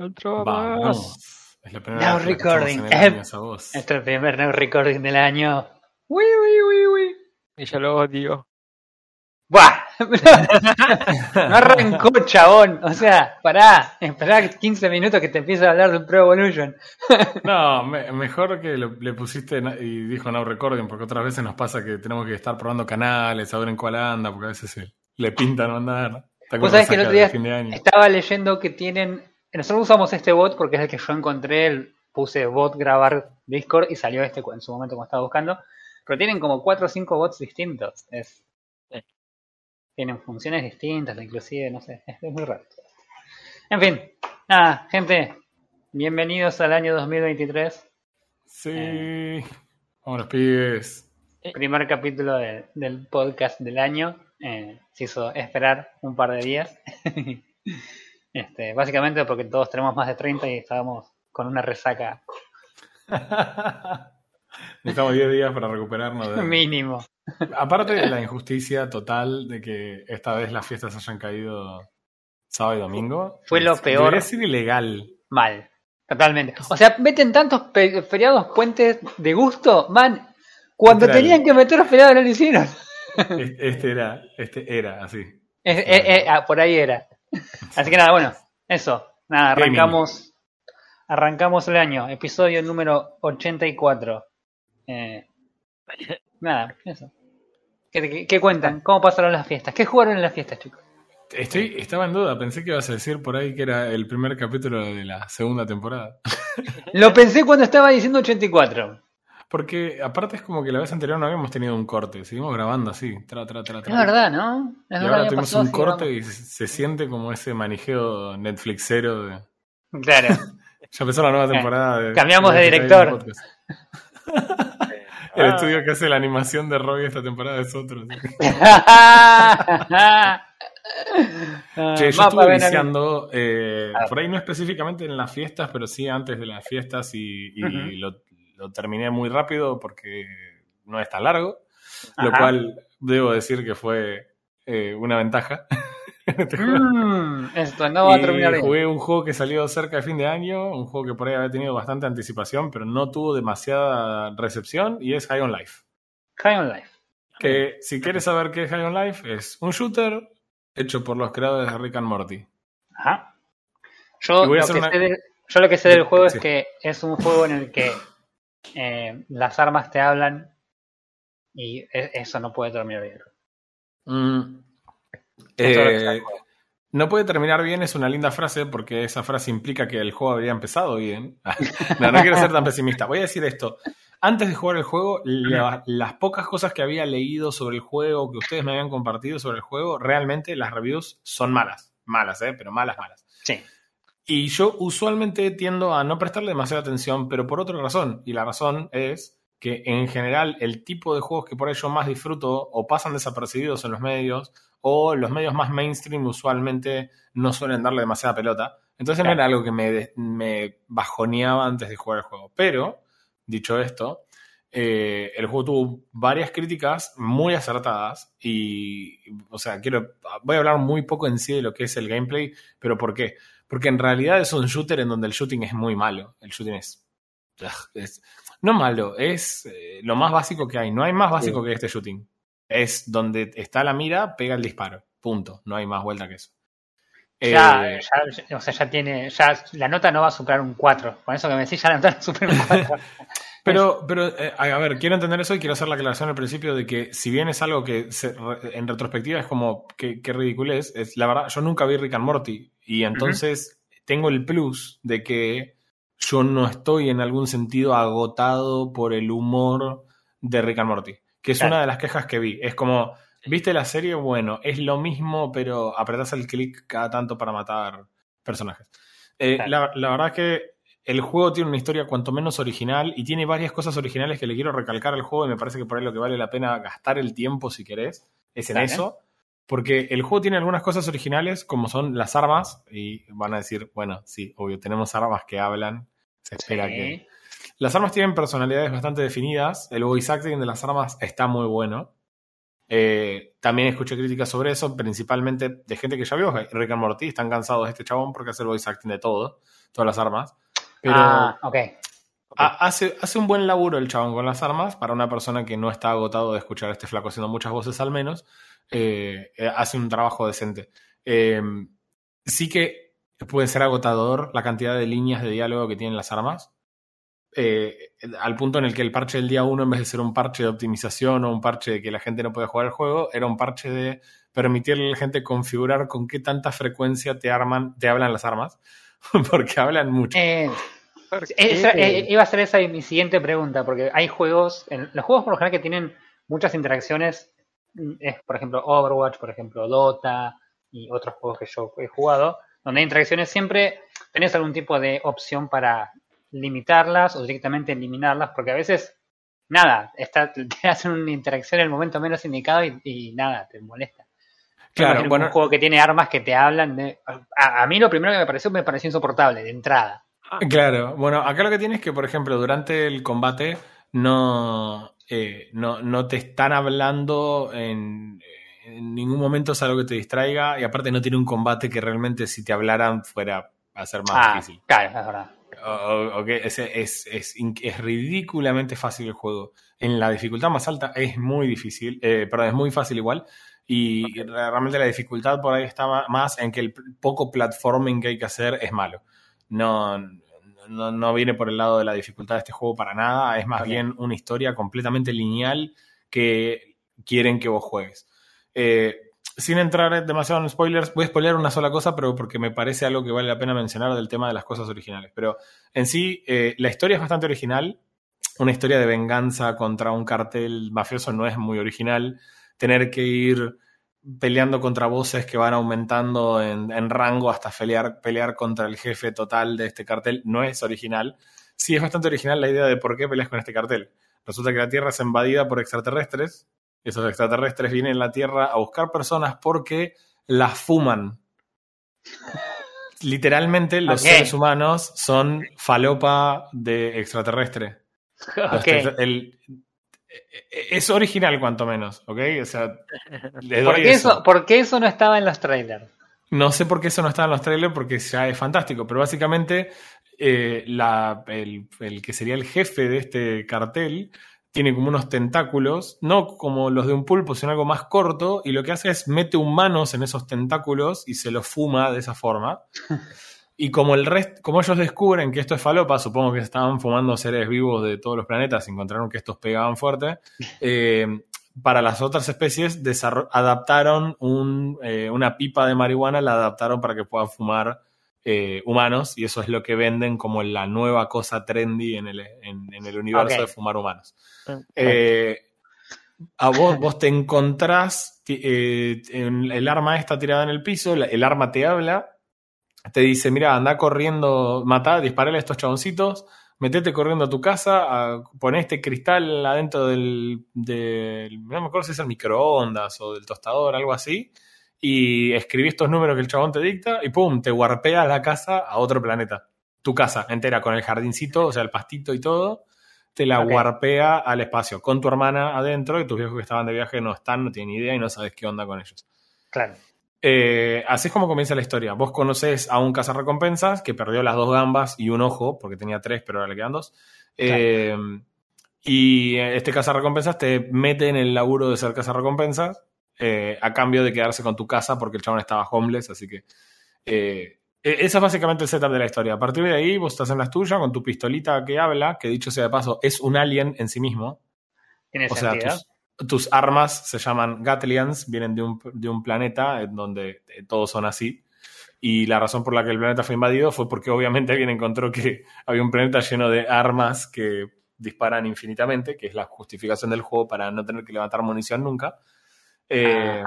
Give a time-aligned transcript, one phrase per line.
[0.00, 1.18] Otro Vamos.
[1.62, 2.78] Es la primera vez que recording.
[2.80, 3.74] en el año, esa voz.
[3.74, 5.66] Este es el primer no recording del año.
[6.08, 7.16] Uy, uy, uy, uy.
[7.56, 8.48] Y yo lo odio.
[9.48, 9.80] ¡Buah!
[11.34, 12.80] No arrancó, chabón.
[12.82, 13.96] O sea, pará.
[14.00, 16.74] Esperá 15 minutos que te empiece a hablar de un Pro Evolution.
[17.44, 21.54] No, me- mejor que lo- le pusiste y dijo no recording, porque otras veces nos
[21.54, 24.94] pasa que tenemos que estar probando canales, saber en cuál anda, porque a veces se-
[25.16, 26.24] le pintan no andar.
[26.58, 27.26] Vos sabés que el otro día
[27.72, 29.31] estaba leyendo que tienen.
[29.54, 31.66] Nosotros usamos este bot porque es el que yo encontré.
[31.66, 35.58] el- Puse bot grabar Discord y salió este en su momento cuando estaba buscando.
[36.04, 38.04] Pero tienen como 4 o 5 bots distintos.
[38.10, 38.44] Es,
[38.90, 39.02] Sí.
[39.94, 42.02] tienen funciones distintas, inclusive, no sé.
[42.06, 42.64] Es, es muy raro.
[43.70, 44.00] En fin,
[44.46, 45.34] nada, gente.
[45.92, 47.88] Bienvenidos al año 2023.
[48.44, 49.40] Sí.
[50.04, 51.10] Vamos, pibes.
[51.54, 54.16] Primer capítulo de- del podcast del año.
[54.38, 56.78] Eh, se hizo esperar un par de días.
[58.32, 62.22] este, básicamente porque todos tenemos más de 30 y estábamos con una resaca
[64.84, 66.36] Necesitamos 10 días para recuperarnos.
[66.36, 67.04] de- mínimo.
[67.56, 71.80] Aparte de la injusticia total de que esta vez las fiestas hayan caído
[72.48, 73.40] sábado y domingo.
[73.46, 74.00] Fue lo peor.
[74.00, 75.08] Debería ser ilegal.
[75.30, 75.70] Mal.
[76.06, 76.54] Totalmente.
[76.68, 77.62] O sea, meten tantos
[78.08, 80.28] feriados puentes de gusto, man.
[80.76, 82.64] Cuando tenían que meter los feriados no lo hicieron.
[83.16, 85.20] Es- Este era, este era así.
[85.62, 87.06] Es- eh, eh, ah, por ahí era.
[87.76, 88.32] Así que nada, bueno,
[88.68, 89.06] eso.
[89.28, 90.34] Nada, arrancamos.
[91.08, 94.24] Arrancamos el año, episodio número 84.
[94.86, 95.26] Eh,
[96.40, 97.10] nada, eso.
[97.90, 98.80] ¿Qué, qué- qué cuentan?
[98.80, 99.74] ¿Cómo pasaron las fiestas?
[99.74, 100.80] ¿Qué jugaron en las fiestas, chicos?
[101.30, 104.36] Estoy, estaba en duda, pensé que ibas a decir por ahí que era el primer
[104.36, 106.18] capítulo de la segunda temporada.
[106.92, 109.00] Lo pensé cuando estaba diciendo 84.
[109.52, 112.90] Porque aparte es como que la vez anterior no habíamos tenido un corte, seguimos grabando
[112.90, 114.72] así, tra, tra, tra, Es verdad, ¿no?
[114.88, 119.38] Es Y verdad, ahora tuvimos un corte y se, siente como ese manijeo Netflixero de...
[120.02, 120.28] Claro.
[120.90, 122.12] Ya empezó la nueva temporada de...
[122.14, 123.26] Cambiamos de director.
[125.34, 128.02] El estudio que hace la animación de Robbie esta temporada es otro.
[128.02, 128.08] ¿sí?
[131.96, 134.06] Che, yo Mapa estuve viciando, eh, Ah.
[134.08, 137.64] por ahí no específicamente en las fiestas, pero sí antes de las fiestas y, y
[137.64, 137.76] Ujú.
[137.98, 138.16] lo,
[138.62, 140.26] lo terminé muy rápido porque
[140.84, 141.58] no es tan largo,
[142.16, 144.28] lo cual debo decir que fue
[144.66, 145.66] eh, una ventaja.
[146.26, 146.56] en este.
[146.58, 148.64] Mm, esto no va a terminar bien.
[148.64, 151.34] jugué un juego que salió cerca de fin de año, un juego que por ahí
[151.34, 155.82] había tenido bastante anticipación, pero no tuvo demasiada recepción, y es High on Life.
[156.36, 156.88] High on Life.
[157.40, 160.30] Que si quieres saber qué es High on Life, es un shooter
[160.76, 162.46] hecho por los creadores de Rick and Morty.
[162.96, 163.34] Ajá.
[164.20, 165.16] Yo lo, que una- sé del,
[165.48, 166.36] yo lo que sé del juego Sí.
[166.38, 167.90] es que es un juego en el que
[168.74, 170.54] eh, las armas te hablan
[171.54, 173.20] y e- eso no puede terminar bien.
[174.04, 174.58] Mm.
[175.56, 176.20] Eh,
[176.92, 180.34] no puede terminar bien es una linda frase porque esa frase implica que el juego
[180.34, 181.40] habría empezado bien.
[182.00, 183.06] no, no quiero ser tan pesimista.
[183.06, 183.78] Voy a decir esto.
[184.20, 188.30] Antes de jugar el juego, la- las pocas cosas que había leído sobre el juego,
[188.30, 191.92] que ustedes me habían compartido sobre el juego, realmente las reviews son malas.
[192.04, 192.52] Malas, ¿eh?
[192.52, 193.24] Pero malas, malas.
[193.42, 193.60] Sí.
[194.24, 198.22] Y yo usualmente tiendo a no prestarle demasiada atención, pero por otra razón.
[198.24, 202.06] Y la razón es que en general el tipo de juegos que por yo más
[202.06, 207.82] disfruto o pasan desapercibidos en los medios o los medios más mainstream usualmente no suelen
[207.82, 208.78] darle demasiada pelota.
[208.98, 212.52] Entonces no era algo que me, me bajoneaba antes de jugar el juego.
[212.54, 213.02] Pero,
[213.46, 214.26] dicho esto,
[214.74, 219.18] eh, el juego tuvo varias críticas muy acertadas y,
[219.50, 222.08] o sea, quiero, voy a hablar muy poco en sí de lo que es el
[222.08, 223.36] gameplay, pero ¿por qué?
[223.72, 226.36] Porque en realidad es un shooter en donde el shooting es muy malo.
[226.42, 227.06] El shooting es.
[227.94, 228.20] es-
[228.60, 230.90] no malo, es eh, lo más básico que hay.
[230.90, 232.28] No hay más básico que este shooting.
[232.68, 235.02] Es donde está la mira, pega el disparo.
[235.22, 235.62] Punto.
[235.64, 236.50] No hay más vuelta que eso.
[237.40, 238.00] Ya, Eh,
[238.50, 241.22] ya- o sea, ya tiene, ya la nota no va a superar un 4.
[241.24, 242.96] Con eso que me decís, ya la nota no supera un 4.
[243.64, 246.74] Pero, pero eh, a ver, quiero entender eso y quiero hacer la aclaración al principio
[246.74, 248.34] de que si bien es algo que se-
[248.72, 252.14] en retrospectiva es como que, que ridículo es, es, la verdad, yo nunca vi Rick
[252.14, 255.76] and Morty y entonces tengo el plus de que
[256.18, 260.04] yo no estoy en algún sentido agotado por el humor
[260.40, 261.74] de Rick and Morty, que es Claro.
[261.74, 262.58] una de las quejas que vi.
[262.62, 263.14] Es como,
[263.46, 264.14] ¿viste la serie?
[264.14, 268.04] Bueno, es lo mismo, pero apretás el clic cada tanto para matar
[268.42, 268.86] personajes.
[269.38, 269.70] Eh, Claro.
[269.70, 270.62] la, la verdad que
[271.04, 274.54] el juego tiene una historia cuanto menos original y tiene varias cosas originales que le
[274.54, 276.78] quiero recalcar al juego y me parece que por ahí lo que vale la pena
[276.78, 279.18] gastar el tiempo si querés es en eso.
[279.72, 283.90] Porque el juego tiene algunas cosas originales como son las armas y van a decir,
[283.94, 286.06] bueno, sí, obvio, tenemos armas que hablan.
[286.42, 286.92] Se espera Sí.
[286.92, 287.26] que...
[287.78, 289.88] Las armas tienen personalidades bastante definidas.
[289.90, 292.12] El voice acting de las armas está muy bueno.
[292.86, 297.28] Eh, también escuché críticas sobre eso, principalmente de gente que ya vio Rick and Morty,
[297.28, 299.60] están cansados de este chabón porque hace el voice acting de todo,
[299.90, 300.54] todas las armas.
[301.00, 301.76] Pero ah, ok.
[302.56, 305.90] Hace, hace un buen laburo el chabón con las armas para una persona que no
[305.90, 308.44] está agotado de escuchar a este flaco haciendo muchas voces al menos.
[308.90, 310.90] Eh, eh, hace un trabajo decente.
[312.44, 313.14] sí que
[313.48, 316.72] puede ser agotador la cantidad de líneas de diálogo que tienen las armas.
[317.54, 320.20] Eh, al punto en el que el parche del día 1, en vez de ser
[320.20, 322.92] un parche de optimización o un parche de que la gente no puede jugar el
[322.92, 324.22] juego, era un parche de
[324.52, 328.78] permitirle a la gente configurar con qué tanta frecuencia te, arman, te hablan las armas,
[329.50, 330.38] porque hablan mucho.
[331.56, 335.54] Eh, eh, iba a ser esa mi siguiente pregunta, porque hay juegos, los juegos por
[335.54, 336.14] lo general que tienen
[336.46, 337.50] muchas interacciones,
[337.94, 340.58] mm, es por ejemplo Overwatch, por ejemplo Dota
[340.90, 344.00] y otros juegos que yo he jugado, donde hay interacciones siempre
[344.32, 346.12] tenés algún tipo de opción para
[346.50, 349.16] limitarlas o directamente eliminarlas, porque a veces,
[349.68, 350.52] nada, está,
[350.82, 354.26] te hacen una interacción en el momento menos indicado y, nada, te molesta.
[354.94, 355.46] Claro, bueno.
[355.46, 357.20] Un juego que tiene armas que te hablan de...
[357.56, 360.22] A, mí lo primero que me pareció me pareció insoportable, de entrada.
[360.68, 363.78] Claro, bueno, acá lo que tienes es que, por ejemplo, durante el combate
[364.12, 368.40] no, eh, no, no, te están hablando en,
[368.84, 372.00] en, ningún momento es algo que te distraiga y aparte no tiene un combate que
[372.00, 374.80] realmente si te hablaran fuera a ser más ah, difícil.
[374.86, 375.50] Claro, es verdad.
[375.84, 379.72] Okay, es, es, es, es, ridículamente fácil el juego.
[379.98, 383.44] En la dificultad más alta es muy difícil, eh, perdón, es muy fácil igual.
[383.86, 388.38] Y realmente la dificultad por ahí está más en que el poco platforming que hay
[388.38, 389.22] que hacer es malo.
[389.72, 390.18] No,
[390.88, 393.66] no, no viene por el lado de la dificultad de este juego para nada, es
[393.66, 395.94] más bien una historia completamente lineal
[396.28, 398.28] que quieren que vos juegues.
[398.74, 399.16] Eh,
[399.56, 403.04] sin entrar demasiado en spoilers, voy a spoiler una sola cosa, pero porque me parece
[403.04, 405.30] algo que vale la pena mencionar del tema de las cosas originales.
[405.34, 405.56] Pero
[405.92, 408.00] en sí, eh, la historia es bastante original.
[408.58, 412.40] Una historia de venganza contra un cartel mafioso no es muy original.
[412.78, 413.76] Tener que ir
[414.38, 419.76] peleando contra voces que van aumentando en, rango hasta pelear, pelear contra el jefe total
[419.76, 421.36] de este cartel no es original.
[421.76, 424.10] Sí es bastante original la idea de por qué peleas con este cartel.
[424.44, 426.68] Resulta que la Tierra es invadida por extraterrestres
[427.04, 430.14] esos extraterrestres vienen a la Tierra a buscar personas porque
[430.46, 431.40] las fuman.
[433.22, 438.02] Literalmente los seres humanos son falopa de extraterrestre.
[440.70, 442.38] es original cuanto menos, ¿ok?
[442.60, 442.94] O sea,
[443.84, 444.42] ¿Por, qué eso.
[444.42, 446.10] ¿Por qué eso no estaba en los trailers?
[446.50, 449.20] No sé por qué eso no estaba en los trailers porque ya es fantástico, pero
[449.20, 449.90] básicamente
[450.38, 454.30] eh, el, el, que sería el jefe de este cartel
[454.70, 458.72] tiene como unos tentáculos, no como los de un pulpo, sino algo más corto, y
[458.72, 462.34] lo que hace es mete humanos en esos tentáculos y se los fuma de esa
[462.34, 462.80] forma.
[463.76, 467.36] Y como el resto, como ellos descubren que esto es falopa, supongo que estaban fumando
[467.36, 470.38] seres vivos de todos los planetas y encontraron que estos pegaban fuerte.
[470.80, 471.26] Eh,
[471.80, 473.00] para las otras especies
[473.50, 474.36] adaptaron
[475.02, 478.02] eh, una pipa de marihuana, la adaptaron para que puedan fumar
[478.44, 482.40] eh, humanos y eso es lo que venden como la nueva cosa trendy en el,
[482.40, 484.34] en, el universo de fumar humanos.
[484.66, 485.54] Ah,
[486.58, 491.86] a vos, vos te encontrás, el arma está tirada en el piso, el arma te
[491.86, 492.32] habla,
[493.10, 496.46] te dice, mira, anda corriendo, mata, disparale a estos chaboncitos,
[496.78, 502.04] metete corriendo a tu casa, a, poné este cristal adentro del, del, no me acuerdo
[502.04, 504.52] si es el microondas o del tostador, algo así,
[505.00, 508.78] y escribí estos números que el chabón te dicta y pum, te warpea la casa
[508.78, 509.68] a otro planeta.
[510.00, 512.84] Tu casa entera con el jardincito, o sea, el pastito y todo,
[513.34, 516.92] te la warpea al espacio con tu hermana adentro y tus viejos que estaban de
[516.92, 519.26] viaje no están, no tienen idea y no sabes qué onda con ellos.
[519.70, 519.94] Claro.
[520.42, 522.14] Eh, así es como comienza la historia.
[522.14, 526.20] Vos conoces a un cazarrecompensas que perdió las dos gambas y un ojo, porque tenía
[526.20, 527.14] tres, pero ahora le quedan dos.
[527.56, 528.16] Eh,
[529.04, 533.02] y este cazarrecompensas te mete en el laburo de ser cazarrecompensas
[533.38, 536.64] eh, a cambio de quedarse con tu casa porque el chabón estaba homeless, así que...
[537.26, 539.54] Eh, e-, esa es básicamente el setup de la historia.
[539.54, 542.48] A partir de ahí, vos estás en las tuyas con tu pistolita que habla, que
[542.48, 544.60] dicho sea de paso, es un alien en sí mismo.
[545.50, 546.06] o sea, tus,
[546.70, 551.24] armas se llaman Gatlians, vienen de un, de un planeta en donde eh, todos son
[551.24, 551.64] así.
[552.20, 555.32] Y la razón por la que el planeta fue invadido fue porque obviamente alguien encontró
[555.32, 557.86] que había un planeta lleno de armas que
[558.16, 562.38] disparan infinitamente, que es la justificación del juego para no tener que levantar munición nunca.
[563.08, 563.62] Eh,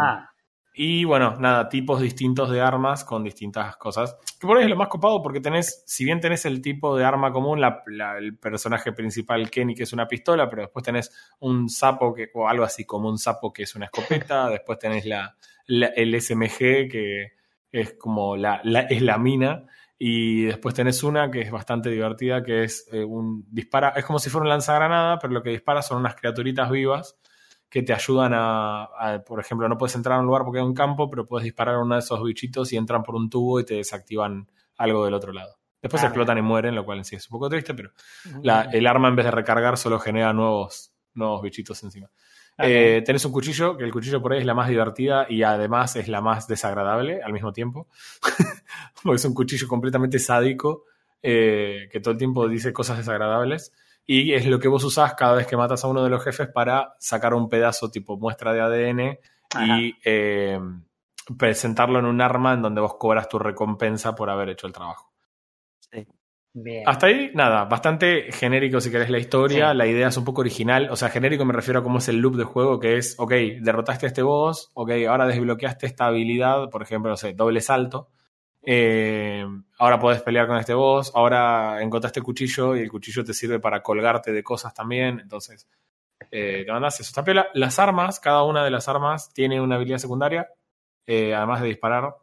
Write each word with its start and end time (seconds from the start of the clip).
y 0.77 1.05
bueno, 1.05 1.37
nada, 1.39 1.69
tipos 1.69 2.01
distintos 2.01 2.49
de 2.49 2.59
armas 2.59 3.05
con 3.05 3.23
distintas 3.23 3.77
cosas. 3.77 4.17
Que 4.39 4.45
por 4.45 4.57
ahí 4.57 4.65
es 4.65 4.69
lo 4.69 4.75
más 4.75 4.89
copado 4.89 5.21
porque 5.21 5.39
tenés, 5.39 5.83
si 5.85 6.03
bien 6.03 6.19
tenés 6.19 6.45
el 6.45 6.61
tipo 6.61 6.97
de 6.97 7.05
arma 7.05 7.31
común, 7.31 7.61
el 7.63 8.37
personaje 8.37 8.91
principal 8.91 9.49
Kenny 9.49 9.73
que 9.73 9.83
es 9.83 9.93
una 9.93 10.05
pistola, 10.05 10.49
pero 10.49 10.63
después 10.63 10.83
tenés 10.83 11.11
un 11.39 11.69
sapo 11.69 12.13
que, 12.13 12.29
o 12.33 12.49
algo 12.49 12.65
así 12.65 12.83
como 12.83 13.07
un 13.07 13.17
sapo 13.17 13.53
que 13.53 13.63
es 13.63 13.73
una 13.75 13.85
escopeta, 13.85 14.49
después 14.49 14.77
tenés 14.77 15.05
la, 15.05 15.37
el 15.67 16.21
SMG 16.21 16.89
que 16.89 17.31
es 17.71 17.93
como 17.93 18.35
la, 18.35 18.61
es 18.89 19.01
la 19.01 19.17
mina. 19.17 19.65
Y 19.97 20.43
después 20.43 20.75
tenés 20.75 21.03
una 21.03 21.31
que 21.31 21.39
es 21.39 21.51
bastante 21.51 21.89
divertida, 21.89 22.43
que 22.43 22.65
es 22.65 22.89
eh, 22.91 23.05
un 23.05 23.45
dispara, 23.49 23.93
es 23.95 24.03
como 24.03 24.19
si 24.19 24.29
fuera 24.29 24.43
un 24.43 24.49
lanzagranada, 24.49 25.19
pero 25.19 25.31
lo 25.31 25.41
que 25.41 25.51
dispara 25.51 25.81
son 25.81 25.99
unas 25.99 26.15
criaturitas 26.15 26.69
vivas 26.69 27.17
que 27.75 27.83
te 27.83 27.91
ayudan 27.91 28.31
a, 28.33 29.21
por 29.27 29.37
ejemplo, 29.41 29.67
no 29.67 29.77
puedes 29.77 29.93
entrar 29.97 30.15
a 30.15 30.21
un 30.21 30.27
lugar 30.27 30.43
porque 30.45 30.59
hay 30.59 30.65
un 30.65 30.73
campo, 30.73 31.09
pero 31.09 31.27
puedes 31.27 31.43
disparar 31.43 31.75
a 31.75 31.79
uno 31.79 31.95
de 31.95 31.99
esos 31.99 32.23
bichitos 32.23 32.71
y 32.71 32.77
entran 32.77 33.03
por 33.03 33.15
un 33.15 33.29
tubo 33.29 33.59
y 33.59 33.65
te 33.65 33.73
desactivan 33.73 34.49
algo 34.77 35.03
del 35.03 35.13
otro 35.13 35.33
lado. 35.33 35.57
Después 35.81 36.01
Ah, 36.01 36.05
explotan 36.05 36.37
y 36.37 36.41
mueren, 36.41 36.73
lo 36.73 36.85
cual 36.85 36.99
en 36.99 37.03
sí 37.03 37.17
es 37.17 37.29
un 37.29 37.33
poco 37.33 37.49
triste, 37.49 37.73
pero 37.73 37.91
la- 38.43 38.61
el 38.71 38.87
arma 38.87 39.09
en 39.09 39.17
vez 39.17 39.25
de 39.25 39.31
recargar 39.31 39.77
solo 39.77 39.99
genera 39.99 40.31
nuevos, 40.31 40.93
nuevos 41.15 41.41
bichitos 41.41 41.83
encima. 41.83 42.07
Ok. 42.57 42.63
Eh, 42.65 43.03
tenés 43.05 43.25
un 43.25 43.33
cuchillo, 43.33 43.75
que 43.75 43.83
el 43.83 43.91
cuchillo 43.91 44.21
por 44.21 44.31
ahí 44.31 44.39
es 44.39 44.45
la 44.45 44.53
más 44.53 44.69
divertida 44.69 45.25
y 45.27 45.43
además 45.43 45.97
es 45.97 46.07
la 46.07 46.21
más 46.21 46.47
desagradable 46.47 47.21
al 47.23 47.33
mismo 47.33 47.51
tiempo. 47.51 47.89
Porque 49.03 49.17
es 49.17 49.25
un 49.25 49.33
cuchillo 49.33 49.67
completamente 49.67 50.17
sádico 50.17 50.85
eh, 51.21 51.89
que 51.91 51.99
todo 51.99 52.13
el 52.13 52.17
tiempo 52.17 52.47
dice 52.47 52.71
cosas 52.71 52.97
desagradables. 52.99 53.73
Y 54.05 54.33
es 54.33 54.45
lo 54.45 54.59
que 54.59 54.67
vos 54.67 54.83
usás 54.83 55.15
cada 55.15 55.33
vez 55.33 55.47
que 55.47 55.57
matas 55.57 55.83
a 55.83 55.87
uno 55.87 56.03
de 56.03 56.09
los 56.09 56.23
jefes 56.23 56.47
para 56.47 56.93
sacar 56.99 57.33
un 57.33 57.49
pedazo 57.49 57.89
tipo 57.89 58.17
muestra 58.17 58.53
de 58.53 58.61
ADN 58.61 59.19
y 59.65 59.95
eh, 60.05 60.59
presentarlo 61.37 61.99
en 61.99 62.05
un 62.05 62.21
arma 62.21 62.53
en 62.53 62.61
donde 62.61 62.81
vos 62.81 62.95
cobras 62.99 63.27
tu 63.27 63.39
recompensa 63.39 64.13
por 64.13 64.29
haber 64.29 64.49
hecho 64.49 64.67
el 64.67 64.73
trabajo. 64.73 65.11
Bien. 66.57 66.87
Hasta 66.87 67.07
ahí, 67.07 67.31
nada, 67.33 67.65
bastante 67.65 68.31
genérico 68.31 68.79
si 68.79 68.89
querés 68.89 69.09
la 69.09 69.17
historia, 69.17 69.71
Sí. 69.71 69.77
la 69.77 69.87
idea 69.87 70.07
es 70.07 70.15
un 70.15 70.23
poco 70.23 70.39
original, 70.39 70.87
o 70.89 70.95
sea, 70.95 71.09
genérico 71.09 71.43
me 71.43 71.51
refiero 71.51 71.81
a 71.81 71.83
cómo 71.83 71.97
es 71.97 72.07
el 72.07 72.19
loop 72.19 72.37
de 72.37 72.45
juego, 72.45 72.79
que 72.79 72.95
es, 72.95 73.15
ok, 73.19 73.31
derrotaste 73.59 74.05
a 74.05 74.07
este 74.07 74.21
boss, 74.21 74.71
ok, 74.73 74.91
ahora 75.09 75.27
desbloqueaste 75.27 75.85
esta 75.85 76.05
habilidad, 76.05 76.69
por 76.69 76.81
ejemplo, 76.81 77.09
no 77.11 77.17
sé, 77.17 77.33
doble 77.33 77.59
salto, 77.59 78.07
eh, 78.65 79.45
ahora 79.77 79.99
podés 79.99 80.21
pelear 80.23 80.47
con 80.47 80.57
este 80.57 80.73
boss, 80.73 81.11
ahora 81.13 81.81
encontraste 81.81 82.21
cuchillo 82.21 82.75
y 82.75 82.79
el 82.79 82.89
cuchillo 82.89 83.23
te 83.23 83.33
sirve 83.33 83.59
para 83.59 83.83
colgarte 83.83 84.31
de 84.31 84.43
cosas 84.43 84.73
también, 84.73 85.19
entonces, 85.19 85.67
eh, 86.31 86.63
te 86.65 86.71
mandás 86.71 86.99
eso. 86.99 87.09
Está 87.09 87.23
piola. 87.23 87.47
Las 87.53 87.77
armas, 87.77 88.19
cada 88.19 88.43
una 88.43 88.63
de 88.63 88.71
las 88.71 88.87
armas 88.87 89.31
tiene 89.33 89.61
una 89.61 89.75
habilidad 89.75 89.99
secundaria, 89.99 90.49
eh, 91.05 91.35
además 91.35 91.61
de 91.61 91.67
disparar, 91.67 92.15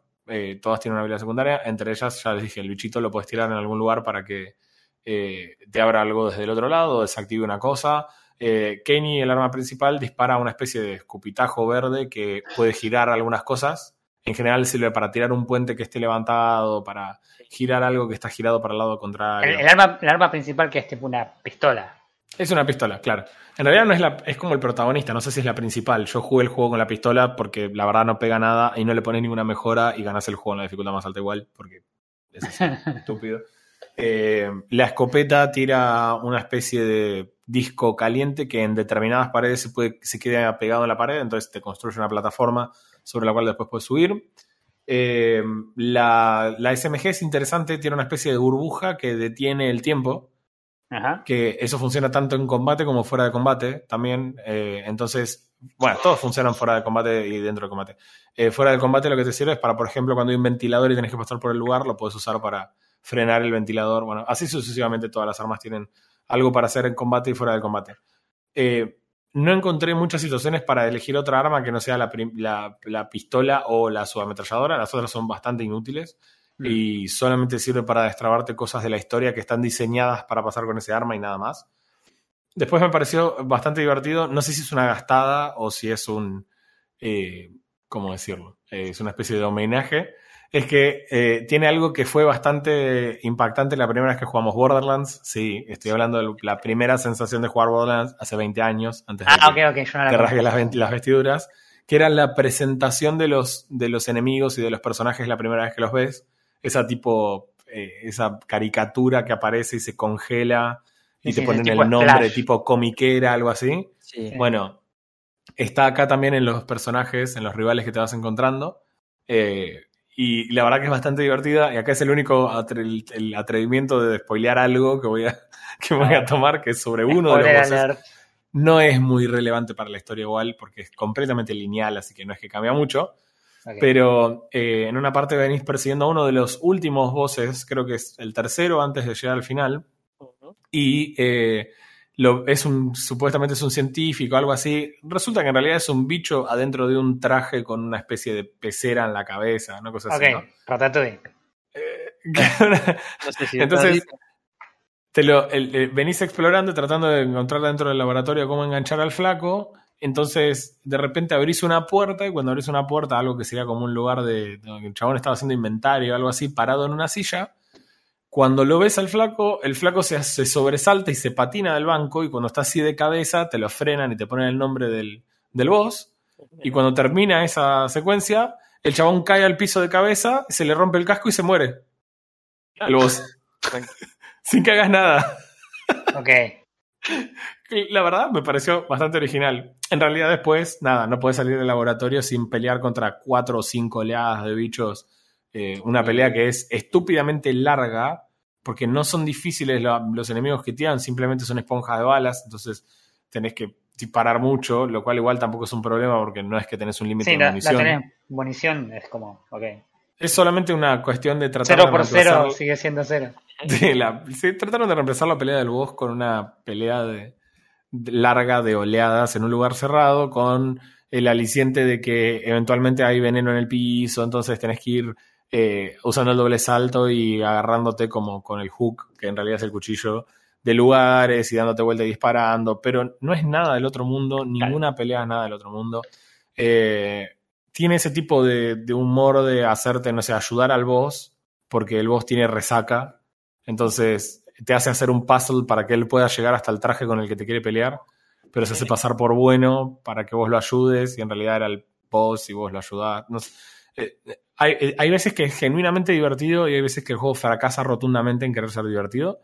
todas 0.61 0.79
tienen 0.79 0.93
una 0.93 1.01
habilidad 1.01 1.19
secundaria. 1.19 1.61
Entre 1.65 1.91
ellas, 1.91 2.21
ya 2.23 2.33
les 2.33 2.43
dije, 2.43 2.59
el 2.61 2.69
bichito 2.69 2.99
lo 2.99 3.11
puedes 3.11 3.27
tirar 3.27 3.49
en 3.51 3.57
algún 3.57 3.77
lugar 3.77 4.03
para 4.03 4.23
que 4.23 4.55
te 5.03 5.81
abra 5.81 6.01
algo 6.01 6.29
desde 6.29 6.43
el 6.43 6.49
otro 6.49 6.69
lado, 6.69 7.01
desactive 7.01 7.43
una 7.43 7.59
cosa. 7.59 8.07
Kenny, 8.39 9.21
el 9.21 9.31
arma 9.31 9.51
principal, 9.51 9.99
dispara 9.99 10.37
una 10.37 10.51
especie 10.51 10.81
de 10.81 10.93
escupitajo 10.93 11.67
verde 11.67 12.09
que 12.09 12.43
puede 12.55 12.73
girar 12.73 13.09
algunas 13.09 13.43
cosas. 13.43 13.97
En 14.25 14.35
general 14.35 14.65
sirve 14.65 14.91
para 14.91 15.11
tirar 15.11 15.31
un 15.31 15.45
puente 15.45 15.75
que 15.75 15.83
esté 15.83 15.99
levantado, 15.99 16.83
para 16.83 17.19
girar 17.49 17.83
algo 17.83 18.07
que 18.07 18.13
está 18.13 18.29
girado 18.29 18.61
para 18.61 18.73
el 18.73 18.77
lado 18.77 18.97
contrario. 18.97 19.53
El, 19.53 19.59
el 19.59 19.67
arma, 19.67 19.99
el 20.01 20.09
arma 20.09 20.31
principal 20.31 20.69
que 20.69 20.79
es 20.79 20.87
tipo 20.87 21.05
una 21.05 21.33
pistola. 21.43 22.03
Es 22.37 22.49
una 22.49 22.65
pistola, 22.65 22.99
claro. 22.99 23.25
En 23.57 23.65
realidad 23.65 23.85
no 23.85 23.93
es 23.93 23.99
la, 23.99 24.17
es 24.25 24.37
como 24.37 24.53
el 24.53 24.59
protagonista, 24.59 25.13
no 25.13 25.21
sé 25.21 25.31
si 25.31 25.39
es 25.39 25.45
la 25.45 25.53
principal. 25.53 26.05
Yo 26.05 26.21
jugué 26.21 26.43
el 26.43 26.49
juego 26.49 26.71
con 26.71 26.79
la 26.79 26.87
pistola 26.87 27.35
porque 27.35 27.69
la 27.71 27.85
verdad 27.85 28.05
no 28.05 28.17
pega 28.17 28.39
nada 28.39 28.73
y 28.75 28.85
no 28.85 28.93
le 28.93 29.03
pones 29.03 29.21
ninguna 29.21 29.43
mejora 29.43 29.93
y 29.95 30.03
ganas 30.03 30.27
el 30.27 30.35
juego 30.35 30.55
en 30.55 30.57
la 30.57 30.63
dificultad 30.63 30.91
más 30.91 31.05
alta 31.05 31.19
igual, 31.19 31.47
porque 31.55 31.83
es 32.31 32.43
así, 32.43 32.63
estúpido. 32.97 33.41
Eh, 33.95 34.49
la 34.71 34.85
escopeta 34.85 35.51
tira 35.51 36.15
una 36.15 36.39
especie 36.39 36.83
de 36.83 37.35
disco 37.45 37.95
caliente 37.95 38.47
que 38.47 38.63
en 38.63 38.73
determinadas 38.73 39.29
paredes 39.29 39.61
se, 39.61 39.69
puede, 39.69 39.99
se 40.01 40.17
queda 40.17 40.57
pegado 40.57 40.83
en 40.83 40.89
la 40.89 40.97
pared, 40.97 41.19
entonces 41.19 41.51
te 41.51 41.61
construye 41.61 41.99
una 41.99 42.07
plataforma 42.07 42.71
sobre 43.03 43.25
la 43.25 43.33
cual 43.33 43.45
después 43.45 43.69
puedes 43.69 43.85
subir. 43.85 44.31
Eh, 44.85 45.43
la, 45.75 46.55
la 46.57 46.75
SMG 46.75 47.07
es 47.07 47.21
interesante, 47.21 47.77
tiene 47.77 47.93
una 47.93 48.03
especie 48.03 48.31
de 48.31 48.37
burbuja 48.37 48.97
que 48.97 49.15
detiene 49.15 49.69
el 49.69 49.81
tiempo 49.81 50.31
Ajá. 50.89 51.23
que 51.25 51.57
eso 51.61 51.79
funciona 51.79 52.11
tanto 52.11 52.35
en 52.35 52.45
combate 52.45 52.85
como 52.85 53.03
fuera 53.03 53.23
de 53.25 53.31
combate 53.31 53.85
también. 53.87 54.35
eh, 54.45 54.83
entonces, 54.85 55.53
bueno, 55.77 55.97
todos 56.03 56.19
funcionan 56.19 56.53
fuera 56.53 56.75
de 56.75 56.83
combate 56.83 57.27
y 57.27 57.39
dentro 57.39 57.65
de 57.67 57.69
combate. 57.69 57.97
Eh, 58.35 58.51
fuera 58.51 58.71
de 58.71 58.77
combate 58.79 59.09
lo 59.09 59.15
que 59.15 59.23
te 59.23 59.31
sirve 59.31 59.53
es 59.53 59.59
para, 59.59 59.77
por 59.77 59.87
ejemplo, 59.87 60.13
cuando 60.15 60.31
hay 60.31 60.37
un 60.37 60.43
ventilador 60.43 60.91
y 60.91 60.95
tenés 60.95 61.11
que 61.11 61.17
pasar 61.17 61.39
por 61.39 61.51
el 61.51 61.57
lugar, 61.57 61.85
lo 61.85 61.95
puedes 61.95 62.15
usar 62.15 62.41
para 62.41 62.73
frenar 63.01 63.41
el 63.41 63.51
ventilador. 63.51 64.03
Bueno, 64.03 64.25
así 64.27 64.47
sucesivamente 64.47 65.09
todas 65.09 65.27
las 65.27 65.39
armas 65.39 65.59
tienen 65.59 65.89
algo 66.27 66.51
para 66.51 66.67
hacer 66.67 66.85
en 66.85 66.95
combate 66.95 67.31
y 67.31 67.33
fuera 67.33 67.53
de 67.53 67.61
combate. 67.61 67.95
Eh, 68.53 68.99
no 69.33 69.51
encontré 69.51 69.95
muchas 69.95 70.21
situaciones 70.21 70.61
para 70.61 70.87
elegir 70.87 71.17
otra 71.17 71.39
arma 71.39 71.63
que 71.63 71.71
no 71.71 71.79
sea 71.79 71.97
la, 71.97 72.09
prim- 72.09 72.33
la- 72.37 72.77
la 72.83 73.09
pistola 73.09 73.63
o 73.67 73.89
la 73.89 74.05
subametralladora. 74.05 74.77
Las 74.77 74.93
otras 74.93 75.09
son 75.11 75.27
bastante 75.27 75.63
inútiles 75.63 76.17
Mm. 76.59 76.65
y 76.67 77.07
solamente 77.07 77.57
sirve 77.57 77.81
para 77.81 78.03
destrabarte 78.03 78.55
cosas 78.55 78.83
de 78.83 78.89
la 78.91 78.97
historia 78.97 79.33
que 79.33 79.39
están 79.39 79.59
diseñadas 79.61 80.25
para 80.25 80.43
pasar 80.43 80.65
con 80.65 80.77
ese 80.77 80.93
arma 80.93 81.15
y 81.15 81.19
nada 81.19 81.39
más. 81.39 81.65
Después 82.53 82.79
me 82.79 82.89
pareció 82.89 83.35
bastante 83.43 83.81
divertido. 83.81 84.27
No 84.27 84.39
sé 84.43 84.53
si 84.53 84.61
es 84.61 84.71
una 84.71 84.85
gastada 84.85 85.55
o 85.57 85.71
si 85.71 85.89
es 85.91 86.07
un. 86.07 86.47
eh, 86.99 87.51
¿Cómo 87.89 88.11
decirlo? 88.11 88.59
Eh, 88.69 88.89
es 88.89 89.01
una 89.01 89.09
especie 89.09 89.35
de 89.35 89.43
homenaje. 89.43 90.13
Es 90.53 90.67
que 90.67 91.05
eh, 91.09 91.45
tiene 91.49 91.67
algo 91.67 91.91
que 91.93 92.05
fue 92.05 92.23
bastante 92.23 93.19
impactante 93.23 93.75
la 93.75 93.87
primera 93.87 94.11
vez 94.13 94.19
que 94.19 94.25
jugamos 94.25 94.53
Borderlands. 94.53 95.19
Sí, 95.23 95.65
estoy 95.67 95.89
hablando 95.91 96.19
de 96.19 96.31
la 96.43 96.59
primera 96.61 96.97
sensación 96.99 97.41
de 97.41 97.47
jugar 97.47 97.69
Borderlands 97.69 98.15
hace 98.19 98.35
20 98.35 98.61
años, 98.61 99.03
antes 99.07 99.25
de 99.25 99.33
Ah, 99.41 99.51
que 99.55 99.65
ok, 99.65 99.71
ok, 99.71 99.77
yo 99.91 99.97
no 99.97 100.05
la 100.05 100.11
te 100.11 100.15
conozco. 100.17 100.17
rasgues 100.17 100.75
las, 100.75 100.91
vestiduras, 100.91 101.49
que 101.87 101.95
era 101.95 102.07
la 102.09 102.35
presentación 102.35 103.17
de 103.17 103.27
los, 103.29 103.65
de 103.69 103.89
los 103.89 104.07
enemigos 104.07 104.57
y 104.59 104.61
de 104.61 104.69
los 104.69 104.79
personajes 104.79 105.27
la 105.27 105.37
primera 105.37 105.63
vez 105.63 105.73
que 105.73 105.81
los 105.81 105.91
ves. 105.91 106.27
Esa 106.61 106.85
tipo, 106.85 107.49
eh, 107.65 107.89
esa 108.03 108.37
caricatura 108.45 109.25
que 109.25 109.33
aparece 109.33 109.77
y 109.77 109.79
se 109.79 109.95
congela 109.97 110.83
y 111.23 111.29
Sí, 111.31 111.35
te 111.37 111.41
sí, 111.41 111.47
ponen 111.47 111.67
el 111.67 111.89
nombre 111.89 112.29
tipo 112.29 112.63
comiquera, 112.63 113.33
algo 113.33 113.49
así. 113.49 113.89
Sí. 113.97 114.31
Bueno, 114.37 114.81
está 115.55 115.87
acá 115.87 116.07
también 116.07 116.35
en 116.35 116.45
los 116.45 116.63
personajes, 116.65 117.35
en 117.37 117.43
los 117.43 117.55
rivales 117.55 117.85
que 117.85 117.91
te 117.91 117.99
vas 117.99 118.13
encontrando. 118.13 118.83
Eh, 119.27 119.81
y 120.15 120.51
la 120.53 120.63
verdad 120.63 120.79
que 120.79 120.85
es 120.85 120.91
bastante 120.91 121.21
divertida. 121.23 121.73
Y 121.73 121.77
acá 121.77 121.91
es 121.93 122.01
el 122.01 122.09
único 122.11 122.49
atre- 122.49 122.81
el, 122.81 123.05
el 123.13 123.35
atrevimiento 123.35 124.01
de 124.01 124.19
spoilear 124.19 124.57
algo 124.59 125.01
que 125.01 125.07
voy 125.07 125.25
a, 125.25 125.39
que 125.79 125.95
voy 125.95 126.13
a 126.13 126.25
tomar, 126.25 126.61
que 126.61 126.71
es 126.71 126.81
sobre 126.81 127.03
uno 127.05 127.31
de 127.37 127.43
los 127.53 127.71
alert. 127.71 127.99
No 128.53 128.79
es 128.81 129.01
muy 129.01 129.25
relevante 129.27 129.73
para 129.73 129.89
la 129.89 129.97
historia 129.97 130.23
igual, 130.23 130.55
porque 130.59 130.81
es 130.81 130.91
completamente 130.91 131.53
lineal, 131.55 131.97
así 131.97 132.13
que 132.13 132.23
no 132.25 132.33
es 132.33 132.39
que 132.39 132.47
cambia 132.49 132.71
mucho. 132.73 133.15
Pero 133.79 134.49
eh, 134.51 134.87
en 134.89 134.97
una 134.97 135.11
parte 135.13 135.35
venís 135.37 135.63
persiguiendo 135.63 136.05
a 136.05 136.09
uno 136.09 136.25
de 136.25 136.33
los 136.33 136.59
últimos 136.61 137.11
bosses, 137.13 137.65
creo 137.65 137.85
que 137.85 137.95
es 137.95 138.13
el 138.19 138.33
tercero 138.33 138.81
antes 138.81 139.05
de 139.07 139.15
llegar 139.15 139.37
al 139.37 139.43
final. 139.43 139.85
Y 140.71 141.15
eh, 141.17 141.69
lo, 142.17 142.45
es 142.47 142.65
un, 142.65 142.95
supuestamente 142.95 143.53
es 143.55 143.61
un 143.61 143.71
científico, 143.71 144.35
algo 144.37 144.51
así. 144.51 144.93
Resulta 145.03 145.41
que 145.41 145.47
en 145.49 145.55
realidad 145.55 145.77
es 145.77 145.89
un 145.89 146.07
bicho 146.07 146.49
adentro 146.49 146.87
de 146.87 146.97
un 146.97 147.19
traje 147.19 147.63
con 147.63 147.83
una 147.83 147.97
especie 147.97 148.33
de 148.33 148.43
pecera 148.43 149.05
en 149.05 149.13
la 149.13 149.25
cabeza, 149.25 149.79
una 149.79 149.91
cosa 149.91 150.09
así. 150.13 150.25
Ok, 150.25 150.31
¿no? 150.31 150.43
Ratatouille. 150.67 151.19
No 152.25 153.31
sé 153.31 153.47
si 153.47 153.59
Entonces, 153.59 154.05
te 155.11 155.23
lo, 155.23 155.49
el- 155.49 155.75
el- 155.75 155.89
venís 155.89 156.21
explorando 156.21 156.73
tratando 156.73 157.07
de 157.07 157.23
encontrar 157.23 157.61
dentro 157.61 157.89
del 157.89 157.97
laboratorio 157.97 158.47
cómo 158.47 158.63
enganchar 158.63 158.99
al 159.01 159.11
flaco. 159.11 159.73
Entonces, 159.99 160.79
de 160.83 160.97
repente 160.97 161.33
abrís 161.35 161.63
una 161.63 161.85
puerta 161.85 162.25
y 162.25 162.31
cuando 162.31 162.51
abrís 162.51 162.67
una 162.67 162.85
puerta, 162.87 163.17
algo 163.17 163.37
que 163.37 163.45
sería 163.45 163.65
como 163.65 163.85
un 163.85 163.93
lugar 163.93 164.21
de. 164.23 164.57
donde 164.57 164.87
El 164.87 164.93
chabón 164.93 165.15
estaba 165.15 165.33
haciendo 165.33 165.53
inventario 165.53 166.13
o 166.13 166.15
algo 166.15 166.29
así, 166.29 166.49
parado 166.49 166.85
en 166.85 166.91
una 166.93 167.07
silla. 167.07 167.53
Cuando 168.33 168.65
lo 168.65 168.79
ves 168.79 168.97
al 168.97 169.09
flaco, 169.09 169.61
el 169.61 169.75
flaco 169.75 170.01
se, 170.01 170.23
se 170.23 170.47
sobresalta 170.47 171.11
y 171.11 171.13
se 171.13 171.29
patina 171.29 171.75
del 171.75 171.85
banco. 171.85 172.23
Y 172.23 172.31
cuando 172.31 172.47
está 172.47 172.61
así 172.61 172.81
de 172.81 172.95
cabeza, 172.95 173.47
te 173.47 173.59
lo 173.59 173.69
frenan 173.69 174.11
y 174.11 174.17
te 174.17 174.25
ponen 174.25 174.47
el 174.47 174.57
nombre 174.57 174.87
del, 174.87 175.23
del 175.51 175.69
boss. 175.69 176.11
Y 176.63 176.71
cuando 176.71 176.95
termina 176.95 177.45
esa 177.45 177.87
secuencia, 177.89 178.55
el 178.81 178.95
chabón 178.95 179.21
cae 179.21 179.43
al 179.43 179.55
piso 179.55 179.81
de 179.81 179.89
cabeza, 179.89 180.47
se 180.49 180.65
le 180.65 180.73
rompe 180.73 180.97
el 180.97 181.05
casco 181.05 181.29
y 181.29 181.31
se 181.31 181.43
muere. 181.43 181.83
El 182.77 182.95
boss. 182.95 183.23
Sin 184.41 184.63
que 184.63 184.71
hagas 184.71 184.89
nada. 184.89 185.37
Ok. 186.15 186.29
La 187.91 188.01
verdad 188.01 188.31
me 188.31 188.41
pareció 188.41 188.87
bastante 188.87 189.17
original. 189.17 189.75
En 189.91 189.99
realidad 189.99 190.31
después, 190.31 190.79
nada, 190.81 191.05
no 191.05 191.19
puedes 191.19 191.37
salir 191.37 191.59
del 191.59 191.67
laboratorio 191.67 192.23
sin 192.23 192.49
pelear 192.49 192.79
contra 192.79 193.19
cuatro 193.19 193.59
o 193.59 193.61
cinco 193.61 193.99
oleadas 193.99 194.43
de 194.43 194.55
bichos. 194.55 195.05
Eh, 195.53 195.79
una 195.85 196.03
pelea 196.03 196.33
que 196.33 196.47
es 196.47 196.67
estúpidamente 196.71 197.53
larga, 197.53 198.23
porque 198.63 198.87
no 198.87 199.03
son 199.03 199.23
difíciles 199.25 199.81
la- 199.81 200.03
los 200.13 200.29
enemigos 200.29 200.63
que 200.63 200.73
tiran, 200.73 200.99
simplemente 200.99 201.45
son 201.45 201.59
esponjas 201.59 201.99
de 201.99 202.05
balas, 202.05 202.41
entonces 202.45 202.85
tenés 203.29 203.53
que 203.53 203.75
disparar 203.97 204.39
mucho, 204.39 204.87
lo 204.87 205.03
cual 205.03 205.17
igual 205.17 205.37
tampoco 205.37 205.65
es 205.65 205.73
un 205.73 205.81
problema 205.81 206.17
porque 206.19 206.41
no 206.41 206.57
es 206.57 206.65
que 206.65 206.77
tenés 206.77 206.99
un 207.01 207.07
límite 207.09 207.29
Sí, 207.29 207.31
de 207.33 207.37
la, 207.39 207.45
la 207.45 207.51
munición. 207.51 207.77
tenés 207.77 208.13
munición, 208.29 208.93
es 208.93 209.07
como, 209.09 209.45
ok. 209.51 209.61
Es 210.17 210.33
solamente 210.33 210.73
una 210.73 211.01
cuestión 211.01 211.39
de 211.39 211.49
tratar 211.49 211.75
Cero 211.77 211.85
de 211.85 211.91
por 211.91 212.05
cero 212.05 212.49
sigue 212.51 212.75
siendo 212.75 213.03
cero. 213.03 213.33
La- 213.95 214.23
trataron 214.57 214.87
de 214.89 214.95
reemplazar 214.95 215.27
la 215.27 215.37
pelea 215.37 215.57
del 215.57 215.69
boss 215.69 215.93
con 215.93 216.11
una 216.11 216.55
pelea 216.63 217.03
de, 217.03 217.35
de- 217.91 218.11
larga 218.11 218.61
de 218.61 218.75
oleadas 218.75 219.35
en 219.35 219.43
un 219.43 219.51
lugar 219.51 219.73
cerrado 219.75 220.29
con 220.29 220.79
el 221.11 221.27
aliciente 221.27 221.85
de 221.85 222.01
que 222.01 222.41
eventualmente 222.49 223.03
hay 223.03 223.19
veneno 223.19 223.51
en 223.51 223.57
el 223.57 223.67
piso, 223.67 224.23
entonces 224.23 224.57
tenés 224.59 224.79
que 224.79 224.89
ir 224.89 225.15
eh, 225.55 225.97
usando 226.03 226.31
el 226.31 226.37
doble 226.37 226.57
salto 226.57 227.07
y 227.07 227.43
agarrándote 227.43 228.09
como 228.09 228.41
con 228.41 228.59
el 228.59 228.69
hook, 228.69 229.13
que 229.19 229.27
en 229.27 229.35
realidad 229.35 229.57
es 229.57 229.61
el 229.61 229.71
cuchillo, 229.71 230.25
de 230.63 230.73
lugares 230.73 231.51
y 231.51 231.57
dándote 231.57 231.83
vuelta 231.83 232.03
y 232.03 232.07
disparando, 232.07 232.81
pero 232.81 233.17
no 233.21 233.33
es 233.35 233.45
nada 233.45 233.75
del 233.75 233.85
otro 233.85 234.03
mundo, 234.03 234.45
ninguna 234.45 234.95
pelea 234.95 235.21
es 235.21 235.27
nada 235.27 235.43
del 235.43 235.53
otro 235.53 235.69
mundo. 235.69 236.01
Eh, 236.55 237.37
tiene 237.71 237.95
ese 237.95 238.09
tipo 238.09 238.43
de, 238.43 238.77
de, 238.77 238.95
humor 238.95 239.43
de 239.43 239.63
hacerte, 239.63 240.11
no 240.11 240.23
sé, 240.23 240.33
ayudar 240.33 240.71
al 240.71 240.85
boss, 240.85 241.37
porque 241.67 241.99
el 241.99 242.07
boss 242.07 242.25
tiene 242.25 242.47
resaca, 242.47 243.21
entonces 243.63 244.43
te 244.65 244.73
hace 244.73 244.89
hacer 244.89 245.11
un 245.11 245.27
puzzle 245.27 245.65
para 245.67 245.85
que 245.85 245.93
él 245.93 246.07
pueda 246.07 246.29
llegar 246.29 246.55
hasta 246.55 246.71
el 246.71 246.79
traje 246.79 247.05
con 247.05 247.19
el 247.19 247.27
que 247.27 247.35
te 247.35 247.45
quiere 247.45 247.61
pelear, 247.61 247.99
pero 248.51 248.65
se 248.65 248.73
hace 248.73 248.87
pasar 248.87 249.15
por 249.15 249.35
bueno 249.35 249.99
para 250.03 250.25
que 250.25 250.35
vos 250.35 250.49
lo 250.49 250.57
ayudes 250.57 251.15
y 251.15 251.21
en 251.21 251.29
realidad 251.29 251.57
era 251.57 251.67
el 251.67 251.85
boss 252.09 252.49
y 252.49 252.53
vos 252.53 252.71
lo 252.71 252.79
ayudás. 252.79 253.25
No 253.29 253.37
eh, 253.95 254.17
hay, 254.57 254.73
eh, 254.79 254.95
hay, 254.97 255.09
veces 255.09 255.33
que 255.33 255.43
es 255.43 255.57
genuinamente 255.57 256.11
divertido 256.11 256.67
y 256.67 256.75
hay 256.75 256.81
veces 256.81 257.03
que 257.03 257.13
el 257.13 257.19
juego 257.19 257.35
fracasa 257.35 257.83
rotundamente 257.83 258.45
en 258.45 258.53
querer 258.53 258.69
ser 258.69 258.85
divertido. 258.85 259.39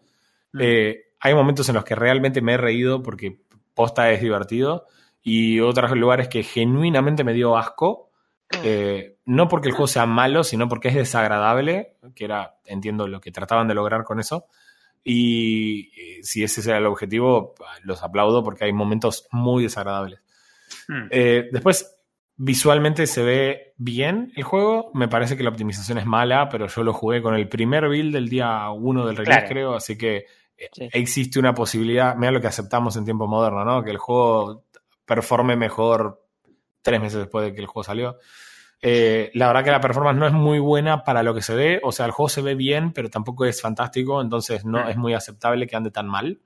Mm. 0.54 0.60
Eh, 0.62 1.00
hay 1.20 1.34
momentos 1.34 1.68
en 1.70 1.76
los 1.76 1.84
que 1.84 1.96
realmente 1.96 2.42
me 2.42 2.54
he 2.54 2.58
reído 2.58 3.04
porque 3.04 3.42
posta 3.74 4.12
es 4.12 4.22
divertido 4.22 4.86
y 5.22 5.60
otros 5.60 5.92
lugares 5.92 6.28
que 6.28 6.44
genuinamente 6.44 7.24
me 7.24 7.34
dio 7.34 7.58
asco. 7.58 8.10
Eh, 8.64 9.18
no 9.26 9.48
porque 9.48 9.68
el 9.68 9.74
juego 9.74 9.88
sea 9.88 10.08
malo, 10.08 10.44
sino 10.44 10.68
porque 10.68 10.88
es 10.88 10.96
desagradable, 10.96 11.98
que 12.16 12.26
era, 12.26 12.56
entiendo, 12.66 13.08
lo 13.08 13.22
que 13.22 13.32
trataban 13.32 13.68
de 13.68 13.76
lograr 13.76 14.04
con 14.04 14.20
eso. 14.20 14.48
Y 15.04 15.92
eh, 15.96 16.24
si 16.24 16.44
ese 16.44 16.68
era 16.68 16.80
el 16.80 16.88
objetivo, 16.88 17.54
los 17.84 18.02
aplaudo 18.02 18.44
porque 18.44 18.66
hay 18.66 18.74
momentos 18.74 19.28
muy 19.32 19.64
desagradables. 19.64 20.22
Eh, 21.12 21.50
después, 21.52 21.99
visualmente 22.42 23.06
se 23.06 23.22
ve 23.22 23.74
bien 23.78 24.32
el 24.36 24.44
juego. 24.44 24.92
Me 24.94 25.10
parece 25.10 25.36
que 25.36 25.44
la 25.44 25.50
optimización 25.50 25.98
es 25.98 26.06
mala, 26.06 26.48
pero 26.48 26.68
yo 26.68 26.84
lo 26.84 26.94
jugué 26.94 27.22
con 27.22 27.36
el 27.36 27.50
primer 27.50 27.90
build 27.90 28.14
del 28.14 28.30
día 28.30 28.70
1 28.72 29.06
del 29.06 29.18
release, 29.18 29.48
creo, 29.48 29.76
así 29.76 29.98
que 29.98 30.26
existe 30.58 31.38
una 31.38 31.54
posibilidad, 31.54 32.16
mira 32.16 32.32
lo 32.32 32.42
que 32.42 32.48
aceptamos 32.48 32.96
en 32.96 33.04
tiempo 33.04 33.28
moderno, 33.28 33.66
¿no? 33.66 33.84
Que 33.84 33.92
el 33.92 33.98
juego 33.98 34.64
performe 35.06 35.58
mejor 35.58 36.26
tres 36.82 37.02
meses 37.02 37.20
después 37.20 37.46
de 37.46 37.54
que 37.54 37.60
el 37.60 37.68
juego 37.68 37.84
salió. 37.84 38.18
Eh, 38.82 39.32
la 39.34 39.48
verdad 39.48 39.64
que 39.66 39.72
la 39.72 39.82
performance 39.82 40.18
no 40.18 40.28
es 40.28 40.34
muy 40.34 40.60
buena 40.60 41.04
para 41.04 41.24
lo 41.24 41.36
que 41.36 41.42
se 41.42 41.56
ve, 41.56 41.82
o 41.84 41.92
sea, 41.92 42.06
el 42.06 42.12
juego 42.12 42.30
se 42.30 42.42
ve 42.42 42.56
bien, 42.56 42.94
pero 42.94 43.10
tampoco 43.10 43.44
es 43.44 43.62
fantástico, 43.62 44.22
entonces 44.22 44.64
no 44.64 44.88
es 44.88 44.96
muy 44.96 45.14
aceptable 45.14 45.68
que 45.68 45.76
ande 45.76 45.92
tan 45.92 46.08
mal. 46.08 46.40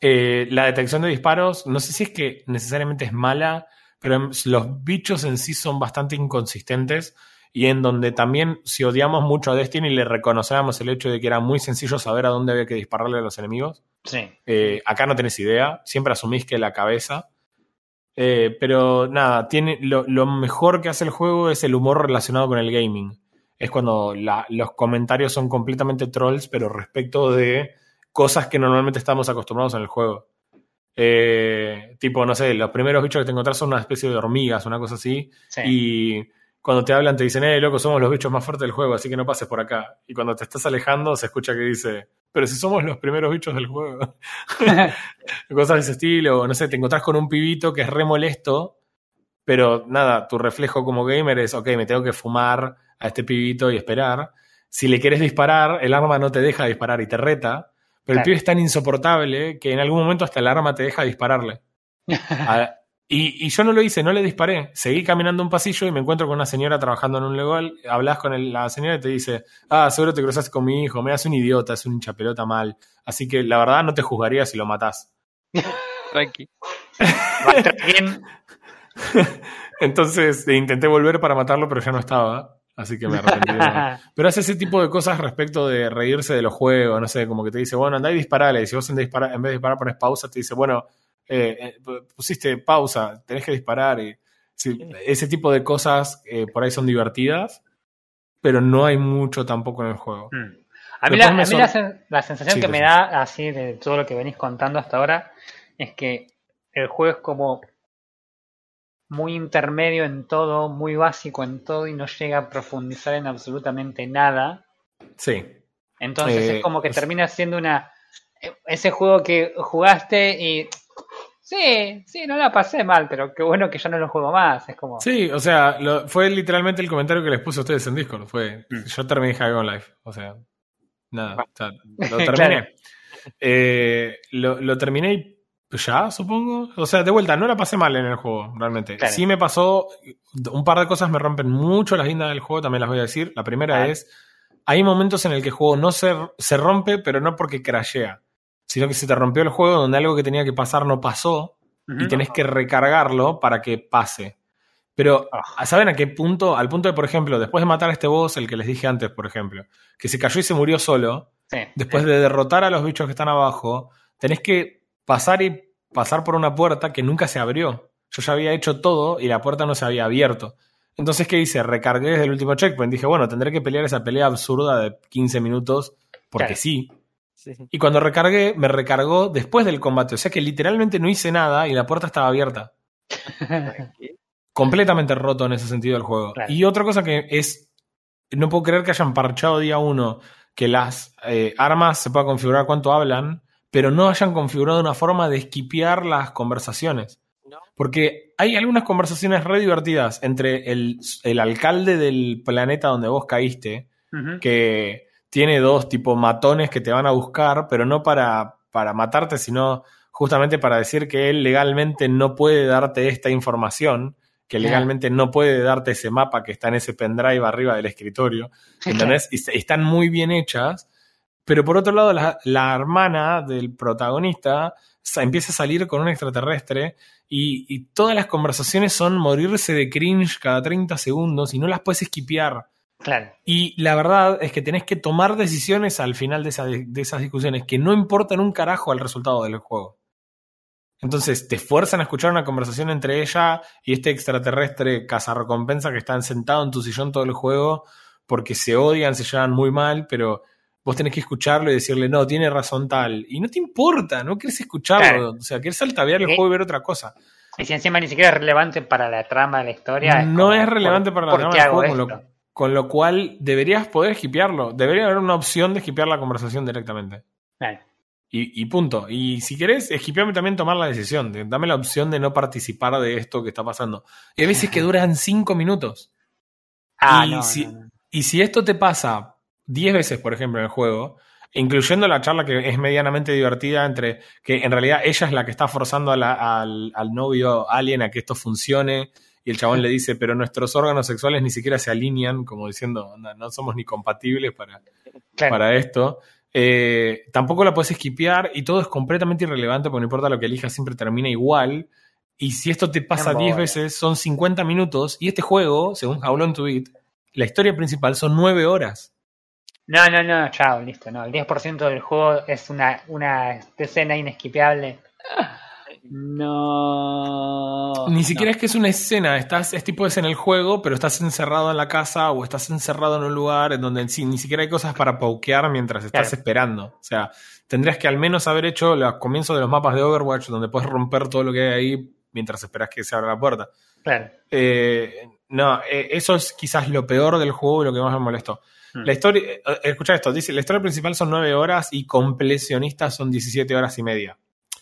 Eh, 0.00 0.48
la 0.50 0.64
detección 0.64 1.02
de 1.02 1.08
disparos, 1.08 1.66
no 1.66 1.80
sé 1.80 1.92
si 1.92 2.04
es 2.04 2.10
que 2.10 2.44
necesariamente 2.46 3.04
es 3.04 3.12
mala, 3.12 3.66
los 4.02 4.84
bichos 4.84 5.24
en 5.24 5.38
sí 5.38 5.54
son 5.54 5.78
bastante 5.78 6.16
inconsistentes 6.16 7.14
y 7.52 7.66
en 7.66 7.82
donde 7.82 8.12
también 8.12 8.60
si 8.64 8.82
odiamos 8.84 9.24
mucho 9.24 9.50
a 9.50 9.54
Destiny 9.54 9.90
le 9.90 10.04
reconocemos 10.04 10.80
el 10.80 10.88
hecho 10.88 11.10
de 11.10 11.20
que 11.20 11.26
era 11.26 11.40
muy 11.40 11.58
sencillo 11.58 11.98
saber 11.98 12.24
a 12.26 12.30
dónde 12.30 12.52
había 12.52 12.66
que 12.66 12.74
dispararle 12.74 13.18
a 13.18 13.22
los 13.22 13.38
enemigos. 13.38 13.82
Sí. 14.04 14.30
Eh, 14.46 14.82
acá 14.86 15.06
no 15.06 15.14
tenés 15.14 15.38
idea, 15.38 15.82
siempre 15.84 16.14
asumís 16.14 16.46
que 16.46 16.58
la 16.58 16.72
cabeza. 16.72 17.28
Eh, 18.16 18.56
pero 18.58 19.06
nada, 19.06 19.48
tiene, 19.48 19.78
lo, 19.80 20.26
mejor 20.26 20.80
que 20.80 20.88
hace 20.88 21.04
el 21.04 21.10
juego 21.10 21.50
es 21.50 21.62
el 21.64 21.74
humor 21.74 22.06
relacionado 22.06 22.48
con 22.48 22.58
el 22.58 22.72
gaming. 22.72 23.18
Es 23.58 23.70
cuando 23.70 24.14
los 24.14 24.72
comentarios 24.72 25.32
son 25.32 25.48
completamente 25.48 26.08
trolls, 26.08 26.48
pero 26.48 26.68
respecto 26.68 27.30
de 27.30 27.74
cosas 28.12 28.48
que 28.48 28.58
normalmente 28.58 28.98
estamos 28.98 29.28
acostumbrados 29.28 29.74
en 29.74 29.82
el 29.82 29.86
juego. 29.86 30.26
Eh, 30.94 31.96
tipo, 31.98 32.26
no 32.26 32.34
sé, 32.34 32.54
los 32.54 32.70
primeros 32.70 33.02
bichos 33.02 33.20
que 33.20 33.26
te 33.26 33.30
encontrás 33.30 33.56
son 33.56 33.68
una 33.68 33.80
especie 33.80 34.10
de 34.10 34.16
hormigas, 34.16 34.66
una 34.66 34.78
cosa 34.78 34.96
así. 34.96 35.30
Y 35.64 36.22
cuando 36.60 36.84
te 36.84 36.92
hablan 36.92 37.16
te 37.16 37.24
dicen, 37.24 37.44
eh, 37.44 37.60
loco, 37.60 37.78
somos 37.78 38.00
los 38.00 38.10
bichos 38.10 38.30
más 38.30 38.44
fuertes 38.44 38.62
del 38.62 38.70
juego, 38.70 38.94
así 38.94 39.08
que 39.08 39.16
no 39.16 39.26
pases 39.26 39.48
por 39.48 39.60
acá. 39.60 39.98
Y 40.06 40.14
cuando 40.14 40.36
te 40.36 40.44
estás 40.44 40.64
alejando 40.66 41.16
se 41.16 41.26
escucha 41.26 41.54
que 41.54 41.60
dice, 41.60 42.08
pero 42.30 42.46
si 42.46 42.54
somos 42.54 42.84
los 42.84 42.98
primeros 42.98 43.32
bichos 43.32 43.54
del 43.54 43.66
juego. 43.66 44.16
Cosas 45.50 45.76
de 45.76 45.80
ese 45.80 45.92
estilo, 45.92 46.46
no 46.46 46.54
sé, 46.54 46.68
te 46.68 46.76
encontrás 46.76 47.02
con 47.02 47.16
un 47.16 47.28
pibito 47.28 47.72
que 47.72 47.82
es 47.82 47.90
re 47.90 48.04
molesto, 48.04 48.78
pero 49.44 49.84
nada, 49.88 50.28
tu 50.28 50.38
reflejo 50.38 50.84
como 50.84 51.04
gamer 51.04 51.40
es, 51.40 51.52
ok, 51.54 51.66
me 51.76 51.86
tengo 51.86 52.02
que 52.02 52.12
fumar 52.12 52.76
a 52.98 53.08
este 53.08 53.24
pibito 53.24 53.70
y 53.70 53.76
esperar. 53.76 54.30
Si 54.68 54.86
le 54.86 55.00
quieres 55.00 55.20
disparar, 55.20 55.80
el 55.82 55.92
arma 55.92 56.18
no 56.18 56.30
te 56.30 56.40
deja 56.40 56.66
disparar 56.66 57.00
y 57.00 57.08
te 57.08 57.16
reta, 57.16 57.71
pero 58.04 58.18
el 58.18 58.24
pibe 58.24 58.36
es 58.36 58.44
tan 58.44 58.58
insoportable 58.58 59.58
que 59.58 59.72
en 59.72 59.78
algún 59.78 60.00
momento 60.00 60.24
hasta 60.24 60.40
el 60.40 60.46
arma 60.46 60.74
te 60.74 60.84
deja 60.84 61.02
dispararle. 61.02 61.60
Y, 63.14 63.50
yo 63.50 63.62
no 63.62 63.74
lo 63.74 63.82
hice, 63.82 64.02
no 64.02 64.10
le 64.10 64.22
disparé. 64.22 64.70
Seguí 64.72 65.04
caminando 65.04 65.42
un 65.42 65.50
pasillo 65.50 65.86
y 65.86 65.92
me 65.92 66.00
encuentro 66.00 66.26
con 66.26 66.36
una 66.36 66.46
señora 66.46 66.78
trabajando 66.78 67.18
en 67.18 67.24
un 67.24 67.36
legal. 67.36 67.74
Hablas 67.86 68.16
con 68.16 68.52
la 68.54 68.70
señora 68.70 68.94
y 68.94 69.00
te 69.00 69.08
dice, 69.08 69.44
ah, 69.68 69.90
seguro 69.90 70.14
te 70.14 70.22
cruzaste 70.22 70.50
con 70.50 70.64
mi 70.64 70.84
hijo, 70.84 71.02
me 71.02 71.10
das 71.10 71.26
un 71.26 71.34
idiota, 71.34 71.74
es 71.74 71.84
un 71.84 72.00
chapelota 72.00 72.46
mal. 72.46 72.78
Así 73.04 73.28
que 73.28 73.42
la 73.42 73.58
verdad 73.58 73.84
no 73.84 73.92
te 73.92 74.00
juzgaría 74.00 74.46
si 74.46 74.56
lo 74.56 74.64
matás. 74.64 75.12
Tranqui. 76.10 76.48
Entonces 79.80 80.48
intenté 80.48 80.86
volver 80.86 81.20
para 81.20 81.34
matarlo, 81.34 81.68
pero 81.68 81.82
ya 81.82 81.92
no 81.92 81.98
estaba. 81.98 82.61
Así 82.74 82.98
que 82.98 83.06
me 83.06 83.18
arrepentí. 83.18 83.52
pero 84.14 84.28
hace 84.28 84.40
ese 84.40 84.56
tipo 84.56 84.80
de 84.80 84.88
cosas 84.88 85.18
respecto 85.18 85.68
de 85.68 85.90
reírse 85.90 86.34
de 86.34 86.42
los 86.42 86.54
juegos, 86.54 87.00
no 87.00 87.08
sé, 87.08 87.26
como 87.26 87.44
que 87.44 87.50
te 87.50 87.58
dice, 87.58 87.76
bueno, 87.76 87.96
andá 87.96 88.10
y 88.10 88.14
disparale. 88.14 88.62
Y 88.62 88.66
si 88.66 88.76
vos 88.76 88.88
en, 88.90 88.96
vez 88.96 89.10
de 89.10 89.50
disparar 89.50 89.78
pones 89.78 89.96
pausa, 89.96 90.30
te 90.30 90.38
dice, 90.38 90.54
bueno, 90.54 90.86
eh, 91.26 91.56
eh, 91.60 91.80
pusiste 92.14 92.56
pausa, 92.58 93.22
tenés 93.26 93.44
que 93.44 93.52
disparar. 93.52 94.00
Y, 94.00 94.16
ese 95.04 95.26
tipo 95.26 95.50
de 95.50 95.64
cosas 95.64 96.22
eh, 96.24 96.46
por 96.46 96.62
ahí 96.62 96.70
son 96.70 96.86
divertidas, 96.86 97.64
pero 98.40 98.60
no 98.60 98.84
hay 98.84 98.96
mucho 98.96 99.44
tampoco 99.44 99.82
en 99.82 99.90
el 99.90 99.96
juego. 99.96 100.28
Hmm. 100.30 100.62
A 101.00 101.10
mí, 101.10 101.16
la, 101.16 101.32
la, 102.08 102.22
sensación 102.22 102.60
que 102.60 102.68
me 102.68 102.80
da 102.80 103.20
así 103.20 103.50
de 103.50 103.74
todo 103.74 103.96
lo 103.96 104.06
que 104.06 104.14
venís 104.14 104.36
contando 104.36 104.78
hasta 104.78 104.98
ahora 104.98 105.32
es 105.76 105.94
que 105.94 106.28
el 106.72 106.86
juego 106.86 107.16
es 107.16 107.22
como 107.22 107.60
muy 109.12 109.34
intermedio 109.34 110.04
en 110.04 110.26
todo, 110.26 110.68
muy 110.68 110.96
básico 110.96 111.44
en 111.44 111.62
todo 111.62 111.86
y 111.86 111.92
no 111.92 112.06
llega 112.06 112.38
a 112.38 112.48
profundizar 112.48 113.14
en 113.14 113.26
absolutamente 113.26 114.06
nada. 114.06 114.66
Sí. 115.16 115.44
Entonces 116.00 116.48
es 116.48 116.62
como 116.62 116.80
que 116.80 116.90
termina 116.90 117.28
siendo 117.28 117.58
una 117.58 117.92
ese 118.66 118.90
juego 118.90 119.22
que 119.22 119.52
jugaste 119.56 120.36
y 120.40 120.68
Sí, 121.44 122.02
sí, 122.06 122.26
no 122.26 122.38
la 122.38 122.50
pasé 122.50 122.82
mal, 122.82 123.08
pero 123.08 123.34
qué 123.34 123.42
bueno 123.42 123.68
que 123.68 123.76
ya 123.76 123.90
no 123.90 123.98
lo 123.98 124.08
juego 124.08 124.32
más. 124.32 124.66
Es 124.70 124.76
como. 124.76 124.98
Sí, 125.00 125.30
o 125.30 125.38
sea, 125.38 125.76
fue 126.06 126.30
literalmente 126.30 126.80
el 126.80 126.88
comentario 126.88 127.22
que 127.22 127.28
les 127.28 127.40
puse 127.40 127.60
a 127.60 127.62
ustedes 127.62 127.86
en 127.88 127.94
Discord. 127.94 128.26
Fue, 128.26 128.64
mm. 128.70 128.84
yo 128.86 129.06
terminé 129.06 129.34
High 129.34 129.62
Life. 129.62 129.92
O 130.04 130.12
sea, 130.12 130.34
nada, 131.10 131.44
lo 132.10 132.16
terminé. 132.16 132.74
Eh, 133.38 134.18
lo, 134.30 134.78
terminé 134.78 135.12
y 135.12 135.41
ya, 135.72 136.10
supongo. 136.10 136.70
O 136.76 136.86
sea, 136.86 137.02
de 137.02 137.10
vuelta, 137.10 137.36
no 137.36 137.46
la 137.46 137.56
pasé 137.56 137.76
mal 137.76 137.94
en 137.96 138.06
el 138.06 138.16
juego, 138.16 138.54
realmente. 138.56 138.98
Sí 139.08 139.26
me 139.26 139.38
pasó, 139.38 139.88
un 140.50 140.64
par 140.64 140.78
de 140.78 140.86
cosas 140.86 141.10
me 141.10 141.18
rompen 141.18 141.48
mucho 141.48 141.96
las 141.96 142.06
guindas 142.06 142.28
del 142.28 142.40
juego, 142.40 142.62
también 142.62 142.80
las 142.80 142.88
voy 142.88 142.98
a 142.98 143.02
decir. 143.02 143.32
La 143.36 143.44
primera 143.44 143.86
es, 143.88 144.06
hay 144.66 144.82
momentos 144.82 145.24
en 145.24 145.32
el 145.32 145.42
que 145.42 145.48
el 145.48 145.54
juego 145.54 145.76
no 145.76 145.92
se, 145.92 146.14
se 146.38 146.56
rompe, 146.56 146.98
pero 146.98 147.20
no 147.20 147.36
porque 147.36 147.62
crashea 147.62 148.22
sino 148.72 148.88
que 148.88 148.94
se 148.94 149.06
te 149.06 149.14
rompió 149.14 149.42
el 149.42 149.50
juego 149.50 149.82
donde 149.82 149.98
algo 149.98 150.16
que 150.16 150.22
tenía 150.22 150.44
que 150.44 150.54
pasar 150.54 150.86
no 150.86 150.98
pasó 150.98 151.58
y 151.86 152.08
tenés 152.08 152.30
que 152.30 152.42
recargarlo 152.42 153.38
para 153.38 153.60
que 153.60 153.76
pase. 153.76 154.38
Pero, 154.94 155.28
ah. 155.30 155.66
¿saben 155.66 155.88
a 155.88 155.92
qué 155.92 156.06
punto? 156.06 156.56
Al 156.56 156.70
punto 156.70 156.88
de, 156.88 156.94
por 156.94 157.04
ejemplo, 157.04 157.38
después 157.38 157.60
de 157.60 157.66
matar 157.66 157.90
a 157.90 157.92
este 157.92 158.06
boss, 158.06 158.38
el 158.38 158.48
que 158.48 158.56
les 158.56 158.66
dije 158.66 158.86
antes, 158.86 159.10
por 159.10 159.26
ejemplo, 159.26 159.66
que 159.98 160.08
se 160.08 160.18
cayó 160.18 160.40
y 160.40 160.42
se 160.42 160.54
murió 160.54 160.78
solo, 160.78 161.32
después 161.74 162.04
de 162.04 162.18
derrotar 162.18 162.64
a 162.64 162.70
los 162.70 162.82
bichos 162.82 163.06
que 163.06 163.10
están 163.10 163.28
abajo, 163.28 163.90
tenés 164.18 164.40
que 164.40 164.81
pasar 165.04 165.42
y 165.42 165.62
pasar 165.92 166.24
por 166.24 166.34
una 166.34 166.54
puerta 166.54 166.92
que 166.92 167.02
nunca 167.02 167.28
se 167.28 167.38
abrió. 167.38 167.90
Yo 168.10 168.22
ya 168.22 168.32
había 168.32 168.52
hecho 168.52 168.80
todo 168.80 169.20
y 169.20 169.26
la 169.26 169.40
puerta 169.40 169.66
no 169.66 169.74
se 169.74 169.84
había 169.84 170.04
abierto. 170.04 170.56
Entonces, 170.96 171.26
¿qué 171.26 171.38
hice? 171.38 171.62
Recargué 171.62 172.10
desde 172.10 172.24
el 172.24 172.30
último 172.30 172.54
checkpoint. 172.54 172.92
Dije, 172.92 173.06
bueno, 173.06 173.28
tendré 173.28 173.50
que 173.50 173.62
pelear 173.62 173.84
esa 173.84 174.04
pelea 174.04 174.26
absurda 174.26 174.78
de 174.80 174.96
15 175.08 175.40
minutos 175.40 175.94
porque 176.30 176.56
sí. 176.56 176.90
Y 177.70 177.78
cuando 177.78 178.00
recargué, 178.00 178.54
me 178.56 178.68
recargó 178.68 179.28
después 179.28 179.66
del 179.66 179.80
combate. 179.80 180.14
O 180.14 180.18
sea 180.18 180.30
que 180.30 180.40
literalmente 180.40 180.98
no 180.98 181.08
hice 181.08 181.32
nada 181.32 181.66
y 181.66 181.72
la 181.72 181.86
puerta 181.86 182.06
estaba 182.06 182.28
abierta. 182.28 182.72
Completamente 184.52 185.14
roto 185.14 185.46
en 185.46 185.54
ese 185.54 185.66
sentido 185.66 185.96
el 185.96 186.02
juego. 186.02 186.34
Y 186.48 186.64
otra 186.64 186.84
cosa 186.84 187.02
que 187.02 187.26
es. 187.30 187.70
No 188.30 188.48
puedo 188.48 188.62
creer 188.62 188.82
que 188.82 188.92
hayan 188.92 189.12
parchado 189.12 189.58
día 189.58 189.78
uno 189.78 190.20
que 190.54 190.68
las 190.68 191.14
eh, 191.24 191.54
armas 191.58 191.98
se 191.98 192.10
pueda 192.10 192.24
configurar 192.24 192.66
cuánto 192.66 192.92
hablan, 192.92 193.42
pero 193.72 193.90
no 193.90 194.10
hayan 194.10 194.34
configurado 194.34 194.80
una 194.80 194.92
forma 194.92 195.30
de 195.30 195.38
esquipear 195.38 196.04
las 196.04 196.30
conversaciones. 196.32 197.20
Porque 197.74 198.34
hay 198.36 198.54
algunas 198.54 198.84
conversaciones 198.84 199.44
re 199.44 199.60
divertidas 199.60 200.22
entre 200.22 200.70
el, 200.70 201.00
alcalde 201.40 201.96
del 201.96 202.42
planeta 202.44 202.88
donde 202.88 203.08
vos 203.08 203.24
caíste, 203.26 203.88
que 204.42 205.08
tiene 205.30 205.58
dos 205.58 205.88
tipo 205.88 206.14
matones 206.16 206.68
que 206.68 206.82
te 206.82 206.92
van 206.92 207.06
a 207.06 207.12
buscar, 207.12 207.66
pero 207.66 207.86
no 207.86 208.02
para, 208.02 208.56
para 208.70 208.92
matarte, 208.92 209.38
sino 209.38 209.84
justamente 210.10 210.58
para 210.58 210.76
decir 210.76 211.08
que 211.08 211.30
él 211.30 211.42
legalmente 211.42 212.10
no 212.10 212.34
puede 212.34 212.66
darte 212.66 213.08
esta 213.08 213.30
información, 213.30 214.16
que 214.48 214.58
legalmente 214.58 215.08
no 215.08 215.30
puede 215.30 215.62
darte 215.62 215.92
ese 215.92 216.10
mapa 216.10 216.42
que 216.42 216.52
está 216.52 216.68
en 216.68 216.74
ese 216.74 216.92
pendrive 216.92 217.46
arriba 217.46 217.74
del 217.74 217.86
escritorio. 217.86 218.50
¿Entendés? 218.84 219.30
Y 219.32 219.36
están 219.56 219.82
muy 219.82 220.10
bien 220.10 220.30
hechas, 220.30 220.90
Pero 221.44 221.64
por 221.64 221.76
otro 221.76 221.92
lado, 221.92 222.12
la, 222.12 222.38
la 222.44 222.74
hermana 222.74 223.42
del 223.42 223.74
protagonista 223.74 224.74
sa- 225.02 225.22
empieza 225.22 225.50
a 225.52 225.54
salir 225.56 225.86
con 225.86 226.00
un 226.00 226.08
extraterrestre 226.08 226.96
y, 227.28 227.66
y 227.74 227.86
todas 227.86 228.14
las 228.14 228.26
conversaciones 228.26 228.92
son 228.92 229.16
morirse 229.16 229.72
de 229.74 229.90
cringe 229.90 230.38
cada 230.38 230.62
30 230.62 230.96
segundos 230.98 231.52
y 231.54 231.58
no 231.58 231.66
las 231.66 231.80
puedes 231.80 232.02
esquipear. 232.02 232.66
Claro. 232.98 233.32
Y 233.44 233.80
la 233.82 233.96
verdad 233.96 234.38
es 234.40 234.52
que 234.52 234.62
tenés 234.62 234.84
que 234.84 234.94
tomar 234.94 235.34
decisiones 235.36 235.98
al 235.98 236.14
final 236.14 236.44
de, 236.44 236.50
esa- 236.50 236.66
de 236.66 237.00
esas 237.00 237.20
discusiones 237.20 237.64
que 237.66 237.78
no 237.78 237.92
importan 237.92 238.38
un 238.38 238.52
carajo 238.52 238.92
al 238.92 239.00
resultado 239.00 239.42
del 239.42 239.58
juego. 239.58 239.98
Entonces 241.00 241.48
te 241.48 241.58
fuerzan 241.58 241.98
a 241.98 242.04
escuchar 242.04 242.30
una 242.30 242.44
conversación 242.44 242.88
entre 242.90 243.20
ella 243.22 243.60
y 243.84 243.92
este 243.92 244.10
extraterrestre 244.10 245.04
cazarrecompensa 245.06 245.90
que 245.90 245.98
están 245.98 246.22
sentado 246.22 246.62
en 246.62 246.70
tu 246.70 246.80
sillón 246.80 247.10
todo 247.10 247.24
el 247.24 247.32
juego 247.32 247.84
porque 248.26 248.54
se 248.54 248.76
odian, 248.76 249.16
se 249.16 249.24
llevan 249.24 249.50
muy 249.50 249.72
mal, 249.72 250.06
pero 250.06 250.42
vos 250.84 250.96
tenés 250.96 251.12
que 251.12 251.20
escucharlo 251.20 251.70
y 251.70 251.74
decirle, 251.74 252.08
no, 252.08 252.26
tiene 252.26 252.48
razón 252.50 252.88
tal. 252.88 253.24
Y 253.28 253.40
no 253.40 253.48
te 253.48 253.58
importa, 253.58 254.22
no 254.24 254.36
querés 254.38 254.60
escucharlo. 254.60 255.06
Claro. 255.06 255.30
O 255.32 255.40
sea, 255.42 255.60
querés 255.60 255.76
saltaviar 255.76 256.20
el 256.22 256.30
Eh, 256.30 256.36
juego 256.36 256.48
y 256.48 256.50
ver 256.50 256.62
otra 256.62 256.82
cosa. 256.82 257.14
Y 257.58 257.64
si 257.64 257.72
encima 257.74 258.00
ni 258.00 258.08
siquiera 258.08 258.30
es 258.30 258.36
relevante 258.38 258.82
para 258.82 259.10
la 259.10 259.28
trama 259.28 259.58
de 259.58 259.64
la 259.64 259.70
historia. 259.72 260.22
No 260.24 260.44
como, 260.44 260.52
es 260.54 260.68
relevante 260.68 261.12
¿por- 261.12 261.24
para 261.26 261.32
la 261.32 261.38
trama 261.50 261.54
del 261.54 261.70
juego, 261.72 261.88
con 261.88 261.98
lo, 261.98 262.04
esto? 262.16 262.28
con 262.52 262.74
lo 262.74 262.88
cual 262.88 263.36
deberías 263.40 263.86
poder 263.88 264.12
esquipearlo. 264.12 264.72
Debería 264.72 265.04
haber 265.04 265.18
una 265.18 265.34
opción 265.34 265.72
de 265.74 265.80
esquipear 265.80 266.08
la 266.08 266.18
conversación 266.18 266.64
directamente. 266.66 267.22
Y, 268.34 268.62
y 268.62 268.64
punto. 268.64 269.06
Y 269.10 269.42
si 269.42 269.58
querés, 269.58 269.90
esquipeame 269.90 270.32
también 270.32 270.56
tomar 270.56 270.76
la 270.76 270.86
decisión. 270.86 271.30
de- 271.32 271.44
dame 271.44 271.66
la 271.66 271.74
opción 271.74 272.10
de 272.10 272.18
no 272.18 272.32
participar 272.32 272.98
de 272.98 273.18
esto 273.18 273.42
que 273.42 273.50
está 273.50 273.62
pasando. 273.62 274.04
Y 274.34 274.40
hay 274.42 274.48
veces 274.48 274.70
que 274.70 274.80
duran 274.80 275.14
cinco 275.16 275.54
minutos. 275.54 276.10
Ah, 276.98 277.26
Y 277.26 277.30
no, 277.32 277.42
si- 277.42 277.66
no, 277.66 277.72
no. 277.72 277.90
Y 278.10 278.22
si 278.22 278.40
esto 278.40 278.64
te 278.64 278.74
pasa 278.74 279.31
10 279.66 279.94
veces, 279.94 280.18
por 280.20 280.34
ejemplo, 280.34 280.58
en 280.60 280.64
el 280.64 280.70
juego, 280.70 281.16
incluyendo 281.52 282.08
la 282.08 282.20
charla 282.20 282.44
que 282.44 282.68
es 282.68 282.78
medianamente 282.78 283.32
divertida 283.32 283.84
entre 283.84 284.20
que 284.42 284.62
en 284.64 284.70
realidad 284.72 285.00
ella 285.04 285.26
es 285.26 285.32
la 285.32 285.44
que 285.44 285.50
está 285.50 285.68
forzando 285.68 286.10
a 286.12 286.16
la- 286.16 286.60
al, 286.62 286.92
al 286.94 287.12
novio 287.12 287.70
alien 287.70 288.02
a 288.02 288.10
que 288.10 288.20
esto 288.20 288.34
funcione 288.34 289.10
y 289.44 289.50
el 289.50 289.56
chabón 289.58 289.82
le 289.82 289.88
dice, 289.88 290.16
pero 290.16 290.34
nuestros 290.34 290.74
órganos 290.76 291.06
sexuales 291.06 291.42
ni 291.42 291.50
siquiera 291.50 291.78
se 291.78 291.90
alinean, 291.90 292.44
como 292.44 292.66
diciendo, 292.68 293.06
"Onda, 293.08 293.34
no 293.34 293.50
somos 293.50 293.74
ni 293.76 293.84
compatibles 293.84 294.52
para, 294.52 294.80
Claro. 295.36 295.50
para 295.50 295.74
esto. 295.76 296.18
Eh, 296.54 297.24
tampoco 297.32 297.64
la 297.64 297.74
puedes 297.74 297.90
esquipear 297.90 298.50
y 298.54 298.62
todo 298.62 298.80
es 298.80 298.86
completamente 298.88 299.44
irrelevante 299.44 299.90
porque 299.90 300.00
no 300.02 300.06
importa 300.06 300.28
lo 300.28 300.38
que 300.38 300.46
elijas, 300.46 300.72
siempre 300.72 300.94
termina 300.94 301.28
igual. 301.28 301.88
Y 302.38 302.52
si 302.52 302.70
esto 302.70 302.90
te 302.90 303.02
pasa 303.02 303.30
Embole. 303.30 303.46
10 303.46 303.56
veces, 303.56 303.96
son 303.96 304.16
50 304.16 304.62
minutos. 304.64 305.16
Y 305.20 305.28
este 305.28 305.42
juego, 305.42 305.94
según 305.94 306.24
How 306.24 306.36
Long 306.36 306.52
to 306.54 306.64
Beat, 306.64 306.84
la 307.34 307.44
historia 307.44 307.74
principal 307.74 308.14
son 308.16 308.36
9 308.36 308.64
horas. 308.66 309.11
No, 309.92 310.08
no, 310.08 310.22
no, 310.22 310.50
chao, 310.50 310.80
listo. 310.80 311.10
No, 311.10 311.22
el 311.22 311.30
10% 311.32 311.76
del 311.86 312.00
juego 312.00 312.46
es 312.46 312.70
una, 312.70 313.02
una 313.08 313.60
escena 313.76 314.16
inesquipeable. 314.16 315.00
No. 316.10 318.06
Ni 318.08 318.24
siquiera 318.24 318.50
no. 318.50 318.52
es 318.52 318.56
que 318.56 318.66
es 318.66 318.74
una 318.74 318.88
escena, 318.88 319.36
estás, 319.36 319.74
es 319.74 319.84
tipo 319.84 320.06
es 320.06 320.16
en 320.16 320.24
el 320.24 320.34
juego, 320.34 320.80
pero 320.80 320.94
estás 320.94 321.20
encerrado 321.20 321.70
en 321.70 321.76
la 321.76 321.88
casa 321.88 322.30
o 322.30 322.42
estás 322.42 322.70
encerrado 322.70 323.16
en 323.16 323.24
un 323.24 323.34
lugar 323.34 323.74
en 323.74 323.82
donde 323.82 324.08
sí, 324.08 324.24
ni 324.24 324.38
siquiera 324.38 324.62
hay 324.62 324.70
cosas 324.70 324.94
para 324.94 325.18
paukear 325.18 325.68
mientras 325.70 326.04
estás 326.04 326.28
Claro. 326.28 326.36
esperando. 326.38 326.84
O 326.86 326.98
sea, 327.02 327.30
tendrías 327.66 327.98
que 327.98 328.08
al 328.08 328.16
menos 328.16 328.48
haber 328.48 328.64
hecho 328.64 328.96
los 328.96 329.14
comienzos 329.16 329.56
de 329.56 329.60
los 329.60 329.68
mapas 329.70 329.94
de 329.94 330.02
Overwatch 330.02 330.48
donde 330.48 330.68
puedes 330.68 330.88
romper 330.88 331.28
todo 331.28 331.44
lo 331.44 331.52
que 331.52 331.68
hay 331.68 331.92
ahí 331.92 332.10
mientras 332.32 332.62
esperas 332.62 332.88
que 332.88 333.04
se 333.04 333.14
abra 333.14 333.28
la 333.28 333.38
puerta. 333.38 333.68
Claro. 334.02 334.30
Eh, 334.50 335.28
no, 335.50 335.80
eh, 335.82 336.08
eso 336.12 336.34
es 336.34 336.54
quizás 336.54 336.88
lo 336.88 337.06
peor 337.06 337.38
del 337.38 337.52
juego 337.52 337.82
y 337.82 337.86
lo 337.86 337.92
que 337.92 338.00
más 338.00 338.12
me 338.14 338.20
molestó. 338.20 338.60
Hmm. 338.94 339.04
La 339.04 339.12
historia, 339.12 339.42
eh, 339.42 339.62
escucha 339.84 340.14
esto, 340.14 340.32
dice, 340.32 340.52
la 340.52 340.60
historia 340.60 340.82
principal 340.82 341.14
son 341.14 341.30
9 341.30 341.54
horas 341.54 341.88
y 341.92 342.06
completionistas 342.06 343.16
son 343.16 343.30
17 343.30 343.74
horas 343.74 343.98
y 343.98 344.02
media. 344.02 344.38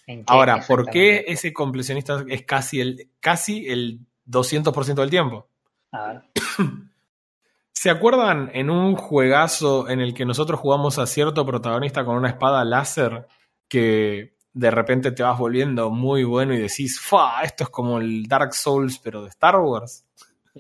¿En 0.07 0.25
qué 0.25 0.33
Ahora, 0.33 0.65
¿por 0.67 0.91
qué 0.91 1.25
ese 1.29 1.53
completionista 1.53 2.25
es 2.29 2.43
casi 2.45 2.81
el, 2.81 3.09
casi 3.21 3.67
el 3.69 4.01
200% 4.27 4.95
del 4.95 5.11
tiempo? 5.11 5.49
A 5.93 6.07
ver. 6.07 6.23
¿Se 7.73 7.89
acuerdan 7.89 8.51
en 8.53 8.69
un 8.69 8.95
juegazo 8.95 9.89
en 9.89 10.01
el 10.01 10.13
que 10.13 10.27
nosotros 10.27 10.61
jugamos 10.61 10.99
a 10.99 11.07
cierto 11.07 11.47
protagonista 11.47 12.05
con 12.05 12.17
una 12.17 12.29
espada 12.29 12.65
láser 12.65 13.27
que 13.69 14.35
de 14.53 14.71
repente 14.71 15.13
te 15.13 15.23
vas 15.23 15.39
volviendo 15.39 15.91
muy 15.91 16.25
bueno 16.25 16.53
y 16.53 16.59
decís, 16.59 17.01
¡fa! 17.01 17.43
Esto 17.43 17.65
es 17.65 17.71
como 17.71 17.99
el 17.99 18.27
Dark 18.27 18.53
Souls, 18.53 18.99
pero 18.99 19.23
de 19.23 19.29
Star 19.29 19.57
Wars. 19.57 20.05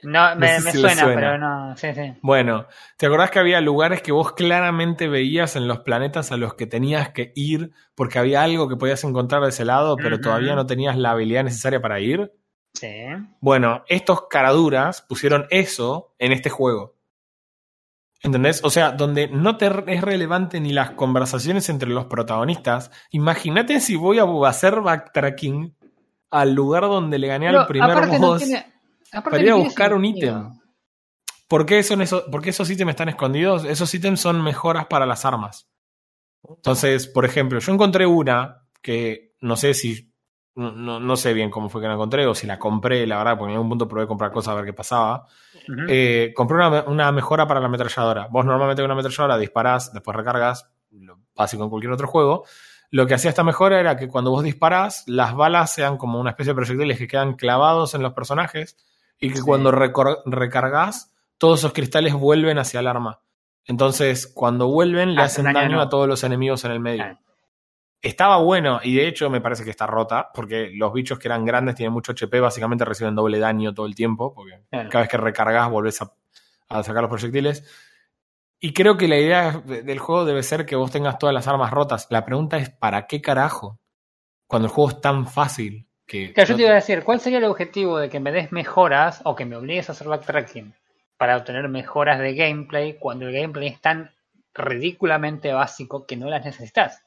No, 0.04 0.36
me, 0.36 0.48
sé 0.48 0.60
me 0.62 0.70
si 0.72 0.76
le 0.78 0.88
suena, 0.88 1.02
suena. 1.02 1.20
pero 1.20 1.38
no. 1.38 1.76
Sí, 1.76 1.88
sí. 1.94 2.14
Bueno, 2.22 2.66
¿te 2.96 3.06
acordás 3.06 3.30
que 3.30 3.40
había 3.40 3.60
lugares 3.60 4.02
que 4.02 4.12
vos 4.12 4.32
claramente 4.32 5.08
veías 5.08 5.56
en 5.56 5.66
los 5.66 5.80
planetas 5.80 6.30
a 6.30 6.36
los 6.36 6.54
que 6.54 6.66
tenías 6.66 7.08
que 7.10 7.32
ir 7.34 7.72
porque 7.96 8.18
había 8.18 8.42
algo 8.42 8.68
que 8.68 8.76
podías 8.76 9.02
encontrar 9.04 9.42
de 9.42 9.48
ese 9.48 9.64
lado, 9.64 9.96
pero 9.96 10.20
todavía 10.20 10.54
no 10.54 10.64
tenías 10.66 10.96
la 10.96 11.10
habilidad 11.10 11.42
necesaria 11.44 11.80
para 11.82 11.98
ir? 12.00 12.32
Sí. 12.74 12.88
Bueno, 13.40 13.82
estos 13.88 14.28
caraduras 14.28 15.02
pusieron 15.02 15.46
eso 15.50 16.14
en 16.18 16.32
este 16.32 16.50
juego. 16.50 16.94
¿Entendés? 18.22 18.62
O 18.64 18.70
sea, 18.70 18.92
donde 18.92 19.28
no 19.28 19.56
te 19.56 19.66
es 19.86 20.02
relevante 20.02 20.60
ni 20.60 20.72
las 20.72 20.90
conversaciones 20.90 21.68
entre 21.70 21.88
los 21.88 22.04
protagonistas. 22.04 22.90
Imagínate 23.10 23.80
si 23.80 23.96
voy 23.96 24.18
a 24.18 24.24
hacer 24.48 24.80
backtracking 24.82 25.74
al 26.30 26.52
lugar 26.52 26.82
donde 26.82 27.18
le 27.18 27.26
gané 27.26 27.46
Pero 27.46 27.60
al 27.60 27.66
primer 27.66 28.06
no 28.08 28.18
boss 28.18 28.44
tiene- 28.44 28.66
aparte 29.12 29.30
para 29.30 29.42
ir 29.42 29.48
a 29.48 29.50
no 29.52 29.56
tiene 29.56 29.68
buscar 29.68 29.94
un 29.94 30.04
ítem. 30.04 30.50
¿Por 31.48 31.66
qué, 31.66 31.82
son 31.82 32.00
esos, 32.00 32.22
¿Por 32.24 32.42
qué 32.42 32.50
esos 32.50 32.70
ítems 32.70 32.90
están 32.90 33.08
escondidos? 33.08 33.64
Esos 33.64 33.92
ítems 33.92 34.20
son 34.20 34.40
mejoras 34.42 34.86
para 34.86 35.04
las 35.06 35.24
armas. 35.24 35.68
Entonces, 36.48 37.06
por 37.08 37.24
ejemplo, 37.24 37.58
yo 37.58 37.72
encontré 37.72 38.06
una 38.06 38.62
que 38.82 39.34
no 39.40 39.56
sé 39.56 39.74
si. 39.74 40.08
No, 40.54 41.00
no- 41.00 41.16
sé 41.16 41.32
bien 41.32 41.50
cómo 41.50 41.68
fue 41.68 41.80
que 41.80 41.86
la 41.86 41.94
encontré 41.94 42.26
o 42.26 42.34
si 42.34 42.46
la 42.46 42.58
compré, 42.58 43.06
la 43.06 43.18
verdad, 43.18 43.38
porque 43.38 43.52
en 43.52 43.56
algún 43.56 43.70
punto 43.70 43.88
probé 43.88 44.06
comprar 44.06 44.30
cosas 44.32 44.52
a 44.52 44.56
ver 44.56 44.64
qué 44.64 44.72
pasaba. 44.72 45.26
Eh, 45.88 46.32
compré 46.34 46.56
una, 46.56 46.82
una 46.84 47.12
mejora 47.12 47.46
para 47.46 47.60
la 47.60 47.66
ametralladora. 47.66 48.26
Vos 48.30 48.44
normalmente 48.44 48.82
con 48.82 48.86
una 48.90 48.94
ametralladora 48.94 49.38
disparás, 49.38 49.92
después 49.92 50.16
recargas, 50.16 50.68
lo 50.90 51.18
básico 51.34 51.62
en 51.64 51.70
cualquier 51.70 51.92
otro 51.92 52.08
juego. 52.08 52.44
Lo 52.90 53.06
que 53.06 53.14
hacía 53.14 53.30
esta 53.30 53.44
mejora 53.44 53.78
era 53.80 53.96
que 53.96 54.08
cuando 54.08 54.32
vos 54.32 54.42
disparás, 54.42 55.04
las 55.06 55.34
balas 55.34 55.72
sean 55.72 55.96
como 55.96 56.20
una 56.20 56.30
especie 56.30 56.50
de 56.52 56.56
proyectiles 56.56 56.98
que 56.98 57.06
quedan 57.08 57.34
clavados 57.34 57.94
en 57.94 58.02
los 58.02 58.12
personajes 58.12 58.76
y 59.20 59.28
que 59.30 59.36
Sí. 59.36 59.42
cuando 59.42 59.70
recargas, 59.70 61.14
todos 61.38 61.60
esos 61.60 61.72
cristales 61.72 62.14
vuelven 62.14 62.58
hacia 62.58 62.80
el 62.80 62.86
arma. 62.86 63.20
Entonces, 63.64 64.26
cuando 64.26 64.68
vuelven, 64.68 65.14
le 65.14 65.22
Hacen 65.22 65.46
hacen 65.46 65.54
daño, 65.54 65.76
no. 65.76 65.82
a 65.82 65.88
todos 65.88 66.08
los 66.08 66.24
enemigos 66.24 66.64
en 66.64 66.72
el 66.72 66.80
medio. 66.80 67.18
Estaba 68.02 68.38
bueno 68.38 68.80
y 68.82 68.94
de 68.94 69.06
hecho 69.06 69.28
me 69.28 69.42
parece 69.42 69.62
que 69.62 69.68
está 69.70 69.86
rota 69.86 70.30
porque 70.34 70.70
los 70.74 70.90
bichos 70.94 71.18
que 71.18 71.28
eran 71.28 71.44
grandes 71.44 71.74
tienen 71.74 71.92
mucho 71.92 72.12
HP, 72.12 72.40
básicamente 72.40 72.86
reciben 72.86 73.14
doble 73.14 73.38
daño 73.38 73.74
todo 73.74 73.84
el 73.84 73.94
tiempo 73.94 74.32
porque 74.34 74.62
Claro. 74.70 74.88
cada 74.88 75.02
vez 75.02 75.10
que 75.10 75.16
recargas 75.18 75.70
volvés 75.70 76.00
a, 76.00 76.10
a 76.70 76.82
sacar 76.82 77.02
los 77.02 77.10
proyectiles. 77.10 77.62
Y 78.58 78.72
creo 78.72 78.96
que 78.96 79.06
la 79.06 79.18
idea 79.18 79.62
de- 79.64 79.82
del 79.82 79.98
juego 79.98 80.24
debe 80.24 80.42
ser 80.42 80.64
que 80.64 80.76
vos 80.76 80.90
tengas 80.90 81.18
todas 81.18 81.34
las 81.34 81.46
armas 81.46 81.70
rotas. 81.70 82.06
La 82.10 82.24
pregunta 82.24 82.56
es, 82.56 82.70
¿para 82.70 83.06
qué 83.06 83.20
carajo? 83.20 83.78
Cuando 84.46 84.68
el 84.68 84.72
juego 84.72 84.90
es 84.90 85.00
tan 85.02 85.26
fácil 85.26 85.86
que... 86.10 86.32
Claro, 86.32 86.50
yo 86.50 86.56
te 86.56 86.62
iba 86.62 86.72
a 86.72 86.74
decir, 86.74 87.04
¿cuál 87.04 87.20
sería 87.20 87.38
el 87.38 87.44
objetivo 87.44 87.98
de 87.98 88.10
que 88.10 88.18
me 88.20 88.32
des 88.32 88.50
mejoras 88.52 89.20
o 89.24 89.36
que 89.36 89.44
me 89.44 89.56
obligues 89.56 89.88
a 89.88 89.92
hacer 89.92 90.08
backtracking 90.08 90.74
para 91.16 91.36
obtener 91.36 91.68
mejoras 91.68 92.18
de 92.18 92.34
gameplay 92.34 92.94
cuando 92.98 93.28
el 93.28 93.32
gameplay 93.32 93.68
es 93.68 93.80
tan 93.80 94.10
ridículamente 94.52 95.52
básico 95.52 96.04
que 96.06 96.16
no 96.16 96.28
las 96.28 96.44
necesitas? 96.44 97.02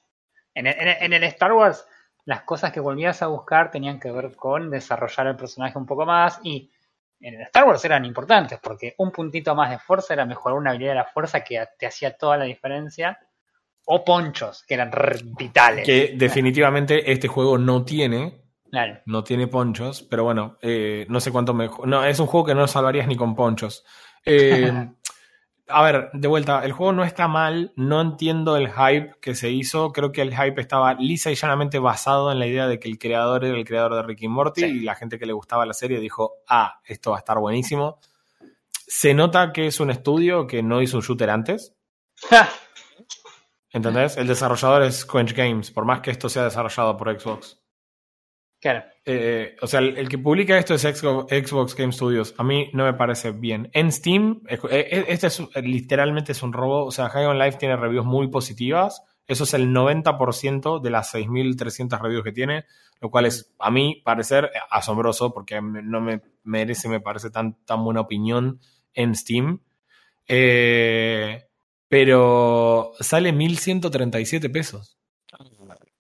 En 0.55 0.67
el, 0.67 0.75
en 0.77 1.13
el- 1.13 1.23
Star 1.25 1.51
Wars, 1.51 1.85
las 2.25 2.43
cosas 2.43 2.71
que 2.71 2.79
volvías 2.79 3.21
a 3.21 3.27
buscar 3.27 3.69
tenían 3.71 3.99
que 3.99 4.11
ver 4.11 4.35
con 4.35 4.69
desarrollar 4.69 5.27
el 5.27 5.35
personaje 5.35 5.77
un 5.77 5.85
poco 5.85 6.05
más 6.05 6.39
y 6.43 6.71
en 7.19 7.35
el 7.35 7.41
Star 7.41 7.65
Wars 7.65 7.83
eran 7.83 8.05
importantes 8.05 8.59
porque 8.61 8.95
un 8.97 9.11
puntito 9.11 9.53
más 9.55 9.69
de 9.69 9.79
fuerza 9.79 10.13
era 10.13 10.25
mejorar 10.25 10.57
una 10.57 10.69
habilidad 10.69 10.91
de 10.91 10.95
la 10.99 11.05
fuerza 11.05 11.43
que 11.43 11.61
te 11.77 11.85
hacía 11.87 12.15
toda 12.15 12.37
la 12.37 12.45
diferencia 12.45 13.19
o 13.85 14.05
ponchos 14.05 14.63
que 14.63 14.75
eran 14.75 14.91
vitales. 15.37 15.85
que 15.85 16.13
definitivamente 16.15 17.11
este 17.11 17.27
juego 17.27 17.57
no 17.57 17.83
tiene, 17.83 18.42
Claro. 18.73 19.01
no 19.05 19.23
tiene 19.23 19.45
ponchos, 19.45 20.01
pero 20.01 20.23
bueno, 20.23 20.57
eh, 20.59 21.05
no 21.07 21.19
sé 21.19 21.31
cuánto 21.31 21.53
mejor. 21.53 21.87
No, 21.87 22.03
es 22.03 22.19
un 22.19 22.25
juego 22.25 22.47
que 22.47 22.55
no 22.55 22.67
salvarías 22.67 23.07
ni 23.07 23.15
con 23.15 23.35
ponchos. 23.35 23.85
Eh, 24.25 24.71
a 25.67 25.83
ver, 25.83 26.09
de 26.13 26.27
vuelta, 26.27 26.65
el 26.65 26.71
juego 26.71 26.91
no 26.91 27.03
está 27.03 27.27
mal, 27.27 27.71
no 27.75 28.01
entiendo 28.01 28.57
el 28.57 28.71
hype 28.71 29.13
que 29.21 29.35
se 29.35 29.51
hizo, 29.51 29.91
creo 29.91 30.11
que 30.11 30.23
el 30.23 30.35
hype 30.35 30.59
estaba 30.59 30.95
lisa 30.95 31.29
y 31.29 31.35
llanamente 31.35 31.77
basado 31.77 32.31
en 32.31 32.39
la 32.39 32.47
idea 32.47 32.65
de 32.65 32.79
que 32.79 32.89
el 32.89 32.97
creador 32.97 33.45
era 33.45 33.55
el 33.55 33.63
creador 33.63 33.93
de 33.93 34.01
Ricky 34.01 34.27
Morty 34.27 34.61
Sí. 34.61 34.67
y 34.67 34.79
la 34.79 34.95
gente 34.95 35.19
que 35.19 35.27
le 35.27 35.33
gustaba 35.33 35.67
la 35.67 35.73
serie 35.73 35.99
dijo, 35.99 36.37
ah, 36.47 36.79
esto 36.83 37.11
va 37.11 37.17
a 37.17 37.19
estar 37.19 37.37
buenísimo. 37.37 37.99
Se 38.87 39.13
nota 39.13 39.53
que 39.53 39.67
es 39.67 39.79
un 39.79 39.91
estudio 39.91 40.47
que 40.47 40.63
no 40.63 40.81
hizo 40.81 40.97
un 40.97 41.03
shooter 41.03 41.29
antes, 41.29 41.75
¿entendés? 43.71 44.17
El 44.17 44.25
desarrollador 44.25 44.81
es 44.81 45.05
Quench 45.05 45.35
Games, 45.35 45.69
por 45.69 45.85
más 45.85 46.01
que 46.01 46.09
esto 46.09 46.27
sea 46.27 46.45
desarrollado 46.45 46.97
por 46.97 47.19
Xbox. 47.19 47.62
Claro. 48.63 48.85
Eh, 49.03 49.57
o 49.61 49.67
sea, 49.67 49.81
el, 49.81 50.07
que 50.07 50.17
publica 50.17 50.57
esto 50.57 50.73
es 50.73 50.83
Xbox, 50.83 51.75
Game 51.75 51.91
Studios. 51.91 52.33
A 52.37 52.45
mí 52.45 52.69
no 52.71 52.85
me 52.85 52.93
parece 52.93 53.31
bien. 53.31 53.69
En 53.73 53.91
Steam, 53.91 54.41
eh, 54.47 54.57
eh, 54.71 55.03
este 55.09 55.27
es, 55.27 55.41
literalmente 55.61 56.31
es 56.31 56.41
un 56.43 56.53
robo. 56.53 56.85
O 56.85 56.91
sea, 56.91 57.09
High 57.09 57.25
on 57.25 57.37
Life 57.37 57.57
tiene 57.57 57.75
reviews 57.75 58.05
muy 58.05 58.29
positivas. 58.29 59.03
Eso 59.27 59.43
es 59.43 59.53
el 59.53 59.73
90% 59.73 60.79
de 60.79 60.89
las 60.89 61.13
6.300 61.13 61.99
reviews 62.01 62.23
que 62.23 62.31
tiene, 62.31 62.63
lo 63.01 63.11
cual 63.11 63.25
es, 63.25 63.53
a 63.59 63.69
mí, 63.69 64.01
parecer 64.05 64.49
asombroso 64.71 65.33
porque 65.33 65.61
no 65.61 65.99
me 65.99 66.21
merece, 66.43 66.87
me 66.87 67.01
parece 67.01 67.31
tan, 67.31 67.57
tan 67.65 67.83
buena 67.83 67.99
opinión 67.99 68.61
en 68.93 69.13
Steam. 69.13 69.59
Pero 71.89 72.93
sale 73.01 73.33
1.137 73.33 74.49
pesos. 74.53 75.02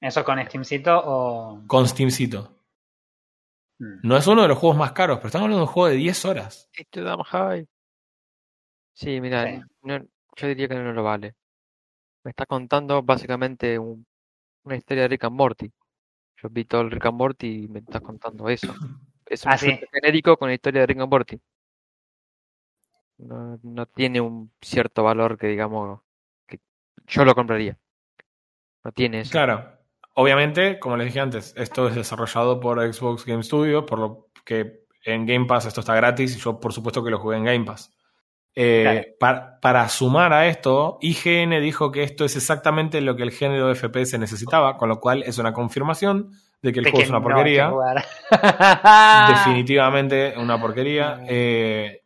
¿Eso 0.03 0.25
con 0.25 0.37
Steamcito 0.45 1.01
o...? 1.01 1.63
Con 1.65 1.87
Steamcito. 1.87 2.59
Hmm. 3.79 3.99
No 4.03 4.17
es 4.17 4.27
uno 4.27 4.41
de 4.41 4.49
los 4.49 4.57
juegos 4.57 4.77
más 4.77 4.91
caros, 4.91 5.19
pero 5.19 5.27
estamos 5.27 5.45
hablando 5.45 5.63
de 5.63 5.69
un 5.69 5.73
juego 5.73 5.87
de 5.87 5.95
10 5.95 6.25
horas. 6.25 6.69
Esto 6.73 7.03
da 7.03 7.23
high. 7.23 7.65
Sí, 8.91 9.21
mira, 9.21 9.65
yo 9.81 10.47
diría 10.47 10.67
que 10.67 10.75
no 10.75 10.91
lo 10.91 11.03
vale. 11.03 11.35
Me 12.25 12.31
está 12.31 12.45
contando 12.45 13.01
básicamente 13.01 13.79
una 13.79 14.75
historia 14.75 15.03
de 15.03 15.07
Rick 15.07 15.23
and 15.23 15.37
Morty. 15.37 15.71
Yo 16.35 16.49
vi 16.49 16.65
todo 16.65 16.81
el 16.81 16.91
Rick 16.91 17.05
and 17.05 17.17
Morty 17.17 17.63
y 17.63 17.67
me 17.69 17.79
estás 17.79 18.01
contando 18.01 18.49
eso. 18.49 18.73
Es 19.25 19.45
un 19.45 19.53
ah, 19.53 19.57
genérico 19.57 20.35
con 20.35 20.49
la 20.49 20.53
historia 20.53 20.81
de 20.81 20.87
Rick 20.87 20.99
and 20.99 21.09
Morty. 21.09 21.41
No, 23.19 23.57
no 23.63 23.85
tiene 23.85 24.19
un 24.19 24.51
cierto 24.61 25.01
valor 25.01 25.37
que 25.37 25.47
digamos 25.47 26.01
que 26.45 26.59
yo 27.07 27.23
lo 27.23 27.33
compraría. 27.33 27.79
No 28.83 28.91
tiene 28.91 29.21
eso. 29.21 29.31
Claro. 29.31 29.72
Obviamente, 30.13 30.79
como 30.79 30.97
les 30.97 31.07
dije 31.07 31.19
antes, 31.19 31.53
esto 31.57 31.87
es 31.87 31.95
desarrollado 31.95 32.59
por 32.59 32.79
Xbox 32.93 33.25
Game 33.25 33.43
Studios, 33.43 33.83
por 33.85 33.99
lo 33.99 34.27
que 34.45 34.83
en 35.05 35.25
Game 35.25 35.45
Pass 35.45 35.65
esto 35.65 35.81
está 35.81 35.95
gratis 35.95 36.35
y 36.35 36.39
yo 36.39 36.59
por 36.59 36.73
supuesto 36.73 37.03
que 37.03 37.09
lo 37.09 37.19
jugué 37.19 37.37
en 37.37 37.45
Game 37.45 37.65
Pass. 37.65 37.91
Eh, 38.55 39.15
para, 39.19 39.89
sumar 39.89 40.31
a 40.31 40.47
esto, 40.47 40.99
IGN 41.01 41.59
dijo 41.59 41.91
que 41.91 42.03
esto 42.03 42.23
es 42.23 42.35
exactamente 42.35 43.01
lo 43.01 43.15
que 43.15 43.23
el 43.23 43.31
género 43.31 43.67
de 43.67 43.75
FPS 43.75 44.19
necesitaba, 44.19 44.77
con 44.77 44.89
lo 44.89 44.99
cual 44.99 45.23
es 45.23 45.39
una 45.39 45.53
confirmación 45.53 46.31
de 46.61 46.71
que 46.71 46.79
el 46.79 46.85
juego 46.85 47.01
es 47.01 47.09
una 47.09 47.21
porquería. 47.21 47.71
Definitivamente 49.29 50.35
una 50.37 50.61
porquería. 50.61 51.21
Eh, 51.27 52.03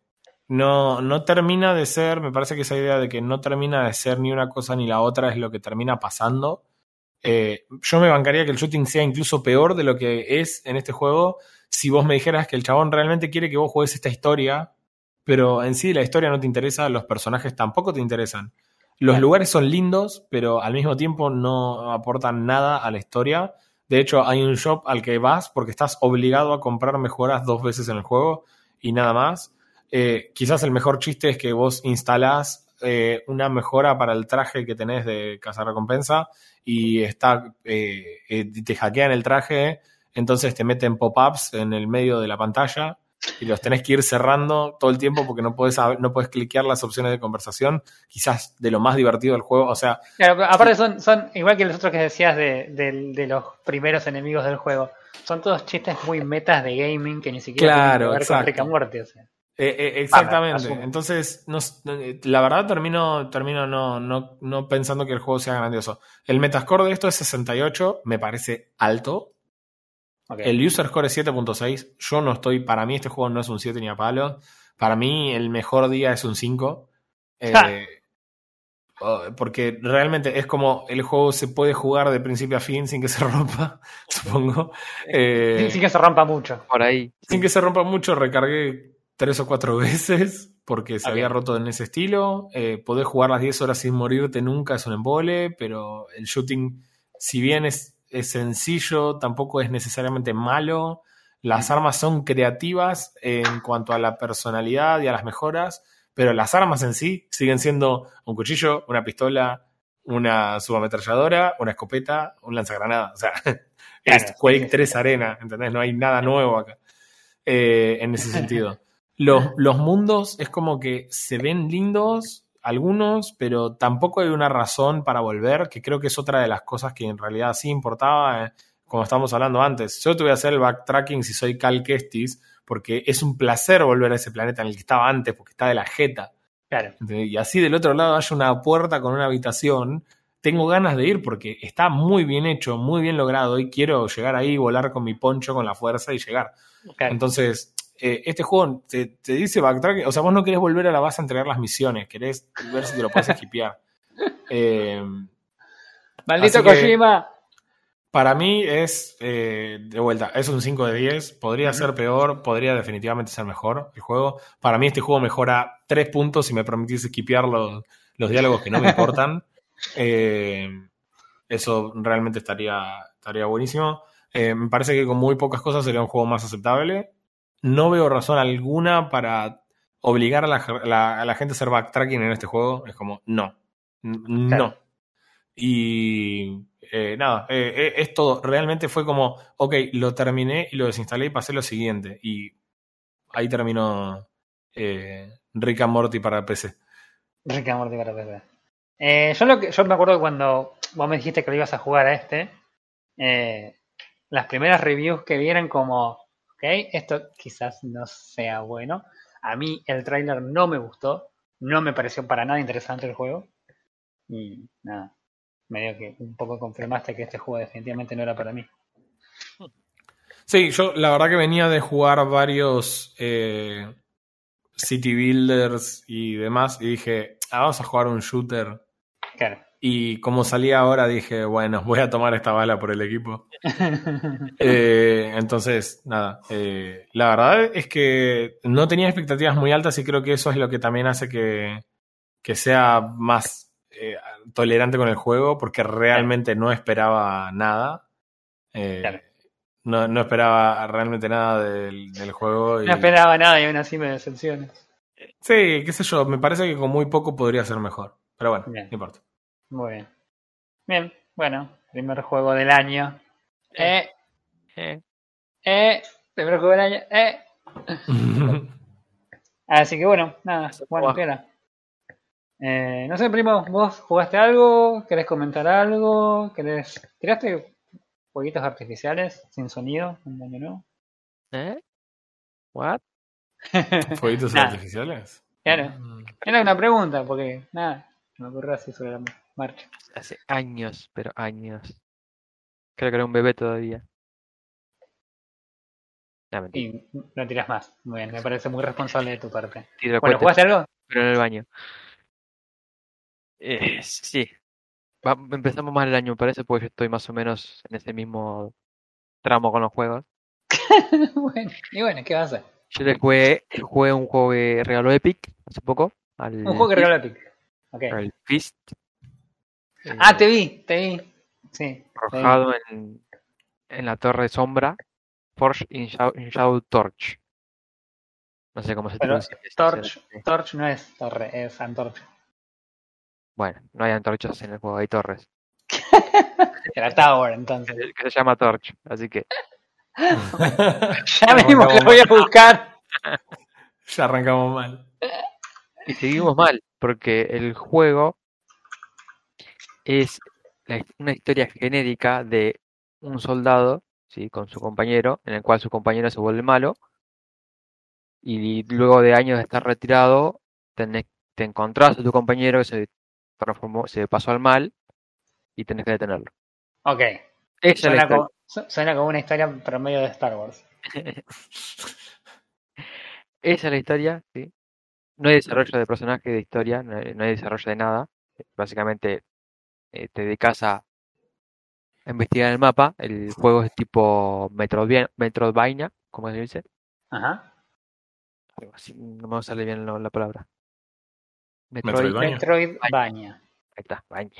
no, 0.47 1.01
no 1.01 1.23
termina 1.25 1.73
de 1.73 1.85
ser, 1.85 2.21
me 2.21 2.31
parece 2.31 2.55
que 2.55 2.61
esa 2.61 2.77
idea 2.77 2.97
de 2.97 3.09
que 3.09 3.21
no 3.21 3.41
termina 3.41 3.85
de 3.85 3.93
ser 3.93 4.19
ni 4.19 4.31
una 4.31 4.47
cosa 4.47 4.77
ni 4.77 4.87
la 4.87 5.01
otra 5.01 5.29
es 5.29 5.37
lo 5.37 5.51
que 5.51 5.59
termina 5.59 5.99
pasando. 5.99 6.63
Eh, 7.29 7.65
yo 7.81 7.99
me 7.99 8.07
bancaría 8.07 8.45
que 8.45 8.51
el 8.51 8.57
shooting 8.57 8.85
sea 8.85 9.03
incluso 9.03 9.43
peor 9.43 9.75
de 9.75 9.83
lo 9.83 9.97
que 9.97 10.39
es 10.39 10.61
en 10.63 10.77
este 10.77 10.93
juego 10.93 11.39
si 11.69 11.89
vos 11.89 12.05
me 12.05 12.13
dijeras 12.13 12.47
que 12.47 12.55
el 12.55 12.63
chabón 12.63 12.89
realmente 12.89 13.29
quiere 13.29 13.49
que 13.49 13.57
vos 13.57 13.69
juegues 13.69 13.95
esta 13.95 14.07
historia, 14.07 14.71
pero 15.25 15.61
en 15.61 15.75
sí 15.75 15.93
la 15.93 16.03
historia 16.03 16.29
no 16.29 16.39
te 16.39 16.47
interesa, 16.47 16.87
los 16.87 17.03
personajes 17.03 17.53
tampoco 17.53 17.91
te 17.91 17.99
interesan. 17.99 18.53
Los 18.97 19.19
lugares 19.19 19.49
son 19.49 19.69
lindos, 19.69 20.25
pero 20.29 20.61
al 20.61 20.71
mismo 20.71 20.95
tiempo 20.95 21.29
no 21.29 21.91
aportan 21.91 22.45
nada 22.45 22.77
a 22.77 22.89
la 22.91 22.97
historia. 22.97 23.55
De 23.89 23.99
hecho, 23.99 24.25
hay 24.25 24.41
un 24.41 24.55
shop 24.55 24.83
al 24.85 25.01
que 25.01 25.17
vas 25.17 25.49
porque 25.49 25.71
estás 25.71 25.97
obligado 25.99 26.53
a 26.53 26.61
comprar 26.61 26.97
mejoras 26.97 27.45
dos 27.45 27.61
veces 27.61 27.89
en 27.89 27.97
el 27.97 28.03
juego 28.03 28.45
y 28.79 28.93
nada 28.93 29.11
más. 29.11 29.53
Eh, 29.91 30.31
quizás 30.33 30.63
el 30.63 30.71
mejor 30.71 30.99
chiste 30.99 31.27
es 31.27 31.37
que 31.37 31.51
vos 31.51 31.81
instalás 31.83 32.66
eh, 32.81 33.23
una 33.27 33.49
mejora 33.49 33.97
para 33.97 34.13
el 34.13 34.27
traje 34.27 34.65
que 34.65 34.75
tenés 34.75 35.05
de 35.05 35.39
casa 35.41 35.63
recompensa 35.63 36.29
y 36.63 37.01
está, 37.01 37.53
eh, 37.63 38.19
eh, 38.29 38.51
te 38.63 38.75
hackean 38.75 39.11
el 39.11 39.23
traje, 39.23 39.79
entonces 40.13 40.53
te 40.53 40.63
meten 40.63 40.97
pop-ups 40.97 41.53
en 41.53 41.73
el 41.73 41.87
medio 41.87 42.19
de 42.19 42.27
la 42.27 42.37
pantalla 42.37 42.97
y 43.39 43.45
los 43.45 43.61
tenés 43.61 43.81
que 43.81 43.93
ir 43.93 44.03
cerrando 44.03 44.77
todo 44.79 44.91
el 44.91 44.97
tiempo 44.97 45.25
porque 45.25 45.41
no 45.41 45.55
puedes, 45.55 45.77
no 45.99 46.13
puedes 46.13 46.29
cliquear 46.29 46.65
las 46.65 46.83
opciones 46.83 47.11
de 47.11 47.19
conversación, 47.19 47.81
quizás 48.07 48.55
de 48.59 48.69
lo 48.69 48.79
más 48.79 48.95
divertido 48.95 49.33
del 49.33 49.41
juego, 49.41 49.67
o 49.67 49.75
sea... 49.75 49.99
aparte 50.19 50.75
son, 50.75 51.01
son, 51.01 51.31
igual 51.33 51.57
que 51.57 51.65
los 51.65 51.77
otros 51.77 51.91
que 51.91 51.99
decías 51.99 52.35
de, 52.35 52.67
de, 52.69 53.27
los 53.27 53.43
primeros 53.65 54.05
enemigos 54.07 54.45
del 54.45 54.57
juego, 54.57 54.91
son 55.23 55.41
todos 55.41 55.65
chistes 55.65 55.97
muy 56.05 56.23
metas 56.23 56.63
de 56.63 56.77
gaming 56.77 57.21
que 57.21 57.31
ni 57.31 57.41
siquiera 57.41 57.73
claro, 57.73 58.11
tienen 58.11 58.27
que 58.27 58.33
ver 58.33 58.55
con 58.55 58.81
Rick 58.81 59.01
O 59.01 59.05
sea. 59.05 59.27
Eh, 59.59 59.75
eh, 59.79 60.01
exactamente. 60.01 60.71
Entonces, 60.71 61.43
no, 61.47 61.57
la 62.23 62.41
verdad 62.41 62.67
termino, 62.67 63.29
termino 63.31 63.65
no, 63.65 63.99
no, 63.99 64.37
no, 64.39 64.67
pensando 64.67 65.05
que 65.05 65.13
el 65.13 65.19
juego 65.19 65.39
sea 65.39 65.55
grandioso. 65.55 65.99
El 66.25 66.39
metascore 66.39 66.83
de 66.85 66.91
esto 66.91 67.07
es 67.07 67.15
68, 67.15 68.01
me 68.05 68.19
parece 68.19 68.71
alto. 68.77 69.33
El 70.37 70.63
user 70.63 70.87
score 70.87 71.07
es 71.07 71.17
7.6. 71.17 71.95
Yo 71.97 72.21
no 72.21 72.33
estoy, 72.33 72.59
para 72.59 72.85
mí 72.85 72.95
este 72.95 73.09
juego 73.09 73.29
no 73.29 73.39
es 73.39 73.49
un 73.49 73.59
7 73.59 73.79
ni 73.79 73.89
a 73.89 73.95
palo. 73.95 74.39
Para 74.77 74.95
mí 74.95 75.33
el 75.33 75.49
mejor 75.49 75.89
día 75.89 76.11
es 76.11 76.23
un 76.23 76.35
5. 76.35 76.89
Eh, 77.39 77.87
porque 79.35 79.79
realmente 79.81 80.37
es 80.37 80.45
como 80.45 80.85
el 80.89 81.01
juego 81.01 81.31
se 81.31 81.47
puede 81.47 81.73
jugar 81.73 82.11
de 82.11 82.19
principio 82.19 82.57
a 82.57 82.59
fin 82.59 82.87
sin 82.87 83.01
que 83.01 83.07
se 83.07 83.23
rompa, 83.23 83.79
supongo. 84.07 84.71
sin 85.05 85.81
que 85.81 85.89
se 85.89 85.97
rompa 85.97 86.25
mucho. 86.25 86.63
Por 86.67 86.83
ahí. 86.83 87.11
Sin 87.21 87.41
que 87.41 87.49
se 87.49 87.61
rompa 87.61 87.81
mucho, 87.81 88.13
recargué 88.13 88.96
tres 89.17 89.39
o 89.39 89.47
cuatro 89.47 89.75
veces 89.77 90.53
porque 90.63 90.99
se 90.99 91.09
había 91.09 91.29
roto 91.29 91.55
en 91.57 91.67
ese 91.67 91.83
estilo. 91.83 92.49
Eh, 92.53 92.77
poder 92.77 93.05
jugar 93.05 93.29
las 93.29 93.41
10 93.41 93.61
horas 93.61 93.77
sin 93.79 93.93
morirte 93.93 94.41
nunca 94.41 94.75
es 94.75 94.85
un 94.85 94.93
embole, 94.93 95.49
pero 95.51 96.07
el 96.15 96.25
shooting, 96.25 96.83
si 97.17 97.41
bien 97.41 97.65
es, 97.65 97.97
es 98.09 98.29
sencillo, 98.31 99.17
tampoco 99.17 99.61
es 99.61 99.71
necesariamente 99.71 100.33
malo. 100.33 101.03
Las 101.41 101.71
armas 101.71 101.97
son 101.97 102.25
creativas 102.25 103.13
en 103.21 103.61
cuanto 103.61 103.93
a 103.93 103.99
la 103.99 104.17
personalidad 104.17 104.99
y 104.99 105.07
a 105.07 105.13
las 105.13 105.23
mejoras, 105.23 105.83
pero 106.13 106.33
las 106.33 106.53
armas 106.53 106.83
en 106.83 106.93
sí 106.93 107.29
siguen 107.31 107.59
siendo 107.59 108.09
un 108.25 108.35
cuchillo, 108.35 108.83
una 108.89 109.05
pistola, 109.05 109.67
una 110.03 110.59
subametralladora, 110.59 111.55
una 111.59 111.71
escopeta, 111.71 112.35
un 112.41 112.55
lanzagranada. 112.55 113.13
O 113.13 113.17
sea, 113.17 113.31
es 114.03 114.33
Quake 114.37 114.65
3 114.65 114.95
Arena, 114.97 115.37
¿entendés? 115.41 115.71
No 115.71 115.79
hay 115.79 115.93
nada 115.93 116.21
nuevo 116.21 116.57
acá 116.57 116.77
eh, 117.45 117.99
en 118.01 118.13
ese 118.15 118.29
sentido. 118.29 118.77
Los, 119.17 119.77
mundos 119.77 120.39
es 120.39 120.49
como 120.49 120.79
que 120.79 121.07
se 121.09 121.39
ven 121.39 121.69
lindos 121.69 122.45
algunos, 122.61 123.33
pero 123.37 123.75
tampoco 123.75 124.21
hay 124.21 124.27
una 124.27 124.49
razón 124.49 125.03
para 125.03 125.21
volver, 125.21 125.69
que 125.69 125.81
creo 125.81 125.99
que 125.99 126.07
es 126.07 126.19
otra 126.19 126.41
de 126.41 126.47
las 126.47 126.61
cosas 126.61 126.93
que 126.93 127.05
en 127.05 127.17
realidad 127.17 127.53
sí 127.53 127.69
importaba, 127.69 128.45
eh, 128.45 128.51
como 128.85 129.03
estábamos 129.03 129.33
hablando 129.33 129.61
antes. 129.61 130.03
Yo 130.03 130.15
te 130.15 130.23
voy 130.23 130.31
a 130.31 130.35
hacer 130.35 130.53
el 130.53 130.59
backtracking 130.59 131.23
si 131.23 131.33
soy 131.33 131.57
Cal 131.57 131.81
Kestis, 131.81 132.41
porque 132.63 133.03
es 133.07 133.23
un 133.23 133.37
placer 133.37 133.83
volver 133.83 134.11
a 134.11 134.15
ese 134.15 134.31
planeta 134.31 134.61
en 134.61 134.67
el 134.67 134.73
que 134.73 134.81
estaba 134.81 135.09
antes, 135.09 135.33
porque 135.33 135.51
está 135.51 135.67
de 135.67 135.73
la 135.73 135.85
jeta. 135.85 136.33
Claro. 136.69 136.93
Y 137.07 137.37
así 137.37 137.59
del 137.59 137.73
otro 137.73 137.93
lado 137.93 138.15
hay 138.15 138.23
una 138.31 138.61
puerta 138.61 139.01
con 139.01 139.13
una 139.13 139.25
habitación. 139.25 140.03
Tengo 140.41 140.67
ganas 140.67 140.97
de 140.97 141.07
ir 141.07 141.21
porque 141.23 141.57
está 141.61 141.89
muy 141.89 142.25
bien 142.25 142.45
hecho, 142.45 142.77
muy 142.77 143.01
bien 143.01 143.17
logrado 143.17 143.57
y 143.57 143.69
quiero 143.69 144.07
llegar 144.07 144.35
ahí, 144.35 144.57
volar 144.57 144.91
con 144.91 145.03
mi 145.03 145.13
poncho, 145.13 145.53
con 145.53 145.65
la 145.65 145.73
fuerza 145.73 146.13
y 146.13 146.19
llegar. 146.19 146.51
Entonces, 146.99 147.73
eh, 147.99 148.23
este 148.25 148.43
juego 148.43 148.83
te, 148.87 149.17
dice 149.23 149.59
backtrack, 149.59 150.07
o 150.07 150.11
sea, 150.11 150.21
vos 150.21 150.33
no 150.33 150.43
querés 150.43 150.59
volver 150.59 150.87
a 150.87 150.91
la 150.91 150.99
base 150.99 151.21
a 151.21 151.23
entregar 151.23 151.47
las 151.47 151.57
misiones, 151.57 152.07
querés 152.07 152.49
ver 152.71 152.85
si 152.85 152.95
te 152.95 153.01
lo 153.01 153.09
puedes 153.09 153.29
equipear. 153.29 153.79
Eh, 154.49 154.99
Maldito 156.25 156.63
Kojima. 156.63 157.27
Para 158.09 158.33
mí 158.33 158.63
es, 158.63 159.15
eh, 159.19 159.77
de 159.79 159.99
vuelta, 159.99 160.31
es 160.33 160.47
un 160.47 160.59
5 160.59 160.87
de 160.87 160.97
10. 160.97 161.33
Podría 161.33 161.71
ser 161.71 161.93
peor, 161.93 162.41
podría 162.41 162.73
definitivamente 162.73 163.31
ser 163.31 163.45
mejor 163.45 163.91
el 163.93 164.01
juego. 164.01 164.39
Para 164.59 164.79
mí 164.79 164.87
este 164.87 165.01
juego 165.01 165.19
mejora 165.19 165.81
3 165.85 166.09
puntos 166.09 166.47
si 166.47 166.55
me 166.55 166.63
permitís 166.63 167.05
esquipear 167.05 167.43
los, 167.43 167.83
los 168.15 168.29
diálogos 168.31 168.61
que 168.61 168.71
no 168.71 168.79
me 168.79 168.89
importan. 168.89 169.43
eso 171.47 171.91
realmente 171.93 172.39
estaría, 172.39 172.81
estaría 173.13 173.45
buenísimo. 173.45 174.01
me 174.33 174.69
parece 174.69 174.95
que 174.95 175.05
con 175.05 175.17
muy 175.17 175.35
pocas 175.35 175.61
cosas 175.61 175.85
sería 175.85 176.01
un 176.01 176.07
juego 176.07 176.25
más 176.25 176.43
aceptable 176.43 177.11
no 177.61 177.89
veo 177.89 178.09
razón 178.09 178.37
alguna 178.37 179.09
para 179.09 179.61
obligar 180.01 180.45
a 180.45 180.47
la, 180.47 180.59
gente 181.35 181.51
a 181.51 181.55
hacer 181.55 181.69
backtracking 181.69 182.21
en 182.21 182.31
este 182.31 182.47
juego. 182.47 182.85
Es 182.87 182.95
como, 182.95 183.21
no. 183.25 183.55
No. 184.01 184.75
Y 185.55 186.65
eh, 186.91 187.17
nada, 187.17 187.47
eh, 187.49 187.73
eh, 187.75 187.93
es 187.97 188.13
todo. 188.13 188.41
Realmente 188.41 188.87
fue 188.87 189.05
como, 189.05 189.37
ok, 189.57 189.73
lo 189.93 190.13
terminé 190.13 190.69
y 190.71 190.75
lo 190.75 190.85
desinstalé 190.85 191.25
y 191.25 191.29
pasé 191.29 191.51
lo 191.51 191.61
siguiente. 191.61 192.19
Y 192.21 192.51
ahí 193.33 193.49
terminó 193.49 194.27
Rick 194.73 195.81
and 195.81 195.93
Morty 195.93 196.19
para 196.19 196.45
PC. 196.45 196.75
Rick 197.45 197.67
and 197.69 197.79
Morty 197.79 197.97
para 197.97 198.15
PC. 198.15 199.33
yo, 199.33 199.45
lo 199.45 199.59
que, 199.59 199.71
yo 199.71 199.85
me 199.85 199.93
acuerdo 199.95 200.13
que 200.13 200.19
cuando 200.19 200.73
vos 200.93 201.09
me 201.09 201.17
dijiste 201.17 201.43
que 201.43 201.51
lo 201.51 201.57
ibas 201.57 201.73
a 201.73 201.79
jugar 201.79 202.05
a 202.05 202.13
este, 202.13 202.51
las 204.29 204.45
primeras 204.45 204.79
reviews 204.79 205.23
que 205.23 205.37
vieron 205.37 205.67
como 205.67 206.19
¿ok? 206.57 206.89
Esto 206.91 207.29
quizás 207.37 207.83
no 207.83 208.05
sea 208.05 208.61
bueno. 208.61 209.03
A 209.41 209.55
mí 209.55 209.81
el 209.85 210.03
trailer 210.03 210.41
no 210.41 210.67
me 210.67 210.77
gustó, 210.77 211.29
no 211.59 211.81
me 211.81 211.93
pareció 211.93 212.27
para 212.27 212.45
nada 212.45 212.59
interesante 212.59 213.07
el 213.07 213.13
juego. 213.13 213.47
Y 214.27 214.67
nada, 214.83 215.15
medio 215.69 215.97
que 215.97 216.15
un 216.19 216.35
poco 216.35 216.59
confirmaste 216.59 217.15
que 217.15 217.23
este 217.23 217.37
juego 217.37 217.59
definitivamente 217.59 218.15
no 218.15 218.23
era 218.23 218.35
para 218.35 218.51
mí. 218.51 218.65
Sí, 220.45 220.71
yo 220.71 220.93
la 220.93 221.11
verdad 221.11 221.29
que 221.29 221.35
venía 221.35 221.67
de 221.67 221.81
jugar 221.81 222.25
varios 222.27 223.13
eh, 223.19 223.93
City 224.75 225.13
Builders 225.13 226.03
y 226.07 226.35
demás 226.35 226.79
y 226.81 226.91
dije, 226.91 227.37
ah, 227.51 227.61
vamos 227.61 227.81
a 227.81 227.83
jugar 227.83 228.07
un 228.07 228.19
shooter. 228.19 228.81
Claro. 229.37 229.66
Y 229.79 230.19
como 230.21 230.43
salía 230.43 230.79
ahora 230.79 231.07
dije, 231.07 231.45
bueno, 231.45 231.83
voy 231.83 231.99
a 231.99 232.09
tomar 232.09 232.33
esta 232.33 232.51
bala 232.51 232.79
por 232.79 232.91
el 232.91 233.01
equipo. 233.01 233.47
Eh, 234.59 235.33
entonces, 235.35 236.01
nada, 236.05 236.39
eh, 236.49 237.07
la 237.13 237.29
verdad 237.29 237.63
es 237.73 237.87
que 237.87 238.57
no 238.63 238.87
tenía 238.87 239.07
expectativas 239.07 239.55
muy 239.55 239.71
altas 239.71 239.97
y 239.99 240.03
creo 240.03 240.23
que 240.23 240.33
eso 240.33 240.49
es 240.49 240.57
lo 240.57 240.69
que 240.69 240.79
también 240.79 241.05
hace 241.07 241.29
que, 241.29 241.79
que 242.41 242.55
sea 242.55 243.01
más 243.01 243.71
eh, 243.91 244.15
tolerante 244.53 244.97
con 244.97 245.07
el 245.09 245.15
juego 245.15 245.57
porque 245.57 245.83
realmente 245.83 246.55
no 246.55 246.71
esperaba 246.71 247.51
nada. 247.51 248.07
Claro. 248.71 249.19
no, 249.85 250.07
no 250.07 250.21
esperaba 250.21 250.85
realmente 250.87 251.27
nada 251.29 251.63
del, 251.63 252.11
del 252.13 252.31
juego. 252.31 252.81
y- 252.81 252.85
No 252.87 252.93
esperaba 252.93 253.37
nada 253.37 253.59
y 253.61 253.65
aún 253.65 253.77
así 253.77 253.97
me 253.97 254.09
decepciones. 254.11 254.71
Sí, 255.41 255.83
qué 255.85 255.91
sé 255.91 256.03
yo, 256.03 256.25
me 256.25 256.37
parece 256.37 256.67
que 256.67 256.75
con 256.77 256.89
muy 256.91 257.05
poco 257.07 257.35
podría 257.35 257.63
ser 257.65 257.77
mejor. 257.77 258.15
Pero 258.37 258.51
bueno, 258.51 258.65
Bien. 258.67 258.87
no 258.91 258.95
importa. 258.95 259.19
Muy 259.69 259.93
bien. 259.93 260.07
Bien, 260.87 261.13
bueno, 261.35 261.69
primer 261.91 262.21
juego 262.21 262.53
del 262.53 262.71
año. 262.71 263.19
Eh, 263.73 264.09
Eh, 264.75 265.01
eh, 265.65 266.01
primer 266.33 266.59
juego 266.59 266.71
del 266.71 266.79
año. 266.79 266.99
Eh. 267.09 267.39
Así 269.67 269.97
que 269.97 270.05
bueno, 270.05 270.35
nada, 270.43 270.71
bueno, 270.89 271.13
piola. 271.13 271.45
Eh, 272.59 273.05
no 273.09 273.17
sé, 273.17 273.29
primo, 273.29 273.65
¿vos 273.65 273.99
jugaste 273.99 274.37
algo? 274.37 275.05
¿Querés 275.07 275.25
comentar 275.25 275.67
algo? 275.67 276.51
¿Querés... 276.55 277.01
¿Tiraste 277.19 277.75
jueguitos 278.31 278.63
artificiales 278.63 279.45
sin 279.51 279.69
sonido 279.69 280.17
nuevo? 280.25 280.83
¿Eh? 281.51 281.79
¿What? 282.73 282.99
¿Fueguitos 284.19 284.55
artificiales? 284.55 285.43
Claro. 285.63 285.89
Mm. 285.99 286.25
Era 286.45 286.61
una 286.61 286.77
pregunta, 286.77 287.23
porque 287.25 287.67
nada, 287.73 288.09
me 288.37 288.47
ocurrió 288.47 288.73
así 288.73 288.91
sobre 288.91 289.11
la 289.11 289.19
marcha. 289.57 289.89
Hace 290.15 290.37
años, 290.47 291.09
pero 291.13 291.31
años. 291.35 292.01
Creo 292.95 293.11
que 293.11 293.15
era 293.15 293.25
un 293.25 293.33
bebé 293.33 293.53
todavía. 293.53 294.03
No. 296.51 296.69
Y 296.73 297.03
no 297.35 297.47
tiras 297.47 297.67
más. 297.67 297.93
Muy 298.05 298.19
bien, 298.19 298.31
me 298.31 298.41
parece 298.41 298.69
muy 298.69 298.83
responsable 298.83 299.31
de 299.31 299.37
tu 299.37 299.49
parte. 299.49 299.87
Tiro 299.99 300.19
Bueno, 300.21 300.39
cohetes, 300.39 300.39
¿jugaste 300.39 300.61
algo? 300.61 300.85
pero 301.07 301.21
en 301.21 301.27
el 301.27 301.37
baño. 301.37 301.65
Eh, 303.59 303.99
sí. 304.01 304.47
Va- 305.25 305.37
empezamos 305.51 305.93
mal 305.93 306.07
el 306.07 306.15
año, 306.15 306.33
me 306.33 306.37
parece, 306.37 306.63
porque 306.63 306.85
yo 306.85 306.87
estoy 306.87 307.09
más 307.09 307.29
o 307.29 307.33
menos 307.33 307.81
en 307.89 307.95
ese 307.97 308.13
mismo 308.13 308.73
tramo 309.41 309.71
con 309.71 309.81
los 309.81 309.91
juegos. 309.91 310.23
bueno, 311.35 311.71
y 311.91 312.01
bueno, 312.01 312.21
¿qué 312.23 312.33
vas 312.35 312.53
a 312.53 312.57
hacer? 312.57 312.71
Yo 312.91 313.03
le 313.03 313.19
jugué, 313.19 313.65
jugué 313.81 314.13
un 314.13 314.27
juego 314.27 314.51
que 314.51 314.81
regaló 314.83 315.11
Epic 315.11 315.51
hace 315.65 315.81
poco. 315.81 316.13
Al 316.37 316.55
Un 316.55 316.63
juego 316.65 316.89
que 316.89 316.95
regaló 316.95 317.15
Epic. 317.15 317.37
Ok. 317.91 318.03
al 318.11 318.33
Fist. 318.45 318.77
Ah, 320.19 320.31
eh, 320.31 320.35
te 320.37 320.47
vi, 320.47 320.83
te 320.85 320.95
vi. 320.97 321.33
Sí. 321.71 321.85
vi. 321.85 322.05
arrojado 322.15 322.73
en, 322.89 323.21
en 323.89 324.05
la 324.05 324.17
torre 324.17 324.49
sombra. 324.49 324.95
Forge 325.55 325.85
in 325.89 326.05
Shadow, 326.07 326.33
in 326.35 326.49
Shadow 326.49 326.81
Torch. 326.81 327.39
No 328.75 328.83
sé 328.83 328.93
cómo 328.95 329.09
se 329.09 329.17
Pero 329.17 329.39
traduce. 329.39 329.57
Torch. 329.75 330.19
Torch 330.43 330.73
no 330.75 330.87
es 330.87 331.13
torre, 331.17 331.65
es 331.65 331.81
antorcha. 331.81 332.27
Bueno, 333.55 333.81
no 333.93 334.05
hay 334.05 334.11
antorchas 334.11 334.61
en 334.61 334.73
el 334.73 334.77
juego, 334.77 334.97
hay 334.97 335.07
torres. 335.07 335.49
Era 336.93 337.13
Tower, 337.13 337.53
entonces. 337.53 337.95
Que 337.95 338.13
que 338.13 338.29
se 338.29 338.39
llama 338.39 338.55
Torch, 338.55 338.93
así 339.05 339.29
que 339.29 339.45
Ya 340.17 341.55
mismo 341.55 341.87
que 341.87 341.99
lo 341.99 342.05
voy 342.05 342.19
a 342.19 342.25
buscar. 342.25 342.99
ya 344.07 344.25
arrancamos 344.25 344.75
mal. 344.75 345.05
Y 346.05 346.13
seguimos 346.13 346.55
mal, 346.55 346.83
porque 346.99 347.41
el 347.51 347.73
juego 347.73 348.37
es 350.07 350.39
la- 350.85 351.05
una 351.19 351.33
historia 351.33 351.67
genérica 351.67 352.43
de 352.45 352.79
un 353.19 353.39
soldado, 353.39 354.03
¿sí? 354.27 354.49
con 354.49 354.69
su 354.69 354.79
compañero, 354.79 355.41
en 355.45 355.55
el 355.55 355.61
cual 355.61 355.79
su 355.81 355.89
compañero 355.89 356.29
se 356.29 356.39
vuelve 356.39 356.61
malo, 356.61 356.95
y 358.41 358.83
luego 358.83 359.21
de 359.21 359.33
años 359.33 359.57
de 359.57 359.63
estar 359.63 359.83
retirado, 359.83 360.61
tenés- 360.95 361.27
te 361.55 361.65
encontrás 361.65 362.17
a 362.17 362.23
tu 362.23 362.31
compañero 362.31 362.79
que 362.79 362.85
se 362.85 363.07
transformó, 363.57 364.07
se 364.07 364.27
pasó 364.27 364.51
al 364.51 364.59
mal, 364.59 364.93
y 365.75 365.83
tenés 365.83 366.05
que 366.05 366.11
detenerlo. 366.11 366.51
Ok. 367.03 367.21
Esa 367.81 368.07
Suena 368.09 368.27
como, 368.27 368.49
su- 368.65 368.85
suena 368.87 369.13
como 369.13 369.27
una 369.27 369.39
historia 369.39 369.67
promedio 369.83 370.19
de 370.21 370.27
Star 370.27 370.55
Wars. 370.55 370.85
Esa 373.61 373.87
es 373.87 373.91
la 373.91 373.97
historia, 373.97 374.43
¿sí? 374.53 374.71
No 375.37 375.49
hay 375.49 375.55
desarrollo 375.55 375.99
de 375.99 376.05
personaje, 376.05 376.49
de 376.49 376.59
historia, 376.59 377.03
no 377.03 377.17
hay, 377.17 377.33
no 377.35 377.43
hay 377.43 377.51
desarrollo 377.51 377.89
de 377.89 377.95
nada. 377.95 378.27
Básicamente 378.75 379.43
eh, 380.23 380.27
te 380.33 380.43
dedicas 380.43 380.83
a 380.83 381.03
investigar 382.25 382.71
el 382.71 382.79
mapa. 382.79 383.13
El 383.17 383.53
juego 383.53 383.83
es 383.83 383.93
tipo 383.95 384.69
Metroidvania, 384.73 385.29
Metroidvania 385.37 386.11
como 386.29 386.49
se 386.51 386.61
dice. 386.61 386.83
Ajá. 387.29 387.73
Algo 388.75 388.93
así, 388.93 389.13
no 389.15 389.47
me 389.47 389.63
sale 389.63 389.85
bien 389.85 390.05
lo- 390.05 390.19
la 390.19 390.29
palabra. 390.29 390.67
Metroidvania. 391.89 392.55
Metroidvania. 392.55 393.61
Ahí 393.95 394.01
está, 394.03 394.23
Baña. 394.29 394.51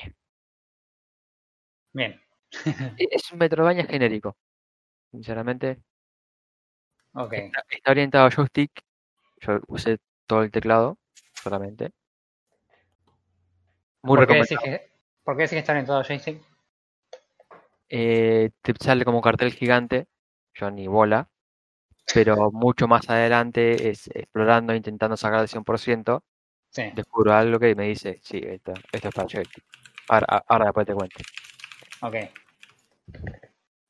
Bien. 1.94 2.20
Es 2.98 3.32
un 3.32 3.40
Metroidvania 3.40 3.86
genérico. 3.86 4.36
Sinceramente, 5.12 5.80
Ok. 7.14 7.34
está, 7.34 7.64
está 7.70 7.92
orientado 7.92 8.26
a 8.28 8.32
joystick. 8.32 8.72
Yo 9.42 9.60
usé 9.68 9.98
todo 10.26 10.44
el 10.44 10.52
teclado 10.52 10.98
solamente. 11.34 11.92
Muy 14.02 14.18
¿Por 14.18 14.28
qué, 14.28 14.34
recomendable. 14.42 14.92
¿Por 15.28 15.36
qué 15.36 15.42
decís 15.42 15.56
que 15.56 15.60
está 15.60 15.74
orientado 15.74 16.00
a 16.00 16.06
joystick? 16.06 16.42
eh, 17.90 18.50
te 18.62 18.74
sale 18.80 19.04
como 19.04 19.20
cartel 19.20 19.52
gigante, 19.52 20.08
ni 20.72 20.88
bola, 20.88 21.28
pero 22.14 22.50
mucho 22.52 22.88
más 22.88 23.10
adelante, 23.10 23.90
es, 23.90 24.08
explorando, 24.14 24.74
intentando 24.74 25.18
sacar 25.18 25.42
el 25.42 25.50
100%, 25.50 26.24
Sí. 26.70 26.84
descubro 26.96 27.34
algo 27.34 27.60
que 27.60 27.76
me 27.76 27.90
dice, 27.90 28.22
sí, 28.24 28.40
esto, 28.42 28.80
esto 28.94 29.10
es 29.10 29.48
para. 30.08 30.26
Ahora, 30.48 30.66
después 30.68 30.88
te 30.88 30.94
cuento. 30.94 31.22
Ok. 32.02 32.16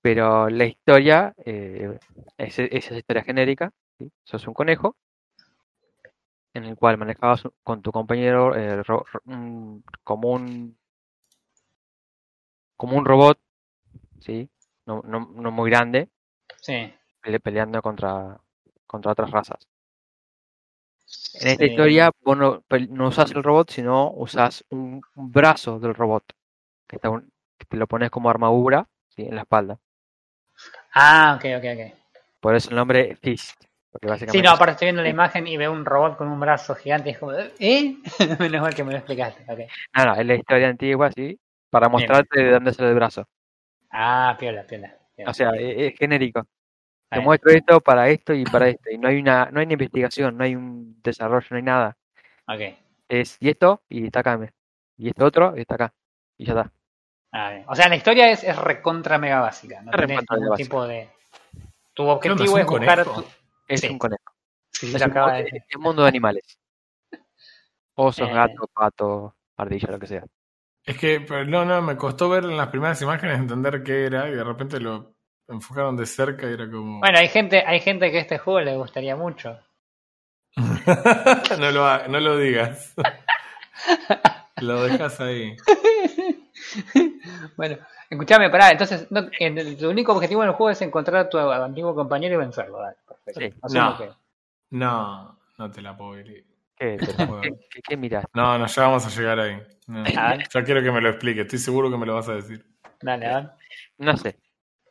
Pero 0.01 0.49
la 0.49 0.65
historia 0.65 1.35
eh, 1.45 1.99
es, 2.37 2.59
es 2.59 2.85
esa 2.87 2.97
historia 2.97 3.23
genérica, 3.23 3.71
¿sí? 3.99 4.11
sos 4.23 4.47
un 4.47 4.55
conejo, 4.55 4.95
en 6.53 6.65
el 6.65 6.75
cual 6.75 6.97
manejabas 6.97 7.43
con 7.63 7.81
tu 7.81 7.91
compañero 7.91 8.55
eh, 8.55 8.83
ro- 8.83 9.05
ro- 9.11 9.21
un- 9.25 9.83
como 10.03 10.31
un 10.31 10.76
como 12.77 12.97
un 12.97 13.05
robot, 13.05 13.39
¿sí? 14.19 14.49
No, 14.85 15.01
no, 15.05 15.29
no 15.33 15.51
muy 15.51 15.69
grande, 15.69 16.09
Sí. 16.61 16.93
pele- 17.21 17.39
peleando 17.39 17.81
contra, 17.81 18.39
contra 18.85 19.11
otras 19.11 19.31
razas. 19.31 19.67
En 21.41 21.47
esta 21.49 21.63
Sí. 21.65 21.71
historia 21.71 22.11
vos 22.23 22.37
no, 22.37 22.63
no 22.89 23.07
usas 23.07 23.31
el 23.31 23.43
robot, 23.43 23.69
sino 23.71 24.11
usas 24.11 24.63
un, 24.69 25.01
un 25.15 25.31
brazo 25.31 25.79
del 25.79 25.93
robot, 25.93 26.23
que, 26.87 26.97
está 26.97 27.09
un- 27.09 27.31
que 27.57 27.65
te 27.65 27.77
lo 27.77 27.87
pones 27.87 28.09
como 28.09 28.29
armadura 28.29 28.87
¿sí? 29.09 29.23
en 29.23 29.35
la 29.35 29.41
espalda. 29.41 29.79
Ah, 30.93 31.35
ok, 31.37 31.45
ok, 31.57 31.65
ok. 31.73 31.93
Por 32.39 32.55
eso 32.55 32.69
el 32.69 32.75
nombre 32.75 33.15
Fist. 33.17 33.63
Porque 33.91 34.07
Sí, 34.07 34.09
básicamente 34.09 34.41
no, 34.43 34.49
es- 34.49 34.55
aparte 34.55 34.71
estoy 34.73 34.85
viendo 34.87 35.01
la 35.03 35.09
imagen 35.09 35.47
y 35.47 35.57
veo 35.57 35.71
un 35.71 35.85
robot 35.85 36.17
con 36.17 36.27
un 36.27 36.39
brazo 36.39 36.75
gigante 36.75 37.09
y 37.09 37.13
es 37.13 37.19
como, 37.19 37.33
¿eh? 37.33 37.97
Menos 38.39 38.61
mal 38.61 38.75
que 38.75 38.83
me 38.83 38.91
lo 38.91 38.97
explicaste, 38.97 39.43
ok. 39.51 39.59
no, 39.95 40.05
no, 40.05 40.15
es 40.15 40.25
la 40.25 40.35
historia 40.35 40.69
antigua, 40.69 41.11
sí, 41.11 41.39
para 41.69 41.89
mostrarte 41.89 42.41
de 42.43 42.51
dónde 42.51 42.73
sale 42.73 42.89
el 42.89 42.95
brazo. 42.95 43.27
Ah, 43.91 44.35
piola, 44.39 44.63
piola. 44.65 44.95
piola. 45.15 45.31
O 45.31 45.33
sea, 45.33 45.51
e- 45.51 45.87
es, 45.87 45.97
genérico. 45.97 46.43
Te 47.09 47.19
Ahí. 47.19 47.21
muestro 47.23 47.51
esto 47.51 47.79
para 47.81 48.09
esto 48.09 48.33
y 48.33 48.43
para 48.43 48.67
esto. 48.67 48.89
Y 48.91 48.97
no 48.97 49.07
hay 49.07 49.19
una, 49.19 49.49
no 49.51 49.59
hay 49.59 49.65
una 49.65 49.73
investigación, 49.73 50.37
no 50.37 50.43
hay 50.43 50.55
un 50.55 51.01
desarrollo, 51.01 51.47
no 51.51 51.57
hay 51.57 51.63
nada. 51.63 51.97
Ok. 52.47 52.61
Es 53.07 53.37
y 53.39 53.49
esto 53.49 53.81
y 53.87 54.05
está 54.05 54.19
acá. 54.19 54.37
Y 54.97 55.07
esto 55.09 55.25
otro 55.25 55.55
y 55.55 55.61
está 55.61 55.75
acá. 55.75 55.93
Y 56.37 56.45
ya 56.45 56.53
está. 56.53 56.71
Ah, 57.31 57.51
bien. 57.51 57.65
O 57.67 57.75
sea, 57.75 57.87
la 57.87 57.95
historia 57.95 58.29
es, 58.31 58.43
es 58.43 58.57
recontra 58.57 59.17
mega 59.17 59.39
básica. 59.39 59.81
No 59.81 59.91
Es 59.91 59.97
tenés 59.97 60.17
ningún 60.29 60.49
básica. 60.49 60.55
tipo 60.57 60.85
de. 60.87 61.09
Tu 61.93 62.03
¿Qué 62.03 62.09
onda, 62.09 62.13
objetivo 62.13 62.57
es 62.57 62.63
es 62.63 62.69
un 62.69 62.77
buscar. 62.77 63.03
tu- 63.05 63.25
Es 63.67 63.81
Sí. 63.81 63.87
un 63.89 63.97
conejo. 63.99 64.23
Sí, 64.71 64.95
Es 64.95 65.01
un, 65.01 65.13
de 65.13 65.63
es 65.69 65.79
mundo 65.79 66.03
de 66.03 66.09
animales. 66.09 66.59
Osos, 67.95 68.29
Eh. 68.29 68.33
gatos, 68.33 68.69
patos, 68.73 69.33
ardilla, 69.55 69.91
lo 69.91 69.99
que 69.99 70.07
sea. 70.07 70.23
Es 70.87 70.97
que, 70.97 71.19
pero 71.19 71.43
no, 71.45 71.65
no, 71.65 71.81
me 71.81 71.97
costó 71.97 72.29
ver 72.29 72.45
en 72.45 72.55
las 72.57 72.69
primeras 72.69 73.01
imágenes 73.01 73.37
entender 73.39 73.83
qué 73.83 74.05
era 74.05 74.29
y 74.29 74.31
de 74.35 74.43
repente 74.43 74.79
lo 74.79 75.13
enfocaron 75.47 75.97
de 75.97 76.05
cerca 76.05 76.49
y 76.49 76.53
era 76.53 76.69
como... 76.71 76.99
Bueno, 76.99 77.17
hay 77.19 77.27
gente, 77.27 77.61
hay 77.65 77.81
gente 77.81 78.09
que 78.09 78.19
este 78.19 78.37
juego 78.37 78.61
le 78.61 78.77
gustaría 78.77 79.15
mucho. 79.17 79.59
no, 80.55 81.71
lo, 81.71 82.07
no 82.07 82.19
lo 82.21 82.37
digas. 82.37 82.95
lo 84.61 84.83
dejas 84.83 85.19
ahí. 85.19 85.55
Bueno, 87.55 87.77
escúchame, 88.09 88.49
pará, 88.49 88.71
entonces 88.71 89.07
no, 89.11 89.27
en 89.39 89.57
el- 89.57 89.77
tu 89.77 89.89
único 89.89 90.11
objetivo 90.13 90.41
en 90.43 90.49
el 90.49 90.55
juego 90.55 90.71
es 90.71 90.81
encontrar 90.81 91.17
a 91.25 91.29
tu 91.29 91.37
antiguo 91.37 91.93
compañero 91.93 92.35
y 92.35 92.37
vencerlo, 92.37 92.79
dale, 92.79 92.97
perfecto. 93.07 93.39
Sí. 93.67 93.75
No. 93.75 93.97
que- 93.97 94.09
No, 94.71 95.39
no 95.57 95.71
te 95.71 95.81
la 95.81 95.95
puedo 95.95 96.13
creer. 96.21 96.43
¿Qué. 96.75 96.97
¿Qué, 96.97 97.51
qué, 97.69 97.81
qué 97.87 97.97
mirás? 97.97 98.25
No, 98.33 98.57
no, 98.57 98.65
ya 98.67 98.81
vamos 98.83 99.05
a 99.05 99.09
llegar 99.09 99.39
ahí. 99.39 99.61
No. 99.87 100.03
Ya 100.05 100.63
quiero 100.65 100.83
que 100.83 100.91
me 100.91 101.01
lo 101.01 101.09
explique, 101.09 101.41
estoy 101.41 101.59
seguro 101.59 101.89
que 101.89 101.97
me 101.97 102.05
lo 102.05 102.15
vas 102.15 102.27
a 102.29 102.33
decir. 102.35 102.65
Dale, 103.01 103.27
ver. 103.27 103.49
No 103.97 104.17
sé. 104.17 104.37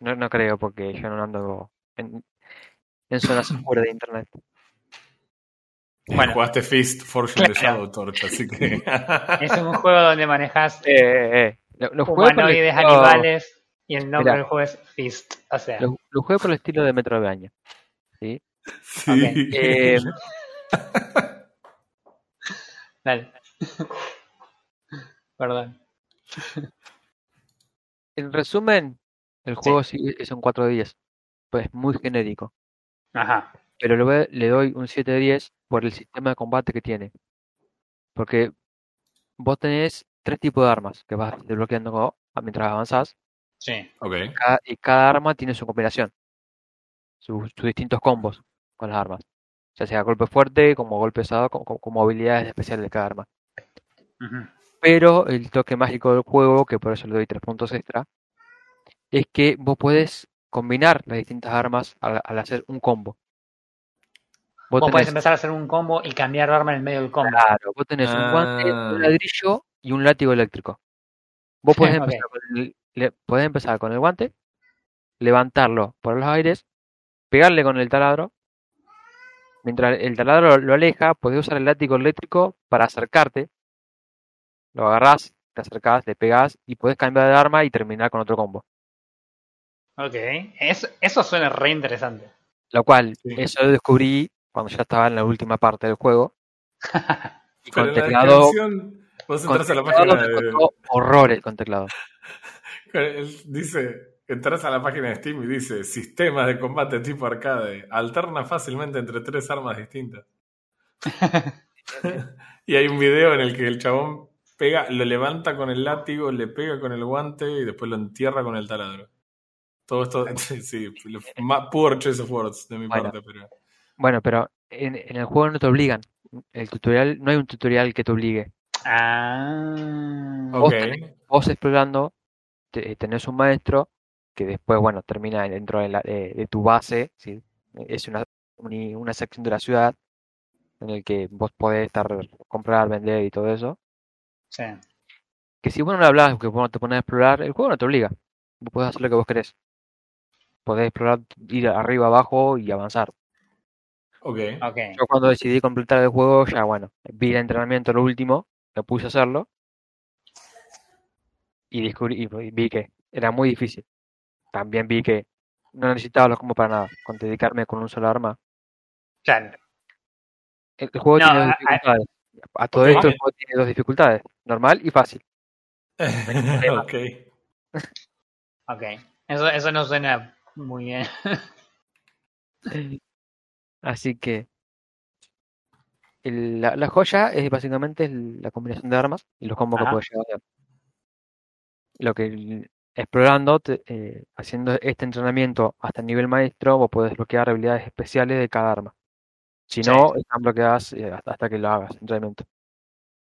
No, 0.00 0.14
no 0.14 0.28
creo 0.30 0.58
porque 0.58 0.92
yo 0.94 1.08
no 1.10 1.22
ando 1.22 1.70
en, 1.96 2.24
en 3.10 3.20
zonas 3.20 3.46
seguras 3.48 3.84
de 3.84 3.90
internet. 3.90 4.28
Bueno. 6.08 6.32
Jugaste 6.34 6.62
Fist 6.62 7.02
Fortune 7.02 7.48
Claro. 7.50 7.54
Shadow 7.60 7.90
Torch, 7.90 8.24
así 8.24 8.46
que. 8.46 8.82
Es 9.40 9.52
un 9.58 9.74
juego 9.74 10.00
donde 10.00 10.26
manejas 10.26 10.80
Eh, 10.86 10.94
eh, 10.96 11.46
eh. 11.48 11.58
Lo, 11.78 11.90
lo 11.92 12.04
jugué 12.06 12.16
por 12.16 12.28
el 12.30 12.38
humanoides, 12.38 12.74
estilo- 12.74 12.88
animales 12.88 13.62
y 13.88 13.96
el 13.96 14.10
nombre 14.10 14.32
Mirá. 14.32 14.34
del 14.36 14.44
juego 14.44 14.60
es 14.64 14.78
Fist. 14.94 15.34
O 15.50 15.58
sea, 15.58 15.80
Lo, 15.80 15.96
lo 16.10 16.22
jugué 16.22 16.38
por 16.38 16.50
el 16.50 16.56
estilo 16.56 16.82
de 16.84 16.92
Metroidvania. 16.94 17.52
¿sí? 18.18 18.40
sí. 18.82 19.10
Ok. 19.10 19.18
Eh, 19.52 19.98
dale. 23.04 23.32
Perdón. 25.36 25.78
en 28.16 28.32
resumen, 28.32 28.98
el 29.44 29.54
juego 29.54 29.82
sí 29.82 29.98
es 30.18 30.30
un 30.30 30.40
4 30.40 30.64
de 30.64 30.72
10. 30.72 30.96
Pues 31.50 31.72
muy 31.72 31.96
genérico. 31.98 32.52
Ajá. 33.12 33.52
Pero 33.78 33.96
le, 33.96 34.28
le 34.30 34.48
doy 34.48 34.72
un 34.74 34.88
7 34.88 35.12
de 35.12 35.18
10 35.18 35.52
por 35.68 35.84
el 35.84 35.92
sistema 35.92 36.30
de 36.30 36.36
combate 36.36 36.72
que 36.72 36.82
tiene. 36.82 37.12
Porque 38.14 38.50
vos 39.36 39.58
tenés 39.58 40.06
tres 40.22 40.40
tipos 40.40 40.64
de 40.64 40.70
armas 40.70 41.04
que 41.04 41.14
vas 41.14 41.34
desbloqueando 41.46 42.16
mientras 42.42 42.70
avanzás. 42.72 43.16
Sí. 43.58 43.90
Ok. 44.00 44.12
Cada- 44.34 44.60
y 44.64 44.76
cada 44.76 45.10
arma 45.10 45.34
tiene 45.34 45.54
su 45.54 45.66
combinación. 45.66 46.12
Sus, 47.18 47.50
sus 47.56 47.66
distintos 47.66 48.00
combos 48.00 48.42
con 48.76 48.90
las 48.90 48.98
armas. 48.98 49.22
Ya 49.74 49.86
sea 49.86 50.02
golpe 50.02 50.26
fuerte, 50.26 50.74
como 50.74 50.98
golpe 50.98 51.20
pesado, 51.20 51.50
como, 51.50 52.02
habilidades 52.02 52.48
especiales 52.48 52.82
de 52.84 52.90
cada 52.90 53.06
arma. 53.06 53.24
Ujú. 54.20 54.48
Pero 54.80 55.26
el 55.26 55.50
toque 55.50 55.76
mágico 55.76 56.12
del 56.12 56.22
juego, 56.22 56.64
que 56.66 56.78
por 56.78 56.92
eso 56.92 57.06
le 57.06 57.14
doy 57.14 57.26
tres 57.26 57.40
puntos 57.40 57.72
extra, 57.72 58.04
es 59.10 59.24
que 59.32 59.56
vos 59.58 59.76
podés 59.76 60.28
combinar 60.50 61.02
las 61.06 61.18
distintas 61.18 61.52
armas 61.52 61.96
al, 62.00 62.20
al 62.22 62.38
hacer 62.38 62.64
un 62.68 62.80
combo. 62.80 63.16
Vos 64.70 64.80
Vos 64.80 64.90
podés 64.90 65.08
empezar 65.08 65.32
a 65.32 65.36
hacer 65.36 65.50
un 65.50 65.68
combo 65.68 66.00
y 66.04 66.12
cambiar 66.12 66.50
arma 66.50 66.72
en 66.72 66.78
el 66.78 66.82
medio 66.82 67.00
del 67.02 67.10
combo. 67.10 67.30
claro, 67.30 67.72
vos 67.74 67.86
tenés 67.86 68.10
un 68.10 68.32
guante, 68.32 68.70
Ah. 68.70 68.90
un 68.94 69.02
ladrillo 69.02 69.64
y 69.80 69.92
un 69.92 70.02
látigo 70.04 70.32
eléctrico. 70.32 70.80
Vos 71.62 71.76
podés 71.76 71.94
empezar, 72.20 72.28
con 72.28 72.40
el, 72.58 72.76
le- 72.94 73.12
podés 73.12 73.46
empezar 73.46 73.78
con 73.78 73.92
el 73.92 73.98
guante, 74.00 74.32
levantarlo 75.20 75.94
por 76.00 76.16
los 76.16 76.26
aires, 76.26 76.66
pegarle 77.28 77.62
con 77.62 77.76
el 77.78 77.88
taladro. 77.88 78.32
Mientras 79.62 79.98
el 80.00 80.16
taladro 80.16 80.58
lo 80.58 80.74
aleja, 80.74 81.14
podés 81.14 81.40
usar 81.40 81.56
el 81.58 81.64
látigo 81.64 81.96
eléctrico 81.96 82.56
para 82.68 82.84
acercarte. 82.84 83.48
Lo 84.76 84.88
agarrás, 84.88 85.34
te 85.54 85.62
acercás, 85.62 86.06
le 86.06 86.14
pegás 86.14 86.58
y 86.66 86.76
podés 86.76 86.98
cambiar 86.98 87.28
de 87.28 87.34
arma 87.34 87.64
y 87.64 87.70
terminar 87.70 88.10
con 88.10 88.20
otro 88.20 88.36
combo. 88.36 88.62
Ok. 89.96 90.14
Eso, 90.60 90.86
eso 91.00 91.22
suena 91.22 91.48
re 91.48 91.70
interesante. 91.70 92.30
Lo 92.72 92.84
cual, 92.84 93.16
Sí. 93.16 93.34
eso 93.38 93.62
lo 93.62 93.70
descubrí 93.70 94.30
cuando 94.52 94.70
ya 94.70 94.82
estaba 94.82 95.06
en 95.06 95.14
la 95.14 95.24
última 95.24 95.56
parte 95.56 95.86
del 95.86 95.96
juego. 95.96 96.34
Y 97.68 97.70
con 97.72 97.92
teclado, 97.92 98.42
vos 99.26 99.44
con 99.44 99.56
entras 99.56 99.70
a 99.70 99.74
la 99.74 99.82
teclado 99.82 100.06
página 100.06 100.22
de. 100.28 100.52
horrores 100.90 101.40
con 101.40 101.56
teclado. 101.56 101.88
Dice, 103.46 104.20
entras 104.28 104.64
a 104.64 104.70
la 104.70 104.80
página 104.80 105.08
de 105.08 105.16
Steam 105.16 105.42
y 105.42 105.46
dice, 105.48 105.82
sistemas 105.82 106.46
de 106.46 106.60
combate 106.60 107.00
tipo 107.00 107.26
arcade, 107.26 107.88
alterna 107.90 108.44
fácilmente 108.44 109.00
entre 109.00 109.20
tres 109.20 109.50
armas 109.50 109.78
distintas. 109.78 110.26
y 112.66 112.76
hay 112.76 112.86
un 112.86 113.00
video 113.00 113.34
en 113.34 113.40
el 113.40 113.56
que 113.56 113.66
el 113.66 113.80
chabón 113.80 114.28
pega, 114.56 114.90
lo 114.90 115.04
levanta 115.04 115.56
con 115.56 115.70
el 115.70 115.84
látigo, 115.84 116.30
le 116.32 116.48
pega 116.48 116.80
con 116.80 116.92
el 116.92 117.04
guante 117.04 117.50
y 117.50 117.64
después 117.64 117.88
lo 117.90 117.96
entierra 117.96 118.42
con 118.42 118.56
el 118.56 118.66
taladro. 118.68 119.08
Todo 119.86 120.02
esto, 120.04 120.26
sí, 120.62 120.92
lo- 121.04 121.20
ma- 121.42 121.70
poor 121.70 121.98
choice 121.98 122.22
of 122.22 122.30
words 122.30 122.68
de 122.68 122.78
mi 122.78 122.86
Bueno. 122.86 123.04
parte, 123.04 123.22
pero... 123.22 123.48
Bueno, 123.96 124.20
pero 124.22 124.50
en, 124.70 124.96
en 124.96 125.16
el 125.16 125.24
juego 125.24 125.50
no 125.50 125.58
te 125.58 125.66
obligan. 125.66 126.00
El 126.52 126.68
tutorial, 126.68 127.18
no 127.20 127.30
hay 127.30 127.36
un 127.36 127.46
tutorial 127.46 127.94
que 127.94 128.04
te 128.04 128.12
obligue. 128.12 128.52
Ah. 128.84 130.50
Vos 130.52 130.72
tenés- 130.72 131.14
Vos 131.28 131.48
explorando, 131.48 132.12
te- 132.70 132.96
tenés 132.96 133.26
un 133.28 133.36
maestro 133.36 133.88
que 134.34 134.44
después, 134.46 134.78
bueno, 134.80 135.02
termina 135.02 135.48
dentro 135.48 135.80
de, 135.80 135.88
la- 135.88 136.02
de- 136.04 136.34
de 136.34 136.46
tu 136.46 136.62
base, 136.62 137.10
¿sí? 137.16 137.42
Es 137.88 138.06
una, 138.08 138.24
una 138.58 139.14
sección 139.14 139.44
de 139.44 139.50
la 139.50 139.58
ciudad 139.60 139.94
en 140.80 140.90
el 140.90 141.04
que 141.04 141.28
vos 141.30 141.52
podés 141.56 141.86
estar, 141.86 142.06
comprar, 142.48 142.88
vender 142.88 143.24
y 143.24 143.30
todo 143.30 143.48
eso. 143.52 143.78
Sí. 144.48 144.64
Que 145.62 145.70
si 145.70 145.82
vos 145.82 145.94
no 145.94 146.00
le 146.00 146.06
hablas, 146.06 146.38
que 146.38 146.46
vos 146.46 146.62
no 146.62 146.68
te 146.68 146.78
pones 146.78 146.96
a 146.96 147.00
explorar, 147.00 147.42
el 147.42 147.52
juego 147.52 147.70
no 147.70 147.78
te 147.78 147.84
obliga. 147.84 148.10
Vos 148.60 148.72
podés 148.72 148.90
hacer 148.90 149.02
lo 149.02 149.08
que 149.08 149.14
vos 149.14 149.26
querés. 149.26 149.54
Podés 150.64 150.88
explorar, 150.88 151.20
ir 151.48 151.68
arriba, 151.68 152.06
abajo 152.06 152.58
y 152.58 152.70
avanzar. 152.70 153.10
ok. 154.20 154.38
Ok. 154.62 154.78
Yo 154.98 155.06
cuando 155.08 155.28
decidí 155.28 155.60
completar 155.60 156.02
el 156.02 156.08
juego, 156.08 156.46
ya 156.46 156.64
bueno, 156.64 156.90
vi 157.04 157.30
el 157.30 157.36
entrenamiento 157.36 157.92
lo 157.92 158.02
último, 158.02 158.46
me 158.74 158.82
puse 158.82 159.04
a 159.06 159.08
hacerlo 159.08 159.48
y 161.70 161.82
descubrí 161.82 162.22
y 162.22 162.50
vi 162.50 162.68
que 162.68 162.90
era 163.12 163.30
muy 163.30 163.50
difícil. 163.50 163.84
También 164.52 164.88
vi 164.88 165.02
que 165.02 165.26
no 165.72 165.88
necesitaba 165.88 166.28
los 166.28 166.38
combos 166.38 166.56
para 166.56 166.68
nada, 166.68 166.88
con 167.04 167.18
dedicarme 167.18 167.66
con 167.66 167.80
un 167.80 167.88
solo 167.88 168.08
arma. 168.08 168.38
Claro. 169.22 169.56
El, 170.78 170.90
el 170.92 171.00
juego 171.00 171.18
No, 171.18 171.30
tiene 171.30 171.46
dificultades. 171.46 172.06
A 172.54 172.68
todo 172.68 172.86
esto 172.86 173.08
el 173.08 173.18
juego 173.18 173.32
tiene 173.36 173.58
dos 173.58 173.66
dificultades, 173.68 174.22
normal 174.44 174.80
y 174.82 174.90
fácil. 174.90 175.22
ok. 175.98 176.94
Ok. 178.68 178.82
Eso, 179.28 179.48
eso 179.48 179.70
no 179.70 179.84
suena 179.84 180.36
muy 180.56 180.86
bien. 180.86 181.06
Así 183.82 184.16
que 184.16 184.48
el- 186.22 186.60
la, 186.60 186.76
la 186.76 186.88
joya 186.88 187.28
es 187.32 187.48
básicamente 187.50 188.08
la 188.08 188.50
combinación 188.50 188.90
de 188.90 188.96
armas 188.96 189.24
y 189.38 189.46
los 189.46 189.56
combos 189.56 189.78
que 189.78 189.84
Ajá. 189.84 189.92
puedes 189.92 190.08
llegar 190.10 190.26
a 190.32 190.34
hacer. 190.34 190.42
Lo 191.98 192.14
que 192.14 192.68
explorando, 192.94 193.60
te- 193.60 193.82
eh, 193.86 194.24
haciendo 194.36 194.72
este 194.80 195.04
entrenamiento 195.04 195.74
hasta 195.78 196.00
el 196.00 196.06
nivel 196.06 196.28
maestro, 196.28 196.78
vos 196.78 196.90
podés 196.90 197.14
bloquear 197.14 197.48
habilidades 197.48 197.86
especiales 197.86 198.38
de 198.38 198.48
cada 198.48 198.72
arma. 198.72 198.94
Si 199.66 199.82
Sí. 199.82 199.90
no, 199.90 200.14
están 200.14 200.42
bloqueadas 200.42 200.92
eh, 200.92 201.12
hasta, 201.24 201.48
que 201.48 201.58
lo 201.58 201.68
hagas, 201.68 201.96
entrenamiento. 202.00 202.44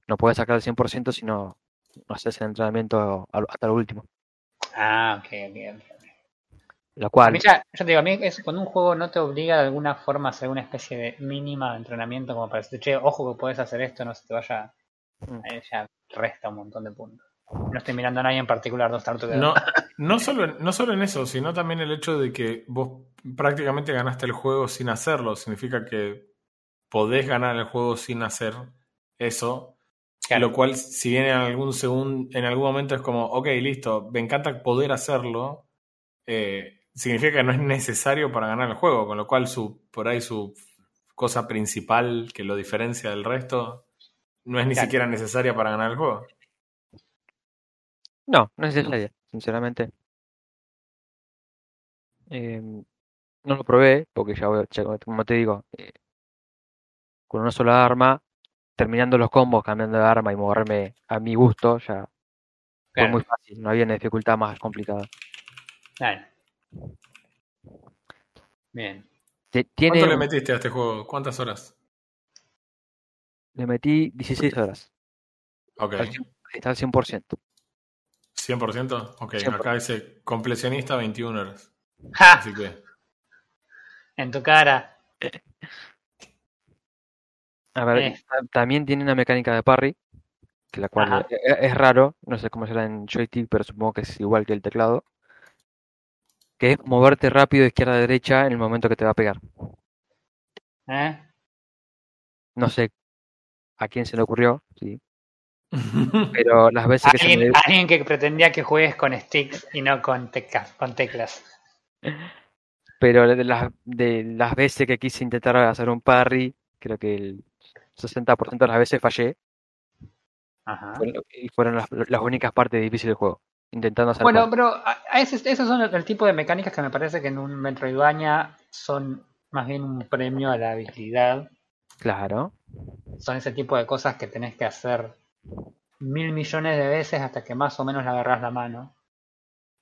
No 0.07 0.17
puedes 0.17 0.37
sacar 0.37 0.57
el 0.57 0.63
100% 0.63 1.13
si 1.13 1.25
no 1.25 1.57
haces 2.09 2.41
el 2.41 2.49
entrenamiento 2.49 3.27
hasta 3.33 3.67
lo 3.67 3.75
último. 3.75 4.05
Ah, 4.75 5.21
ok, 5.21 5.33
ok, 5.51 5.57
ok. 5.77 5.97
Lo 6.97 7.11
cual, 7.11 7.33
mí 7.33 7.39
ya, 7.43 7.63
yo 7.73 7.85
te 7.85 7.85
digo, 7.85 7.99
a 7.99 8.03
mí 8.03 8.19
es 8.23 8.43
cuando 8.43 8.63
un 8.63 8.69
juego 8.69 8.95
no 8.95 9.11
te 9.11 9.19
obliga 9.19 9.57
de 9.59 9.65
alguna 9.67 9.95
forma 9.95 10.29
a 10.29 10.31
hacer 10.31 10.49
una 10.49 10.63
especie 10.63 10.97
de 10.97 11.17
mínima 11.19 11.73
de 11.73 11.79
entrenamiento 11.79 12.33
como 12.35 12.49
para 12.49 12.63
decirte, 12.63 12.83
che, 12.85 12.97
ojo 12.97 13.33
que 13.35 13.39
puedes 13.39 13.59
hacer 13.59 13.83
esto, 13.83 14.05
no 14.05 14.15
se 14.15 14.27
te 14.27 14.35
vaya, 14.35 14.73
Mm. 15.21 15.41
ya 15.71 15.87
resta 16.11 16.49
un 16.49 16.57
montón 16.57 16.85
de 16.85 16.93
puntos. 16.93 17.27
No 17.53 17.79
estoy 17.79 17.95
mirando 17.95 18.21
a 18.21 18.23
nadie 18.25 18.39
en 18.39 18.47
particular, 18.47 18.91
no 18.91 18.99
No, 19.37 19.55
no, 19.99 20.19
solo, 20.19 20.59
no 20.59 20.73
solo 20.73 20.93
en 20.95 21.03
eso, 21.03 21.27
sino 21.27 21.53
también 21.55 21.81
el 21.81 21.93
hecho 21.93 22.19
de 22.19 22.33
que 22.33 22.65
vos 22.67 23.03
prácticamente 23.37 23.93
ganaste 23.93 24.27
el 24.27 24.33
juego 24.33 24.67
sin 24.69 24.89
hacerlo. 24.89 25.37
Significa 25.37 25.85
que 25.85 26.27
podés 26.89 27.27
ganar 27.27 27.57
el 27.57 27.65
juego 27.65 27.97
sin 27.97 28.23
hacer 28.23 28.55
eso. 29.19 29.79
Claro. 30.27 30.49
Lo 30.49 30.53
cual, 30.53 30.75
si 30.75 31.11
bien 31.11 31.27
en 31.27 31.37
algún 31.37 32.29
en 32.33 32.45
algún 32.45 32.65
momento 32.65 32.97
es 32.97 33.01
como, 33.01 33.27
ok, 33.27 33.47
listo, 33.61 34.09
me 34.11 34.19
encanta 34.19 34.63
poder 34.63 34.91
hacerlo, 34.91 35.69
eh, 36.27 36.81
significa 36.93 37.33
que 37.39 37.43
no 37.45 37.53
es 37.53 37.61
necesario 37.61 38.33
para 38.33 38.49
ganar 38.49 38.69
el 38.71 38.75
juego, 38.75 39.07
con 39.07 39.17
lo 39.17 39.27
cual 39.29 39.47
su, 39.47 39.87
por 39.93 40.09
ahí 40.09 40.21
su 40.21 40.53
cosa 41.15 41.47
principal 41.47 42.31
que 42.35 42.43
lo 42.43 42.57
diferencia 42.57 43.11
del 43.11 43.23
resto 43.25 43.87
no 44.45 44.59
es 44.59 44.67
ni 44.67 44.75
Claro. 44.75 44.87
siquiera 44.87 45.07
necesaria 45.07 45.55
para 45.55 45.71
ganar 45.71 45.93
el 45.93 45.97
juego. 45.97 46.27
No, 48.27 48.51
no 48.57 48.67
es 48.67 48.75
necesaria, 48.75 49.13
sinceramente. 49.31 49.91
Eh, 52.31 52.61
no 52.61 53.55
lo 53.55 53.65
probé, 53.65 54.07
porque 54.13 54.35
ya, 54.35 54.49
voy- 54.49 54.67
ya 54.71 54.85
como 54.85 55.25
te 55.25 55.35
digo, 55.35 55.65
eh, 55.77 55.93
con 57.29 57.43
una 57.43 57.51
sola 57.53 57.85
arma, 57.85 58.21
terminando 58.75 59.17
los 59.19 59.31
combos, 59.31 59.63
cambiando 59.63 59.99
de 59.99 60.05
arma 60.05 60.33
y 60.33 60.37
moverme 60.37 60.95
a 61.09 61.21
mi 61.21 61.35
gusto, 61.35 61.79
ya 61.79 62.09
fue 62.95 63.09
muy 63.09 63.23
fácil, 63.23 63.61
no 63.61 63.71
había 63.71 63.85
una 63.85 63.95
dificultad 63.95 64.37
más 64.39 64.59
complicada. 64.59 65.07
Claro. 65.97 66.27
Bien. 68.73 69.09
Tiene, 69.51 69.69
¿Cuánto 69.89 70.07
le 70.07 70.17
metiste 70.17 70.53
a 70.53 70.57
este 70.57 70.69
juego? 70.69 71.07
¿Cuántas 71.07 71.39
horas? 71.41 71.75
le 73.55 73.67
metí 73.67 74.11
16 74.15 74.55
horas, 74.55 74.93
Ok. 75.79 75.95
al 75.95 76.09
cien- 76.11 76.31
está 76.53 76.71
al 76.71 76.77
100%. 76.77 77.39
¿100%? 78.37 79.17
Ok, 79.21 79.35
100%. 79.37 79.55
acá 79.61 79.75
dice 79.75 80.21
completionista 80.25 80.97
21 80.97 81.41
horas. 81.41 81.73
¡Ja! 82.13 82.35
Así 82.35 82.53
que. 82.55 82.83
En 84.17 84.31
tu 84.31 84.43
cara. 84.43 84.99
A 87.75 87.85
ver, 87.85 87.99
Eh. 87.99 88.25
ta- 88.29 88.47
también 88.51 88.87
tiene 88.87 89.03
una 89.03 89.15
mecánica 89.15 89.55
de 89.55 89.63
parry, 89.63 89.97
que 90.71 90.81
la 90.81 90.89
cual 90.89 91.13
Ajá. 91.13 91.27
e- 91.29 91.35
e- 91.35 91.67
es, 91.67 91.75
raro, 91.75 92.15
no 92.23 92.39
sé 92.39 92.49
cómo 92.49 92.67
será 92.67 92.85
en 92.85 93.07
joystick, 93.07 93.49
pero 93.51 93.65
supongo 93.65 93.93
que 93.95 94.01
es 94.03 94.21
igual 94.21 94.47
que 94.47 94.53
el 94.55 94.63
teclado, 94.63 95.05
que 96.59 96.73
es 96.73 96.79
moverte 96.85 97.29
rápido 97.29 97.63
de 97.63 97.69
izquierda 97.69 97.95
a 97.95 97.99
derecha 97.99 98.47
en 98.47 98.53
el 98.53 98.59
momento 98.59 98.89
que 98.89 98.97
te 98.97 99.05
va 99.05 99.11
a 99.11 99.15
pegar. 99.15 99.41
¿Eh? 100.89 101.23
No 102.55 102.71
sé 102.71 102.91
a 103.77 103.89
quién 103.89 104.07
se 104.07 104.17
le 104.17 104.23
ocurrió, 104.23 104.63
sí, 104.77 104.99
pero 106.33 106.71
las 106.71 106.87
veces 106.89 107.13
que 107.13 107.19
se 107.19 107.27
Alguien, 107.33 107.51
me... 107.51 107.59
alguien 107.65 107.87
que 107.87 108.05
pretendía 108.05 108.53
que 108.53 108.63
juegues 108.63 108.97
con 108.97 109.13
sticks 109.19 109.67
y 109.73 109.83
no 109.83 110.01
con 110.03 110.31
teclas. 110.31 110.73
Con 110.75 110.95
teclas. 110.95 111.45
Pero 112.99 113.27
de 113.35 113.45
las, 113.45 113.71
de 113.85 114.25
las 114.25 114.55
veces 114.55 114.87
que 114.87 114.99
quise 114.99 115.25
intentar 115.25 115.57
hacer 115.57 115.89
un 115.91 116.01
parry, 116.01 116.55
creo 116.79 116.97
que 116.99 117.15
el 117.15 117.45
60% 117.99 118.59
de 118.59 118.67
las 118.67 118.79
veces 118.79 119.01
fallé, 119.01 119.37
Ajá. 120.65 120.95
y 121.31 121.49
fueron 121.51 121.77
las, 121.77 121.87
las 121.91 122.21
únicas 122.21 122.53
partes 122.53 122.81
difíciles 122.81 123.11
del 123.11 123.17
juego, 123.17 123.41
intentando 123.71 124.11
hacer 124.13 124.23
Bueno, 124.23 124.41
parry. 124.41 124.51
pero 124.51 124.67
a- 124.69 125.03
a 125.11 125.21
ese- 125.21 125.49
esos 125.51 125.69
son 125.69 125.81
el, 125.83 125.95
el 125.95 126.05
tipo 126.05 126.27
de 126.27 126.33
mecánicas 126.33 126.73
que 126.73 126.83
me 126.83 126.91
parece 126.91 127.21
que 127.21 127.29
en 127.29 127.39
un 127.39 127.55
Metroidvania 127.55 128.57
son 128.71 129.25
más 129.51 129.67
bien 129.67 129.83
un 129.85 130.01
premio 130.09 130.51
a 130.51 130.59
la 130.59 130.73
habilidad. 130.73 131.51
Claro. 131.99 132.53
Son 133.19 133.37
ese 133.37 133.53
tipo 133.53 133.77
de 133.77 133.87
cosas 133.87 134.17
que 134.17 134.27
tenés 134.27 134.55
que 134.57 134.65
hacer 134.65 135.13
mil 136.01 136.33
millones 136.33 136.77
de 136.79 136.89
veces 136.89 137.21
hasta 137.21 137.43
que 137.45 137.55
más 137.55 137.79
o 137.81 137.85
menos 137.85 138.05
le 138.05 138.11
agarrás 138.11 138.43
la 138.43 138.51
mano. 138.51 138.95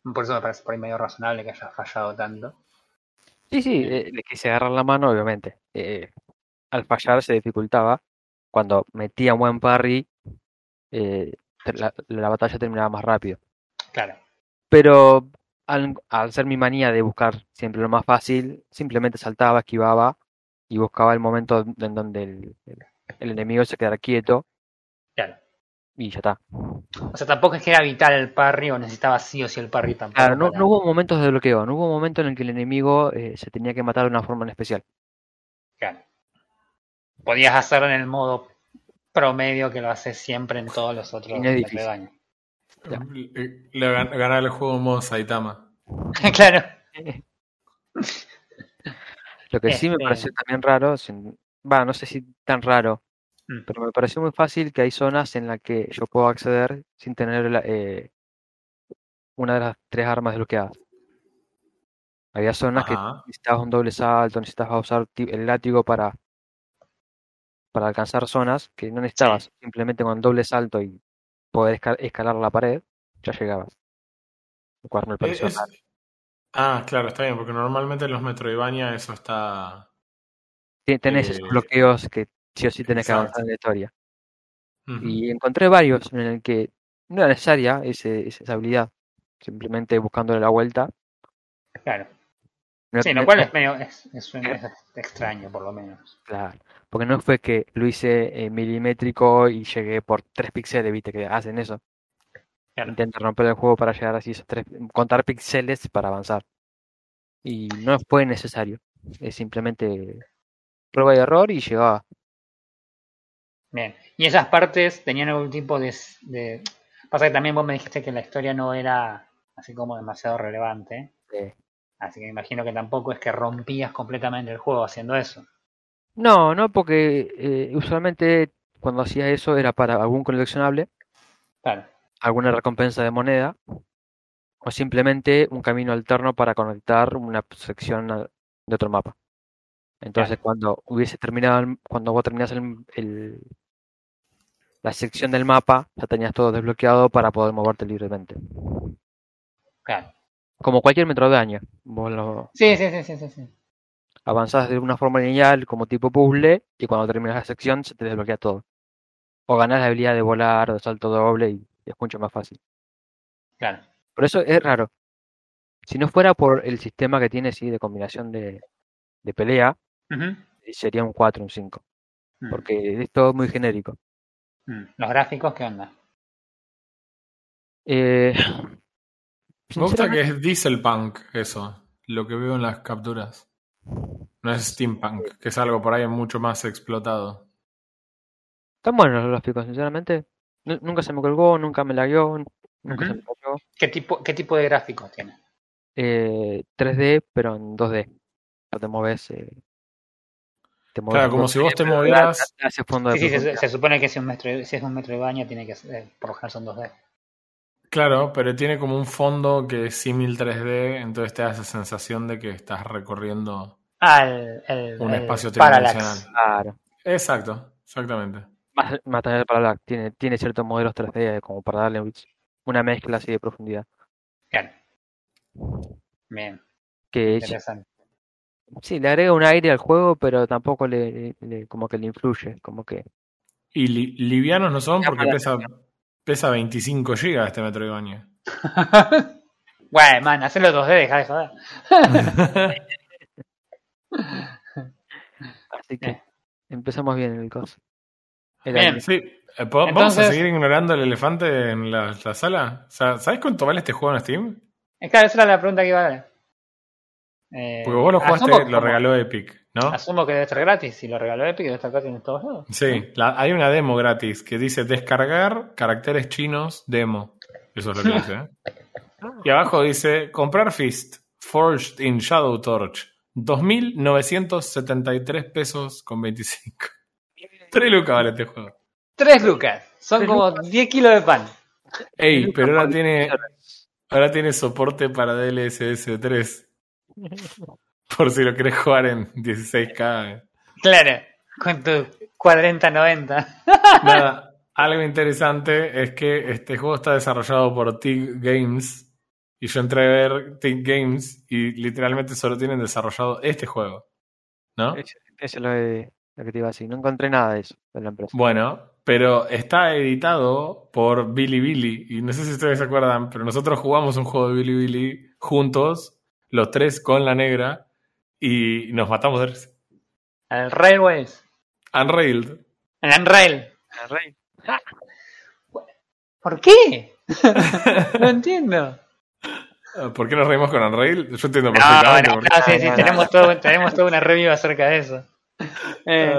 Por 0.02 0.24
eso 0.24 0.34
me 0.34 0.40
parece 0.40 0.62
por 0.62 0.74
ahí 0.74 0.80
medio 0.80 0.98
razonable 0.98 1.44
que 1.44 1.50
haya 1.50 1.70
fallado 1.70 2.14
tanto. 2.14 2.54
Sí, 3.50 3.62
sí, 3.62 3.82
eh, 3.84 4.10
le 4.12 4.22
quise 4.22 4.48
agarrar 4.50 4.70
la 4.72 4.84
mano, 4.84 5.10
obviamente. 5.10 5.58
Eh, 5.72 6.10
al 6.70 6.84
fallar 6.84 7.22
se 7.22 7.34
dificultaba. 7.34 8.02
Cuando 8.50 8.86
metía 8.92 9.34
un 9.34 9.40
buen 9.40 9.60
parry, 9.60 10.06
eh, 10.90 11.32
la, 11.64 11.94
la 12.08 12.28
batalla 12.28 12.58
terminaba 12.58 12.88
más 12.88 13.04
rápido. 13.04 13.38
Claro. 13.92 14.14
Pero 14.68 15.28
al, 15.66 15.94
al 16.08 16.32
ser 16.32 16.46
mi 16.46 16.56
manía 16.56 16.92
de 16.92 17.02
buscar 17.02 17.46
siempre 17.52 17.80
lo 17.82 17.88
más 17.88 18.04
fácil, 18.04 18.64
simplemente 18.70 19.18
saltaba, 19.18 19.60
esquivaba 19.60 20.18
y 20.68 20.78
buscaba 20.78 21.12
el 21.14 21.20
momento 21.20 21.64
en 21.78 21.94
donde 21.94 22.22
el, 22.22 22.56
el- 22.66 22.78
el 23.20 23.30
enemigo 23.30 23.64
se 23.64 23.76
quedara 23.76 23.98
quieto. 23.98 24.46
Y 25.96 26.10
ya 26.10 26.18
está. 26.18 26.40
O 27.12 27.16
sea, 27.16 27.26
tampoco 27.26 27.54
es 27.56 27.62
que 27.62 27.70
era 27.70 27.82
vital 27.82 28.12
el 28.14 28.32
parry 28.32 28.70
o 28.70 28.78
necesitaba 28.78 29.18
sí 29.18 29.42
o 29.42 29.48
sí 29.48 29.60
el 29.60 29.68
parry 29.70 29.94
tampoco. 29.94 30.16
Claro, 30.16 30.36
no, 30.36 30.50
no 30.50 30.66
hubo 30.66 30.84
momentos 30.84 31.20
de 31.20 31.30
bloqueo, 31.30 31.64
no 31.66 31.74
hubo 31.74 31.88
momento 31.88 32.20
en 32.20 32.28
el 32.28 32.34
que 32.36 32.42
el 32.42 32.50
enemigo 32.50 33.12
eh, 33.12 33.36
se 33.36 33.50
tenía 33.50 33.74
que 33.74 33.82
matar 33.82 34.04
de 34.04 34.10
una 34.10 34.22
forma 34.22 34.44
en 34.44 34.50
especial. 34.50 34.82
Claro. 35.78 36.00
Podías 37.24 37.54
hacerlo 37.54 37.88
en 37.88 38.00
el 38.00 38.06
modo 38.06 38.48
promedio 39.12 39.70
que 39.70 39.80
lo 39.80 39.90
haces 39.90 40.18
siempre 40.18 40.58
en 40.58 40.66
todos 40.66 40.94
los 40.94 41.14
otros. 41.14 41.38
Metroidvania. 41.38 42.10
Le, 43.12 43.68
le 43.72 43.86
gan- 43.94 44.10
ganar 44.16 44.42
el 44.42 44.50
juego 44.50 44.76
en 44.76 44.82
modo 44.82 45.00
Saitama. 45.00 45.70
claro. 46.34 46.64
Lo 49.50 49.60
que 49.60 49.72
sí 49.72 49.88
me 49.88 49.94
Este- 49.94 50.04
pareció 50.04 50.32
también 50.32 50.62
raro, 50.62 50.96
sin- 50.96 51.38
va, 51.70 51.84
no 51.84 51.94
sé 51.94 52.06
si 52.06 52.22
tan 52.44 52.60
raro, 52.60 53.02
Mm. 53.46 53.64
pero 53.66 53.82
me 53.82 53.92
pareció 53.92 54.22
muy 54.22 54.32
fácil 54.32 54.72
que 54.72 54.82
hay 54.82 54.90
zonas 54.90 55.36
en 55.36 55.46
las 55.46 55.60
que 55.60 55.88
yo 55.92 56.06
puedo 56.06 56.28
acceder 56.28 56.82
sin 56.96 57.14
tener 57.14 57.50
la- 57.50 57.60
eh, 57.64 58.10
una 59.36 59.54
de 59.54 59.60
las 59.60 59.76
tres 59.88 60.06
armas 60.06 60.32
desbloqueadas. 60.34 60.72
Había 62.32 62.54
zonas 62.54 62.84
que 62.84 62.96
necesitabas 63.26 63.62
un 63.62 63.70
doble 63.70 63.90
salto, 63.92 64.40
necesitabas 64.40 64.80
usar 64.80 65.06
el 65.16 65.46
látigo 65.46 65.84
para, 65.84 66.14
para 67.72 67.88
alcanzar 67.88 68.26
zonas 68.26 68.70
que 68.74 68.90
no 68.90 69.00
necesitabas. 69.00 69.50
Simplemente 69.60 70.02
con 70.04 70.20
doble 70.20 70.42
salto 70.42 70.80
y 70.82 71.00
poder 71.52 71.80
esca- 71.80 71.96
escalar 71.98 72.34
la 72.36 72.50
pared, 72.50 72.82
ya 73.22 73.32
llegabas. 73.32 73.76
Lo 74.82 74.88
cual 74.88 75.04
me 75.06 75.14
Eh, 75.14 75.18
pareció 75.18 75.46
es-. 75.46 75.58
Ah, 76.54 76.84
claro, 76.86 77.08
está 77.08 77.24
bien, 77.24 77.36
porque 77.36 77.52
normalmente 77.52 78.04
en 78.04 78.12
los 78.12 78.22
Metroidvania 78.22 78.94
eso 78.94 79.12
está. 79.12 79.90
Tenés 81.00 81.30
esos 81.30 81.40
eh, 81.46 81.48
bloqueos 81.50 82.08
que 82.08 82.28
sí 82.54 82.66
o 82.66 82.70
sí 82.70 82.84
tenés 82.84 83.06
que 83.06 83.12
avanzar 83.12 83.40
en 83.40 83.46
la 83.48 83.54
historia. 83.54 83.92
Y 85.02 85.30
encontré 85.30 85.68
varios 85.68 86.12
en 86.12 86.20
el 86.20 86.42
que 86.42 86.70
no 87.08 87.18
era 87.22 87.28
necesaria 87.28 87.80
ese, 87.84 88.28
esa 88.28 88.52
habilidad. 88.52 88.90
Simplemente 89.40 89.98
buscándole 89.98 90.40
la 90.40 90.50
vuelta. 90.50 90.90
Claro. 91.82 92.06
No- 92.92 93.02
Sí, 93.02 93.12
no- 93.14 93.22
lo 93.22 93.26
cual 93.26 93.40
es 93.40 93.52
medio 93.52 93.74
es, 93.76 94.06
es 94.14 94.34
un- 94.34 94.46
es 94.46 94.62
extraño, 94.94 95.50
por 95.50 95.62
lo 95.62 95.72
menos. 95.72 96.20
Claro, 96.24 96.58
porque 96.88 97.06
no 97.06 97.18
fue 97.20 97.38
que 97.40 97.66
lo 97.74 97.86
hice 97.86 98.44
eh, 98.44 98.50
milimétrico 98.50 99.48
y 99.48 99.64
llegué 99.64 100.00
por 100.02 100.22
tres 100.22 100.52
píxeles, 100.52 100.92
viste 100.92 101.12
que 101.12 101.26
hacen 101.26 101.58
eso. 101.58 101.80
Claro. 102.74 102.90
Intentan 102.90 103.22
romper 103.22 103.46
el 103.46 103.54
juego 103.54 103.76
para 103.76 103.92
llegar 103.92 104.14
así 104.16 104.30
esos 104.32 104.46
tres, 104.46 104.64
contar 104.92 105.24
píxeles 105.24 105.88
para 105.88 106.08
avanzar. 106.08 106.44
Y 107.42 107.68
no 107.68 107.98
fue 108.08 108.26
necesario. 108.26 108.78
Es 109.20 109.34
simplemente 109.34 110.18
prueba 110.92 111.14
y 111.14 111.18
error 111.18 111.50
y 111.50 111.60
llegaba. 111.60 112.04
Bien. 113.74 113.92
Y 114.16 114.26
esas 114.26 114.46
partes 114.46 115.02
tenían 115.02 115.30
algún 115.30 115.50
tipo 115.50 115.80
de, 115.80 115.92
de- 116.22 116.62
Pasa 117.10 117.26
que 117.26 117.32
también 117.32 117.56
vos 117.56 117.64
me 117.64 117.72
dijiste 117.72 118.02
que 118.04 118.12
la 118.12 118.20
historia 118.20 118.54
no 118.54 118.72
era 118.72 119.28
así 119.56 119.74
como 119.74 119.96
demasiado 119.96 120.38
relevante. 120.38 121.12
Eh, 121.32 121.54
Así 121.98 122.20
que 122.20 122.26
me 122.26 122.30
imagino 122.30 122.62
que 122.62 122.72
tampoco 122.72 123.10
es 123.12 123.18
que 123.18 123.32
rompías 123.32 123.90
completamente 123.90 124.52
el 124.52 124.58
juego 124.58 124.84
haciendo 124.84 125.16
eso. 125.16 125.44
No, 126.14 126.54
no, 126.54 126.68
porque 126.70 127.32
eh, 127.36 127.72
usualmente 127.74 128.52
cuando 128.78 129.02
hacía 129.02 129.28
eso 129.30 129.56
era 129.56 129.72
para 129.72 129.94
algún 129.96 130.22
coleccionable, 130.22 130.88
Claro. 131.62 131.84
alguna 132.20 132.52
recompensa 132.52 133.02
de 133.02 133.10
moneda, 133.10 133.56
o 134.58 134.70
simplemente 134.70 135.46
un 135.50 135.62
camino 135.62 135.92
alterno 135.92 136.34
para 136.34 136.54
conectar 136.54 137.16
una 137.16 137.44
sección 137.56 138.10
a- 138.10 138.28
de 138.66 138.74
otro 138.74 138.88
mapa. 138.88 139.16
Entonces, 140.00 140.36
Claro. 140.38 140.42
cuando 140.42 140.82
hubiese 140.86 141.18
terminado, 141.18 141.76
cuando 141.88 142.12
vos 142.12 142.24
terminás 142.24 142.52
el, 142.52 142.76
el- 142.96 143.40
la 144.84 144.92
sección 144.92 145.30
del 145.30 145.46
mapa, 145.46 145.88
ya 145.96 146.06
tenías 146.06 146.34
todo 146.34 146.52
desbloqueado 146.52 147.08
para 147.08 147.30
poder 147.32 147.54
moverte 147.54 147.86
libremente. 147.86 148.36
Claro. 149.82 150.12
Como 150.58 150.82
cualquier 150.82 151.06
Metroidvania, 151.06 151.62
vos 151.84 152.12
lo 152.12 152.50
Sí, 152.52 152.76
sí, 152.76 152.90
sí, 152.90 153.16
sí, 153.16 153.28
sí, 153.30 153.48
avanzás 154.26 154.68
de 154.68 154.78
una 154.78 154.98
forma 154.98 155.20
lineal 155.20 155.64
como 155.64 155.86
tipo 155.86 156.10
puzzle 156.10 156.64
y 156.76 156.86
cuando 156.86 157.06
terminas 157.06 157.36
la 157.36 157.44
sección 157.44 157.82
se 157.82 157.94
te 157.94 158.04
desbloquea 158.04 158.36
todo. 158.36 158.66
O 159.46 159.56
ganás 159.56 159.80
la 159.80 159.86
habilidad 159.86 160.14
de 160.14 160.22
volar 160.22 160.70
o 160.70 160.74
de 160.74 160.80
salto 160.80 161.08
doble 161.08 161.50
y 161.50 161.66
es 161.86 161.94
mucho 161.98 162.18
más 162.18 162.30
fácil. 162.30 162.60
Claro. 163.58 163.82
Por 164.14 164.26
eso 164.26 164.40
es 164.40 164.62
raro. 164.62 164.90
Si 165.86 165.96
no 165.96 166.08
fuera 166.08 166.34
por 166.34 166.64
el 166.66 166.78
sistema 166.78 167.20
que 167.20 167.30
tiene, 167.30 167.52
sí, 167.52 167.70
de 167.70 167.78
combinación 167.78 168.30
de, 168.30 168.60
de 169.22 169.34
pelea, 169.34 169.76
sería 170.72 171.04
un 171.04 171.12
4, 171.14 171.42
un 171.42 171.50
5. 171.50 171.82
Mm. 172.40 172.50
Porque 172.50 173.02
es 173.02 173.10
todo 173.10 173.32
muy 173.32 173.48
genérico. 173.48 173.96
Mm. 174.66 174.84
Los 174.96 175.08
gráficos, 175.10 175.54
¿qué 175.54 175.64
onda? 175.64 175.90
Eh, 177.86 178.34
Me 179.76 179.82
gusta 179.82 180.10
que 180.10 180.20
es 180.20 180.40
Dieselpunk 180.40 181.18
eso, 181.34 181.82
lo 182.06 182.26
que 182.26 182.34
veo 182.34 182.54
en 182.56 182.62
las 182.62 182.80
capturas. 182.80 183.48
No 184.42 184.52
es 184.52 184.64
Steampunk, 184.64 185.38
que 185.38 185.48
es 185.48 185.58
algo 185.58 185.80
por 185.82 185.94
ahí 185.94 186.06
mucho 186.06 186.40
más 186.40 186.64
explotado. 186.64 187.46
están 188.76 188.96
buenos 188.96 189.22
los 189.22 189.30
gráficos, 189.30 189.64
sinceramente. 189.64 190.26
Nu- 190.64 190.78
Nunca 190.82 191.02
se 191.02 191.12
me 191.12 191.20
colgó, 191.22 191.58
nunca 191.58 191.84
me 191.84 191.94
lagueó, 191.94 192.38
nunca 192.82 193.06
se 193.06 193.12
Ujú. 193.12 193.14
me 193.14 193.22
cayó. 193.24 193.56
¿Qué 193.76 193.88
tipo, 193.88 194.22
qué 194.22 194.34
tipo 194.34 194.56
de 194.56 194.64
gráficos 194.64 195.10
tiene? 195.12 195.38
Eh, 195.96 196.62
3D, 196.76 197.22
pero 197.32 197.56
en 197.56 197.76
2D. 197.76 198.10
Ya 198.72 198.78
te 198.78 198.88
mueves. 198.88 199.30
eh, 199.30 199.50
te 200.94 201.00
mueves 201.02 201.20
Claro, 201.22 201.30
como 201.32 201.48
si 201.48 201.58
vos 201.58 201.74
te 201.74 201.84
pero 201.84 201.96
movieras- 201.96 202.54
hacia 202.62 202.84
fondo 202.84 203.10
de 203.10 203.18
Sí, 203.18 203.28
sí, 203.28 203.56
se, 203.56 203.68
supone 203.68 204.00
que 204.00 204.08
si, 204.08 204.18
un 204.18 204.26
metro, 204.26 204.64
si 204.64 204.76
es 204.76 204.82
un 204.82 204.94
Metroidvania 204.94 205.46
tiene 205.46 205.66
que 205.66 205.74
ser, 205.74 206.04
por 206.18 206.30
lo 206.30 206.34
general 206.34 206.50
son 206.52 206.64
2D. 206.64 206.90
Claro, 207.90 208.32
pero 208.32 208.56
tiene 208.56 208.78
como 208.78 208.96
un 208.96 209.06
fondo 209.06 209.66
que 209.68 209.86
es 209.86 209.94
símil 209.96 210.36
3D, 210.38 210.96
entonces 211.00 211.34
te 211.34 211.42
da 211.42 211.50
esa 211.50 211.64
sensación 211.64 212.26
de 212.26 212.38
que 212.38 212.50
estás 212.50 212.84
recorriendo 212.84 213.78
Ah, 214.00 214.24
el, 214.24 214.62
el, 214.68 215.00
un 215.00 215.14
el 215.14 215.22
espacio 215.22 215.50
tridimensional. 215.52 216.18
Claro. 216.32 216.76
Exacto, 217.04 217.72
exactamente. 217.84 218.46
Más, 218.74 218.98
más 219.04 219.22
también 219.22 219.40
el 219.40 219.46
Parallax. 219.46 219.80
Tiene, 219.84 220.10
tiene 220.12 220.38
ciertos 220.38 220.64
modelos 220.64 220.92
3D 220.94 221.40
como 221.40 221.62
para 221.62 221.80
darle 221.82 222.02
una 222.64 222.82
mezcla 222.82 223.16
así 223.18 223.30
de 223.32 223.38
profundidad. 223.40 223.84
Claro. 224.50 224.70
Bien, 226.28 226.60
Que 227.10 227.34
interesante. 227.34 227.86
Sí, 228.82 228.98
le 229.00 229.08
agrega 229.08 229.32
un 229.32 229.44
aire 229.44 229.70
al 229.70 229.78
juego, 229.78 230.16
pero 230.16 230.46
tampoco 230.46 230.86
le, 230.86 231.34
le- 231.40 231.66
como 231.66 231.88
que 231.88 231.98
le 231.98 232.06
influye. 232.06 232.60
Como 232.60 232.84
que 232.84 233.04
Y 233.72 233.86
li- 233.86 234.16
livianos 234.16 234.72
no 234.72 234.80
son 234.80 235.02
porque 235.02 235.26
pesa, 235.26 235.56
pesa 236.24 236.50
25 236.50 237.14
GB 237.14 237.46
este 237.46 237.62
Metroidvania. 237.62 238.28
Bueno, 239.90 240.22
man, 240.22 240.42
hacerlo 240.42 240.70
2D, 240.72 240.88
deja 240.88 241.18
de 241.18 241.24
joder. 241.24 241.50
Así 245.78 245.98
que 245.98 246.06
Eh. 246.10 246.22
empezamos 246.68 247.14
bien 247.16 247.40
el 247.40 247.48
coso. 247.50 247.76
El 248.64 248.74
Bien. 248.74 249.00
Sí, 249.00 249.22
eh, 249.58 249.66
¿po- 249.66 249.86
¿vamos 249.92 250.18
a 250.18 250.24
seguir 250.24 250.46
ignorando 250.46 250.94
el 250.94 251.02
elefante 251.02 251.70
en 251.70 251.90
la, 251.90 252.12
la 252.24 252.34
sala? 252.34 252.86
O 252.88 252.90
sea, 252.90 253.18
¿Sabes 253.18 253.38
cuánto 253.40 253.66
vale 253.66 253.80
este 253.80 253.92
juego 253.92 254.14
en 254.16 254.20
Steam? 254.20 254.60
Es 254.98 255.10
claro, 255.10 255.26
esa 255.26 255.42
era 255.42 255.52
la 255.52 255.60
pregunta 255.60 255.82
que 255.82 255.88
iba 255.88 256.00
a 256.00 256.08
dar. 256.10 256.28
Eh, 257.56 257.82
Porque 257.84 258.00
vos 258.00 258.12
lo 258.12 258.18
jugaste, 258.20 258.50
asumo- 258.50 258.68
lo 258.70 258.80
regaló 258.80 259.14
Epic, 259.14 259.66
¿no? 259.74 259.88
Asumo 259.88 260.26
que 260.26 260.32
debe 260.32 260.42
estar 260.44 260.58
gratis. 260.60 260.94
Si 260.96 261.06
lo 261.08 261.18
regaló 261.18 261.44
Epic, 261.46 261.64
debe 261.66 261.76
estar 261.76 261.90
gratis 261.92 262.10
en 262.10 262.20
todos 262.22 262.42
lados. 262.42 262.66
Sí, 262.70 263.12
la- 263.14 263.38
hay 263.40 263.52
una 263.52 263.70
demo 263.70 263.94
gratis 263.96 264.42
que 264.42 264.58
dice 264.58 264.82
descargar 264.84 265.74
caracteres 265.76 266.28
chinos 266.28 266.82
demo. 266.86 267.36
Eso 267.74 267.92
es 267.92 267.98
lo 267.98 268.02
que 268.02 268.12
dice. 268.18 268.32
¿eh? 268.34 268.48
Y 269.44 269.50
abajo 269.50 269.82
dice 269.82 270.30
comprar 270.32 270.72
Fist, 270.72 271.18
Forged 271.40 272.00
in 272.04 272.18
Shadow 272.18 272.60
Torch, 272.60 273.08
2.973 273.34 275.52
pesos 275.52 276.02
con 276.02 276.20
25. 276.22 276.76
3 277.70 277.92
lucas 277.98 278.14
vale 278.16 278.30
este 278.30 278.44
juego. 278.46 278.74
Tres 279.16 279.42
lucas. 279.44 279.82
Son 279.98 280.18
Tres 280.18 280.28
como 280.28 280.50
10 280.50 280.88
kilos 280.88 281.14
de 281.14 281.22
pan. 281.22 281.46
Ey, 282.16 282.50
pero 282.52 282.76
ahora 282.78 282.88
tiene, 282.90 283.30
ahora 284.10 284.30
tiene 284.30 284.52
soporte 284.52 285.08
para 285.08 285.34
DLSS 285.34 286.18
3. 286.20 286.68
Por 288.16 288.30
si 288.30 288.42
lo 288.42 288.54
querés 288.54 288.76
jugar 288.78 289.06
en 289.06 289.32
16K. 289.34 290.42
Claro. 290.82 291.22
Con 291.58 291.82
tu 291.82 291.90
40-90. 292.38 293.62
Nada, 294.04 294.50
algo 294.74 295.02
interesante 295.02 296.02
es 296.02 296.12
que 296.12 296.50
este 296.50 296.76
juego 296.76 296.96
está 296.96 297.14
desarrollado 297.14 297.74
por 297.74 297.98
TIG 297.98 298.40
Games. 298.40 299.10
Y 299.60 299.66
yo 299.68 299.80
entré 299.80 300.04
a 300.04 300.08
ver 300.28 300.58
TIG 300.58 300.82
Games 300.86 301.44
y 301.48 301.72
literalmente 301.80 302.34
solo 302.34 302.56
tienen 302.58 302.80
desarrollado 302.80 303.40
este 303.42 303.66
juego. 303.66 304.06
¿No? 304.76 304.96
Eso, 304.96 305.16
es 305.38 305.54
lo, 305.60 305.70
que- 305.70 306.10
lo 306.36 306.44
que 306.44 306.52
te 306.52 306.58
iba 306.58 306.66
a 306.66 306.70
decir. 306.70 306.88
No 306.88 306.96
encontré 306.96 307.30
nada 307.30 307.54
de 307.54 307.60
eso 307.60 307.74
de 307.94 308.00
la 308.00 308.08
empresa. 308.10 308.36
Bueno, 308.36 308.80
pero 309.04 309.48
está 309.48 309.94
editado 309.94 310.90
por 310.92 311.32
Billy 311.32 311.60
Billy. 311.60 312.06
Y 312.10 312.22
no 312.22 312.32
sé 312.32 312.44
si 312.44 312.52
ustedes 312.52 312.78
se 312.78 312.84
acuerdan, 312.84 313.30
pero 313.30 313.44
nosotros 313.44 313.78
jugamos 313.78 314.16
un 314.16 314.24
juego 314.24 314.48
de 314.48 314.54
Billy 314.56 314.74
Billy 314.74 315.26
juntos, 315.38 316.18
los 316.50 316.70
tres 316.70 317.00
con 317.00 317.24
la 317.24 317.34
negra, 317.34 317.86
y 318.40 318.90
nos 318.92 319.08
matamos 319.08 319.40
de 319.40 319.46
risa. 319.46 319.70
El 320.50 320.70
Railways. 320.70 321.44
Unrailed. 321.92 322.58
El 323.00 323.20
Unrail. 323.20 323.52
El 323.54 324.08
rey. 324.10 324.36
¿Por 326.40 326.60
qué? 326.60 327.14
no 328.20 328.28
entiendo. 328.28 328.98
¿Por 330.14 330.28
qué 330.28 330.36
nos 330.36 330.46
reímos 330.46 330.70
con 330.70 330.82
Unrailed? 330.82 331.34
Yo 331.36 331.46
entiendo 331.46 331.70
No, 331.70 331.78
perfectamente. 331.78 332.28
no, 332.28 332.34
por 332.34 332.42
qué. 332.42 332.48
no, 332.50 332.64
sí, 332.64 332.78
sí, 332.80 332.84
No, 332.84 332.90
no, 332.90 332.96
tenemos, 332.96 333.30
todo, 333.30 333.56
tenemos 333.58 333.94
toda 333.94 334.08
una 334.08 334.20
review 334.20 334.50
acerca 334.50 334.88
de 334.88 334.98
eso. 334.98 335.24
Eh, 336.04 336.34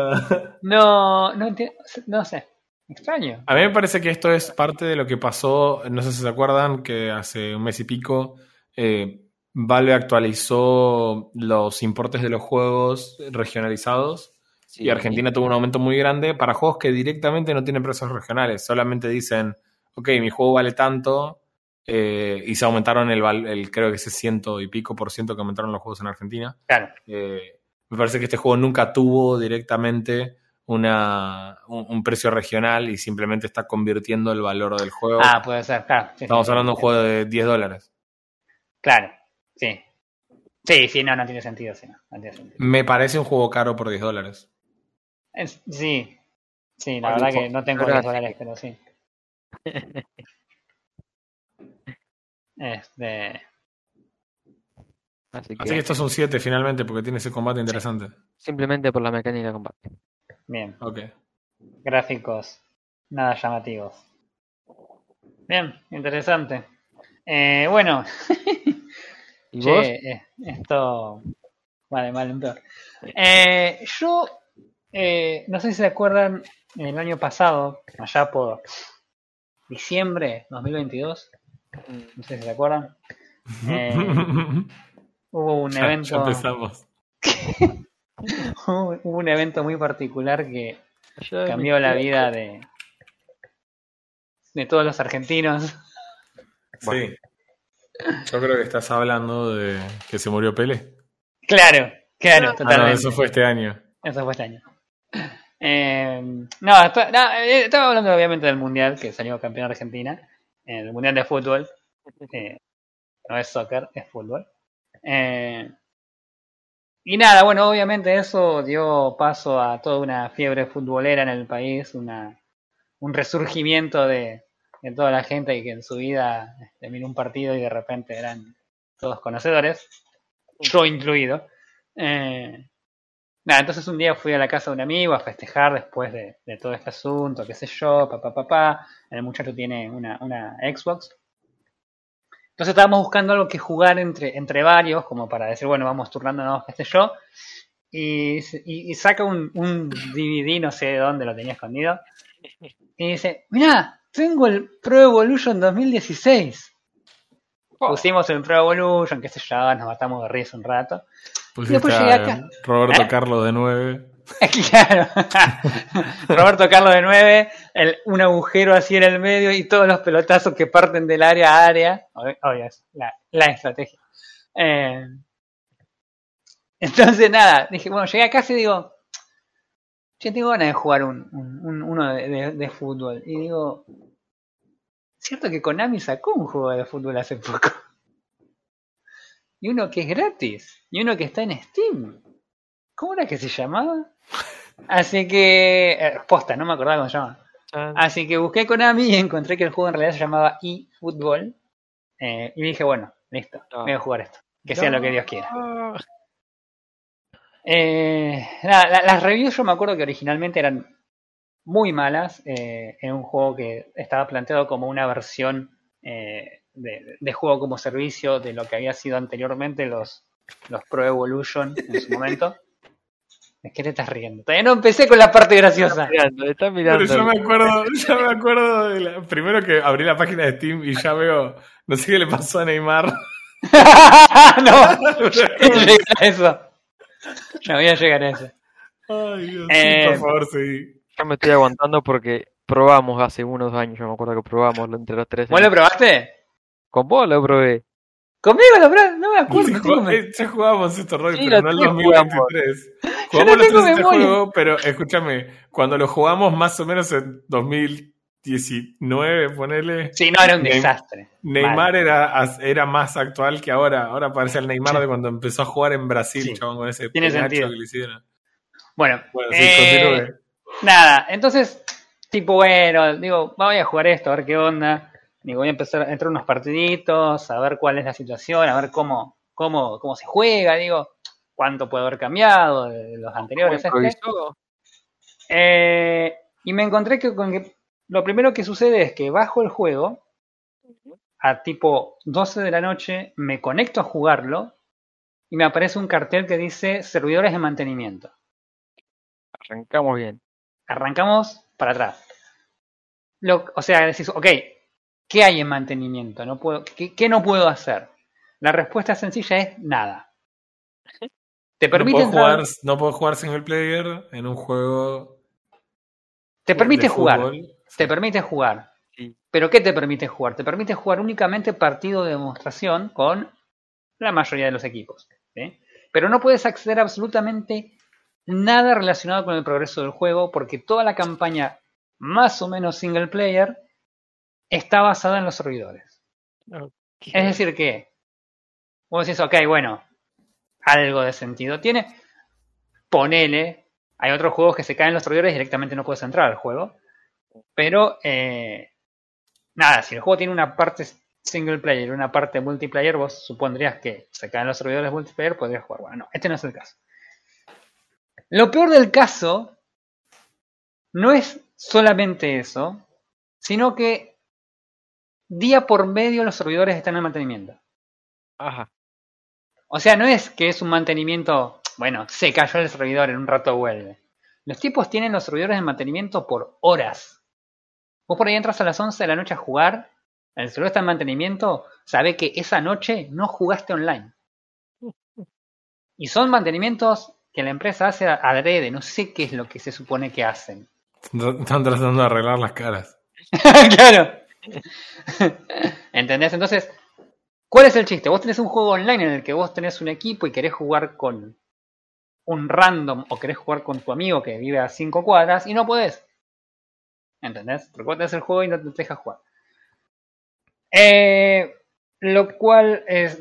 no, 0.62 1.34
no 1.34 1.48
entiendo, 1.48 1.76
no 2.08 2.26
sé. 2.26 2.48
Extraño. 2.88 3.44
A 3.48 3.56
mí 3.56 3.62
me 3.62 3.70
parece 3.72 4.00
que 4.00 4.12
esto 4.12 4.32
es 4.32 4.52
parte 4.52 4.86
de 4.86 4.96
lo 4.96 5.08
que 5.08 5.18
pasó, 5.18 5.82
no 5.90 6.02
sé 6.04 6.12
si 6.12 6.22
se 6.22 6.30
acuerdan, 6.30 6.84
que 6.84 7.10
hace 7.10 7.56
un 7.56 7.64
mes 7.64 7.80
y 7.80 7.86
pico 7.86 8.36
eh, 8.76 9.25
Valve 9.58 9.94
actualizó 9.94 11.32
los 11.34 11.82
importes 11.82 12.22
de 12.22 12.30
los 12.30 12.42
juegos 12.42 13.18
regionalizados 13.32 14.36
Sí, 14.66 14.84
y 14.84 14.90
Argentina 14.90 15.32
tuvo 15.32 15.46
un 15.46 15.54
aumento 15.54 15.80
muy 15.80 15.96
grande 15.98 16.34
para 16.34 16.54
juegos 16.54 16.78
que 16.80 16.92
directamente 16.92 17.54
no 17.54 17.64
tienen 17.64 17.84
precios 17.84 18.12
regionales, 18.12 18.66
solamente 18.66 19.08
dicen, 19.08 19.56
ok, 19.94 20.10
mi 20.20 20.30
juego 20.30 20.54
vale 20.54 20.74
tanto 20.74 21.40
eh, 21.86 22.44
y 22.46 22.56
se 22.56 22.66
aumentaron 22.66 23.12
el, 23.12 23.24
el, 23.48 23.72
creo 23.72 23.90
que 23.90 23.96
ese 23.96 24.10
ciento 24.10 24.60
y 24.60 24.68
pico 24.68 24.96
por 24.96 25.12
ciento 25.12 25.36
que 25.36 25.42
aumentaron 25.42 25.72
los 25.72 25.82
juegos 25.82 26.02
en 26.02 26.08
Argentina. 26.08 26.58
Claro. 26.66 26.90
Eh, 27.06 27.60
me 27.90 27.98
parece 27.98 28.18
que 28.18 28.26
este 28.26 28.38
juego 28.38 28.58
nunca 28.58 28.92
tuvo 28.92 29.38
directamente 29.38 30.38
una, 30.66 31.60
un, 31.68 31.86
un 31.88 32.04
precio 32.04 32.32
regional 32.32 32.90
y 32.90 32.98
simplemente 32.98 33.46
está 33.46 33.68
convirtiendo 33.68 34.32
el 34.32 34.42
valor 34.42 34.80
del 34.80 34.90
juego. 34.90 35.22
Ah, 35.24 35.42
puede 35.44 35.64
ser, 35.64 35.86
claro. 35.86 36.10
sí, 36.16 36.26
Estamos 36.26 36.50
hablando 36.50 36.72
de 36.72 36.76
un 36.76 36.82
juego 36.82 37.02
de 37.02 37.26
10 37.26 37.46
dólares. 37.46 37.94
Claro, 38.82 39.12
sí. 39.56 39.80
Sí, 40.64 40.88
sí, 40.88 41.04
no, 41.04 41.16
no 41.16 41.26
tiene 41.26 41.42
sentido, 41.42 41.76
sí, 41.76 41.86
no, 41.88 41.96
no 42.12 42.20
tiene 42.22 42.36
sentido. 42.36 42.56
Me 42.60 42.84
parece 42.84 43.20
un 43.20 43.26
juego 43.26 43.50
caro 43.50 43.76
por 43.76 43.90
10 43.90 44.02
dólares. 44.02 44.50
Es- 45.34 45.62
sí, 45.70 46.18
sí, 46.78 47.00
la 47.00 47.12
verdad 47.14 47.28
que 47.32 47.40
pues, 47.42 47.52
no 47.52 47.64
tengo 47.64 47.86
gracias. 47.86 48.04
10 48.04 48.14
dólares, 48.16 48.36
pero 48.40 48.56
sí. 48.56 48.78
Este, 52.58 53.42
Así 55.34 55.56
que, 55.58 55.64
Así 55.64 55.74
que 55.74 55.80
esto 55.80 55.94
es 55.94 56.00
un 56.00 56.10
7 56.10 56.40
finalmente 56.40 56.86
porque 56.86 57.04
tiene 57.04 57.18
ese 57.18 57.30
combate 57.32 57.60
interesante. 57.60 58.08
simplemente 58.38 58.92
por 58.94 59.02
la 59.02 59.12
mecánica 59.12 59.48
de 59.48 59.54
combate. 59.54 59.90
bien, 60.48 60.78
Ok. 60.80 61.00
gráficos 61.84 62.62
nada 63.10 63.36
llamativos. 63.36 63.94
Bien, 65.48 65.74
interesante. 65.92 66.66
Eh, 67.26 67.68
bueno, 67.70 68.06
¿Y 69.56 69.62
che, 69.62 69.70
vos? 69.70 69.88
eh, 69.88 70.22
esto. 70.46 71.22
Vale, 71.90 72.12
mal, 72.12 72.30
en 72.30 72.40
peor. 72.40 72.62
Eh, 73.16 73.86
yo, 74.00 74.28
eh, 74.92 75.46
no 75.48 75.60
sé 75.60 75.70
si 75.70 75.76
se 75.76 75.86
acuerdan, 75.86 76.44
el 76.78 76.98
año 76.98 77.18
pasado, 77.18 77.82
allá 77.98 78.32
por 78.32 78.62
diciembre 79.70 80.46
2022, 80.50 81.32
Mm, 81.88 82.00
no 82.16 82.24
sé 82.24 82.38
si 82.38 82.44
se 82.44 82.50
acuerdan, 82.50 82.96
eh, 83.70 83.96
hubo 85.32 85.62
un 85.64 85.72
Ya- 85.72 85.80
ya 85.80 85.86
evento. 85.86 86.18
empezamos. 86.18 86.86
hubo 88.68 89.18
un 89.18 89.28
evento 89.28 89.64
muy 89.64 89.76
particular 89.78 90.46
que 90.50 90.78
yo 91.22 91.46
cambió 91.48 91.80
la 91.80 91.94
vida 91.94 92.32
de, 92.32 92.62
de 94.54 94.66
todos 94.66 94.84
los 94.86 95.00
argentinos. 95.00 95.76
Sí. 96.80 97.16
Yo 98.32 98.40
creo 98.42 98.56
que 98.58 98.64
estás 98.64 98.90
hablando 98.92 99.56
de 99.56 99.80
que 100.10 100.20
se 100.20 100.30
murió 100.30 100.54
Pele. 100.54 100.96
Claro, 101.48 101.92
claro, 102.20 102.48
Ah, 102.48 102.52
no, 102.52 102.56
totalmente. 102.56 102.94
eso 102.94 103.12
fue 103.12 103.26
este 103.26 103.44
año. 103.44 103.82
Eso 104.04 104.24
fue 104.24 104.32
este 104.32 104.44
año. 104.44 104.62
Eh, 105.60 106.22
no, 106.62 106.74
eh, 106.86 107.62
estaba 107.64 107.88
hablando 107.90 108.14
obviamente 108.14 108.46
del 108.46 108.58
Mundial, 108.58 109.00
que 109.00 109.12
salió 109.14 109.40
campeón 109.40 109.72
Argentina. 109.72 110.20
eh, 110.66 110.80
el 110.80 110.92
Mundial 110.94 111.16
de 111.16 111.24
Fútbol. 111.24 111.68
eh, 112.34 112.58
no 113.30 113.38
es 113.38 113.48
soccer, 113.48 113.90
es 113.94 114.08
fútbol. 114.10 114.46
Eh, 115.04 115.70
y 117.04 117.18
nada, 117.18 117.44
bueno, 117.44 117.70
obviamente 117.70 118.16
eso 118.16 118.64
dio 118.64 119.16
paso 119.18 119.60
a 119.62 119.82
toda 119.82 120.00
una 120.00 120.30
fiebre 120.32 120.66
futbolera 120.66 121.22
en 121.24 121.30
el 121.30 121.46
país, 121.48 121.94
una, 121.96 122.40
un 123.00 123.14
resurgimiento 123.14 124.08
de, 124.08 124.44
de 124.90 124.96
toda 124.96 125.12
la 125.12 125.24
gente 125.24 125.62
que 125.64 125.72
en 125.72 125.84
su 125.84 125.98
vida 125.98 126.56
este, 126.62 126.90
miró 126.90 127.08
un 127.08 127.16
partido 127.16 127.56
y 127.56 127.62
de 127.62 127.70
repente 127.70 128.18
eran 128.18 128.56
todos 129.00 129.20
conocedores, 129.22 129.88
yo 130.60 130.86
incluido. 130.86 131.48
Eh, 131.96 132.68
Nada, 133.46 133.62
entonces 133.62 133.88
un 133.88 133.98
día 133.98 134.16
fui 134.16 134.34
a 134.34 134.38
la 134.40 134.48
casa 134.48 134.72
de 134.72 134.76
un 134.76 134.82
amigo 134.82 135.14
a 135.14 135.20
festejar 135.22 135.74
después 135.74 136.14
de, 136.14 136.38
todo 136.62 136.74
este 136.74 136.90
asunto, 136.92 137.46
qué 137.46 137.54
sé 137.56 137.66
yo, 137.68 138.10
papá, 138.10 138.34
papá. 138.34 138.88
El 139.10 139.24
muchacho 139.24 139.54
tiene 139.56 139.90
una, 139.90 140.18
una 140.22 140.58
Xbox. 140.62 141.10
Entonces 142.52 142.70
estábamos 142.72 143.00
buscando 143.02 143.34
algo 143.34 143.48
que 143.48 143.58
jugar 143.58 144.00
entre, 144.00 144.38
entre 144.38 144.64
varios, 144.64 145.06
como 145.06 145.28
para 145.28 145.48
decir, 145.48 145.68
bueno, 145.68 145.86
vamos 145.86 146.10
turnándonos, 146.10 146.64
qué 146.66 146.72
sé 146.74 146.84
yo. 146.86 147.12
Y, 147.92 148.38
y- 148.40 148.92
y 148.92 148.96
saca 148.96 149.24
un, 149.26 149.52
un 149.56 149.90
DVD, 149.90 150.60
no 150.62 150.72
sé 150.72 150.88
de 150.88 150.98
dónde 151.00 151.26
lo 151.26 151.36
tenía 151.36 151.54
escondido. 151.54 152.00
Y 152.98 153.12
dice, 153.12 153.46
mirá, 153.50 154.02
tengo 154.16 154.48
el 154.48 154.70
Pro 154.82 155.02
Evolution 155.02 155.60
2016. 155.60 156.72
Pusimos 157.78 158.30
el 158.30 158.42
Pro 158.42 158.58
Evolution, 158.58 159.22
qué 159.22 159.30
sé 159.30 159.40
yo, 159.40 159.56
nos 159.76 159.86
matamos 159.88 160.24
de 160.24 160.30
risa 160.30 160.58
un 160.58 160.64
rato. 160.64 161.04
Pusiste 161.54 161.74
después 161.74 162.00
llegué 162.00 162.14
acá. 162.14 162.42
Roberto 162.64 163.02
¿Eh? 163.04 163.08
Carlos 163.10 163.44
de 163.46 163.52
9. 163.52 164.12
Claro. 164.72 165.08
Roberto 166.28 166.68
Carlos 166.68 166.94
de 166.96 167.02
9, 167.04 167.50
el- 167.76 167.98
un 168.06 168.22
agujero 168.22 168.74
así 168.74 168.96
en 168.98 169.04
el 169.04 169.20
medio 169.20 169.52
y 169.52 169.66
todos 169.66 169.88
los 169.88 170.00
pelotazos 170.00 170.56
que 170.56 170.66
parten 170.68 171.06
del 171.06 171.22
área 171.22 171.54
a 171.60 171.66
área. 171.66 172.08
Obvio, 172.14 172.66
es 172.66 172.84
la, 172.94 173.14
la 173.32 173.46
estrategia. 173.46 174.00
Eh, 174.56 175.06
entonces, 176.80 177.30
nada, 177.30 177.68
dije, 177.70 177.90
bueno, 177.90 178.06
llegué 178.06 178.24
a 178.24 178.30
casa 178.30 178.54
y 178.54 178.58
digo, 178.58 178.94
yo 180.20 180.34
tengo 180.34 180.50
ganas 180.50 180.68
de 180.70 180.74
jugar 180.74 181.04
un, 181.04 181.28
un- 181.32 181.60
un- 181.66 181.84
uno 181.84 182.14
de, 182.16 182.28
de- 182.28 182.52
de 182.54 182.70
fútbol. 182.70 183.22
Y 183.26 183.40
digo, 183.42 183.86
cierto 185.26 185.50
que 185.50 185.62
Konami 185.62 186.00
sacó 186.00 186.34
un 186.34 186.48
juego 186.48 186.70
de 186.72 186.86
fútbol 186.86 187.18
hace 187.18 187.36
poco. 187.38 187.70
Y 189.60 189.70
uno 189.70 189.90
que 189.90 190.02
es 190.02 190.08
gratis. 190.08 190.86
Y 190.92 191.02
uno 191.02 191.18
que 191.18 191.24
está 191.26 191.42
en 191.44 191.52
Steam. 191.62 192.22
¿Cómo 192.96 193.14
era 193.14 193.26
que 193.26 193.38
se 193.38 193.48
llamaba? 193.50 194.12
Así 194.88 195.28
que. 195.28 195.94
eh, 196.00 196.20
posta, 196.28 196.56
no 196.56 196.66
me 196.66 196.74
acordaba 196.74 196.98
cómo 196.98 197.10
se 197.10 197.18
llamaba. 197.18 197.46
Chan. 197.72 197.94
Así 197.98 198.28
que 198.28 198.38
busqué 198.38 198.66
Konami 198.68 199.04
y 199.10 199.16
encontré 199.16 199.58
que 199.58 199.64
el 199.64 199.72
juego 199.72 199.88
en 199.90 199.94
realidad 199.96 200.14
se 200.14 200.20
llamaba 200.20 200.60
eFootball. 200.62 201.56
Eh, 202.20 202.54
y 202.56 202.62
dije, 202.62 202.84
bueno, 202.84 203.14
listo, 203.32 203.62
No. 203.72 203.84
voy 203.84 203.92
a 203.94 204.00
jugar 204.00 204.22
esto. 204.22 204.40
Que 204.66 204.76
sea 204.76 204.90
lo 204.92 205.02
que 205.02 205.12
Dios 205.12 205.26
quiera. 205.26 205.50
No. 205.52 205.96
Eh, 207.64 208.48
nada, 208.64 208.88
la- 208.90 209.02
las 209.02 209.24
reviews 209.24 209.56
yo 209.58 209.64
me 209.64 209.72
acuerdo 209.72 209.98
que 209.98 210.04
originalmente 210.04 210.60
eran 210.60 210.96
muy 211.66 211.92
malas. 211.94 212.42
eh, 212.46 212.98
en 213.02 213.14
un 213.14 213.24
juego 213.24 213.56
que 213.56 213.92
estaba 213.96 214.28
planteado 214.28 214.68
como 214.68 214.88
una 214.88 215.06
versión 215.08 215.78
eh, 216.04 216.62
de, 216.74 217.18
de 217.20 217.34
juego 217.34 217.60
como 217.60 217.78
servicio 217.78 218.40
de 218.40 218.54
lo 218.54 218.66
que 218.66 218.76
había 218.78 218.94
sido 218.94 219.18
anteriormente 219.18 219.86
los, 219.86 220.24
los 220.70 220.82
Pro 220.90 221.06
Evolution 221.06 221.76
en 221.90 222.00
su 222.02 222.12
momento. 222.14 222.56
Es 223.64 223.74
que 223.74 223.82
te 223.82 223.90
estás 223.90 224.08
riendo. 224.10 224.44
Todavía 224.44 224.62
no 224.62 224.74
empecé 224.74 225.08
con 225.08 225.18
la 225.18 225.32
parte 225.32 225.56
graciosa. 225.56 226.06
Mirando, 226.08 226.46
está 226.46 226.70
mirando. 226.70 227.00
Pero 227.08 227.16
yo 227.20 227.26
me 227.26 227.40
acuerdo, 227.42 227.84
ya 227.96 228.16
me 228.16 228.32
acuerdo 228.38 228.90
de 228.90 229.00
la- 229.00 229.22
primero 229.24 229.60
que 229.64 229.82
abrí 229.82 230.04
la 230.04 230.16
página 230.16 230.46
de 230.46 230.58
Steam 230.58 230.84
y 230.84 230.94
ya 230.94 231.14
veo, 231.14 231.56
no 231.88 231.96
sé 231.98 232.12
qué 232.12 232.20
le 232.20 232.28
pasó 232.28 232.60
a 232.60 232.66
Neymar. 232.66 233.12
no, 234.64 235.30
ya 235.32 235.50
voy 235.60 235.72
a 235.72 235.86
llegar 235.86 236.00
a 236.20 236.26
eso. 236.28 236.60
Ya 237.62 237.74
voy 237.76 237.88
a 237.88 237.96
llegar 237.96 238.24
a 238.24 238.30
eso. 238.30 238.52
Ay, 239.10 239.48
Dios, 239.48 239.68
Eh, 239.72 240.00
sí, 240.04 240.10
por 240.10 240.20
favor, 240.20 240.46
sí. 240.46 240.95
Yo 241.18 241.26
me 241.26 241.36
estoy 241.36 241.52
aguantando 241.52 242.04
porque 242.04 242.46
probamos 242.66 243.22
hace 243.22 243.44
unos 243.44 243.74
años, 243.74 244.00
yo 244.00 244.08
me 244.08 244.14
acuerdo 244.14 244.36
que 244.36 244.50
probamos 244.50 244.90
lo- 244.90 244.98
entre 244.98 245.16
los 245.16 245.28
tres. 245.28 245.50
¿Vos 245.50 245.62
lo 245.62 245.72
probaste? 245.72 246.30
Con 246.90 247.08
vos 247.08 247.28
lo 247.28 247.42
probé. 247.44 247.84
¿Conmigo 248.42 248.64
lo 248.80 248.90
probaste? 248.90 249.18
No 249.18 249.32
me 249.34 249.40
acuerdo. 249.40 250.10
Sí, 250.10 250.16
eh, 250.16 250.32
ya 250.38 250.48
jugábamos 250.48 251.00
esto, 251.00 251.18
Roy, 251.18 251.38
Sí, 251.38 251.46
pero 251.50 251.62
no 251.62 251.72
en 251.72 251.78
sí 251.78 251.84
2023. 251.86 252.94
Yo 253.32 253.44
no 253.44 253.54
Jugamos 253.54 253.58
los 253.58 253.68
tres 253.68 253.88
este 253.90 254.04
juego, 254.04 254.52
pero 254.54 254.78
escúchame, 254.78 255.48
cuando 255.72 255.98
lo 255.98 256.08
jugamos 256.08 256.56
más 256.56 256.80
o 256.80 256.86
menos 256.86 257.12
en 257.12 257.42
2019, 257.48 259.50
ponele, 259.52 260.14
Sí, 260.14 260.32
no, 260.32 260.44
era 260.44 260.56
un 260.58 260.62
Neym- 260.64 260.74
desastre. 260.76 261.30
Neymar 261.42 261.96
era, 261.96 262.34
era 262.62 262.86
más 262.86 263.18
actual 263.18 263.62
que 263.62 263.72
ahora. 263.72 264.06
Ahora 264.06 264.32
parece 264.32 264.60
el 264.60 264.68
Neymar 264.68 264.96
Sí. 264.96 265.02
de 265.02 265.08
cuando 265.08 265.28
empezó 265.30 265.64
a 265.64 265.66
jugar 265.66 265.94
en 265.94 266.08
Brasil, 266.08 266.44
Sí. 266.44 266.54
chabón, 266.54 266.78
con 266.78 266.88
ese 266.90 267.10
Tiene 267.10 267.32
sentido. 267.32 267.68
que 267.70 267.76
le 267.76 267.84
hicieron. 267.84 268.24
Bueno, 268.96 269.22
Bueno, 269.34 269.52
sí, 269.52 269.58
eh, 269.62 270.02
continúe. 270.04 270.40
Nada, 270.82 271.26
entonces, 271.30 271.84
tipo, 272.30 272.54
bueno, 272.54 273.18
digo, 273.18 273.54
voy 273.58 273.78
a 273.78 273.86
jugar 273.86 274.08
esto, 274.08 274.32
a 274.32 274.36
ver 274.36 274.46
qué 274.46 274.58
onda. 274.58 275.12
Digo, 275.42 275.60
voy 275.60 275.68
a 275.68 275.72
empezar 275.72 276.02
a 276.02 276.12
entrar 276.12 276.30
unos 276.30 276.44
partiditos, 276.44 277.52
a 277.52 277.60
ver 277.60 277.78
cuál 277.78 278.00
es 278.00 278.06
la 278.06 278.14
situación, 278.14 278.68
a 278.68 278.82
ver 278.82 278.90
cómo, 278.92 279.38
cómo, 279.54 280.00
cómo 280.00 280.16
se 280.16 280.26
juega, 280.26 280.76
digo, 280.76 281.10
cuánto 281.54 281.88
puede 281.90 282.06
haber 282.06 282.20
cambiado 282.20 282.90
de 282.90 283.18
los 283.18 283.34
anteriores. 283.36 283.84
este. 283.86 284.26
Eh, 285.50 286.36
y 286.64 286.74
me 286.74 286.84
encontré 286.84 287.20
que, 287.20 287.36
con 287.36 287.52
que 287.52 287.78
lo 288.08 288.24
primero 288.24 288.54
que 288.54 288.64
sucede 288.64 289.02
es 289.02 289.14
que 289.14 289.30
bajo 289.30 289.62
el 289.62 289.70
juego, 289.70 290.24
a 291.40 291.62
tipo 291.62 292.18
12 292.26 292.62
de 292.62 292.72
la 292.72 292.82
noche, 292.82 293.34
me 293.36 293.62
conecto 293.62 294.02
a 294.02 294.04
jugarlo 294.04 294.74
y 295.50 295.58
me 295.58 295.64
aparece 295.64 296.00
un 296.00 296.08
cartel 296.08 296.48
que 296.48 296.58
dice 296.58 297.04
servidores 297.04 297.52
de 297.52 297.60
mantenimiento. 297.60 298.32
Arrancamos 299.54 300.18
bien. 300.18 300.42
Arrancamos 300.88 301.62
para 301.78 301.92
atrás. 301.92 302.24
Lo- 303.42 303.66
o 303.76 303.82
sea, 303.82 304.06
decís, 304.06 304.30
ok, 304.30 304.46
¿qué 305.28 305.44
hay 305.44 305.60
en 305.62 305.68
mantenimiento? 305.68 306.46
No 306.46 306.60
puedo, 306.60 306.84
¿qué, 306.84 307.14
qué 307.14 307.30
no 307.30 307.44
puedo 307.44 307.68
hacer? 307.68 308.08
La 308.60 308.72
respuesta 308.72 309.16
sencilla 309.16 309.58
es 309.58 309.80
nada. 309.80 310.32
Te 311.78 311.88
No 311.88 311.92
permite, 311.92 312.14
puedo, 312.20 312.26
entrar- 312.28 312.52
jugar, 312.56 312.68
no 312.84 312.98
puedo 312.98 313.12
jugar 313.12 313.36
single 313.36 313.62
player 313.62 314.28
en 314.32 314.48
un 314.48 314.56
juego. 314.56 315.38
te 316.64 316.74
permite 316.76 317.04
de 317.04 317.10
jugar. 317.10 317.40
fútbol. 317.42 317.68
Te 317.98 318.08
permite 318.08 318.42
jugar. 318.42 318.92
Sí. 319.16 319.36
¿Pero 319.52 319.70
qué 319.70 319.82
te 319.82 319.94
permite 319.94 320.28
jugar? 320.28 320.56
Te 320.56 320.64
permite 320.64 320.94
jugar 320.94 321.20
únicamente 321.20 321.74
partido 321.74 322.24
de 322.24 322.32
demostración 322.32 323.10
con 323.10 323.52
la 324.20 324.32
mayoría 324.32 324.66
de 324.66 324.72
los 324.72 324.84
equipos. 324.84 325.28
¿sí? 325.54 325.78
Pero 326.12 326.30
no 326.30 326.40
puedes 326.40 326.66
acceder 326.66 327.00
a 327.00 327.04
absolutamente 327.04 327.95
nada 328.46 328.96
relacionado 328.96 329.46
con 329.46 329.56
el 329.56 329.64
progreso 329.64 330.02
del 330.02 330.12
juego 330.12 330.52
porque 330.52 330.78
toda 330.78 331.04
la 331.04 331.16
campaña 331.16 331.80
más 332.18 332.62
o 332.62 332.68
menos 332.68 332.98
single 332.98 333.28
player 333.28 333.78
está 334.70 335.02
basada 335.02 335.38
en 335.40 335.46
los 335.46 335.56
servidores. 335.56 336.22
Es 337.22 337.46
decir 337.46 337.76
que 337.76 338.10
vos 339.10 339.26
decís, 339.26 339.40
ok, 339.40 339.54
bueno, 339.68 340.04
algo 340.82 341.22
de 341.22 341.34
sentido 341.34 341.80
tiene. 341.80 342.16
Ponele, 343.10 343.86
hay 344.18 344.32
otros 344.32 344.54
juegos 344.54 344.76
que 344.76 344.84
se 344.84 344.96
caen 344.96 345.14
los 345.14 345.24
servidores 345.24 345.52
y 345.52 345.54
directamente 345.54 345.96
no 345.96 346.04
puedes 346.04 346.24
entrar 346.24 346.50
al 346.50 346.56
juego. 346.56 346.96
Pero, 347.74 348.20
eh, 348.24 348.92
nada, 349.76 350.02
si 350.02 350.16
el 350.16 350.22
juego 350.22 350.38
tiene 350.38 350.54
una 350.54 350.76
parte 350.76 351.06
single 351.42 351.80
player 351.80 352.08
y 352.08 352.12
una 352.12 352.32
parte 352.32 352.60
multiplayer, 352.60 353.18
vos 353.18 353.46
supondrías 353.46 354.00
que 354.00 354.28
se 354.32 354.50
caen 354.50 354.68
los 354.68 354.78
servidores 354.78 355.12
multiplayer, 355.12 355.58
podrías 355.58 355.84
jugar. 355.84 356.02
Bueno, 356.02 356.18
no, 356.18 356.28
este 356.34 356.50
no 356.50 356.56
es 356.56 356.64
el 356.64 356.74
caso. 356.74 356.96
Lo 358.50 358.70
peor 358.72 358.90
del 358.90 359.12
caso 359.12 359.76
no 361.14 361.32
es 361.32 361.60
solamente 361.76 362.60
eso, 362.60 363.02
sino 363.60 363.96
que 363.96 364.38
día 365.48 365.88
por 365.88 366.06
medio 366.08 366.44
los 366.44 366.56
servidores 366.56 366.96
están 366.96 367.16
en 367.16 367.24
mantenimiento. 367.24 367.80
Ajá. 368.58 368.92
O 369.88 370.00
sea, 370.00 370.16
no 370.16 370.26
es 370.26 370.50
que 370.50 370.70
es 370.70 370.82
un 370.82 370.90
mantenimiento, 370.90 371.82
bueno, 371.98 372.26
se 372.30 372.54
cayó 372.54 372.80
el 372.80 372.90
servidor, 372.90 373.30
en 373.30 373.38
un 373.38 373.48
rato 373.48 373.76
vuelve. 373.78 374.22
Los 374.66 374.80
tipos 374.80 375.10
tienen 375.10 375.32
los 375.32 375.44
servidores 375.44 375.78
de 375.78 375.82
mantenimiento 375.82 376.48
por 376.48 376.78
horas. 376.82 377.44
Vos 378.28 378.38
por 378.38 378.48
ahí 378.48 378.56
entras 378.56 378.82
a 378.82 378.84
las 378.84 379.00
11 379.00 379.24
de 379.24 379.28
la 379.28 379.36
noche 379.36 379.54
a 379.54 379.58
jugar, 379.58 380.12
el 380.56 380.70
servidor 380.70 380.88
está 380.88 381.00
en 381.02 381.06
mantenimiento, 381.06 381.86
sabe 382.06 382.36
que 382.36 382.54
esa 382.56 382.82
noche 382.82 383.28
no 383.32 383.48
jugaste 383.48 383.94
online. 383.94 384.34
Y 386.18 386.28
son 386.28 386.50
mantenimientos 386.50 387.35
que 387.56 387.64
la 387.64 387.70
empresa 387.70 388.10
hace 388.10 388.28
adrede, 388.28 388.92
no 388.92 389.02
sé 389.02 389.32
qué 389.32 389.44
es 389.44 389.54
lo 389.54 389.70
que 389.70 389.80
se 389.80 389.94
supone 389.94 390.30
que 390.30 390.44
hacen. 390.44 390.90
Están 391.24 391.84
tratando 391.84 392.20
de 392.20 392.26
arreglar 392.26 392.60
las 392.60 392.74
caras. 392.74 393.18
claro. 393.96 394.34
¿Entendés? 396.12 396.52
Entonces, 396.52 396.92
¿cuál 397.70 397.86
es 397.86 397.96
el 397.96 398.04
chiste? 398.04 398.28
Vos 398.28 398.42
tenés 398.42 398.60
un 398.60 398.68
juego 398.68 398.90
online 398.90 399.24
en 399.24 399.32
el 399.32 399.44
que 399.44 399.54
vos 399.54 399.74
tenés 399.74 400.02
un 400.02 400.10
equipo 400.10 400.46
y 400.46 400.52
querés 400.52 400.74
jugar 400.74 401.16
con 401.16 401.58
un 402.44 402.70
random 402.70 403.24
o 403.30 403.40
querés 403.40 403.58
jugar 403.58 403.84
con 403.84 404.02
tu 404.02 404.12
amigo 404.12 404.44
que 404.44 404.58
vive 404.58 404.80
a 404.80 404.90
5 404.90 405.24
cuadras 405.24 405.66
y 405.66 405.74
no 405.74 405.86
podés. 405.86 406.26
¿Entendés? 407.42 407.90
Porque 407.94 408.06
vos 408.06 408.18
tenés 408.18 408.34
el 408.34 408.42
juego 408.42 408.64
y 408.64 408.68
no 408.68 408.82
te 408.82 408.90
deja 408.90 409.16
jugar. 409.16 409.40
Eh, 410.92 411.74
lo 412.20 412.58
cual 412.58 413.06
es. 413.08 413.40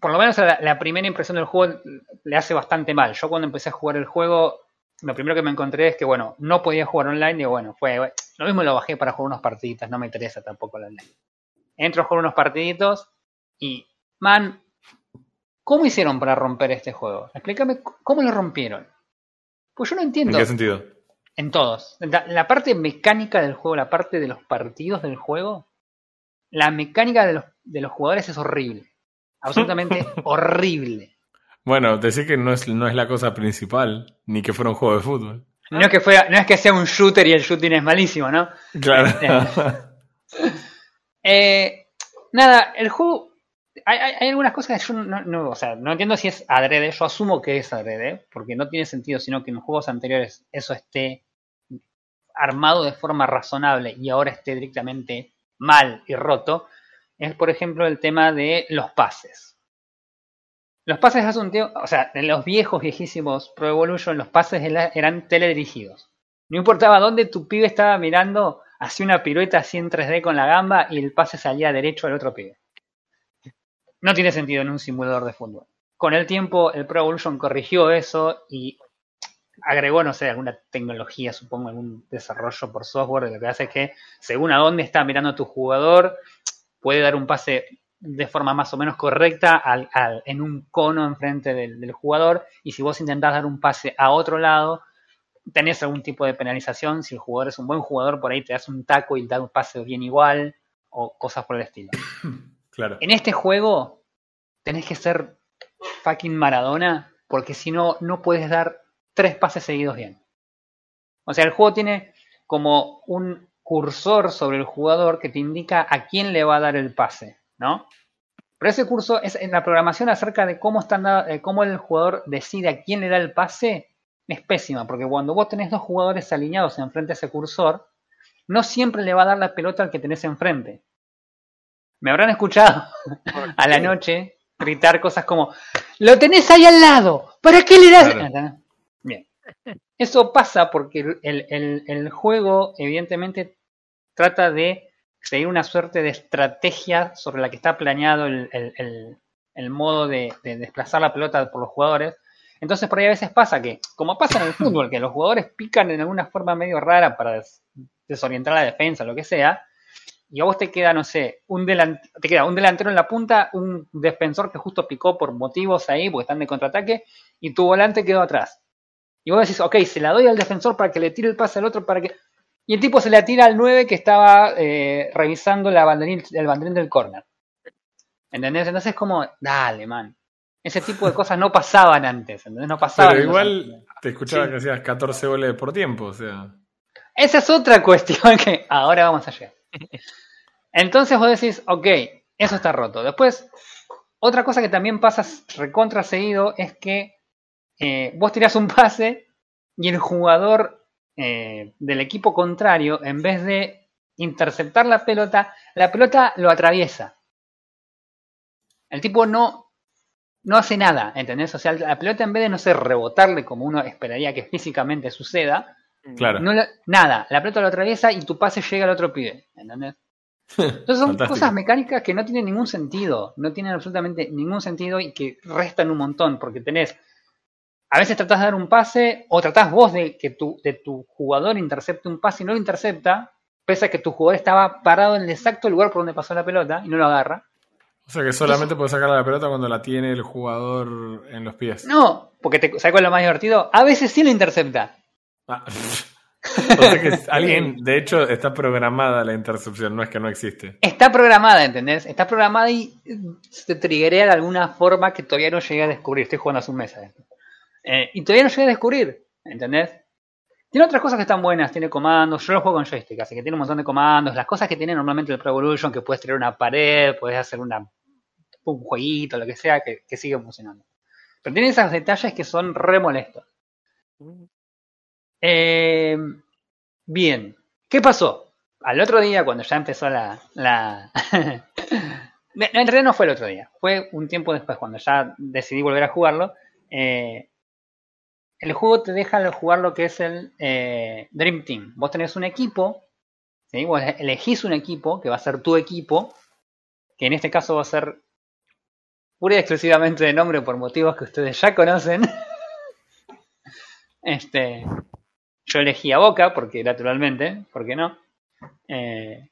Por 0.00 0.12
lo 0.12 0.18
menos 0.18 0.38
la, 0.38 0.58
la 0.60 0.78
primera 0.78 1.06
impresión 1.06 1.36
del 1.36 1.44
juego 1.44 1.80
le 2.24 2.36
hace 2.36 2.54
bastante 2.54 2.94
mal. 2.94 3.14
Yo 3.14 3.28
cuando 3.28 3.46
empecé 3.46 3.68
a 3.68 3.72
jugar 3.72 3.96
el 3.96 4.04
juego, 4.04 4.60
lo 5.02 5.14
primero 5.14 5.34
que 5.34 5.42
me 5.42 5.50
encontré 5.50 5.88
es 5.88 5.96
que, 5.96 6.04
bueno, 6.04 6.34
no 6.38 6.62
podía 6.62 6.86
jugar 6.86 7.08
online 7.08 7.42
y 7.42 7.46
bueno, 7.46 7.74
fue, 7.78 8.12
lo 8.38 8.46
mismo 8.46 8.62
lo 8.62 8.74
bajé 8.74 8.96
para 8.96 9.12
jugar 9.12 9.26
unos 9.32 9.40
partiditas, 9.40 9.88
no 9.90 9.98
me 9.98 10.06
interesa 10.06 10.42
tampoco 10.42 10.78
el 10.78 10.84
online. 10.84 11.14
Entro 11.76 12.02
a 12.02 12.04
jugar 12.06 12.20
unos 12.20 12.34
partiditos 12.34 13.08
y, 13.58 13.86
man, 14.20 14.60
¿cómo 15.62 15.86
hicieron 15.86 16.18
para 16.18 16.34
romper 16.34 16.72
este 16.72 16.92
juego? 16.92 17.30
Explícame 17.34 17.80
cómo 18.02 18.22
lo 18.22 18.30
rompieron. 18.30 18.86
Pues 19.74 19.90
yo 19.90 19.96
no 19.96 20.02
¿En 20.02 20.08
entiendo. 20.08 20.36
qué 20.36 20.46
sentido? 20.46 20.82
En 21.36 21.52
todos. 21.52 21.96
La, 22.00 22.26
la 22.26 22.48
parte 22.48 22.74
mecánica 22.74 23.40
del 23.40 23.54
juego, 23.54 23.76
la 23.76 23.88
parte 23.88 24.18
de 24.18 24.26
los 24.26 24.42
partidos 24.44 25.02
del 25.02 25.14
juego, 25.14 25.68
la 26.50 26.72
mecánica 26.72 27.24
de 27.26 27.34
los, 27.34 27.44
de 27.62 27.80
los 27.80 27.92
jugadores 27.92 28.28
es 28.28 28.38
horrible. 28.38 28.90
Absolutamente 29.40 30.06
horrible. 30.24 31.16
Bueno, 31.64 31.98
decir 31.98 32.26
que 32.26 32.36
no 32.36 32.52
es, 32.52 32.66
no 32.68 32.88
es 32.88 32.94
la 32.94 33.06
cosa 33.06 33.34
principal, 33.34 34.16
ni 34.26 34.42
que 34.42 34.52
fuera 34.52 34.70
un 34.70 34.76
juego 34.76 34.96
de 34.96 35.02
fútbol. 35.02 35.44
No 35.70 35.80
es 35.80 35.88
que 35.88 36.00
fuera, 36.00 36.26
no 36.30 36.38
es 36.38 36.46
que 36.46 36.56
sea 36.56 36.72
un 36.72 36.84
shooter 36.84 37.26
y 37.26 37.32
el 37.32 37.42
shooting 37.42 37.72
es 37.74 37.82
malísimo, 37.82 38.30
¿no? 38.30 38.48
Claro. 38.80 39.10
Eh, 41.22 41.88
nada, 42.32 42.72
el 42.76 42.88
juego. 42.88 43.28
Hay, 43.84 43.98
hay- 43.98 44.14
hay 44.20 44.28
algunas 44.30 44.52
cosas 44.52 44.80
que 44.80 44.86
yo 44.92 44.98
no, 45.02 45.20
no- 45.22 45.50
o 45.50 45.54
sea, 45.54 45.76
no 45.76 45.92
entiendo 45.92 46.16
si 46.16 46.28
es 46.28 46.44
adrede. 46.48 46.90
Yo 46.90 47.04
asumo 47.04 47.40
que 47.42 47.58
es 47.58 47.72
adrede, 47.72 48.26
porque 48.32 48.56
no 48.56 48.68
tiene 48.68 48.86
sentido, 48.86 49.20
sino 49.20 49.44
que 49.44 49.50
en 49.50 49.56
los 49.56 49.64
juegos 49.64 49.88
anteriores 49.88 50.46
eso 50.52 50.72
esté 50.72 51.24
armado 52.34 52.84
de 52.84 52.92
forma 52.92 53.26
razonable 53.26 53.94
y 53.98 54.10
ahora 54.10 54.30
esté 54.30 54.54
directamente 54.54 55.34
mal 55.58 56.02
y 56.06 56.14
roto. 56.14 56.66
Es, 57.18 57.34
por 57.34 57.50
ejemplo, 57.50 57.86
el 57.86 58.00
tema 58.00 58.32
de 58.32 58.66
los 58.70 58.90
pases. 58.92 59.56
Los 60.86 60.98
pases 60.98 61.24
hace 61.24 61.38
un 61.38 61.52
tiempo, 61.52 61.78
o 61.80 61.86
sea, 61.86 62.10
en 62.14 62.26
los 62.26 62.44
viejos, 62.44 62.80
viejísimos 62.82 63.52
Pro 63.54 63.68
Evolution, 63.68 64.18
los 64.18 64.26
pases 64.26 64.60
era- 64.62 64.90
eran 64.92 65.28
teledirigidos. 65.28 66.10
No 66.48 66.58
importaba 66.58 66.98
dónde 66.98 67.26
tu 67.26 67.46
pibe 67.46 67.66
estaba 67.66 67.96
mirando, 67.98 68.62
hacía 68.80 69.06
una 69.06 69.22
pirueta 69.22 69.58
así 69.58 69.78
en 69.78 69.88
3D 69.88 70.20
con 70.20 70.34
la 70.34 70.46
gamba 70.46 70.88
y 70.90 70.98
el 70.98 71.12
pase 71.12 71.38
salía 71.38 71.72
derecho 71.72 72.08
al 72.08 72.14
otro 72.14 72.34
pibe. 72.34 72.58
No 74.00 74.12
tiene 74.14 74.32
sentido 74.32 74.62
en 74.62 74.70
un 74.70 74.78
simulador 74.80 75.24
de 75.24 75.32
fútbol. 75.32 75.66
Con 75.96 76.12
el 76.14 76.26
tiempo, 76.26 76.72
el 76.72 76.86
Pro 76.86 77.00
Evolution 77.00 77.38
corrigió 77.38 77.90
eso 77.90 78.44
y 78.48 78.78
agregó, 79.62 80.04
no 80.04 80.14
sé, 80.14 80.30
alguna 80.30 80.58
tecnología, 80.70 81.32
supongo, 81.32 81.68
algún 81.68 82.06
desarrollo 82.10 82.72
por 82.72 82.84
software, 82.84 83.24
de 83.26 83.34
lo 83.34 83.40
que 83.40 83.46
hace 83.48 83.64
es 83.64 83.70
que, 83.70 83.92
según 84.20 84.52
a 84.52 84.58
dónde 84.58 84.84
está 84.84 85.04
mirando 85.04 85.34
tu 85.34 85.44
jugador, 85.44 86.18
puede 86.80 87.00
dar 87.00 87.14
un 87.16 87.26
pase 87.26 87.64
de 88.00 88.26
forma 88.28 88.54
más 88.54 88.72
o 88.72 88.76
menos 88.76 88.96
correcta 88.96 89.56
al, 89.56 89.88
al- 89.92 90.22
en 90.24 90.40
un 90.40 90.66
cono 90.70 91.04
enfrente 91.06 91.52
del, 91.54 91.80
del 91.80 91.92
jugador 91.92 92.46
y 92.62 92.72
si 92.72 92.82
vos 92.82 93.00
intentás 93.00 93.32
dar 93.32 93.44
un 93.46 93.58
pase 93.60 93.94
a 93.98 94.10
otro 94.10 94.38
lado, 94.38 94.82
tenés 95.52 95.82
algún 95.82 96.02
tipo 96.02 96.24
de 96.26 96.34
penalización. 96.34 97.02
Si 97.02 97.14
el 97.14 97.20
jugador 97.20 97.48
es 97.48 97.58
un 97.58 97.66
buen 97.66 97.80
jugador, 97.80 98.20
por 98.20 98.30
ahí 98.32 98.44
te 98.44 98.52
das 98.52 98.68
un 98.68 98.84
taco 98.84 99.16
y 99.16 99.22
te 99.26 99.34
da 99.34 99.40
un 99.40 99.48
pase 99.48 99.82
bien 99.82 100.02
igual 100.02 100.54
o 100.90 101.16
cosas 101.18 101.44
por 101.44 101.56
el 101.56 101.62
estilo. 101.62 101.90
Claro. 102.70 102.96
En 103.00 103.10
este 103.10 103.32
juego 103.32 104.04
tenés 104.62 104.86
que 104.86 104.94
ser 104.94 105.36
fucking 106.04 106.36
Maradona 106.36 107.10
porque 107.26 107.52
si 107.52 107.72
no, 107.72 107.96
no 108.00 108.22
puedes 108.22 108.48
dar 108.48 108.82
tres 109.14 109.34
pases 109.34 109.64
seguidos 109.64 109.96
bien. 109.96 110.22
O 111.24 111.34
sea, 111.34 111.42
el 111.44 111.50
juego 111.50 111.74
tiene 111.74 112.14
como 112.46 113.02
un 113.08 113.47
cursor 113.68 114.32
sobre 114.32 114.56
el 114.56 114.64
jugador 114.64 115.18
que 115.18 115.28
te 115.28 115.38
indica 115.40 115.86
a 115.90 116.06
quién 116.06 116.32
le 116.32 116.42
va 116.42 116.56
a 116.56 116.60
dar 116.60 116.74
el 116.74 116.94
pase, 116.94 117.36
¿no? 117.58 117.86
Pero 118.58 118.70
ese 118.70 118.86
curso 118.86 119.20
es 119.22 119.34
en 119.36 119.50
la 119.50 119.62
programación 119.62 120.08
acerca 120.08 120.46
de 120.46 120.58
cómo, 120.58 120.80
están 120.80 121.04
eh, 121.28 121.42
cómo 121.42 121.64
el 121.64 121.76
jugador 121.76 122.22
decide 122.24 122.70
a 122.70 122.82
quién 122.82 123.00
le 123.00 123.10
da 123.10 123.18
el 123.18 123.34
pase, 123.34 123.94
es 124.26 124.40
pésima, 124.40 124.86
porque 124.86 125.06
cuando 125.06 125.34
vos 125.34 125.50
tenés 125.50 125.70
dos 125.70 125.82
jugadores 125.82 126.32
alineados 126.32 126.78
enfrente 126.78 127.12
a 127.12 127.14
ese 127.14 127.28
cursor, 127.28 127.86
no 128.46 128.62
siempre 128.62 129.02
le 129.02 129.12
va 129.12 129.24
a 129.24 129.26
dar 129.26 129.38
la 129.38 129.54
pelota 129.54 129.82
al 129.82 129.90
que 129.90 129.98
tenés 129.98 130.24
enfrente. 130.24 130.82
Me 132.00 132.10
habrán 132.10 132.30
escuchado 132.30 132.84
a 133.56 133.68
la 133.68 133.78
noche 133.80 134.38
gritar 134.58 134.98
cosas 134.98 135.26
como 135.26 135.52
¡Lo 135.98 136.18
tenés 136.18 136.50
ahí 136.50 136.64
al 136.64 136.80
lado! 136.80 137.34
¿Para 137.42 137.62
qué 137.66 137.78
le 137.78 137.90
das? 137.90 138.08
Claro. 138.08 138.20
¿Entendés? 138.26 138.52
Bien. 139.02 139.26
Eso 139.98 140.32
pasa 140.32 140.70
porque 140.70 141.18
el- 141.22 141.84
el 141.86 142.08
juego, 142.10 142.72
evidentemente, 142.78 143.57
trata 144.18 144.50
de 144.52 144.90
seguir 145.22 145.46
una 145.48 145.64
suerte 145.64 146.02
de 146.02 146.10
estrategia 146.10 147.14
sobre 147.16 147.42
la 147.42 147.50
que 147.50 147.56
está 147.56 147.78
planeado 147.78 148.26
el, 148.26 148.50
el- 148.52 149.18
modo 149.70 150.06
de, 150.08 150.34
de 150.44 150.56
desplazar 150.58 151.00
la 151.00 151.12
pelota 151.14 151.50
por 151.50 151.62
los 151.62 151.70
jugadores. 151.70 152.14
Entonces, 152.60 152.88
por 152.88 152.98
ahí 153.00 153.06
a 153.06 153.10
veces 153.10 153.30
pasa 153.30 153.62
que, 153.62 153.80
como 153.96 154.18
pasa 154.18 154.40
en 154.40 154.48
el 154.48 154.54
fútbol, 154.54 154.90
que 154.90 155.00
los 155.00 155.12
jugadores 155.12 155.46
pican 155.56 155.90
en 155.90 156.00
alguna 156.00 156.26
forma 156.26 156.54
medio 156.56 156.80
rara 156.80 157.16
para 157.16 157.32
des- 157.34 157.62
desorientar 158.08 158.54
la 158.54 158.64
defensa, 158.64 159.04
lo 159.04 159.14
que 159.16 159.24
sea, 159.24 159.62
y 160.30 160.40
a 160.40 160.44
vos 160.44 160.58
te 160.58 160.70
queda, 160.70 160.92
no 160.92 161.04
sé, 161.04 161.42
un 161.48 161.66
te 161.66 162.28
queda 162.28 162.44
un 162.44 162.54
delantero 162.54 162.90
en 162.90 162.96
la 162.96 163.08
punta, 163.08 163.50
un 163.54 163.88
defensor 163.92 164.52
que 164.52 164.58
justo 164.58 164.86
picó 164.86 165.16
por 165.18 165.32
motivos 165.32 165.88
ahí, 165.90 166.10
porque 166.10 166.24
están 166.24 166.38
de 166.40 166.46
contraataque, 166.46 167.04
y 167.40 167.54
tu 167.54 167.64
volante 167.66 168.04
quedó 168.04 168.22
atrás. 168.22 168.60
Y 169.24 169.30
vos 169.30 169.40
decís, 169.42 169.60
ok, 169.60 169.76
se 169.84 170.00
la 170.00 170.12
doy 170.12 170.26
al 170.26 170.36
defensor 170.38 170.76
para 170.76 170.90
que 170.92 171.00
le 171.00 171.10
tire 171.10 171.28
el 171.28 171.36
pase 171.36 171.58
al 171.58 171.66
otro 171.66 171.84
para 171.86 172.00
que. 172.00 172.14
Y 172.68 172.74
el 172.74 172.80
tipo 172.80 173.00
se 173.00 173.08
la 173.08 173.24
tira 173.24 173.46
al 173.46 173.56
9 173.56 173.86
que 173.86 173.94
estaba 173.94 174.52
eh, 174.58 175.10
revisando 175.14 175.70
la 175.70 175.86
banderín, 175.86 176.22
el 176.30 176.46
banderín 176.46 176.74
del 176.74 176.90
corner. 176.90 177.24
¿Entendés? 178.30 178.66
Entonces 178.68 178.90
es 178.90 178.94
como, 178.94 179.26
dale, 179.40 179.86
man. 179.86 180.14
Ese 180.62 180.82
tipo 180.82 181.06
de 181.06 181.14
cosas 181.14 181.38
no 181.38 181.50
pasaban 181.50 182.04
antes, 182.04 182.44
¿entendés? 182.44 182.68
No 182.68 182.78
pasaban. 182.78 183.14
Pero 183.14 183.24
igual 183.24 183.86
te 184.02 184.10
escuchaba 184.10 184.44
Sí. 184.44 184.50
que 184.50 184.56
hacías 184.58 184.80
14 184.80 185.26
goles 185.28 185.54
por 185.54 185.72
tiempo, 185.72 186.04
o 186.06 186.12
sea. 186.12 186.54
Esa 187.14 187.38
es 187.38 187.48
otra 187.48 187.82
cuestión 187.82 188.36
que 188.36 188.66
ahora 188.68 189.04
vamos 189.04 189.26
a 189.26 189.30
llegar. 189.30 189.54
Entonces 190.70 191.18
vos 191.18 191.30
decís, 191.30 191.62
ok, 191.66 191.86
eso 192.36 192.56
está 192.56 192.72
roto. 192.72 193.02
Después, 193.02 193.50
otra 194.18 194.44
cosa 194.44 194.60
que 194.60 194.68
también 194.68 195.00
pasa 195.00 195.24
recontra 195.56 196.02
seguido 196.02 196.52
es 196.58 196.76
que 196.76 197.14
eh, 197.80 198.12
vos 198.16 198.30
tirás 198.32 198.56
un 198.56 198.68
pase 198.68 199.28
y 199.74 199.88
el 199.88 199.96
jugador 199.96 200.77
eh, 201.18 201.74
del 201.78 202.00
equipo 202.00 202.32
contrario, 202.32 203.04
en 203.04 203.20
vez 203.22 203.44
de 203.44 203.88
interceptar 204.16 204.86
la 204.86 205.04
pelota, 205.04 205.54
la 205.74 205.92
pelota 205.92 206.32
lo 206.36 206.50
atraviesa. 206.50 207.16
El 208.90 209.00
tipo 209.00 209.26
no, 209.26 209.66
no 210.44 210.56
hace 210.56 210.76
nada, 210.76 211.12
¿entendés? 211.14 211.54
O 211.54 211.58
sea, 211.58 211.72
la 211.72 211.98
pelota 211.98 212.24
en 212.24 212.32
vez 212.32 212.42
de 212.44 212.48
no 212.48 212.58
ser 212.58 212.76
rebotarle 212.76 213.44
como 213.44 213.64
uno 213.66 213.80
esperaría 213.82 214.34
que 214.34 214.44
físicamente 214.52 215.10
suceda, 215.10 215.76
Claro. 216.16 216.40
no 216.40 216.52
la- 216.54 216.68
nada, 216.86 217.26
la 217.28 217.42
pelota 217.42 217.60
lo 217.60 217.66
atraviesa 217.68 218.10
y 218.12 218.20
tu 218.22 218.38
pase 218.38 218.62
llega 218.62 218.84
al 218.84 218.90
otro 218.92 219.12
pibe, 219.12 219.48
¿entendés? 219.56 219.94
Entonces 220.58 220.98
son 220.98 221.08
Fantástico. 221.08 221.28
cosas 221.34 221.52
mecánicas 221.52 222.02
que 222.02 222.14
no 222.14 222.24
tienen 222.24 222.46
ningún 222.46 222.66
sentido, 222.66 223.34
no 223.36 223.52
tienen 223.52 223.72
absolutamente 223.74 224.30
ningún 224.30 224.60
sentido 224.62 225.00
y 225.00 225.12
que 225.12 225.38
restan 225.44 225.90
un 225.90 225.98
montón, 225.98 226.38
porque 226.38 226.60
tenés, 226.62 226.96
a 227.90 227.98
veces 227.98 228.16
tratás 228.16 228.40
de 228.40 228.44
dar 228.44 228.54
un 228.54 228.68
pase 228.68 229.26
o 229.28 229.40
tratás 229.40 229.70
vos 229.70 229.92
de 229.92 230.16
que 230.16 230.30
tu, 230.30 230.60
de 230.62 230.74
tu 230.74 231.06
jugador 231.08 231.56
intercepte 231.56 232.08
un 232.08 232.20
pase 232.20 232.42
y 232.42 232.46
no 232.46 232.52
lo 232.52 232.58
intercepta, 232.58 233.32
pese 233.64 233.86
a 233.86 233.90
que 233.90 233.98
tu 233.98 234.12
jugador 234.12 234.36
estaba 234.36 234.82
parado 234.82 235.16
en 235.16 235.22
el 235.22 235.30
exacto 235.30 235.70
lugar 235.70 235.90
por 235.90 236.00
donde 236.00 236.14
pasó 236.14 236.34
la 236.34 236.44
pelota 236.44 236.82
y 236.84 236.88
no 236.88 236.96
lo 236.96 237.06
agarra. 237.06 237.44
O 238.06 238.10
sea 238.10 238.24
que 238.24 238.32
solamente 238.32 238.74
puedes 238.74 238.92
sacar 238.92 239.10
la 239.10 239.24
pelota 239.24 239.48
cuando 239.48 239.68
la 239.68 239.82
tiene 239.82 240.12
el 240.12 240.22
jugador 240.22 241.26
en 241.30 241.44
los 241.44 241.54
pies. 241.54 241.84
No, 241.84 242.32
porque 242.40 242.58
te, 242.58 242.68
¿sabes 242.78 242.92
cuál 242.92 243.04
es 243.04 243.08
lo 243.08 243.10
más 243.10 243.20
divertido? 243.20 243.68
A 243.72 243.84
veces 243.84 244.10
sí 244.10 244.22
lo 244.22 244.30
intercepta. 244.30 244.96
Ah. 245.46 245.64
o 246.78 246.82
sea 246.82 247.02
que 247.02 247.18
alguien, 247.28 247.76
de 247.84 247.98
hecho, 247.98 248.22
está 248.22 248.54
programada 248.54 249.24
la 249.24 249.34
intercepción, 249.34 249.94
no 249.94 250.02
es 250.02 250.08
que 250.08 250.20
no 250.20 250.28
existe. 250.28 250.78
Está 250.80 251.12
programada, 251.12 251.64
¿entendés? 251.64 252.06
Está 252.06 252.26
programada 252.26 252.70
y 252.70 252.94
se 253.50 253.74
triggerea 253.74 254.24
de 254.24 254.32
alguna 254.32 254.68
forma 254.68 255.12
que 255.12 255.22
todavía 255.22 255.50
no 255.50 255.58
llegué 255.58 255.82
a 255.82 255.88
descubrir. 255.88 256.22
Estoy 256.22 256.38
jugando 256.38 256.60
hace 256.60 256.70
un 256.70 256.78
mes 256.78 256.96
a 256.96 257.04
esto. 257.04 257.27
Eh, 257.90 258.10
y 258.12 258.22
todavía 258.22 258.42
no 258.44 258.50
llegué 258.50 258.64
a 258.64 258.66
descubrir, 258.66 259.26
¿entendés? 259.42 259.90
Tiene 260.68 260.84
otras 260.84 261.00
cosas 261.00 261.16
que 261.16 261.22
están 261.22 261.40
buenas, 261.40 261.72
tiene 261.72 261.88
comandos. 261.88 262.46
Yo 262.46 262.52
lo 262.52 262.60
juego 262.60 262.76
con 262.76 262.84
joystick, 262.84 263.20
así 263.20 263.34
que 263.34 263.42
tiene 263.42 263.54
un 263.54 263.60
montón 263.60 263.78
de 263.78 263.84
comandos. 263.84 264.34
Las 264.34 264.44
cosas 264.44 264.68
que 264.68 264.76
tiene 264.76 264.94
normalmente 264.94 265.32
el 265.32 265.38
Pro 265.38 265.52
Evolution, 265.52 265.90
que 265.90 266.02
puedes 266.02 266.20
tirar 266.20 266.36
una 266.36 266.54
pared, 266.54 267.16
puedes 267.18 267.38
hacer 267.38 267.58
una, 267.60 267.90
un 268.64 268.80
jueguito, 268.80 269.38
lo 269.38 269.46
que 269.46 269.56
sea, 269.56 269.80
que, 269.80 270.16
sigue 270.18 270.38
funcionando. 270.38 270.84
Pero 271.42 271.54
tiene 271.54 271.70
esos 271.70 271.90
detalles 271.90 272.34
que 272.34 272.44
son 272.44 272.74
re 272.74 273.00
molestos. 273.00 273.44
Eh, 275.40 276.18
bien, 277.06 277.56
¿qué 277.88 278.02
pasó? 278.02 278.52
Al 278.82 279.00
otro 279.00 279.18
día, 279.18 279.46
cuando 279.46 279.64
ya 279.64 279.76
empezó 279.76 280.10
la... 280.10 280.38
en 281.32 281.62
realidad 282.54 283.02
no 283.02 283.14
fue 283.14 283.24
el 283.24 283.32
otro 283.32 283.46
día, 283.46 283.70
fue 283.80 284.10
un 284.12 284.28
tiempo 284.28 284.52
después, 284.52 284.76
cuando 284.76 284.98
ya 284.98 285.34
decidí 285.38 285.80
volver 285.80 286.02
a 286.02 286.08
jugarlo. 286.08 286.52
eh, 286.90 287.48
el 288.60 288.72
juego 288.72 289.02
te 289.02 289.12
deja 289.12 289.52
jugar 289.52 289.78
lo 289.78 289.94
que 289.94 290.06
es 290.06 290.20
el 290.20 290.52
eh, 290.58 291.28
Dream 291.30 291.64
Team. 291.64 291.92
Vos 291.96 292.10
tenés 292.10 292.34
un 292.36 292.44
equipo, 292.44 293.04
vos 293.86 294.02
elegís 294.18 294.64
un 294.64 294.72
equipo 294.72 295.20
que 295.20 295.28
va 295.28 295.36
a 295.36 295.40
ser 295.40 295.62
tu 295.62 295.76
equipo, 295.76 296.34
que 297.16 297.26
en 297.26 297.34
este 297.34 297.50
caso 297.50 297.76
va 297.76 297.82
a 297.82 297.84
ser 297.84 298.20
pura 299.38 299.54
y 299.54 299.58
exclusivamente 299.58 300.24
de 300.24 300.32
nombre 300.32 300.62
por 300.62 300.76
motivos 300.76 301.16
que 301.16 301.24
ustedes 301.24 301.60
ya 301.60 301.74
conocen. 301.74 302.22
Este, 304.20 304.84
yo 305.64 305.78
elegí 305.78 306.12
a 306.12 306.18
Boca, 306.18 306.52
porque 306.52 306.84
naturalmente, 306.84 307.64
¿por 307.72 307.86
qué 307.86 307.96
no? 307.96 308.18
Eh, 308.88 309.48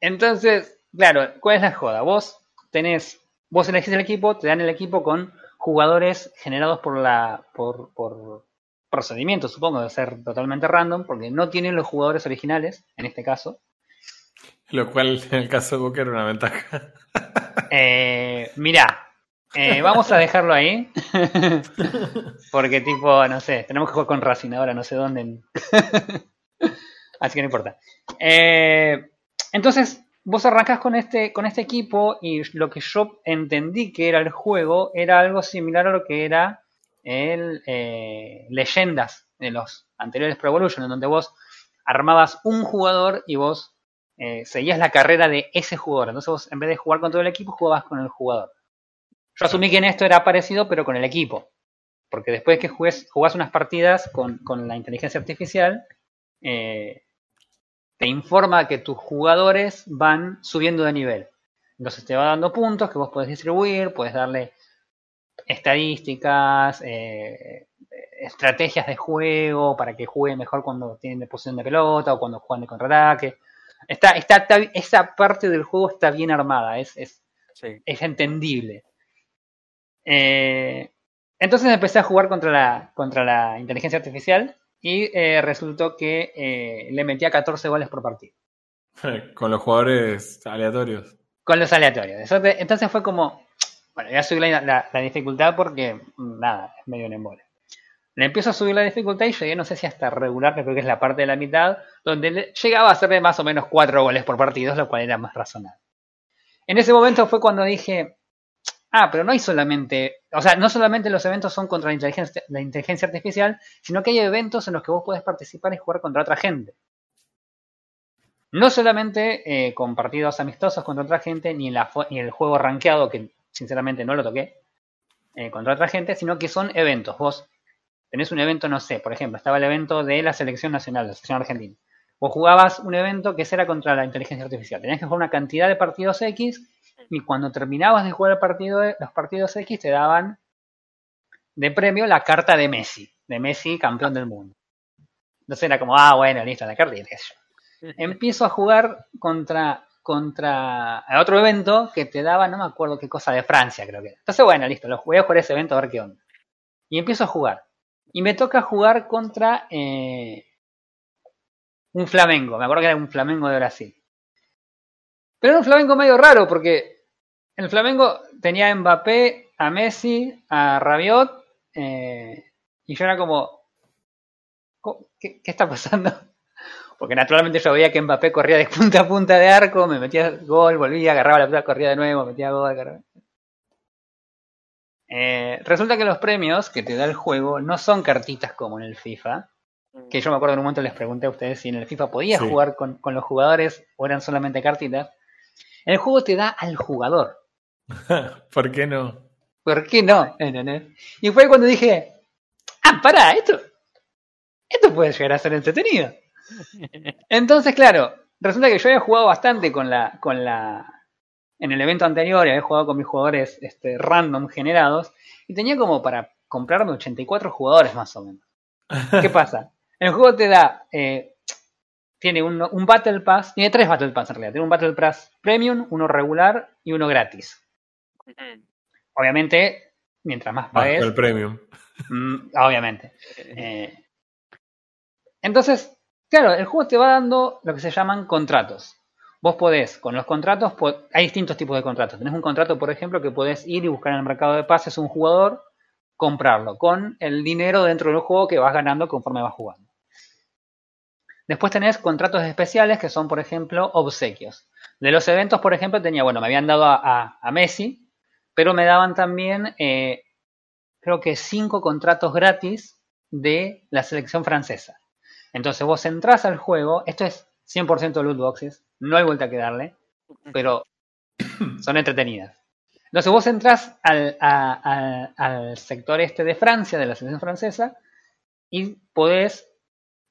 entonces, 0.00 0.78
claro, 0.94 1.32
¿cuál 1.40 1.56
es 1.56 1.62
la 1.62 1.72
joda? 1.72 2.02
Vos 2.02 2.38
tenés, 2.70 3.18
vos 3.48 3.68
elegís 3.68 3.94
el 3.94 4.00
equipo, 4.00 4.36
te 4.36 4.48
dan 4.48 4.60
el 4.60 4.68
equipo 4.68 5.02
con 5.02 5.32
jugadores 5.66 6.32
generados 6.36 6.78
por 6.78 6.96
la, 6.96 7.44
por, 7.52 7.92
por 7.92 8.46
procedimiento, 8.88 9.48
supongo, 9.48 9.80
de 9.80 9.90
ser 9.90 10.22
totalmente 10.22 10.68
random, 10.68 11.02
porque 11.04 11.28
no 11.28 11.48
tienen 11.48 11.74
los 11.74 11.88
jugadores 11.88 12.24
originales, 12.24 12.84
en 12.96 13.04
este 13.04 13.24
caso. 13.24 13.58
Lo 14.68 14.92
cual 14.92 15.20
en 15.28 15.34
el 15.34 15.48
caso 15.48 15.74
de 15.74 15.82
Boca 15.82 16.02
era 16.02 16.12
una 16.12 16.24
ventaja. 16.24 16.92
Eh, 17.72 18.52
mirá, 18.54 19.08
eh, 19.54 19.82
vamos 19.82 20.12
a 20.12 20.18
dejarlo 20.18 20.54
ahí. 20.54 20.88
Porque 22.52 22.80
tipo, 22.80 23.26
no 23.26 23.40
sé, 23.40 23.64
tenemos 23.66 23.88
que 23.88 23.94
jugar 23.94 24.06
con 24.06 24.20
Racing 24.20 24.52
ahora, 24.52 24.72
no 24.72 24.84
sé 24.84 24.94
dónde. 24.94 25.40
Así 27.18 27.34
que 27.34 27.42
no 27.42 27.46
importa. 27.46 27.76
Eh, 28.20 29.10
entonces, 29.50 30.05
vos 30.26 30.44
arrancás 30.44 30.80
con 30.80 30.96
este, 30.96 31.32
con 31.32 31.46
este 31.46 31.60
equipo 31.60 32.18
y 32.20 32.42
lo 32.58 32.68
que 32.68 32.80
yo 32.80 33.20
entendí 33.24 33.92
que 33.92 34.08
era 34.08 34.18
el 34.18 34.30
juego 34.30 34.90
era 34.92 35.20
algo 35.20 35.40
similar 35.40 35.86
a 35.86 35.92
lo 35.92 36.04
que 36.04 36.24
era 36.24 36.64
el 37.04 37.62
eh, 37.64 38.48
Leyendas 38.50 39.28
de 39.38 39.52
los 39.52 39.86
anteriores 39.96 40.36
Pro 40.36 40.50
Evolution, 40.50 40.82
en 40.82 40.90
donde 40.90 41.06
vos 41.06 41.32
armabas 41.84 42.40
un 42.42 42.64
jugador 42.64 43.22
y 43.28 43.36
vos 43.36 43.76
eh, 44.16 44.44
seguías 44.46 44.80
la 44.80 44.90
carrera 44.90 45.28
de 45.28 45.48
ese 45.54 45.76
jugador. 45.76 46.08
Entonces 46.08 46.28
vos, 46.28 46.52
en 46.52 46.58
vez 46.58 46.70
de 46.70 46.76
jugar 46.76 46.98
con 46.98 47.12
todo 47.12 47.20
el 47.20 47.28
equipo, 47.28 47.52
jugabas 47.52 47.84
con 47.84 48.00
el 48.00 48.08
jugador. 48.08 48.50
Yo 49.36 49.46
asumí 49.46 49.70
que 49.70 49.78
en 49.78 49.84
esto 49.84 50.04
era 50.04 50.24
parecido, 50.24 50.68
pero 50.68 50.84
con 50.84 50.96
el 50.96 51.04
equipo. 51.04 51.50
Porque 52.10 52.32
después 52.32 52.58
que 52.58 52.68
jugás 52.68 53.34
unas 53.36 53.52
partidas 53.52 54.10
con, 54.12 54.38
con 54.38 54.66
la 54.66 54.74
inteligencia 54.74 55.20
artificial, 55.20 55.84
eh, 56.40 57.05
te 57.98 58.06
informa 58.06 58.68
que 58.68 58.78
tus 58.78 58.96
jugadores 58.98 59.84
van 59.86 60.38
subiendo 60.42 60.84
de 60.84 60.92
nivel. 60.92 61.28
Entonces 61.78 62.04
te 62.04 62.16
va 62.16 62.26
dando 62.26 62.52
puntos 62.52 62.90
que 62.90 62.98
vos 62.98 63.10
podés 63.10 63.28
distribuir, 63.28 63.92
puedes 63.92 64.14
darle 64.14 64.52
estadísticas, 65.46 66.82
eh, 66.84 67.68
estrategias 68.20 68.86
de 68.86 68.96
juego 68.96 69.76
para 69.76 69.96
que 69.96 70.06
juegue 70.06 70.36
mejor 70.36 70.62
cuando 70.62 70.96
tienen 70.96 71.20
de 71.20 71.26
posición 71.26 71.56
de 71.56 71.64
pelota 71.64 72.14
o 72.14 72.18
cuando 72.18 72.40
juegan 72.40 72.62
de 72.62 72.66
contraataque. 72.66 73.38
Está, 73.88 74.10
está, 74.12 74.36
está- 74.36 74.56
esa 74.74 75.14
parte 75.14 75.48
del 75.48 75.62
juego 75.64 75.90
está 75.90 76.10
bien 76.10 76.30
armada, 76.30 76.78
es, 76.78 76.96
es, 76.96 77.22
Sí. 77.54 77.80
es 77.86 78.02
entendible. 78.02 78.84
Eh, 80.04 80.90
entonces 81.38 81.72
empecé 81.72 81.98
a 81.98 82.02
jugar 82.02 82.28
contra 82.28 82.50
la, 82.50 82.90
contra 82.94 83.24
la 83.24 83.58
inteligencia 83.58 83.98
artificial 83.98 84.56
y 84.88 85.10
eh, 85.12 85.42
resultó 85.42 85.96
que 85.96 86.32
eh, 86.36 86.88
le 86.92 87.02
metía 87.04 87.28
14 87.30 87.68
goles 87.68 87.88
por 87.88 88.02
partido. 88.02 88.34
Con 89.34 89.50
los 89.50 89.60
jugadores 89.60 90.46
aleatorios. 90.46 91.16
Con 91.42 91.58
los 91.58 91.72
aleatorios. 91.72 92.30
Entonces 92.30 92.90
fue 92.90 93.02
como, 93.02 93.46
bueno, 93.94 94.10
voy 94.10 94.18
a 94.18 94.22
subir 94.22 94.42
la, 94.42 94.60
la- 94.60 94.88
la 94.92 95.00
dificultad 95.00 95.56
porque, 95.56 95.94
mm, 96.16 96.38
nada, 96.40 96.74
es 96.78 96.86
medio 96.86 97.06
un 97.06 97.12
embole. 97.14 97.42
Le 98.14 98.26
empiezo 98.26 98.50
a 98.50 98.52
subir 98.52 98.74
la 98.76 98.82
dificultad 98.82 99.26
y 99.26 99.32
llegué, 99.32 99.56
no 99.56 99.64
sé 99.64 99.74
si 99.76 99.86
hasta 99.86 100.08
regular, 100.08 100.54
que 100.54 100.62
creo 100.62 100.74
que 100.74 100.80
es 100.80 100.86
la 100.86 100.98
parte 101.00 101.22
de 101.22 101.26
la 101.26 101.36
mitad, 101.36 101.78
donde 102.04 102.30
le- 102.30 102.52
llegaba 102.54 102.88
a 102.88 102.92
hacerle 102.92 103.20
más 103.20 103.38
o 103.40 103.44
menos 103.44 103.66
4 103.66 104.02
goles 104.04 104.22
por 104.24 104.36
partido, 104.36 104.74
lo 104.74 104.88
cual 104.88 105.02
era 105.02 105.18
más 105.18 105.34
razonable. 105.34 105.80
En 106.68 106.78
ese 106.78 106.92
momento 106.92 107.26
fue 107.26 107.40
cuando 107.40 107.64
dije, 107.64 108.15
ah, 108.96 109.10
pero 109.10 109.24
no 109.24 109.32
hay 109.32 109.38
solamente, 109.38 110.22
o 110.32 110.40
sea, 110.40 110.56
no 110.56 110.68
solamente 110.68 111.10
los 111.10 111.24
eventos 111.24 111.52
son 111.52 111.66
contra 111.66 111.90
la 111.90 111.94
inteligencia, 112.60 113.08
artificial, 113.08 113.60
sino 113.82 114.02
que 114.02 114.10
hay 114.10 114.20
eventos 114.20 114.66
en 114.68 114.74
los 114.74 114.82
que 114.82 114.90
vos 114.90 115.02
podés 115.04 115.22
participar 115.22 115.74
y 115.74 115.76
jugar 115.76 116.00
contra 116.00 116.22
otra 116.22 116.36
gente. 116.36 116.74
No 118.52 118.70
solamente 118.70 119.66
eh, 119.68 119.74
con 119.74 119.94
partidos 119.94 120.40
amistosos 120.40 120.82
contra 120.82 121.04
otra 121.04 121.18
gente, 121.18 121.52
ni 121.52 121.70
la, 121.70 121.90
el 122.10 122.30
juego 122.30 122.56
rankeado, 122.58 123.10
que 123.10 123.34
sinceramente 123.50 124.04
no 124.04 124.14
lo 124.14 124.22
toqué, 124.22 124.60
eh, 125.34 125.50
contra 125.50 125.74
otra 125.74 125.88
gente, 125.88 126.14
sino 126.14 126.38
que 126.38 126.48
son 126.48 126.70
eventos. 126.74 127.18
Vos 127.18 127.46
tenés 128.10 128.32
un 128.32 128.40
evento, 128.40 128.68
no 128.68 128.80
sé, 128.80 129.00
por 129.00 129.12
ejemplo, 129.12 129.36
estaba 129.36 129.58
el 129.58 129.64
evento 129.64 130.02
de 130.04 130.22
la 130.22 130.32
selección 130.32 130.72
nacional, 130.72 131.06
la 131.06 131.12
selección 131.12 131.40
argentina. 131.40 131.76
Vos 132.18 132.32
jugabas 132.32 132.78
un 132.78 132.94
evento 132.94 133.36
que 133.36 133.46
era 133.50 133.66
contra 133.66 133.94
la 133.94 134.04
inteligencia 134.06 134.44
artificial. 134.44 134.80
Tenías 134.80 134.98
que 134.98 135.04
jugar 135.04 135.18
una 135.18 135.30
cantidad 135.30 135.68
de 135.68 135.76
partidos 135.76 136.22
X 136.22 136.66
y 137.10 137.20
cuando 137.20 137.52
terminabas 137.52 138.04
de 138.04 138.12
jugar 138.12 138.32
el 138.32 138.38
partido, 138.38 138.82
los 138.98 139.12
partidos 139.12 139.54
X 139.56 139.78
te 139.78 139.90
daban 139.90 140.38
de 141.54 141.70
premio 141.70 142.06
la 142.06 142.22
carta 142.22 142.56
de 142.56 142.68
Messi, 142.68 143.10
de 143.26 143.40
Messi 143.40 143.78
campeón 143.78 144.14
del 144.14 144.26
mundo. 144.26 144.54
Entonces 145.40 145.62
era 145.64 145.78
como, 145.78 145.96
ah, 145.96 146.14
bueno, 146.14 146.44
listo, 146.44 146.66
la 146.66 146.76
carta 146.76 146.96
y 146.96 147.02
yo 147.02 147.06
empiezo 147.96 148.44
a 148.44 148.48
jugar 148.48 149.06
contra 149.18 149.86
contra 150.06 151.04
otro 151.20 151.36
evento 151.36 151.90
que 151.92 152.04
te 152.04 152.22
daba, 152.22 152.46
no 152.46 152.58
me 152.58 152.64
acuerdo 152.64 152.96
qué 152.96 153.08
cosa 153.08 153.32
de 153.32 153.42
Francia, 153.42 153.84
creo 153.84 154.00
que 154.02 154.10
era. 154.10 154.18
Entonces, 154.20 154.44
bueno, 154.44 154.68
listo, 154.68 154.86
lo 154.86 155.02
voy 155.04 155.16
a 155.16 155.24
jugar 155.24 155.38
ese 155.38 155.52
evento 155.52 155.76
a 155.76 155.80
ver 155.80 155.90
qué 155.90 156.00
onda. 156.00 156.22
Y 156.88 157.00
empiezo 157.00 157.24
a 157.24 157.26
jugar. 157.26 157.64
Y 158.12 158.22
me 158.22 158.34
toca 158.34 158.62
jugar 158.62 159.08
contra 159.08 159.66
eh, 159.68 160.46
un 161.92 162.06
Flamengo. 162.06 162.56
Me 162.56 162.66
acuerdo 162.66 162.82
que 162.82 162.86
era 162.86 162.96
un 162.96 163.08
Flamengo 163.08 163.48
de 163.48 163.56
Brasil. 163.56 163.96
Pero 165.46 165.52
era 165.52 165.58
un 165.60 165.64
Flamengo 165.64 165.94
medio 165.94 166.16
raro 166.18 166.48
porque 166.48 167.04
el 167.54 167.70
Flamengo 167.70 168.18
tenía 168.42 168.68
a 168.68 168.74
Mbappé, 168.74 169.50
a 169.56 169.70
Messi, 169.70 170.42
a 170.48 170.80
Rabiot, 170.80 171.44
eh, 171.72 172.46
y 172.84 172.96
yo 172.96 173.04
era 173.04 173.16
como, 173.16 173.60
"Co- 174.80 175.06
¿qué, 175.20 175.40
qué 175.44 175.50
está 175.52 175.68
pasando? 175.68 176.10
Porque 176.98 177.14
naturalmente 177.14 177.60
yo 177.60 177.72
veía 177.72 177.92
que 177.92 178.02
Mbappé 178.02 178.32
corría 178.32 178.56
de 178.56 178.66
punta 178.66 179.02
a 179.02 179.06
punta 179.06 179.38
de 179.38 179.48
arco, 179.48 179.86
me 179.86 180.00
metía 180.00 180.30
gol, 180.30 180.78
volvía, 180.78 181.12
agarraba 181.12 181.38
la 181.38 181.44
pelota, 181.46 181.64
corría 181.64 181.90
de 181.90 181.96
nuevo, 181.96 182.24
metía 182.26 182.50
gol. 182.50 182.68
agarraba- 182.68 183.02
Eh, 185.08 185.60
resulta 185.62 185.96
que 185.96 186.04
los 186.04 186.18
premios 186.18 186.70
que 186.70 186.82
te 186.82 186.96
da 186.96 187.04
el 187.04 187.14
juego 187.14 187.60
no 187.60 187.78
son 187.78 188.02
cartitas 188.02 188.52
como 188.54 188.80
en 188.80 188.84
el 188.86 188.96
FIFA. 188.96 189.48
Que 190.10 190.20
yo 190.20 190.30
me 190.30 190.36
acuerdo 190.38 190.54
en 190.54 190.58
un 190.58 190.64
momento 190.64 190.82
les 190.82 190.92
pregunté 190.92 191.26
a 191.26 191.30
ustedes 191.30 191.60
si 191.60 191.68
en 191.68 191.76
el 191.76 191.86
FIFA 191.86 192.10
podías 192.10 192.40
Sí. 192.42 192.48
jugar 192.48 192.74
con, 192.74 192.96
con 192.98 193.14
los 193.14 193.22
jugadores 193.24 193.86
o 193.96 194.04
eran 194.06 194.20
solamente 194.20 194.60
cartitas. 194.60 195.08
El 195.86 195.96
juego 195.98 196.22
te 196.22 196.36
da 196.36 196.48
al 196.48 196.76
jugador. 196.76 197.38
¿Por 198.52 198.72
qué 198.72 198.86
no? 198.86 199.16
¿Por 199.62 199.86
qué 199.86 200.02
no? 200.02 200.36
Y 201.20 201.30
fue 201.30 201.48
cuando 201.48 201.66
dije, 201.66 202.12
ah, 202.82 203.00
pará, 203.02 203.32
esto, 203.32 203.58
esto 204.68 204.92
puede 204.92 205.12
llegar 205.12 205.32
a 205.32 205.38
ser 205.38 205.54
entretenido. 205.54 206.12
Entonces, 207.28 207.74
claro, 207.74 208.14
resulta 208.40 208.68
que 208.68 208.78
yo 208.78 208.88
había 208.88 209.00
jugado 209.00 209.26
bastante 209.26 209.72
con 209.72 209.88
la, 209.88 210.18
con 210.20 210.44
la, 210.44 211.04
en 211.58 211.72
el 211.72 211.80
evento 211.80 212.04
anterior, 212.04 212.46
y 212.46 212.50
había 212.50 212.62
jugado 212.62 212.86
con 212.86 212.96
mis 212.96 213.06
jugadores 213.06 213.58
este, 213.62 213.96
random 213.96 214.48
generados, 214.48 215.12
y 215.46 215.54
tenía 215.54 215.76
como 215.76 216.02
para 216.02 216.32
comprarme 216.48 216.92
84 216.92 217.50
jugadores 217.50 217.94
más 217.94 218.14
o 218.16 218.24
menos. 218.24 218.42
¿Qué 219.20 219.30
pasa? 219.30 219.72
El 219.98 220.12
juego 220.12 220.34
te 220.34 220.48
da, 220.48 220.86
eh, 220.92 221.35
tiene 222.18 222.42
un, 222.42 222.62
un 222.62 222.86
Battle 222.86 223.20
Pass, 223.20 223.54
tiene 223.54 223.70
tres 223.70 223.88
Battle 223.88 224.10
Pass 224.10 224.30
en 224.30 224.36
realidad, 224.36 224.52
tiene 224.52 224.64
un 224.64 224.70
Battle 224.70 224.92
Pass 224.94 225.32
Premium, 225.42 225.86
uno 225.90 226.08
regular 226.08 226.70
y 226.84 226.92
uno 226.92 227.06
gratis. 227.08 227.62
Obviamente, 229.14 229.94
mientras 230.24 230.54
más 230.54 230.66
Ah, 230.68 230.72
pagues, 230.72 231.02
el 231.02 231.14
premium. 231.14 231.58
mm, 232.08 232.36
obviamente. 232.54 233.12
Eh, 233.38 233.94
entonces, 235.42 235.96
claro, 236.30 236.52
el 236.54 236.64
juego 236.66 236.88
te 236.88 236.96
va 236.96 237.12
dando 237.12 237.60
lo 237.62 237.74
que 237.74 237.80
se 237.80 237.90
llaman 237.90 238.26
contratos. 238.26 238.94
Vos 239.40 239.54
podés, 239.56 239.98
con 239.98 240.14
los 240.14 240.24
contratos, 240.26 240.74
hay 241.12 241.24
distintos 241.24 241.56
tipos 241.56 241.76
de 241.76 241.82
contratos. 241.82 242.18
Tenés 242.18 242.34
un 242.34 242.42
contrato, 242.42 242.78
por 242.78 242.90
ejemplo, 242.90 243.20
que 243.22 243.30
podés 243.30 243.66
ir 243.66 243.84
y 243.84 243.88
buscar 243.88 244.12
en 244.12 244.18
el 244.20 244.24
mercado 244.24 244.54
de 244.54 244.64
pases 244.64 244.98
un 244.98 245.08
jugador, 245.08 245.62
comprarlo 246.16 246.78
con 246.78 247.16
el 247.20 247.44
dinero 247.44 247.84
dentro 247.84 248.10
del 248.10 248.20
juego 248.20 248.48
que 248.48 248.58
vas 248.58 248.72
ganando 248.74 249.06
conforme 249.06 249.42
vas 249.42 249.52
jugando. 249.52 249.85
Después 251.48 251.72
tenés 251.72 251.98
contratos 251.98 252.42
especiales 252.42 252.98
que 252.98 253.08
son, 253.08 253.28
por 253.28 253.38
ejemplo, 253.38 253.90
obsequios. 253.94 254.68
De 255.00 255.10
los 255.12 255.26
eventos, 255.28 255.60
por 255.60 255.74
ejemplo, 255.74 256.02
tenía, 256.02 256.22
bueno, 256.24 256.40
me 256.40 256.46
habían 256.46 256.66
dado 256.66 256.84
a, 256.84 256.94
a- 256.96 257.38
a 257.40 257.52
Messi, 257.52 258.08
pero 258.54 258.74
me 258.74 258.84
daban 258.84 259.14
también, 259.14 259.74
eh, 259.78 260.22
creo 261.00 261.20
que 261.20 261.36
cinco 261.36 261.80
contratos 261.80 262.32
gratis 262.32 263.00
de 263.30 263.86
la 263.90 264.02
selección 264.02 264.44
francesa. 264.44 264.98
Entonces 265.52 265.86
vos 265.86 266.04
entrás 266.06 266.44
al 266.44 266.56
juego, 266.58 267.02
esto 267.06 267.24
es 267.24 267.48
100% 267.64 268.22
loot 268.22 268.38
boxes, 268.38 268.84
no 269.00 269.16
hay 269.16 269.24
vuelta 269.24 269.50
que 269.50 269.56
darle, 269.56 269.94
pero 270.52 270.84
son 271.82 271.96
entretenidas. 271.96 272.56
Entonces 273.06 273.32
vos 273.32 273.46
entrás 273.46 273.98
al, 274.02 274.36
a- 274.40 275.32
al 275.36 275.78
sector 275.78 276.20
este 276.20 276.44
de 276.44 276.54
Francia, 276.54 276.98
de 276.98 277.06
la 277.06 277.14
selección 277.14 277.40
francesa, 277.40 277.96
y 278.70 278.96
podés, 279.14 279.68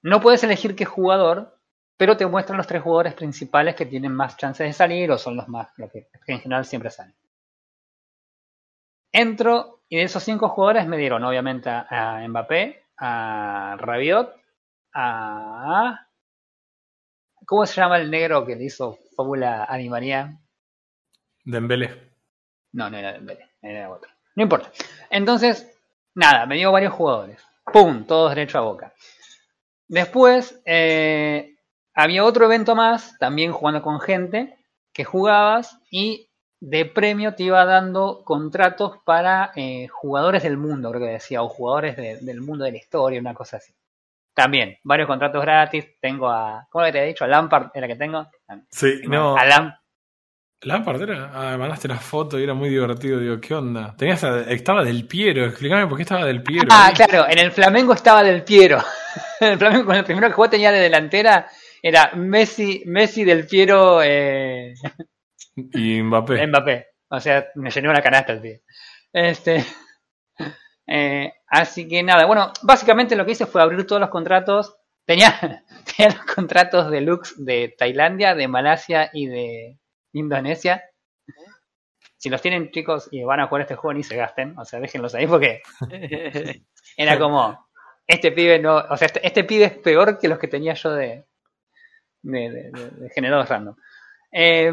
no 0.06 0.22
podés 0.22 0.43
elegir 0.43 0.76
qué 0.76 0.86
jugador, 0.86 1.58
pero 1.97 2.16
te 2.16 2.28
muestran 2.28 2.58
los 2.58 2.68
tres 2.68 2.84
jugadores 2.84 3.16
principales 3.16 3.76
que 3.76 3.88
tienen 3.88 4.14
más 4.14 4.38
chances 4.38 4.68
de 4.68 4.74
salir 4.74 5.10
o 5.10 5.18
son 5.18 5.36
los 5.36 5.47
más, 5.47 5.70
lo 5.78 5.89
que 5.89 6.08
que 6.26 6.32
en 6.32 6.41
general 6.41 6.64
siempre 6.64 6.91
salen. 6.91 7.16
Entro 9.12 9.82
y 9.89 9.97
de 9.97 10.03
esos 10.03 10.22
cinco 10.22 10.49
jugadores 10.49 10.86
me 10.86 10.97
dieron 10.97 11.24
obviamente 11.24 11.72
a, 11.72 11.88
a 11.89 12.28
Mbappé, 12.28 12.84
a 12.97 13.78
Rabiot, 13.80 14.36
a... 14.93 16.08
¿Cómo 17.47 17.66
se 17.66 17.82
llama 17.82 17.97
el 17.97 18.12
negro 18.12 18.45
que 18.45 18.56
le 18.56 18.66
hizo 18.66 18.99
fábula 19.16 19.66
a 19.68 19.78
Di 19.78 19.89
María? 19.89 20.38
Dembélé. 21.43 22.12
No, 22.74 22.91
no 22.91 22.97
era 22.97 23.14
Dembélé, 23.14 23.49
era 23.60 23.89
otro. 23.89 24.12
No 24.36 24.43
importa. 24.43 24.70
Entonces, 25.10 25.80
nada, 26.14 26.45
me 26.45 26.58
dio 26.58 26.72
varios 26.72 26.93
jugadores. 26.93 27.43
¡Pum! 27.74 28.06
Todos 28.06 28.36
derecho 28.36 28.60
a 28.60 28.62
boca. 28.62 28.93
Después, 29.88 30.62
eh, 30.66 31.56
había 31.94 32.24
otro 32.26 32.46
evento 32.46 32.76
más, 32.76 33.18
también 33.20 33.52
jugando 33.52 33.82
con 33.82 34.00
gente, 34.00 34.58
que 34.94 35.04
jugabas 35.04 35.80
y 35.92 36.30
de 36.60 36.86
premio 36.86 37.36
te 37.36 37.44
iba 37.44 37.64
dando 37.66 38.24
contratos 38.24 38.98
para 39.06 39.52
eh, 39.56 39.88
jugadores 39.90 40.44
del 40.44 40.58
mundo, 40.58 40.90
creo 40.92 41.02
que 41.06 41.14
decía, 41.14 41.42
o 41.44 41.50
jugadores 41.50 41.96
de- 41.98 42.18
del 42.22 42.42
mundo 42.42 42.66
de 42.66 42.72
la 42.72 42.78
historia, 42.78 43.20
una 43.20 43.34
cosa 43.34 43.58
así. 43.58 43.74
También, 44.34 44.78
varios 44.84 45.08
contratos 45.08 45.42
gratis. 45.42 45.86
Tengo 46.02 46.30
a. 46.30 46.68
¿Cómo 46.70 46.84
te 46.92 47.02
he 47.02 47.08
dicho? 47.08 47.24
A 47.24 47.28
Lampard 47.28 47.70
era 47.74 47.88
que 47.88 47.96
tengo. 47.96 48.28
Sí, 48.70 49.02
no. 49.08 49.38
A 49.38 49.46
Lam- 49.46 49.78
Lampard 50.64 51.02
era. 51.04 51.32
Ah, 51.34 51.52
me 51.52 51.58
mandaste 51.60 51.88
la 51.88 51.96
foto 51.98 52.38
y 52.38 52.44
era 52.44 52.54
muy 52.54 52.68
divertido. 52.70 53.20
Digo, 53.20 53.40
¿qué 53.40 53.54
onda? 53.54 53.96
Tenías 53.98 54.24
a- 54.26 54.42
estaba 54.52 54.84
del 54.84 55.08
Piero. 55.08 55.46
Explícame 55.46 55.88
por 55.88 55.96
qué 55.98 56.02
estaba 56.04 56.26
del 56.26 56.44
Piero. 56.44 56.68
Ah, 56.72 56.92
claro, 56.94 57.26
en 57.30 57.38
el 57.40 57.52
Flamengo 57.52 57.94
estaba 57.94 58.24
Del 58.24 58.44
Piero. 58.44 58.80
el 59.39 59.57
Flamengo, 59.57 59.86
con 59.86 59.95
el 59.95 60.03
primero 60.03 60.28
que 60.28 60.34
jugó 60.34 60.49
tenía 60.49 60.72
de 60.72 60.80
delantera, 60.80 61.47
era 61.82 62.11
Messi, 62.16 62.84
Messi 62.86 63.24
Del 63.24 63.45
Piero, 63.47 64.01
eh, 64.01 64.74
Y 65.55 66.01
Mbappé. 66.01 66.47
Mbappé. 66.47 66.88
O 67.09 67.20
sea, 67.20 67.47
me 67.55 67.70
llenó 67.70 67.93
la 67.93 68.01
canasta 68.01 68.34
el 68.34 68.41
pibe. 68.41 68.63
Este, 69.13 69.63
eh, 70.88 71.32
así 71.47 71.88
que 71.88 72.03
nada, 72.03 72.26
bueno, 72.26 72.51
básicamente 72.63 73.16
lo 73.16 73.26
que 73.26 73.34
hice 73.34 73.45
fue 73.45 73.61
abrir 73.61 73.86
todos 73.86 74.01
los 74.01 74.09
contratos. 74.09 74.76
Tenía, 75.05 75.63
tenía 75.97 76.16
los 76.16 76.26
contratos 76.26 76.89
deluxe 76.89 77.36
de 77.38 77.76
Tailandia, 77.78 78.34
de 78.34 78.47
Malasia 78.47 79.11
y 79.13 79.28
de 79.28 79.80
Indonesia. 80.13 80.84
Si 82.18 82.30
los 82.30 82.41
tienen 82.41 82.72
chicos 82.72 83.07
y 83.11 83.24
van 83.24 83.39
a 83.39 83.47
jugar 83.47 83.61
este 83.61 83.76
juego, 83.76 83.93
ni 83.93 84.03
se 84.03 84.16
gasten. 84.16 84.57
O 84.57 84.66
sea, 84.66 84.80
déjenlos 84.80 85.13
ahí 85.13 85.28
porque 85.28 85.61
era 86.97 87.20
como, 87.20 87.68
este 88.08 88.32
pibe 88.32 88.60
no, 88.60 88.78
o 88.78 88.97
sea, 88.97 89.08
este, 89.08 89.26
este 89.26 89.43
pibe 89.43 89.66
es 89.66 89.78
peor 89.78 90.20
que 90.20 90.28
los 90.28 90.39
que 90.39 90.47
tenía 90.47 90.74
yo 90.74 90.91
de, 90.93 91.26
de, 92.22 93.10
generados 93.14 93.49
random. 93.49 93.76
Eh, 94.32 94.72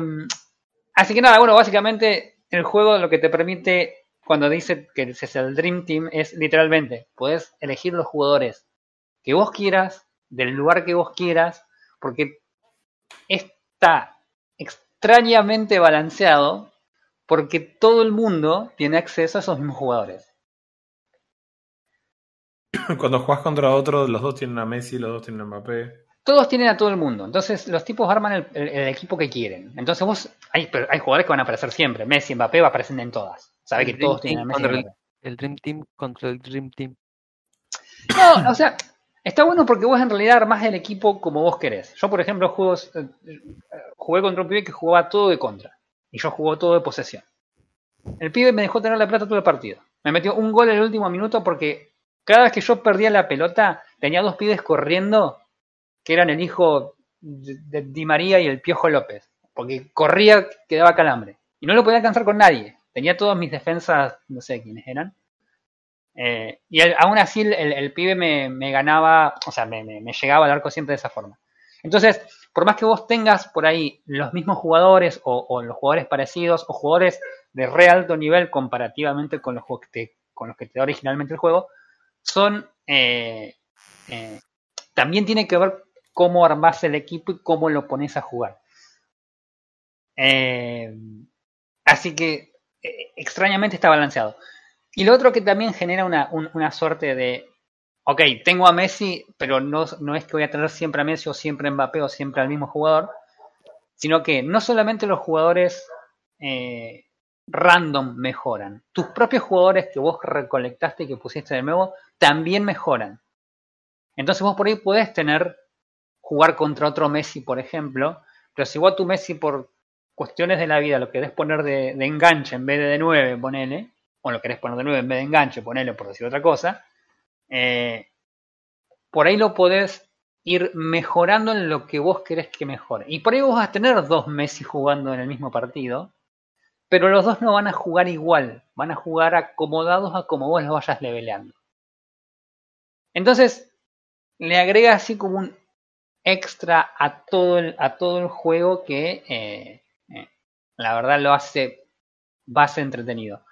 así 0.95 1.15
que 1.15 1.23
nada, 1.23 1.39
bueno, 1.39 1.55
básicamente 1.55 2.39
el 2.51 2.63
juego 2.63 2.99
lo 2.99 3.09
que 3.09 3.19
te 3.19 3.31
permite 3.31 4.07
cuando 4.25 4.49
dice 4.49 4.89
que 4.95 5.03
es 5.03 5.37
el 5.37 5.55
Dream 5.55 5.85
Team 5.85 6.09
es 6.13 6.33
literalmente, 6.35 7.09
puedes 7.15 7.55
elegir 7.61 7.93
los 7.93 8.07
jugadores 8.07 8.67
que 9.23 9.35
vos 9.35 9.51
quieras, 9.51 10.07
del 10.29 10.51
lugar 10.51 10.85
que 10.85 10.95
vos 10.95 11.11
quieras, 11.15 11.65
porque 12.01 12.39
está 13.29 14.19
extrañamente 14.59 15.79
balanceado 15.79 16.73
porque 17.27 17.61
todo 17.61 18.03
el 18.03 18.13
mundo 18.13 18.73
tiene 18.77 18.99
acceso 18.99 19.39
a 19.39 19.41
esos 19.41 19.59
mismos 19.59 19.77
jugadores. 19.77 20.32
Cuando 22.99 23.21
jugás 23.21 23.41
contra 23.41 23.71
otro, 23.71 24.07
los 24.07 24.23
dos 24.23 24.35
tienen 24.35 24.59
a 24.59 24.65
Messi, 24.67 24.99
los 24.99 25.11
dos 25.13 25.23
tienen 25.23 25.43
a 25.43 25.45
Mbappé. 25.45 26.03
Todos 26.25 26.49
tienen 26.49 26.69
a 26.69 26.77
todo 26.77 26.89
el 26.89 26.97
mundo. 26.97 27.25
Entonces, 27.25 27.67
los 27.69 27.85
tipos 27.85 28.09
arman 28.09 28.33
el, 28.33 28.47
el- 28.55 28.69
el 28.69 28.89
equipo 28.89 29.17
que 29.19 29.29
quieren. 29.29 29.73
Entonces, 29.77 30.07
vos. 30.07 30.29
Hay, 30.53 30.71
jugadores 31.01 31.27
que 31.27 31.31
van 31.31 31.41
a 31.41 31.43
aparecer 31.43 31.73
siempre. 31.73 32.07
Messi, 32.07 32.35
Mbappé 32.35 32.61
va 32.61 32.69
a 32.69 32.71
aparecer 32.71 32.99
en 33.01 33.11
todas. 33.11 33.53
Sabe 33.65 33.83
El 33.83 33.87
que 33.87 33.93
Dream 33.95 34.09
todos 34.09 34.21
tienen 34.21 34.41
a 34.41 34.45
Messi 34.45 34.63
contra 34.63 34.79
el-. 34.79 34.87
El 35.23 35.37
Dream 35.37 35.57
Team 35.57 35.85
contra 35.97 36.29
el 36.31 36.39
Dream 36.39 36.71
Team. 36.71 36.95
No, 38.17 38.51
o 38.51 38.55
sea, 38.55 38.77
está 39.23 39.45
bueno 39.45 39.65
porque 39.67 39.87
vos 39.87 40.01
en 40.01 40.11
realidad 40.11 40.39
armás 40.39 40.65
el 40.65 40.75
equipo 40.75 41.21
como 41.21 41.43
vos 41.43 41.59
querés. 41.59 41.95
Yo, 41.95 42.09
por 42.11 42.21
ejemplo, 42.21 42.55
eh, 42.95 43.41
jugué 43.97 44.23
contra 44.23 44.43
un 44.43 44.49
pibe 44.49 44.65
que 44.65 44.73
jugaba 44.73 45.09
todo 45.09 45.29
de 45.29 45.39
contra. 45.39 45.77
Y 46.11 46.19
yo 46.21 46.31
jugó 46.31 46.59
todo 46.59 46.75
de 46.75 46.81
posesión. 46.81 47.23
El 48.19 48.33
pibe 48.33 48.53
me 48.53 48.63
dejó 48.63 48.81
tener 48.83 48.99
la 48.99 49.07
plata 49.09 49.27
todo 49.27 49.39
el 49.39 49.45
partido. 49.45 49.79
Me 50.05 50.13
metió 50.13 50.35
un 50.35 50.51
gol 50.53 50.69
en 50.69 50.77
el 50.77 50.83
último 50.83 51.09
minuto 51.09 51.43
porque 51.45 51.92
cada 52.25 52.45
vez 52.45 52.53
que 52.53 52.61
yo 52.61 52.83
perdía 52.83 53.11
la 53.11 53.29
pelota, 53.29 53.83
tenía 53.99 54.23
dos 54.23 54.37
pibes 54.37 54.63
corriendo 54.63 55.39
que 56.05 56.13
eran 56.15 56.31
el 56.31 56.41
hijo 56.41 56.97
de, 57.21 57.83
Di 57.83 58.05
María 58.05 58.41
y 58.41 58.47
el 58.47 58.61
Piojo 58.61 58.89
López. 58.89 59.31
Porque 59.55 59.91
corría, 59.93 60.47
que 60.69 60.77
daba 60.77 60.95
calambre. 60.95 61.39
Y 61.61 61.67
no 61.67 61.75
lo 61.75 61.85
podía 61.85 61.99
alcanzar 61.99 62.25
con 62.25 62.39
nadie. 62.39 62.77
Tenía 62.93 63.17
todas 63.17 63.37
mis 63.37 63.51
defensas, 63.51 64.17
no 64.29 64.41
sé 64.41 64.63
quiénes 64.63 64.87
eran. 64.87 65.15
Eh, 66.15 66.61
y 66.69 66.81
el- 66.81 66.95
aún 66.99 67.19
así 67.19 67.41
el, 67.41 67.93
pibe 67.93 68.15
me, 68.15 68.71
ganaba, 68.71 69.35
o 69.47 69.53
sea, 69.53 69.65
me, 69.67 69.85
llegaba 69.85 70.47
al 70.47 70.53
arco 70.53 70.71
siempre 70.71 70.93
de 70.93 70.97
esa 70.97 71.11
forma. 71.11 71.39
Entonces, 71.83 72.21
por 72.53 72.65
más 72.65 72.77
que 72.77 72.85
vos 72.85 73.07
tengas 73.07 73.49
por 73.49 73.67
ahí 73.67 74.03
los 74.07 74.33
mismos 74.33 74.59
jugadores 74.59 75.21
o, 75.25 75.63
los 75.63 75.77
jugadores 75.77 76.07
parecidos 76.07 76.65
o 76.69 76.73
jugadores 76.73 77.21
de 77.53 77.67
re 77.67 77.89
alto 77.89 78.17
nivel 78.17 78.51
comparativamente 78.51 79.41
con 79.41 79.55
los, 79.55 79.65
que 79.65 79.89
te, 79.91 80.17
con 80.33 80.49
los 80.49 80.57
que 80.57 80.67
te 80.67 80.79
da 80.79 80.85
originalmente 80.85 81.35
el 81.35 81.41
juego, 81.41 81.69
son... 82.23 82.69
eh, 82.87 83.55
eh, 84.09 84.41
también 84.95 85.27
tiene 85.27 85.49
que 85.49 85.59
ver 85.59 85.85
cómo 86.15 86.45
armás 86.45 86.85
el 86.85 86.95
equipo 86.95 87.33
y 87.33 87.43
cómo 87.43 87.71
lo 87.71 87.89
pones 87.89 88.17
a 88.17 88.23
jugar. 88.23 88.61
Eh, 90.17 90.95
así 91.85 92.15
que 92.15 92.53
extrañamente 93.17 93.77
está 93.77 93.89
balanceado. 93.89 94.37
Y 94.95 95.05
lo 95.05 95.15
otro 95.15 95.33
que 95.33 95.41
también 95.43 95.75
genera 95.75 96.05
una, 96.05 96.29
un- 96.33 96.51
una 96.55 96.73
suerte 96.73 97.15
de, 97.15 97.47
ok, 98.05 98.23
tengo 98.45 98.67
a 98.69 98.73
Messi, 98.73 99.27
pero 99.39 99.61
no, 99.61 99.87
no 100.01 100.17
es 100.17 100.27
que 100.27 100.35
voy 100.35 100.45
a 100.45 100.51
tener 100.51 100.71
siempre 100.71 101.03
a 101.03 101.07
Messi 101.07 101.29
o 101.31 101.35
siempre 101.35 101.69
a 101.69 101.73
Mbappé 101.73 102.03
o 102.03 102.09
siempre 102.09 102.43
al 102.43 102.49
mismo 102.49 102.69
jugador, 102.69 103.11
sino 103.97 104.23
que 104.23 104.43
no 104.43 104.61
solamente 104.61 105.07
los 105.07 105.21
jugadores 105.21 105.87
random 107.47 108.15
mejoran, 108.17 108.83
tus 108.93 109.07
propios 109.09 109.43
jugadores 109.43 109.89
que 109.93 110.01
vos 110.01 110.19
recolectaste 110.23 111.05
y 111.05 111.09
que 111.09 111.17
pusiste 111.17 111.55
de 111.55 111.63
nuevo 111.63 111.95
también 112.19 112.65
mejoran. 112.65 113.21
Entonces 114.17 114.43
vos 114.43 114.57
por 114.57 114.67
ahí 114.67 114.77
podés 114.77 115.13
tener, 115.13 115.57
jugar 116.21 116.55
contra 116.57 116.89
otro 116.89 117.09
Messi, 117.09 117.41
por 117.41 117.59
ejemplo, 117.59 118.21
pero 118.55 118.67
si 118.67 118.79
vos 118.79 118.93
a 118.93 118.97
tu 118.97 119.05
Messi 119.05 119.35
por 119.35 119.71
cuestiones 120.15 120.59
de 120.59 120.67
la 120.67 120.79
vida 120.79 120.99
lo 120.99 121.11
querés 121.11 121.31
poner 121.31 121.63
de, 121.63 121.91
enganche 121.91 122.57
en 122.57 122.67
vez 122.67 122.79
de 122.79 122.85
de 122.87 122.99
9, 122.99 123.39
ponele, 123.39 123.91
o 124.21 124.31
lo 124.31 124.41
querés 124.41 124.59
poner 124.59 124.77
de 124.77 124.85
9 124.85 124.99
en 125.01 125.09
vez 125.09 125.19
de 125.19 125.25
enganche, 125.25 125.63
ponele 125.63 125.95
por 125.95 126.09
decir 126.09 126.27
otra 126.27 126.43
cosa, 126.43 126.85
eh, 127.49 128.09
por 129.11 129.27
ahí 129.27 129.37
lo 129.37 129.55
podés 129.55 130.09
ir 130.45 130.71
mejorando 130.75 131.53
en 131.53 131.69
lo 131.69 131.87
que 131.87 131.99
vos 131.99 132.21
querés 132.23 132.49
que 132.49 132.67
mejore. 132.67 133.05
Y 133.09 133.21
por 133.21 133.35
ahí 133.35 133.41
vos 133.41 133.57
vas 133.57 133.69
a 133.69 133.73
tener 133.73 134.07
dos 134.07 134.27
Messi 134.27 134.65
jugando 134.65 135.13
en 135.15 135.21
el 135.21 135.29
mismo 135.29 135.51
partido, 135.51 136.13
pero 136.93 137.09
los 137.09 137.25
dos 137.25 137.41
no 137.41 137.55
van 137.55 137.69
a 137.69 137.73
jugar 137.73 138.07
igual, 138.07 138.63
van 138.75 138.91
a 138.91 138.95
jugar 138.97 139.35
acomodados 139.35 140.15
a 140.15 140.27
como 140.27 140.49
vos 140.51 140.63
los 140.63 140.75
vayas 140.75 141.01
leveleando. 141.01 141.55
Entonces, 143.15 143.73
le 144.39 144.59
agrega 144.59 144.93
así 144.93 145.17
como 145.17 145.39
un 145.39 145.57
extra 146.23 146.93
a 146.99 147.25
todo 147.25 147.57
el, 147.57 147.77
a 147.79 147.97
todo 147.97 148.19
el 148.19 148.29
juego 148.29 148.85
que 148.85 149.25
eh, 149.27 149.83
eh, 150.15 150.29
la 150.77 150.95
verdad 150.95 151.19
lo 151.19 151.33
hace 151.33 151.83
base 152.45 152.83
entretenido. 152.83 153.43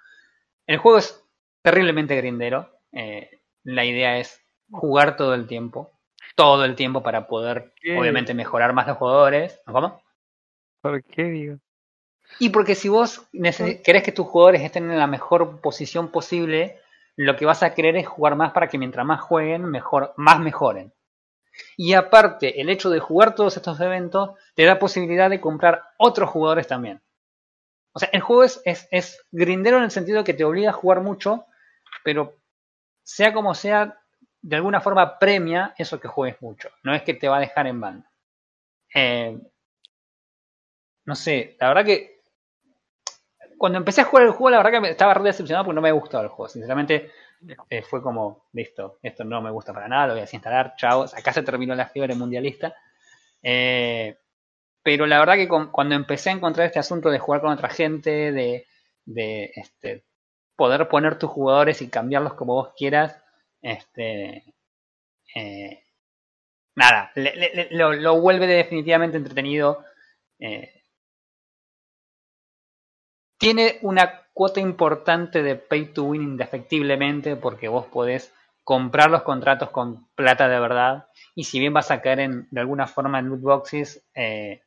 El 0.67 0.77
juego 0.77 0.99
es 0.99 1.25
terriblemente 1.63 2.15
grindero. 2.17 2.69
eh, 2.91 3.41
la 3.63 3.85
idea 3.85 4.19
es 4.19 4.39
jugar 4.69 5.17
todo 5.17 5.33
el 5.33 5.47
tiempo. 5.47 5.89
Todo 6.35 6.63
el 6.63 6.75
tiempo 6.75 7.01
para 7.01 7.25
poder, 7.25 7.73
¿Qué? 7.81 7.97
obviamente, 7.97 8.35
mejorar 8.35 8.73
más 8.73 8.85
los 8.85 8.97
jugadores. 8.97 9.59
¿Cómo? 9.65 10.03
¿Por 10.83 11.03
qué 11.05 11.23
digo? 11.23 11.57
Y 12.39 12.49
porque 12.49 12.75
si 12.75 12.89
vos 12.89 13.27
querés 13.83 14.03
que 14.03 14.11
tus 14.11 14.27
jugadores 14.27 14.61
estén 14.61 14.89
en 14.89 14.97
la 14.97 15.07
mejor 15.07 15.61
posición 15.61 16.09
posible, 16.09 16.79
lo 17.15 17.35
que 17.35 17.45
vas 17.45 17.63
a 17.63 17.73
querer 17.73 17.95
es 17.97 18.07
jugar 18.07 18.35
más 18.35 18.51
para 18.51 18.67
que 18.67 18.77
mientras 18.77 19.05
más 19.05 19.21
jueguen, 19.21 19.65
mejor, 19.65 20.13
más 20.17 20.39
mejoren. 20.39 20.93
Y 21.77 21.93
aparte, 21.93 22.61
el 22.61 22.69
hecho 22.69 22.89
de 22.89 22.99
jugar 22.99 23.35
todos 23.35 23.57
estos 23.57 23.79
eventos 23.79 24.31
te 24.55 24.65
da 24.65 24.79
posibilidad 24.79 25.29
de 25.29 25.41
comprar 25.41 25.83
otros 25.97 26.29
jugadores 26.29 26.67
también. 26.67 27.01
O 27.93 27.99
sea, 27.99 28.09
el 28.13 28.21
juego 28.21 28.43
es, 28.43 28.61
es, 28.65 28.87
es 28.89 29.21
grindero 29.31 29.77
en 29.77 29.83
el 29.83 29.91
sentido 29.91 30.23
que 30.23 30.33
te 30.33 30.45
obliga 30.45 30.69
a 30.69 30.73
jugar 30.73 31.01
mucho, 31.01 31.45
pero 32.03 32.37
sea 33.03 33.33
como 33.33 33.53
sea, 33.53 33.99
de 34.41 34.55
alguna 34.55 34.81
forma 34.81 35.19
premia 35.19 35.75
eso 35.77 35.99
que 35.99 36.07
juegues 36.07 36.41
mucho. 36.41 36.69
No 36.83 36.95
es 36.95 37.03
que 37.03 37.13
te 37.13 37.27
va 37.27 37.37
a 37.37 37.41
dejar 37.41 37.67
en 37.67 37.81
banda. 37.81 38.11
Eh, 38.93 39.37
no 41.05 41.15
sé, 41.15 41.57
la 41.59 41.67
verdad 41.67 41.85
que 41.85 42.20
cuando 43.61 43.77
empecé 43.77 44.01
a 44.01 44.05
jugar 44.05 44.25
el 44.25 44.31
juego, 44.31 44.49
la 44.49 44.57
verdad 44.63 44.81
que 44.81 44.89
estaba 44.89 45.13
re 45.13 45.21
decepcionado 45.23 45.65
porque 45.65 45.75
no 45.75 45.81
me 45.83 45.91
gustaba 45.91 46.23
el 46.23 46.31
juego. 46.31 46.49
Sinceramente, 46.49 47.11
eh, 47.69 47.83
fue 47.83 48.01
como, 48.01 48.45
listo, 48.53 48.97
esto 49.03 49.23
no 49.23 49.39
me 49.39 49.51
gusta 49.51 49.71
para 49.71 49.87
nada, 49.87 50.07
lo 50.07 50.13
voy 50.13 50.21
a 50.21 50.23
desinstalar, 50.23 50.73
chao. 50.77 51.03
Acá 51.03 51.31
se 51.31 51.43
terminó 51.43 51.75
la 51.75 51.85
fiebre 51.87 52.15
mundialista. 52.15 52.73
Eh, 53.43 54.17
pero 54.83 55.05
la 55.07 55.19
verdad 55.19 55.35
que 55.35 55.47
cuando 55.47 55.95
empecé 55.95 56.31
a 56.31 56.33
encontrar 56.33 56.67
este 56.67 56.79
asunto 56.79 57.11
de 57.11 57.19
jugar 57.19 57.41
con 57.41 57.51
otra 57.53 57.69
gente, 57.69 58.31
de, 58.31 58.65
de 59.05 59.51
este, 59.55 60.05
poder 60.55 60.87
poner 60.89 61.19
tus 61.19 61.29
jugadores 61.31 61.81
y 61.83 61.89
cambiarlos 61.89 62.35
como 62.35 62.55
vos 62.55 62.73
quieras, 62.77 63.21
este, 63.61 64.43
eh, 65.35 65.83
nada, 66.75 67.11
lo 67.15 68.21
vuelve 68.21 68.47
definitivamente 68.47 69.17
entretenido. 69.17 69.83
eh, 70.39 70.80
tiene 73.41 73.79
una 73.81 74.21
cuota 74.33 74.59
importante 74.59 75.41
de 75.41 75.55
pay 75.55 75.85
to 75.93 76.03
win 76.03 76.21
indefectiblemente 76.21 77.35
porque 77.35 77.67
vos 77.67 77.87
podés 77.87 78.31
comprar 78.63 79.09
los 79.09 79.23
contratos 79.23 79.71
con 79.71 80.07
plata 80.13 80.47
de 80.47 80.59
verdad 80.59 81.07
y 81.33 81.45
si 81.45 81.59
bien 81.59 81.73
vas 81.73 81.89
a 81.89 82.03
caer 82.03 82.19
en, 82.19 82.47
de 82.51 82.59
alguna 82.61 82.85
forma 82.85 83.17
en 83.17 83.29
loot 83.29 83.41
boxes, 83.41 84.05
eh, 84.13 84.61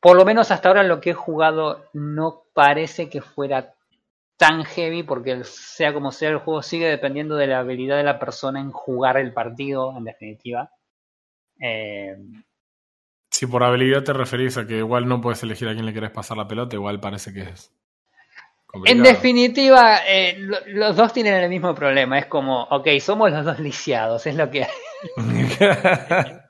por 0.00 0.16
lo 0.16 0.24
menos 0.24 0.50
hasta 0.50 0.68
ahora 0.68 0.84
lo 0.84 1.02
que 1.02 1.10
he 1.10 1.14
jugado 1.14 1.84
no 1.92 2.44
parece 2.54 3.10
que 3.10 3.20
fuera 3.20 3.74
tan 4.38 4.64
heavy 4.64 5.02
porque 5.02 5.44
sea 5.44 5.92
como 5.92 6.12
sea 6.12 6.30
el 6.30 6.38
juego 6.38 6.62
sigue 6.62 6.88
dependiendo 6.88 7.36
de 7.36 7.48
la 7.48 7.58
habilidad 7.58 7.98
de 7.98 8.04
la 8.04 8.18
persona 8.18 8.58
en 8.58 8.70
jugar 8.70 9.18
el 9.18 9.34
partido 9.34 9.94
en 9.94 10.04
definitiva. 10.04 10.72
Eh, 11.60 12.16
Si 13.38 13.46
por 13.46 13.62
habilidad 13.62 14.02
te 14.02 14.12
referís 14.12 14.56
a 14.58 14.66
que 14.66 14.78
igual 14.78 15.06
no 15.06 15.20
puedes 15.20 15.40
elegir 15.44 15.68
a 15.68 15.72
quién 15.72 15.86
le 15.86 15.92
querés 15.94 16.10
pasar 16.10 16.36
la 16.36 16.48
pelota, 16.48 16.74
igual 16.74 16.98
parece 16.98 17.32
que 17.32 17.42
es. 17.42 17.70
En 17.70 18.66
complicado. 18.66 19.02
definitiva, 19.04 19.98
eh, 20.08 20.34
lo- 20.40 20.58
los 20.66 20.96
dos 20.96 21.12
tienen 21.12 21.34
el 21.34 21.48
mismo 21.48 21.72
problema. 21.72 22.18
Es 22.18 22.26
como, 22.26 22.64
ok, 22.64 22.88
somos 23.00 23.30
los 23.30 23.44
dos 23.44 23.60
lisiados, 23.60 24.26
es 24.26 24.34
lo 24.34 24.50
que 24.50 24.64
hay. 24.64 24.70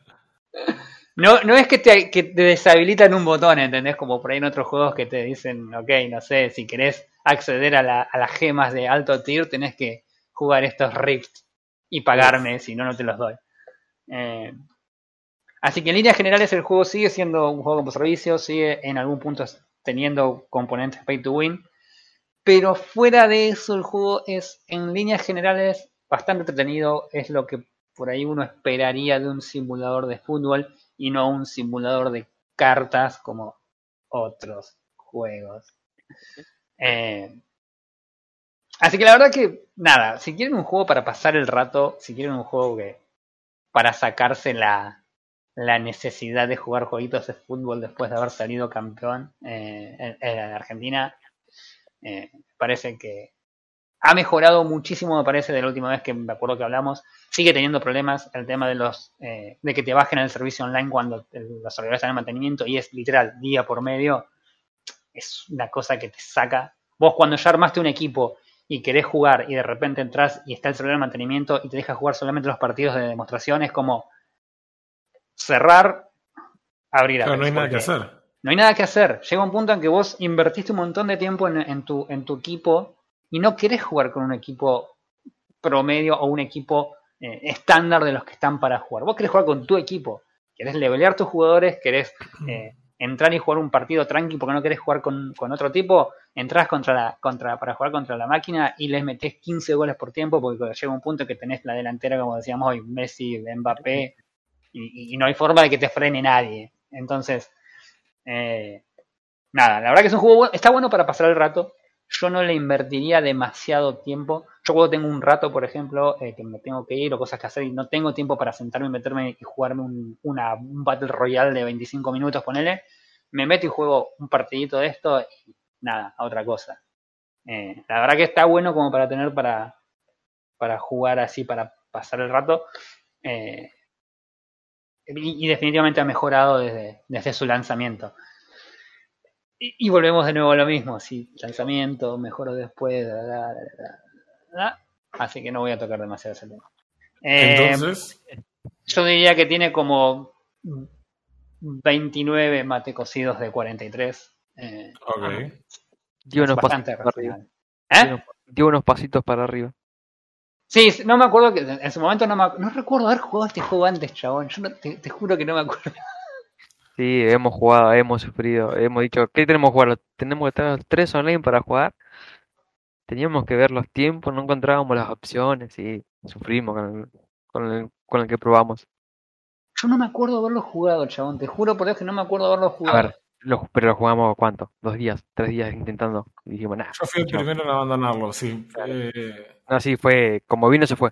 No, 1.16 1.42
no 1.42 1.56
es 1.56 1.66
que 1.66 1.78
te, 1.78 2.10
que 2.12 2.22
te 2.22 2.42
deshabilitan 2.42 3.12
un 3.12 3.24
botón, 3.24 3.58
¿entendés? 3.58 3.96
Como 3.96 4.22
por 4.22 4.30
ahí 4.30 4.38
en 4.38 4.44
otros 4.44 4.68
juegos 4.68 4.94
que 4.94 5.04
te 5.04 5.24
dicen, 5.24 5.74
ok, 5.74 5.90
no 6.08 6.20
sé, 6.20 6.48
si 6.50 6.64
querés 6.64 7.06
acceder 7.24 7.74
a, 7.76 7.82
la- 7.82 8.02
a 8.02 8.18
las 8.18 8.30
gemas 8.30 8.72
de 8.72 8.86
alto 8.88 9.20
tier, 9.22 9.46
tenés 9.50 9.74
que 9.74 10.04
jugar 10.32 10.62
estos 10.64 10.94
rifts 10.94 11.44
y 11.90 12.02
pagarme, 12.02 12.60
si 12.60 12.76
no, 12.76 12.84
no 12.84 12.96
te 12.96 13.02
los 13.02 13.18
doy. 13.18 13.34
Eh, 14.10 14.54
así 15.60 15.82
que 15.82 15.90
en 15.90 15.96
líneas 15.96 16.16
generales 16.16 16.52
el 16.52 16.62
juego 16.62 16.84
sigue 16.84 17.10
siendo 17.10 17.50
un 17.50 17.62
juego 17.62 17.80
como 17.80 17.90
servicio, 17.90 18.38
sigue 18.38 18.86
en 18.88 18.98
algún 18.98 19.18
punto 19.18 19.44
teniendo 19.82 20.46
componentes 20.50 21.04
pay 21.04 21.22
to 21.22 21.32
win, 21.32 21.64
pero 22.44 22.74
fuera 22.74 23.28
de 23.28 23.48
eso 23.48 23.74
el 23.74 23.82
juego 23.82 24.22
es 24.26 24.62
en 24.66 24.92
líneas 24.92 25.22
generales 25.22 25.90
bastante 26.08 26.42
entretenido, 26.42 27.08
es 27.12 27.30
lo 27.30 27.46
que 27.46 27.64
por 27.94 28.10
ahí 28.10 28.24
uno 28.24 28.42
esperaría 28.42 29.18
de 29.18 29.28
un 29.28 29.42
simulador 29.42 30.06
de 30.06 30.18
fútbol 30.18 30.74
y 30.96 31.10
no 31.10 31.28
un 31.28 31.46
simulador 31.46 32.10
de 32.10 32.26
cartas 32.56 33.18
como 33.18 33.56
otros 34.08 34.76
juegos. 34.96 35.74
Eh, 36.78 37.40
así 38.80 38.98
que 38.98 39.04
la 39.04 39.12
verdad 39.18 39.32
que, 39.32 39.68
nada, 39.76 40.18
si 40.18 40.36
quieren 40.36 40.54
un 40.54 40.64
juego 40.64 40.86
para 40.86 41.04
pasar 41.04 41.36
el 41.36 41.46
rato, 41.46 41.96
si 42.00 42.14
quieren 42.14 42.34
un 42.34 42.44
juego 42.44 42.76
que 42.76 43.00
para 43.72 43.92
sacarse 43.92 44.54
la, 44.54 45.04
la 45.58 45.80
necesidad 45.80 46.46
de 46.46 46.56
jugar 46.56 46.84
jueguitos 46.84 47.26
de 47.26 47.34
fútbol 47.34 47.80
después 47.80 48.10
de 48.10 48.16
haber 48.16 48.30
salido 48.30 48.70
campeón 48.70 49.34
eh, 49.44 49.96
en, 49.98 50.16
en, 50.20 50.38
Argentina, 50.52 51.16
eh, 52.00 52.30
parece 52.56 52.96
que 52.96 53.32
ha 54.00 54.14
mejorado 54.14 54.62
muchísimo, 54.62 55.18
me 55.18 55.24
parece, 55.24 55.52
de 55.52 55.60
la 55.60 55.66
última 55.66 55.90
vez 55.90 56.02
que 56.02 56.14
me 56.14 56.32
acuerdo 56.32 56.56
que 56.56 56.62
hablamos. 56.62 57.02
Sigue 57.30 57.52
teniendo 57.52 57.80
problemas 57.80 58.30
el 58.34 58.46
tema 58.46 58.68
de 58.68 58.76
los 58.76 59.12
eh, 59.18 59.58
de 59.60 59.74
que 59.74 59.82
te 59.82 59.92
bajen 59.92 60.20
el 60.20 60.30
servicio 60.30 60.64
online 60.64 60.88
cuando 60.88 61.26
los 61.32 61.74
servidores 61.74 61.98
están 61.98 62.10
en 62.10 62.16
mantenimiento 62.16 62.64
y 62.64 62.78
es 62.78 62.92
literal 62.92 63.40
día 63.40 63.66
por 63.66 63.82
medio. 63.82 64.26
Es 65.12 65.48
una 65.48 65.68
cosa 65.70 65.98
que 65.98 66.10
te 66.10 66.20
saca. 66.20 66.76
Vos 67.00 67.14
cuando 67.16 67.34
ya 67.34 67.50
armaste 67.50 67.80
un 67.80 67.86
equipo 67.86 68.36
y 68.68 68.80
querés 68.80 69.06
jugar 69.06 69.46
y 69.48 69.56
de 69.56 69.62
repente 69.64 70.02
entras 70.02 70.40
y 70.46 70.52
está 70.52 70.68
el 70.68 70.76
servidor 70.76 70.94
en 70.94 71.00
mantenimiento 71.00 71.60
y 71.64 71.68
te 71.68 71.78
deja 71.78 71.96
jugar 71.96 72.14
solamente 72.14 72.48
los 72.48 72.58
partidos 72.58 72.94
de 72.94 73.08
demostración, 73.08 73.64
es 73.64 73.72
como 73.72 74.04
cerrar, 75.38 76.10
abrir. 76.90 77.22
Pero 77.24 77.36
no 77.36 77.44
hay 77.44 77.52
nada 77.52 77.68
que 77.70 77.76
hacer. 77.76 78.10
No 78.42 78.50
hay 78.50 78.56
nada 78.56 78.74
que 78.74 78.82
hacer. 78.82 79.20
Llega 79.20 79.42
un 79.42 79.50
punto 79.50 79.72
en 79.72 79.80
que 79.80 79.88
vos 79.88 80.16
invertiste 80.18 80.72
un 80.72 80.78
montón 80.78 81.06
de 81.08 81.16
tiempo 81.16 81.48
en, 81.48 81.58
en, 81.58 81.84
tu, 81.84 82.06
en 82.08 82.24
tu 82.24 82.36
equipo 82.36 82.96
y 83.30 83.38
no 83.38 83.56
querés 83.56 83.82
jugar 83.82 84.10
con 84.10 84.24
un 84.24 84.32
equipo 84.32 84.96
promedio 85.60 86.18
o 86.18 86.26
un 86.26 86.38
equipo 86.38 86.96
eh, 87.20 87.40
estándar 87.42 88.04
de 88.04 88.12
los 88.12 88.24
que 88.24 88.32
están 88.32 88.60
para 88.60 88.78
jugar. 88.78 89.04
Vos 89.04 89.16
querés 89.16 89.30
jugar 89.30 89.46
con 89.46 89.66
tu 89.66 89.76
equipo. 89.76 90.22
Querés 90.54 90.74
levelear 90.74 91.14
tus 91.14 91.28
jugadores, 91.28 91.78
querés 91.82 92.12
eh, 92.48 92.74
entrar 92.98 93.32
y 93.32 93.38
jugar 93.38 93.58
un 93.58 93.70
partido 93.70 94.06
tranqui 94.06 94.36
porque 94.36 94.54
no 94.54 94.62
querés 94.62 94.80
jugar 94.80 95.00
con, 95.02 95.34
con 95.36 95.52
otro 95.52 95.70
tipo. 95.70 96.12
Entrás 96.34 96.68
contra 96.68 96.94
la, 96.94 97.18
contra, 97.20 97.58
para 97.58 97.74
jugar 97.74 97.92
contra 97.92 98.16
la 98.16 98.26
máquina 98.26 98.74
y 98.78 98.88
les 98.88 99.02
metés 99.02 99.36
15 99.40 99.74
goles 99.74 99.96
por 99.96 100.12
tiempo 100.12 100.40
porque 100.40 100.72
llega 100.74 100.92
un 100.92 101.00
punto 101.00 101.26
que 101.26 101.34
tenés 101.34 101.64
la 101.64 101.74
delantera, 101.74 102.18
como 102.20 102.36
decíamos 102.36 102.68
hoy, 102.68 102.80
Messi, 102.82 103.42
Mbappé, 103.56 104.16
y, 104.72 105.14
y 105.14 105.16
no 105.16 105.26
hay 105.26 105.34
forma 105.34 105.62
de 105.62 105.70
que 105.70 105.78
te 105.78 105.88
frene 105.88 106.22
nadie. 106.22 106.72
Entonces, 106.90 107.50
eh, 108.24 108.84
nada, 109.52 109.80
la 109.80 109.90
verdad 109.90 110.02
que 110.02 110.08
es 110.08 110.14
un 110.14 110.20
juego, 110.20 110.52
está 110.52 110.70
bueno 110.70 110.90
para 110.90 111.06
pasar 111.06 111.28
el 111.30 111.36
rato. 111.36 111.74
Yo 112.08 112.30
no 112.30 112.42
le 112.42 112.54
invertiría 112.54 113.20
demasiado 113.20 113.98
tiempo. 113.98 114.46
Yo 114.64 114.74
cuando 114.74 114.90
tengo 114.90 115.08
un 115.08 115.20
rato, 115.20 115.52
por 115.52 115.64
ejemplo, 115.64 116.16
eh, 116.20 116.34
que 116.34 116.44
me 116.44 116.58
tengo 116.58 116.86
que 116.86 116.94
ir 116.94 117.12
o 117.12 117.18
cosas 117.18 117.38
que 117.38 117.46
hacer 117.46 117.64
y 117.64 117.72
no 117.72 117.88
tengo 117.88 118.14
tiempo 118.14 118.38
para 118.38 118.52
sentarme 118.52 118.86
y 118.88 118.90
meterme 118.90 119.36
y 119.38 119.44
jugarme 119.44 119.82
un, 119.82 120.18
un 120.22 120.84
Battle 120.84 121.08
Royale 121.08 121.52
de 121.52 121.64
25 121.64 122.12
minutos, 122.12 122.42
ponele, 122.42 122.82
me 123.32 123.46
meto 123.46 123.66
y 123.66 123.68
juego 123.68 124.10
un 124.18 124.28
partidito 124.28 124.78
de 124.78 124.86
esto 124.86 125.20
y 125.20 125.54
nada, 125.82 126.14
a 126.16 126.24
otra 126.24 126.44
cosa. 126.44 126.82
Eh, 127.46 127.84
la 127.88 128.00
verdad 128.00 128.16
que 128.16 128.24
está 128.24 128.44
bueno 128.44 128.74
como 128.74 128.90
para 128.90 129.08
tener 129.08 129.32
para, 129.34 129.76
para 130.56 130.78
jugar 130.78 131.18
así, 131.18 131.44
para 131.44 131.74
pasar 131.90 132.20
el 132.20 132.30
rato. 132.30 132.64
Eh, 133.22 133.70
y, 135.08 135.44
y, 135.44 135.48
definitivamente 135.48 136.00
ha 136.00 136.04
mejorado 136.04 136.58
desde, 136.58 137.02
desde 137.08 137.32
su 137.32 137.46
lanzamiento. 137.46 138.14
Y, 139.58 139.74
y, 139.78 139.88
volvemos 139.88 140.26
de 140.26 140.34
nuevo 140.34 140.52
a 140.52 140.56
lo 140.56 140.66
mismo, 140.66 141.00
sí, 141.00 141.32
lanzamiento, 141.42 142.18
mejoró 142.18 142.54
después, 142.54 143.06
da, 143.06 143.22
da, 143.24 143.54
da, 144.52 144.84
así 145.12 145.42
que 145.42 145.50
no 145.50 145.60
voy 145.60 145.72
a 145.72 145.78
tocar 145.78 146.00
demasiado 146.00 146.32
ese 146.32 146.46
tema. 146.46 146.64
Eh, 147.22 147.70
Entonces, 147.72 148.22
yo 148.86 149.04
diría 149.04 149.34
que 149.34 149.46
tiene 149.46 149.72
como 149.72 150.32
29 151.60 152.64
mate 152.64 152.94
cocidos 152.94 153.40
de 153.40 153.50
43. 153.50 154.36
Eh, 154.56 154.92
ok. 155.06 155.52
Dio 156.24 156.44
unos, 156.44 156.56
bastante 156.56 156.96
pasitos 156.96 157.14
para 157.14 157.36
arriba. 157.36 157.46
¿Eh? 157.90 158.24
Dio 158.46 158.66
unos 158.66 158.84
pasitos 158.84 159.24
para 159.24 159.44
arriba. 159.44 159.72
Sí, 160.68 161.02
no 161.06 161.16
me 161.16 161.24
acuerdo 161.24 161.54
que 161.54 161.60
en 161.60 161.90
su 161.90 161.98
momento 161.98 162.26
no 162.26 162.36
me 162.36 162.44
no 162.58 162.68
recuerdo 162.68 163.08
haber 163.08 163.20
jugado 163.20 163.46
este 163.46 163.62
juego 163.62 163.86
antes, 163.86 164.12
chabón. 164.12 164.48
Yo 164.48 164.62
no, 164.62 164.70
te, 164.74 164.98
te, 164.98 165.10
juro 165.10 165.36
que 165.36 165.46
no 165.46 165.54
me 165.54 165.60
acuerdo. 165.60 165.92
Sí, 166.94 167.22
hemos 167.26 167.54
jugado, 167.54 167.92
hemos 167.94 168.20
sufrido, 168.20 168.76
hemos 168.76 169.02
dicho, 169.02 169.28
¿qué 169.32 169.46
tenemos 169.46 169.70
que 169.70 169.72
jugar? 169.72 169.98
Tenemos 170.16 170.48
que 170.48 170.52
tener 170.52 170.84
tres 170.84 171.14
online 171.14 171.40
para 171.40 171.62
jugar. 171.62 171.94
Teníamos 173.06 173.46
que 173.46 173.56
ver 173.56 173.70
los 173.70 173.88
tiempos, 173.88 174.34
no 174.34 174.42
encontrábamos 174.42 174.94
las 174.94 175.08
opciones 175.08 175.78
y 175.78 176.04
sufrimos 176.26 176.74
con 176.74 177.00
el, 177.00 177.08
con 177.46 177.72
el, 177.72 177.90
con 178.04 178.20
el 178.20 178.26
que 178.26 178.36
probamos. 178.36 178.86
Yo 179.80 179.88
no 179.88 179.96
me 179.96 180.04
acuerdo 180.04 180.38
haberlo 180.38 180.60
jugado, 180.60 181.06
chabón. 181.06 181.38
Te 181.38 181.46
juro 181.46 181.78
por 181.78 181.86
Dios 181.86 181.96
que 181.96 182.04
no 182.04 182.12
me 182.12 182.20
acuerdo 182.20 182.46
haberlo 182.46 182.70
jugado. 182.70 182.98
A 182.98 183.02
ver, 183.02 183.16
lo, 183.40 183.68
pero 183.72 183.88
lo 183.88 183.94
jugamos 183.96 184.36
¿cuánto? 184.36 184.72
Dos 184.82 184.94
días, 184.96 185.24
tres 185.34 185.50
días 185.50 185.72
intentando. 185.72 186.26
Y 186.44 186.52
dijimos, 186.52 186.78
nah, 186.78 186.86
Yo 186.98 187.06
fui 187.06 187.22
el 187.22 187.28
primero 187.28 187.62
en 187.64 187.70
abandonarlo, 187.70 188.32
sí. 188.32 188.66
Eh, 188.86 189.60
No, 189.68 189.80
sí, 189.80 189.96
fue 189.96 190.42
como 190.46 190.68
vino 190.68 190.86
se 190.86 190.96
fue. 190.96 191.10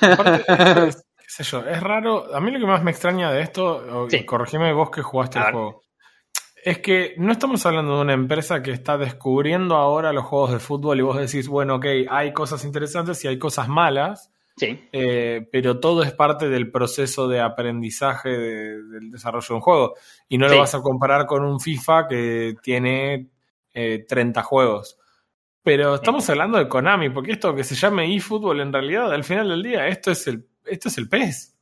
aparte, 0.00 0.44
es- 0.88 1.04
qué 1.16 1.24
sé 1.28 1.42
yo, 1.44 1.60
es 1.66 1.82
raro. 1.82 2.34
A 2.34 2.40
mí 2.40 2.50
lo 2.50 2.58
que 2.58 2.66
más 2.66 2.82
me 2.82 2.90
extraña 2.90 3.30
de 3.32 3.42
esto, 3.42 4.08
Sí. 4.10 4.24
corregime 4.24 4.72
vos 4.72 4.90
que 4.90 5.02
jugaste 5.02 5.38
el 5.38 5.44
juego, 5.52 5.82
es 6.64 6.78
que 6.78 7.14
no 7.18 7.32
estamos 7.32 7.64
hablando 7.66 7.96
de 7.96 8.02
una 8.02 8.12
empresa 8.14 8.62
que 8.62 8.72
está 8.72 8.98
descubriendo 8.98 9.76
ahora 9.76 10.12
los 10.12 10.24
juegos 10.24 10.52
de 10.52 10.58
fútbol 10.58 10.98
y 10.98 11.02
vos 11.02 11.16
decís, 11.18 11.48
bueno, 11.48 11.76
ok, 11.76 11.86
hay 12.10 12.32
cosas 12.32 12.64
interesantes 12.64 13.24
y 13.24 13.28
hay 13.28 13.38
cosas 13.38 13.68
malas, 13.68 14.32
Sí, 14.58 14.88
eh, 14.92 15.48
pero 15.52 15.78
todo 15.80 16.02
es 16.02 16.12
parte 16.12 16.48
del 16.48 16.70
proceso 16.70 17.28
de 17.28 17.40
aprendizaje 17.40 18.28
de- 18.30 18.82
del 18.82 19.10
desarrollo 19.10 19.46
de 19.48 19.54
un 19.54 19.60
juego. 19.60 19.94
Y 20.28 20.36
no 20.38 20.48
Sí. 20.48 20.54
lo 20.54 20.60
vas 20.60 20.74
a 20.74 20.82
comparar 20.82 21.26
con 21.26 21.44
un 21.44 21.60
FIFA 21.60 22.08
que 22.08 22.54
tiene 22.62 23.28
eh, 23.74 24.04
30 24.08 24.42
juegos. 24.42 24.98
Pero 25.62 25.94
estamos 25.96 26.28
hablando 26.30 26.58
de 26.58 26.68
Konami, 26.68 27.10
porque 27.10 27.32
esto 27.32 27.54
que 27.54 27.62
se 27.62 27.74
llame 27.76 28.12
eFootball, 28.16 28.60
en 28.60 28.72
realidad, 28.72 29.12
al 29.12 29.22
final 29.22 29.48
del 29.50 29.62
día, 29.62 29.86
esto 29.86 30.10
es 30.10 30.26
el, 30.26 30.44
esto 30.64 30.88
es 30.88 30.98
el 30.98 31.08
PES. 31.08 31.54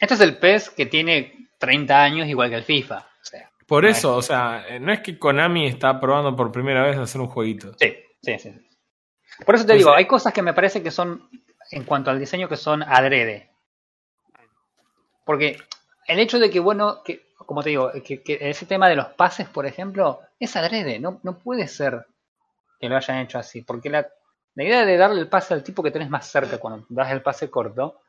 Este 0.00 0.14
es 0.14 0.20
el 0.20 0.38
PES 0.38 0.70
que 0.70 0.86
tiene 0.86 1.50
30 1.58 2.02
años 2.02 2.26
igual 2.26 2.48
que 2.50 2.56
el 2.56 2.64
FIFA. 2.64 2.96
O 2.98 3.24
sea, 3.24 3.50
Por 3.66 3.84
No 3.84 3.90
eso, 3.90 4.16
o 4.16 4.22
sea, 4.22 4.64
eh, 4.68 4.80
no 4.80 4.90
es 4.92 5.00
que 5.00 5.16
Konami 5.18 5.66
está 5.66 6.00
probando 6.00 6.34
por 6.34 6.50
primera 6.50 6.82
vez 6.84 6.96
hacer 6.96 7.20
un 7.20 7.28
jueguito. 7.28 7.72
sí, 7.78 7.94
sí, 8.22 8.38
sí. 8.38 8.50
Por 9.46 9.54
eso 9.54 9.64
te 9.66 9.74
digo, 9.74 9.92
hay 9.94 10.06
cosas 10.06 10.32
que 10.32 10.42
me 10.42 10.54
parece 10.54 10.82
que 10.82 10.90
son, 10.90 11.28
en 11.70 11.84
cuanto 11.84 12.10
al 12.10 12.18
diseño, 12.18 12.48
que 12.48 12.56
son 12.56 12.82
adrede. 12.82 13.50
Porque 15.24 15.58
el 16.06 16.18
hecho 16.18 16.38
de 16.38 16.50
que, 16.50 16.60
bueno, 16.60 17.02
que, 17.04 17.28
como 17.38 17.62
te 17.62 17.70
digo, 17.70 17.92
que, 18.04 18.22
ese 18.40 18.66
tema 18.66 18.88
de 18.88 18.96
los 18.96 19.08
pases, 19.08 19.48
por 19.48 19.66
ejemplo, 19.66 20.20
es 20.38 20.56
adrede. 20.56 20.98
No, 20.98 21.20
no 21.22 21.38
puede 21.38 21.68
ser 21.68 22.06
que 22.80 22.88
lo 22.88 22.96
hayan 22.96 23.18
hecho 23.18 23.38
así. 23.38 23.62
Porque 23.62 23.90
la, 23.90 24.08
la 24.54 24.64
idea 24.64 24.84
de 24.84 24.96
darle 24.96 25.20
el 25.20 25.28
pase 25.28 25.54
al 25.54 25.62
tipo 25.62 25.82
que 25.82 25.90
tenés 25.90 26.10
más 26.10 26.26
cerca 26.26 26.58
cuando 26.58 26.84
das 26.88 27.12
el 27.12 27.22
pase 27.22 27.50
corto 27.50 28.00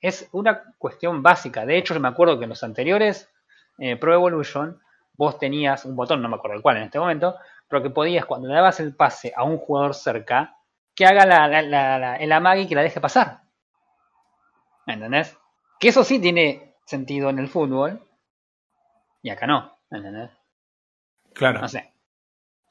es 0.00 0.28
una 0.32 0.74
cuestión 0.78 1.22
básica. 1.22 1.64
De 1.66 1.76
hecho, 1.76 1.94
yo 1.94 2.00
me 2.00 2.08
acuerdo 2.08 2.38
que 2.38 2.44
en 2.44 2.50
los 2.50 2.62
anteriores 2.62 3.30
eh, 3.78 3.96
Pro 3.96 4.14
Evolution 4.14 4.80
vos 5.16 5.38
tenías 5.38 5.84
un 5.84 5.96
botón, 5.96 6.20
no 6.22 6.28
me 6.28 6.36
acuerdo 6.36 6.56
el 6.56 6.62
cual 6.62 6.76
en 6.76 6.84
este 6.84 6.98
momento, 6.98 7.36
pero 7.68 7.82
que 7.82 7.90
podías, 7.90 8.24
cuando 8.24 8.48
le 8.48 8.54
dabas 8.54 8.80
el 8.80 8.94
pase 8.94 9.32
a 9.36 9.44
un 9.44 9.58
jugador 9.58 9.94
cerca, 9.94 10.56
que 10.94 11.06
haga 11.06 11.26
la, 11.26 11.48
la, 11.48 11.62
la, 11.62 11.98
la- 11.98 12.16
el 12.16 12.32
amague 12.32 12.62
y 12.62 12.68
que 12.68 12.74
la 12.74 12.82
deje 12.82 13.00
pasar. 13.00 13.42
¿Me 14.86 14.94
entendés? 14.94 15.36
Que 15.80 15.88
eso 15.88 16.04
sí 16.04 16.18
tiene 16.20 16.74
sentido 16.86 17.30
en 17.30 17.38
el 17.38 17.48
fútbol, 17.48 18.06
y 19.22 19.30
acá 19.30 19.46
no, 19.46 19.78
¿me 19.90 19.98
entendés? 19.98 20.30
Claro. 21.32 21.60
No 21.60 21.68
sé. 21.68 21.92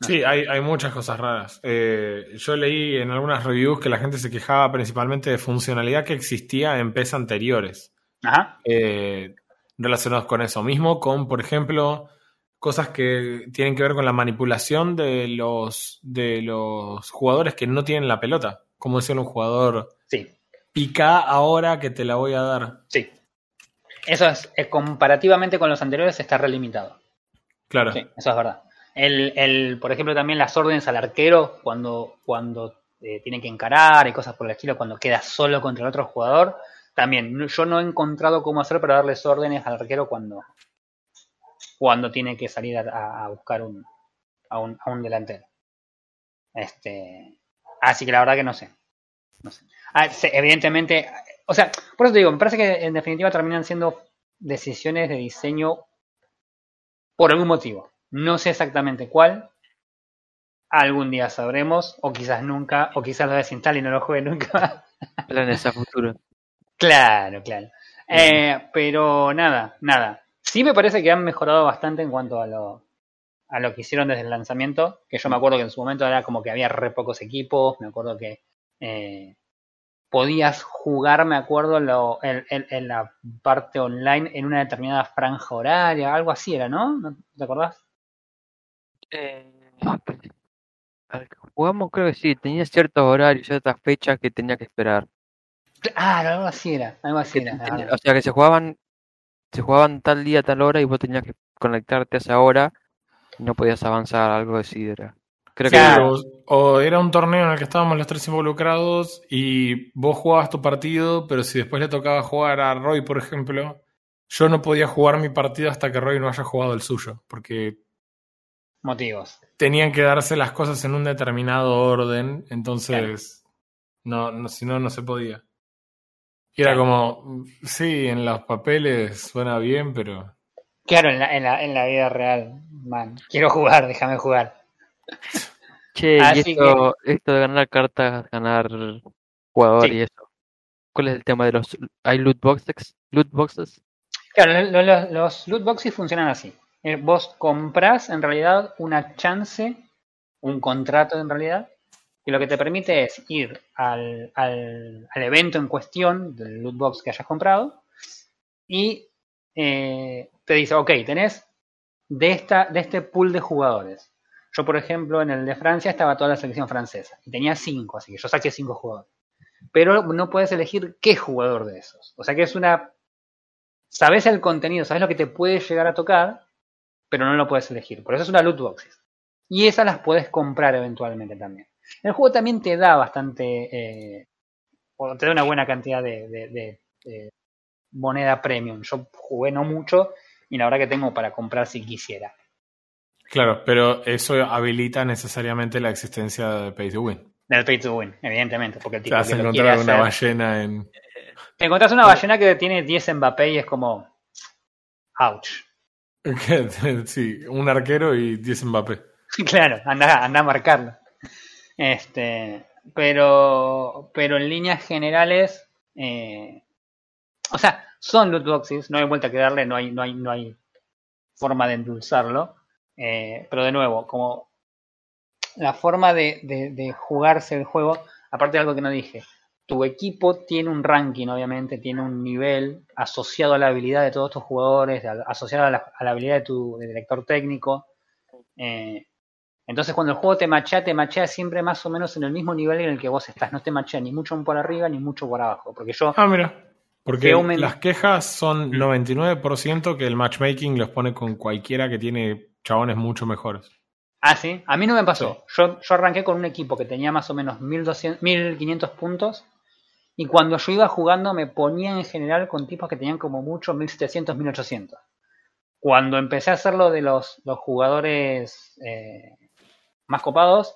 Sí, 0.02 0.24
hay, 0.24 0.46
hay 0.46 0.60
muchas 0.62 0.94
cosas 0.94 1.20
raras. 1.20 1.60
Eh, 1.64 2.26
yo 2.36 2.56
leí 2.58 2.98
en 2.98 3.10
algunas 3.12 3.44
reviews 3.46 3.80
que 3.80 3.90
la 3.90 3.98
gente 4.00 4.18
se 4.18 4.30
quejaba 4.30 4.70
principalmente 4.72 5.30
de 5.30 5.38
funcionalidad 5.38 6.04
que 6.04 6.14
existía 6.14 6.78
en 6.80 6.94
PES 6.94 7.14
anteriores. 7.14 7.94
Ajá, 8.24 8.60
eh, 8.66 9.36
relacionados 9.78 10.26
con 10.26 10.42
eso 10.42 10.62
mismo, 10.62 11.00
con, 11.00 11.28
por 11.28 11.40
ejemplo, 11.42 12.10
cosas 12.64 12.88
que 12.90 13.48
tienen 13.52 13.76
que 13.76 13.84
ver 13.84 13.94
con 13.94 14.06
la 14.06 14.14
manipulación 14.14 14.96
de 14.96 15.28
los, 15.28 16.00
de 16.02 16.42
los 16.42 17.12
jugadores 17.12 17.56
que 17.56 17.68
no 17.68 17.84
tienen 17.84 18.08
la 18.08 18.22
pelota. 18.22 18.62
Como 18.78 19.02
decir 19.02 19.20
un 19.20 19.26
jugador, 19.26 19.90
sí, 20.08 20.30
pica 20.72 21.20
ahora 21.20 21.82
que 21.82 21.90
te 21.90 22.06
la 22.06 22.16
voy 22.16 22.36
a 22.36 22.42
dar. 22.42 22.80
sí. 22.88 23.12
Eso 24.08 24.28
es, 24.28 24.50
comparativamente 24.70 25.60
con 25.60 25.70
los 25.70 25.82
anteriores, 25.82 26.20
está 26.22 26.38
relimitado. 26.38 27.00
Claro. 27.68 27.92
Sí, 27.92 28.00
eso 28.16 28.30
es 28.30 28.36
verdad. 28.36 28.64
El, 28.96 29.34
el, 29.36 29.78
por 29.80 29.92
ejemplo, 29.92 30.16
también 30.16 30.40
las 30.40 30.56
órdenes 30.56 30.88
al 30.88 30.98
arquero 30.98 31.60
cuando, 31.64 32.16
cuando 32.26 32.82
eh, 33.02 33.20
tiene 33.22 33.42
que 33.42 33.48
encarar 33.50 34.08
y 34.08 34.14
cosas 34.14 34.36
por 34.36 34.48
el 34.48 34.52
estilo, 34.52 34.78
cuando 34.78 34.98
queda 34.98 35.22
solo 35.22 35.62
contra 35.62 35.84
el 35.84 35.90
otro 35.90 36.06
jugador. 36.06 36.58
También, 36.94 37.46
yo 37.48 37.66
no 37.66 37.80
he 37.80 37.84
encontrado 37.84 38.42
cómo 38.42 38.62
hacer 38.62 38.80
para 38.80 38.96
darles 38.96 39.26
órdenes 39.26 39.66
al 39.66 39.76
arquero 39.76 40.08
cuando, 40.08 40.42
cuando 41.84 42.10
tiene 42.12 42.38
que 42.38 42.48
salir 42.48 42.78
a, 42.78 43.26
a 43.26 43.28
buscar 43.28 43.62
un, 43.62 43.84
a, 44.50 44.60
un, 44.60 44.78
a 44.86 44.90
un 44.90 45.02
delantero. 45.04 45.46
Este, 46.54 47.38
así 47.82 48.06
que 48.06 48.12
la 48.12 48.20
verdad 48.20 48.36
que 48.36 48.44
no 48.44 48.54
sé. 48.54 48.70
No 49.44 49.52
sé. 49.52 49.66
Ah, 49.94 50.10
evidentemente, 50.34 51.10
o 51.48 51.54
sea, 51.54 51.72
por 51.98 52.08
eso 52.08 52.14
te 52.14 52.20
digo, 52.20 52.32
me 52.32 52.40
parece 52.40 52.58
que 52.58 52.86
en 52.86 52.94
definitiva 52.94 53.32
terminan 53.32 53.64
siendo 53.66 54.02
decisiones 54.40 55.10
de 55.10 55.16
diseño 55.18 55.80
por 57.16 57.32
algún 57.32 57.48
motivo. 57.48 57.90
No 58.12 58.38
sé 58.38 58.52
exactamente 58.52 59.10
cuál. 59.10 59.50
Algún 60.70 61.10
día 61.10 61.30
sabremos, 61.30 61.98
o 62.02 62.12
quizás 62.12 62.44
nunca, 62.44 62.92
o 62.96 63.02
quizás 63.02 63.30
lo 63.30 63.36
desinstale 63.36 63.80
y 63.80 63.82
no 63.82 63.92
lo 63.92 64.02
juegue 64.02 64.24
nunca. 64.30 64.84
Planes 65.28 65.66
a 65.66 65.72
futuro. 65.72 66.16
claro, 66.78 67.44
claro. 67.44 67.70
Eh, 68.08 68.70
pero 68.74 69.34
nada, 69.34 69.78
nada. 69.82 70.23
Sí 70.54 70.64
me 70.64 70.76
parece 70.76 71.02
que 71.02 71.10
han 71.12 71.24
mejorado 71.24 71.66
bastante 71.66 72.04
en 72.04 72.12
cuanto 72.12 72.40
a 72.40 72.46
lo, 72.46 72.84
a 73.48 73.60
lo 73.60 73.74
que 73.74 73.82
hicieron 73.82 74.08
desde 74.08 74.22
el 74.22 74.30
lanzamiento. 74.30 75.00
Que 75.10 75.18
yo 75.18 75.28
me 75.28 75.36
acuerdo 75.36 75.58
que 75.58 75.64
en 75.64 75.72
su 75.72 75.82
momento 75.82 76.06
era 76.06 76.22
como 76.22 76.44
que 76.44 76.52
había 76.52 76.70
re 76.70 76.92
pocos 76.92 77.24
equipos. 77.24 77.82
Me 77.82 77.88
acuerdo 77.88 78.16
que 78.20 78.44
eh, 78.80 79.36
podías 80.10 80.62
jugar, 80.62 81.26
me 81.26 81.38
acuerdo, 81.38 81.80
lo, 81.80 82.20
en, 82.22 82.46
en- 82.52 82.68
en 82.70 82.88
la 82.88 83.14
parte 83.42 83.80
online 83.80 84.30
en 84.36 84.46
una 84.46 84.60
determinada 84.60 85.06
franja 85.06 85.56
horaria, 85.56 86.14
algo 86.14 86.30
así 86.30 86.54
era, 86.54 86.70
¿no? 86.70 87.00
¿No 87.00 87.16
te 87.36 87.44
acordás? 87.44 87.84
Eh, 89.10 89.52
al 91.10 91.30
que 91.30 91.36
jugamos 91.56 91.90
creo 91.92 92.08
que 92.08 92.14
sí, 92.14 92.36
tenía 92.36 92.66
ciertos 92.66 93.04
horarios, 93.04 93.48
ciertas 93.48 93.80
fechas 93.82 94.20
que 94.20 94.30
tenía 94.30 94.58
que 94.58 94.66
esperar. 94.66 95.08
Claro, 95.82 96.30
algo 96.30 96.46
así 96.46 96.76
era, 96.76 96.98
algo 97.04 97.18
así 97.18 97.40
Que 97.40 97.50
era. 97.50 97.90
o 97.92 97.98
sea 97.98 98.14
que 98.14 98.22
se 98.22 98.32
jugaban, 98.32 98.78
se 99.54 99.62
jugaban 99.62 100.02
tal 100.02 100.24
día, 100.24 100.44
tal 100.44 100.62
hora 100.62 100.82
y 100.82 100.86
vos 100.86 101.00
tenías 101.00 101.24
que 101.24 101.34
conectarte 101.54 102.18
a 102.18 102.20
esa 102.20 102.40
hora 102.40 102.74
y 103.38 103.44
no 103.44 103.56
podías 103.56 103.84
avanzar, 103.84 104.32
algo 104.32 104.58
así 104.58 104.86
era. 104.88 105.16
Creo 105.54 105.70
que 105.70 105.78
Claro. 105.78 106.16
O, 106.48 106.56
o 106.56 106.80
era 106.80 107.00
un 107.00 107.12
torneo 107.12 107.46
en 107.46 107.52
el 107.52 107.58
que 107.58 107.64
estábamos 107.66 107.98
los 107.98 108.08
tres 108.08 108.28
involucrados 108.28 109.22
y 109.30 109.92
vos 109.98 110.18
jugabas 110.18 110.50
tu 110.50 110.62
partido, 110.62 111.28
pero 111.28 111.44
si 111.44 111.60
después 111.60 111.80
le 111.80 111.88
tocaba 111.88 112.24
jugar 112.24 112.60
a 112.60 112.74
Roy, 112.74 113.02
por 113.02 113.18
ejemplo, 113.20 113.82
yo 114.30 114.50
no 114.50 114.62
podía 114.62 114.88
jugar 114.88 115.20
mi 115.20 115.30
partido 115.30 115.70
hasta 115.70 115.92
que 115.92 116.00
Roy 116.00 116.20
no 116.20 116.28
haya 116.28 116.44
jugado 116.44 116.74
el 116.74 116.82
suyo, 116.82 117.24
porque 117.28 117.78
Motivos. 118.82 119.40
tenían 119.58 119.92
que 119.92 120.02
darse 120.02 120.36
las 120.36 120.52
cosas 120.52 120.84
en 120.86 120.96
un 120.96 121.04
determinado 121.04 121.80
orden, 121.80 122.46
entonces 122.50 123.44
no, 124.04 124.32
no, 124.32 124.50
si 124.50 124.66
no, 124.66 124.80
no 124.80 124.90
se 124.90 125.04
podía. 125.04 125.44
Y 126.56 126.62
era 126.62 126.76
como, 126.76 127.44
sí, 127.64 128.08
en 128.08 128.26
los 128.26 128.44
papeles 128.44 129.20
suena 129.22 129.58
bien, 129.58 129.94
pero 129.94 130.36
Claro, 130.86 131.10
en 131.10 131.20
la, 131.20 131.36
en 131.36 131.44
la, 131.44 131.64
en 131.64 131.74
la 131.74 131.86
vida 131.86 132.10
real, 132.10 132.62
man. 132.72 133.16
Quiero 133.30 133.50
jugar, 133.50 133.88
déjame 133.88 134.18
jugar. 134.18 134.62
Che, 135.94 136.18
y 136.18 136.40
esto, 136.40 136.96
esto 137.04 137.34
de 137.34 137.40
ganar 137.40 137.70
cartas, 137.70 138.26
ganar 138.32 138.68
jugador 139.52 139.88
Sí. 139.88 139.94
y 139.94 140.02
eso. 140.02 140.30
¿Cuál 140.92 141.08
es 141.10 141.16
el 141.16 141.24
tema 141.24 141.46
de 141.46 141.54
los... 141.54 141.78
¿Hay 142.04 142.18
loot 142.20 142.40
boxes? 142.40 142.96
¿Loot 143.12 143.30
boxes? 143.32 143.82
Claro, 144.36 144.70
lo- 144.72 144.82
lo- 144.84 145.10
los 145.12 145.48
loot 145.48 145.64
boxes 145.64 145.94
funcionan 145.94 146.28
así. 146.28 146.54
Eh, 146.84 146.98
Vos 146.98 147.36
comprás 147.38 148.10
en 148.10 148.22
realidad 148.22 148.74
una 148.78 149.16
chance, 149.16 149.76
un 150.42 150.60
contrato 150.60 151.20
en 151.20 151.30
realidad, 151.30 151.70
que 152.26 152.32
lo 152.32 152.40
que 152.40 152.48
te 152.48 152.58
permite 152.58 153.04
es 153.04 153.24
ir 153.30 153.60
al, 153.76 154.32
al- 154.36 155.08
al 155.14 155.24
evento 155.24 155.58
en 155.58 155.68
cuestión 155.68 156.36
del 156.36 156.62
loot 156.62 156.76
box 156.78 157.02
que 157.04 157.10
hayas 157.12 157.28
comprado 157.28 157.84
y 158.68 159.08
eh, 159.56 160.30
te 160.46 160.54
dice, 160.56 160.76
ok, 160.76 160.92
tenés 161.06 161.46
de, 162.10 162.32
esta, 162.32 162.66
de 162.68 162.80
este 162.82 163.02
pool 163.02 163.34
de 163.34 163.40
jugadores. 163.40 164.12
Yo, 164.56 164.66
por 164.66 164.78
ejemplo, 164.78 165.22
en 165.22 165.32
el 165.32 165.46
de 165.46 165.56
Francia 165.56 165.92
estaba 165.92 166.18
toda 166.18 166.32
la 166.32 166.38
selección 166.38 166.68
francesa 166.70 167.20
y 167.26 167.32
tenía 167.32 167.56
cinco, 167.56 167.98
así 167.98 168.12
que 168.14 168.20
yo 168.20 168.28
saqué 168.28 168.52
cinco 168.52 168.76
jugadores. 168.76 169.12
Pero 169.72 170.04
no 170.04 170.30
puedes 170.30 170.52
elegir 170.52 170.98
qué 171.02 171.16
jugador 171.16 171.66
de 171.66 171.80
esos. 171.80 172.14
O 172.18 172.24
sea 172.24 172.36
que 172.36 172.44
es 172.44 172.56
una 172.56 172.92
sabes 173.90 174.26
el 174.26 174.42
contenido, 174.42 174.84
sabes 174.86 175.00
lo 175.02 175.08
que 175.08 175.16
te 175.16 175.28
puede 175.28 175.60
llegar 175.62 175.88
a 175.88 175.94
tocar, 175.94 176.48
pero 177.10 177.26
no 177.26 177.36
lo 177.36 177.48
puedes 177.48 177.72
elegir. 177.72 178.04
Por 178.04 178.16
eso 178.16 178.24
es 178.24 178.30
una 178.30 178.42
loot 178.44 178.60
boxes. 178.60 179.02
Y 179.50 179.68
esas 179.68 179.86
las 179.86 180.00
puedes 180.00 180.30
comprar 180.30 180.76
eventualmente 180.76 181.36
también. 181.38 181.68
El 182.02 182.12
juego 182.14 182.32
también 182.32 182.62
te 182.62 182.76
da 182.78 182.96
bastante, 182.96 183.44
eh, 184.20 184.28
o 184.98 185.16
te 185.18 185.26
da 185.26 185.32
una 185.32 185.44
buena 185.44 185.66
cantidad 185.66 186.02
de, 186.04 186.28
de- 186.28 186.48
de- 186.50 186.80
de 187.06 187.30
moneda 187.94 188.42
premium. 188.42 188.82
Yo 188.82 189.08
jugué 189.14 189.52
no 189.52 189.64
mucho 189.64 190.14
y 190.50 190.58
la 190.58 190.66
verdad 190.66 190.80
que 190.80 190.88
tengo 190.88 191.14
para 191.14 191.32
comprar 191.32 191.68
si 191.68 191.86
quisiera. 191.86 192.34
claro, 193.30 193.64
pero 193.66 194.04
eso 194.06 194.36
habilita 194.44 195.04
necesariamente 195.06 195.80
la 195.80 195.90
existencia 195.90 196.50
de 196.50 196.72
Pay 196.72 196.92
to 196.92 197.02
Win. 197.02 197.34
Del 197.48 197.66
pay 197.66 197.78
to 197.78 197.96
win, 197.98 198.16
evidentemente, 198.22 198.80
porque 198.82 198.98
el 198.98 199.04
Te 199.04 199.10
tipo 199.10 199.18
vas 199.18 199.28
a 199.28 199.36
quiere 199.36 199.42
encontrar 199.42 199.78
una 199.78 199.84
hacer- 199.84 200.00
ballena 200.00 200.64
en... 200.64 200.90
Te 201.58 201.66
encontrás 201.66 201.92
una 201.92 202.06
ballena 202.06 202.38
que 202.38 202.56
tiene 202.56 202.84
10 202.84 203.14
Mbappé 203.14 203.52
y 203.52 203.58
es 203.58 203.66
como... 203.66 204.08
Ouch. 205.20 205.50
sí, 207.06 207.40
un 207.48 207.68
arquero 207.70 208.16
y 208.16 208.38
10 208.38 208.64
Mbappé. 208.64 209.02
Claro, 209.46 209.82
anda, 209.86 210.24
anda 210.24 210.40
a 210.40 210.44
marcarlo. 210.44 210.94
Este, 211.78 212.66
pero, 212.94 214.12
pero 214.14 214.38
en 214.38 214.50
líneas 214.50 214.86
generales, 214.86 215.68
eh, 215.96 216.64
o 217.52 217.58
sea, 217.60 217.86
son 218.00 218.32
loot 218.32 218.46
boxes, 218.46 218.92
no 218.92 219.00
hay 219.00 219.06
vuelta 219.06 219.32
que 219.32 219.38
darle, 219.38 219.66
no 219.66 219.76
hay, 219.76 219.92
no 219.92 220.02
hay, 220.02 220.14
no 220.16 220.32
hay 220.32 220.56
forma 221.36 221.68
de 221.68 221.76
endulzarlo. 221.76 222.56
eh, 222.98 223.48
pero 223.52 223.64
de 223.66 223.72
nuevo, 223.74 224.08
como 224.08 224.50
la 225.56 225.74
forma 225.74 226.14
de, 226.14 226.40
de- 226.44 226.70
de 226.72 226.92
jugarse 226.94 227.56
el 227.56 227.64
juego, 227.64 227.98
aparte 228.32 228.58
de 228.58 228.62
algo 228.62 228.76
que 228.76 228.82
no 228.82 228.90
dije, 228.90 229.24
tu 229.66 229.84
equipo 229.84 230.36
tiene 230.46 230.70
un 230.70 230.84
ranking, 230.84 231.28
obviamente, 231.28 231.78
tiene 231.78 232.02
un 232.02 232.24
nivel 232.24 232.86
asociado 232.96 233.54
a 233.54 233.58
la 233.58 233.68
habilidad 233.68 234.04
de 234.04 234.12
todos 234.12 234.32
tus 234.32 234.44
jugadores, 234.44 235.04
asociado 235.28 235.66
a 235.66 235.72
la, 235.72 235.92
a 235.98 236.04
la 236.04 236.12
habilidad 236.12 236.36
de 236.36 236.42
tu 236.42 236.78
director 236.80 237.26
técnico. 237.26 237.86
eh, 238.58 239.08
entonces 239.66 239.94
cuando 239.96 240.14
el 240.14 240.20
juego 240.20 240.38
te 240.38 240.48
machea, 240.48 240.84
te 240.84 240.94
machea 240.94 241.28
siempre 241.28 241.62
más 241.64 241.86
o 241.86 241.90
menos 241.90 242.16
en 242.18 242.24
el 242.24 242.32
mismo 242.32 242.54
nivel 242.54 242.82
en 242.82 242.90
el 242.90 243.00
que 243.00 243.10
vos 243.10 243.28
estás. 243.30 243.52
No 243.54 243.62
te 243.62 243.72
machea 243.72 244.02
ni 244.02 244.12
mucho 244.12 244.42
por 244.44 244.58
arriba 244.58 244.90
ni 244.90 245.00
mucho 245.00 245.28
por 245.30 245.42
abajo. 245.42 245.74
Porque 245.74 245.94
yo, 245.94 246.14
Ah, 246.16 246.28
mira. 246.28 246.54
Porque 247.04 247.34
Que 247.34 247.58
las 247.58 247.78
quejas 247.78 248.26
son 248.26 248.72
99% 248.72 249.98
que 249.98 250.08
el 250.08 250.16
matchmaking 250.16 250.78
los 250.78 250.90
pone 250.90 251.14
con 251.14 251.36
cualquiera 251.36 251.90
que 251.90 252.00
tiene 252.00 252.48
chabones 252.64 252.96
mucho 252.96 253.26
mejores. 253.26 253.70
ah, 254.22 254.36
sí, 254.36 254.64
a 254.66 254.78
mí 254.78 254.88
no 254.88 254.96
me 254.96 255.04
pasó. 255.04 255.46
Yo, 255.56 255.80
yo 255.82 255.96
arranqué 255.96 256.24
con 256.24 256.38
un 256.38 256.46
equipo 256.46 256.78
que 256.78 256.86
tenía 256.86 257.12
más 257.12 257.30
o 257.30 257.34
menos 257.34 257.60
1200, 257.62 258.22
1500 258.22 258.90
puntos. 258.92 259.46
Y 260.16 260.26
cuando 260.28 260.58
yo 260.58 260.72
iba 260.72 260.88
jugando 260.88 261.34
me 261.34 261.48
ponía 261.48 261.92
en 261.92 262.06
general 262.06 262.48
con 262.48 262.68
tipos 262.68 262.88
que 262.88 262.96
tenían 262.98 263.18
como 263.18 263.42
mucho 263.42 263.74
1700, 263.74 264.36
1800. 264.38 265.00
Cuando 265.80 266.18
empecé 266.18 266.52
a 266.52 266.54
hacerlo 266.54 266.90
de 266.92 267.02
los, 267.02 267.42
los 267.44 267.60
jugadores 267.60 268.80
eh, 268.86 269.36
más 270.14 270.22
copados, 270.22 270.76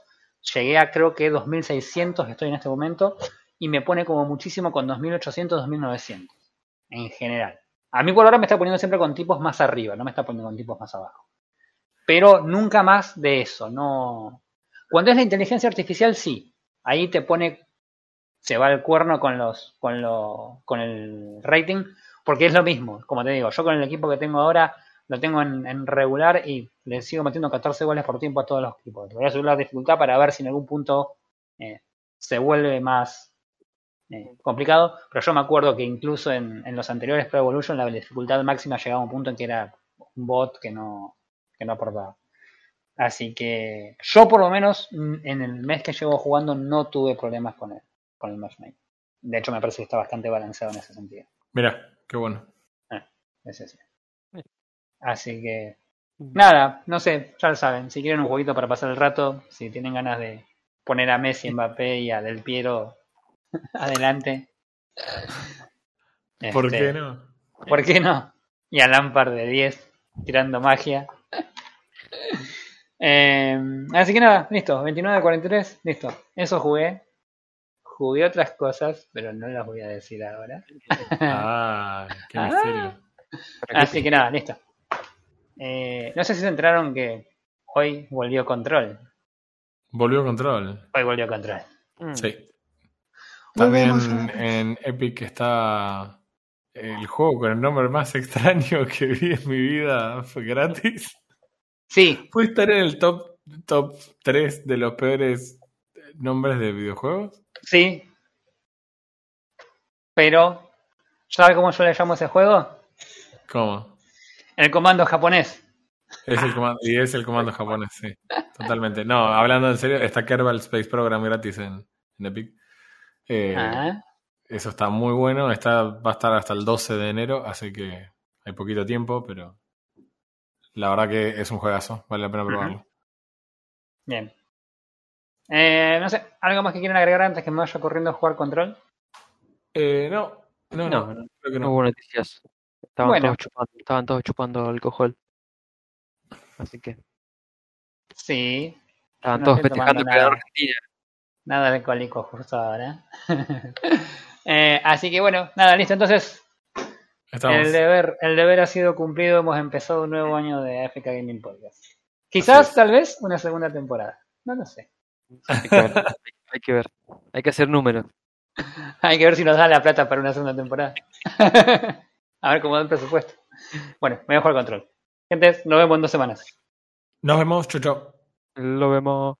llegué 0.54 0.78
a 0.78 0.92
creo 0.92 1.14
que 1.14 1.30
2600, 1.30 2.28
estoy 2.30 2.50
en 2.50 2.56
este 2.56 2.70
momento, 2.70 3.18
y 3.60 3.70
me 3.70 3.82
pone 3.82 4.04
como 4.04 4.26
muchísimo 4.26 4.72
con 4.72 4.88
2800, 4.88 5.60
2900 5.62 6.36
en 6.90 7.10
general. 7.10 7.60
A 7.92 8.04
mí 8.04 8.14
por 8.14 8.26
ahora 8.26 8.38
me 8.38 8.46
está 8.46 8.58
poniendo 8.58 8.78
siempre 8.78 9.00
con 9.00 9.14
tipos 9.14 9.40
más 9.40 9.62
arriba, 9.62 9.96
no 9.96 10.04
me 10.04 10.12
está 10.12 10.26
poniendo 10.26 10.50
con 10.50 10.58
tipos 10.58 10.80
más 10.80 10.94
abajo. 10.96 11.28
Pero 12.06 12.42
nunca 12.42 12.84
más 12.84 13.20
de 13.20 13.42
eso, 13.42 13.70
no. 13.70 14.42
Cuando 14.90 15.12
es 15.12 15.18
la 15.18 15.24
inteligencia 15.24 15.70
artificial, 15.70 16.16
sí. 16.16 16.54
Ahí 16.84 17.10
te 17.10 17.22
pone, 17.22 17.68
se 18.40 18.58
va 18.58 18.72
el 18.72 18.82
cuerno 18.82 19.20
con 19.20 19.38
los, 19.38 19.76
con 19.80 20.02
lo, 20.02 20.62
con 20.66 20.80
el 20.80 21.40
rating, 21.44 21.84
porque 22.24 22.46
es 22.46 22.54
lo 22.54 22.64
mismo. 22.64 23.02
Como 23.06 23.24
te 23.24 23.32
digo, 23.32 23.50
yo 23.50 23.64
con 23.64 23.76
el 23.76 23.84
equipo 23.84 24.10
que 24.10 24.18
tengo 24.18 24.40
ahora 24.40 24.76
lo 25.08 25.20
tengo 25.20 25.42
en, 25.42 25.66
en 25.66 25.88
regular 25.88 26.48
y 26.48 26.70
le 26.86 27.02
sigo 27.02 27.24
metiendo 27.24 27.50
14 27.50 27.86
goles 27.86 28.04
por 28.04 28.20
tiempo 28.20 28.42
a 28.42 28.46
todos 28.46 28.62
los 28.62 28.74
equipos. 28.80 29.14
Voy 29.14 29.26
a 29.26 29.30
subir 29.30 29.46
la 29.46 29.56
dificultad 29.56 29.98
para 29.98 30.18
ver 30.18 30.32
si 30.32 30.44
en 30.44 30.48
algún 30.48 30.66
punto 30.66 31.14
eh, 31.60 31.82
se 32.18 32.38
vuelve 32.38 32.80
más 32.82 33.34
eh, 34.10 34.36
complicado. 34.42 34.96
Pero 35.12 35.26
yo 35.26 35.34
me 35.34 35.40
acuerdo 35.40 35.76
que 35.76 35.84
incluso 35.84 36.32
en, 36.32 36.66
en 36.66 36.76
los 36.76 36.90
anteriores 36.90 37.28
Pro 37.28 37.40
Evolution 37.40 37.78
la 37.78 37.86
dificultad 37.86 38.44
máxima 38.44 38.78
llegaba 38.78 39.02
a 39.02 39.06
un 39.06 39.12
punto 39.12 39.30
en 39.30 39.36
que 39.36 39.46
era 39.46 39.74
un 40.16 40.28
bot 40.28 40.60
que 40.60 40.72
no, 40.72 41.16
que 41.58 41.66
no 41.66 41.74
aportaba. 41.74 42.18
Así 42.98 43.34
que 43.34 43.96
yo 44.02 44.28
por 44.28 44.40
lo 44.40 44.50
menos 44.50 44.90
mm, 44.92 45.16
en 45.24 45.42
el 45.42 45.54
mes 45.54 45.84
que 45.84 45.94
llevo 45.94 46.18
jugando 46.18 46.56
no 46.56 46.88
tuve 46.88 47.16
problemas 47.16 47.56
con 47.56 47.72
el, 47.72 47.82
con 48.18 48.32
el 48.32 48.38
matchmaking. 48.38 48.78
De 49.22 49.38
hecho 49.38 49.52
me 49.52 49.62
parece 49.62 49.78
que 49.78 49.84
está 49.84 49.98
bastante 49.98 50.30
balanceado 50.30 50.74
en 50.74 50.80
ese 50.80 50.94
sentido. 50.94 51.26
Mira, 51.54 51.98
qué 52.08 52.18
bueno. 52.18 52.46
Es 53.44 53.62
ese. 53.62 53.80
Así 55.00 55.42
que 55.42 55.78
nada, 56.20 56.84
no 56.88 57.00
sé, 57.00 57.36
ya 57.40 57.50
lo 57.50 57.56
saben. 57.56 57.92
Si 57.92 58.02
quieren 58.02 58.22
un 58.22 58.28
jueguito 58.28 58.54
para 58.56 58.68
pasar 58.68 58.90
el 58.90 58.96
rato, 58.98 59.44
si 59.50 59.70
tienen 59.70 59.94
ganas 59.94 60.20
de 60.20 60.44
poner 60.84 61.10
a 61.12 61.18
Messi, 61.18 61.52
Mbappé 61.52 62.00
y 62.00 62.12
a 62.12 62.22
Del 62.22 62.42
Piero 62.44 62.96
adelante. 63.74 64.50
¿Por 66.54 66.66
Este, 66.68 66.80
qué 66.80 66.94
no? 66.94 67.22
¿Por 67.68 67.84
qué 67.84 68.00
no? 68.00 68.34
Y 68.70 68.82
a 68.82 68.88
Lampard 68.88 69.34
de 69.34 69.48
10, 69.48 69.92
tirando 70.26 70.60
magia. 70.62 71.08
Eh, 73.00 73.60
así 73.94 74.12
que 74.14 74.20
nada, 74.20 74.48
listo, 74.50 74.82
29 74.82 75.18
de 75.18 75.22
43, 75.22 75.82
listo. 75.84 76.10
Eso 76.36 76.60
jugué. 76.60 77.04
jugué 77.84 78.26
otras 78.26 78.52
cosas, 78.52 79.08
pero 79.14 79.34
no 79.34 79.48
las 79.48 79.66
voy 79.66 79.82
a 79.82 79.88
decir 79.88 80.24
ahora. 80.24 80.64
Ah, 81.20 82.08
qué 82.30 82.38
Ah. 82.40 82.46
misterio. 82.48 83.00
Así 83.70 84.04
que 84.04 84.12
nada, 84.12 84.30
listo. 84.32 84.58
Eh, 85.60 86.14
no 86.16 86.24
sé 86.24 86.36
si 86.36 86.42
se 86.42 86.48
enteraron 86.48 86.94
que 86.94 87.28
hoy 87.66 88.08
volvió 88.10 88.46
Control. 88.46 89.00
Volvió 89.92 90.24
Control. 90.24 90.90
Hoy 90.94 91.04
volvió 91.04 91.28
Control. 91.28 91.62
Mm. 92.00 92.14
Sí. 92.14 92.36
También 93.54 93.92
en 94.36 94.78
Epic 94.84 95.24
está 95.24 96.20
el 96.74 97.08
juego 97.08 97.40
con 97.40 97.52
el 97.52 97.62
nombre 97.62 97.90
más 97.90 98.14
extraño 98.16 98.86
que 98.86 99.08
vi 99.08 99.34
en 99.34 99.50
mi 99.50 99.58
vida. 99.58 100.24
Fue 100.24 100.44
gratis. 100.44 101.18
Sí, 101.90 102.30
¿Puede 102.32 102.50
estar 102.50 102.70
en 102.70 102.84
el 102.84 103.00
top, 103.00 103.38
top 103.66 103.96
3 104.22 104.68
de 104.68 104.78
los 104.78 104.94
peores 104.94 105.60
nombres 106.16 106.60
de 106.60 106.72
videojuegos? 106.72 107.42
sí. 107.62 108.04
Pero, 110.14 110.72
¿sabe 111.28 111.54
cómo 111.54 111.70
yo 111.70 111.84
le 111.84 111.94
llamo 111.94 112.14
a 112.14 112.16
ese 112.16 112.26
juego? 112.26 112.68
¿Cómo? 113.48 113.97
El 114.58 114.72
comando 114.72 115.06
japonés. 115.06 115.64
Es 116.26 116.42
el 116.42 116.54
comando, 116.54 116.80
y 116.84 116.98
es 117.00 117.14
el 117.14 117.26
comando 117.26 117.52
japonés, 117.52 117.90
sí. 117.94 118.14
Totalmente. 118.58 119.06
No, 119.06 119.28
hablando 119.28 119.70
en 119.70 119.78
serio, 119.78 119.98
está 119.98 120.26
Kerbal 120.26 120.58
Space 120.58 120.90
Program 120.90 121.22
gratis 121.24 121.58
en, 121.60 121.86
en 122.20 122.26
Epic. 122.26 122.54
Eh, 123.28 123.56
Ah, 123.58 124.02
Eso 124.46 124.70
está 124.70 124.90
muy 124.90 125.14
bueno. 125.14 125.52
Está, 125.52 125.84
va 125.84 126.12
a 126.12 126.14
estar 126.14 126.34
hasta 126.34 126.54
el 126.54 126.66
12 126.66 126.96
de 126.96 127.10
enero, 127.10 127.46
así 127.46 127.72
que 127.74 128.10
hay 128.46 128.54
poquito 128.54 128.86
tiempo, 128.86 129.26
pero 129.26 129.60
la 130.74 130.90
verdad 130.90 131.10
que 131.10 131.42
es 131.42 131.52
un 131.52 131.60
juegazo. 131.60 132.06
Vale 132.10 132.24
la 132.24 132.32
pena 132.32 132.46
probarlo. 132.46 132.86
bien. 134.06 134.34
Eh, 135.50 135.98
no 136.02 136.10
sé, 136.10 136.26
¿algo 136.42 136.62
más 136.64 136.74
que 136.74 136.80
quieran 136.80 136.98
agregar 136.98 137.22
antes 137.22 137.44
que 137.44 137.52
me 137.52 137.60
vaya 137.60 137.80
corriendo 137.80 138.10
a 138.10 138.14
jugar 138.14 138.36
Control? 138.36 138.78
Eh, 139.74 140.10
no, 140.12 140.42
no, 140.72 140.90
no, 140.90 141.08
No, 141.08 141.14
no, 141.14 141.28
creo 141.40 141.54
que 141.54 141.60
no 141.60 141.66
no. 141.68 141.72
hubo 141.72 141.84
noticias. 141.84 142.42
Estaban, 142.82 143.10
Bueno. 143.10 143.26
todos 143.28 143.38
chupando, 143.38 143.72
estaban 143.78 144.06
todos 144.06 144.24
chupando 144.24 144.66
alcohol. 144.70 145.16
Así 146.58 146.80
que 146.80 146.98
Sí, 148.16 148.76
estaban 149.16 149.42
No 149.42 149.46
todos 149.46 149.62
festejando 149.62 150.00
que 150.00 150.06
nada. 150.06 150.28
Argentina. 150.28 150.74
nada 151.46 151.68
alcohólico 151.74 152.24
justo 152.24 152.56
ahora. 152.58 153.06
Eh, 154.50 154.80
así 154.86 155.12
que 155.12 155.20
bueno, 155.20 155.52
nada, 155.58 155.76
listo. 155.76 155.92
Entonces, 155.92 156.42
Estamos. 157.30 157.58
el 157.58 157.74
deber, 157.74 158.18
el 158.22 158.38
deber 158.38 158.62
ha 158.62 158.66
sido 158.66 158.96
cumplido. 158.96 159.40
Hemos 159.40 159.58
empezado 159.60 160.04
un 160.04 160.12
nuevo 160.12 160.38
año 160.38 160.62
de 160.62 160.86
AFK 160.86 161.04
Gaming 161.04 161.42
Podcast. 161.42 161.84
Quizás, 162.30 162.74
tal 162.74 162.90
vez, 162.92 163.18
una 163.20 163.38
segunda 163.38 163.70
temporada. 163.70 164.18
No 164.46 164.56
lo 164.56 164.66
sé. 164.66 164.90
Hay 165.50 165.62
que 165.68 165.76
ver. 165.76 165.98
hay, 165.98 166.04
hay 166.54 166.60
que 166.62 166.72
ver. 166.72 166.86
Hay 167.34 167.44
que 167.44 167.50
hacer 167.50 167.68
números. 167.68 168.06
Hay 169.02 169.18
que 169.18 169.26
ver 169.26 169.36
si 169.36 169.44
nos 169.44 169.58
da 169.58 169.68
la 169.68 169.82
plata 169.82 170.08
para 170.08 170.22
una 170.22 170.32
segunda 170.32 170.56
temporada. 170.56 170.94
a 172.42 172.54
ver 172.54 172.62
cómo 172.62 172.76
da 172.76 172.82
el 172.82 172.88
presupuesto. 172.88 173.34
Bueno, 174.00 174.18
me 174.28 174.36
voy 174.36 174.36
a 174.38 174.42
jugar 174.42 174.56
control. 174.56 174.90
Gente, 175.30 175.62
nos 175.66 175.80
vemos 175.80 175.96
en 175.96 176.02
dos 176.02 176.12
semanas. 176.12 176.60
Nos 177.22 177.38
vemos, 177.40 177.68
chau, 177.68 177.82
chau. 177.82 178.14
Lo 178.56 178.90
vemos. 178.90 179.38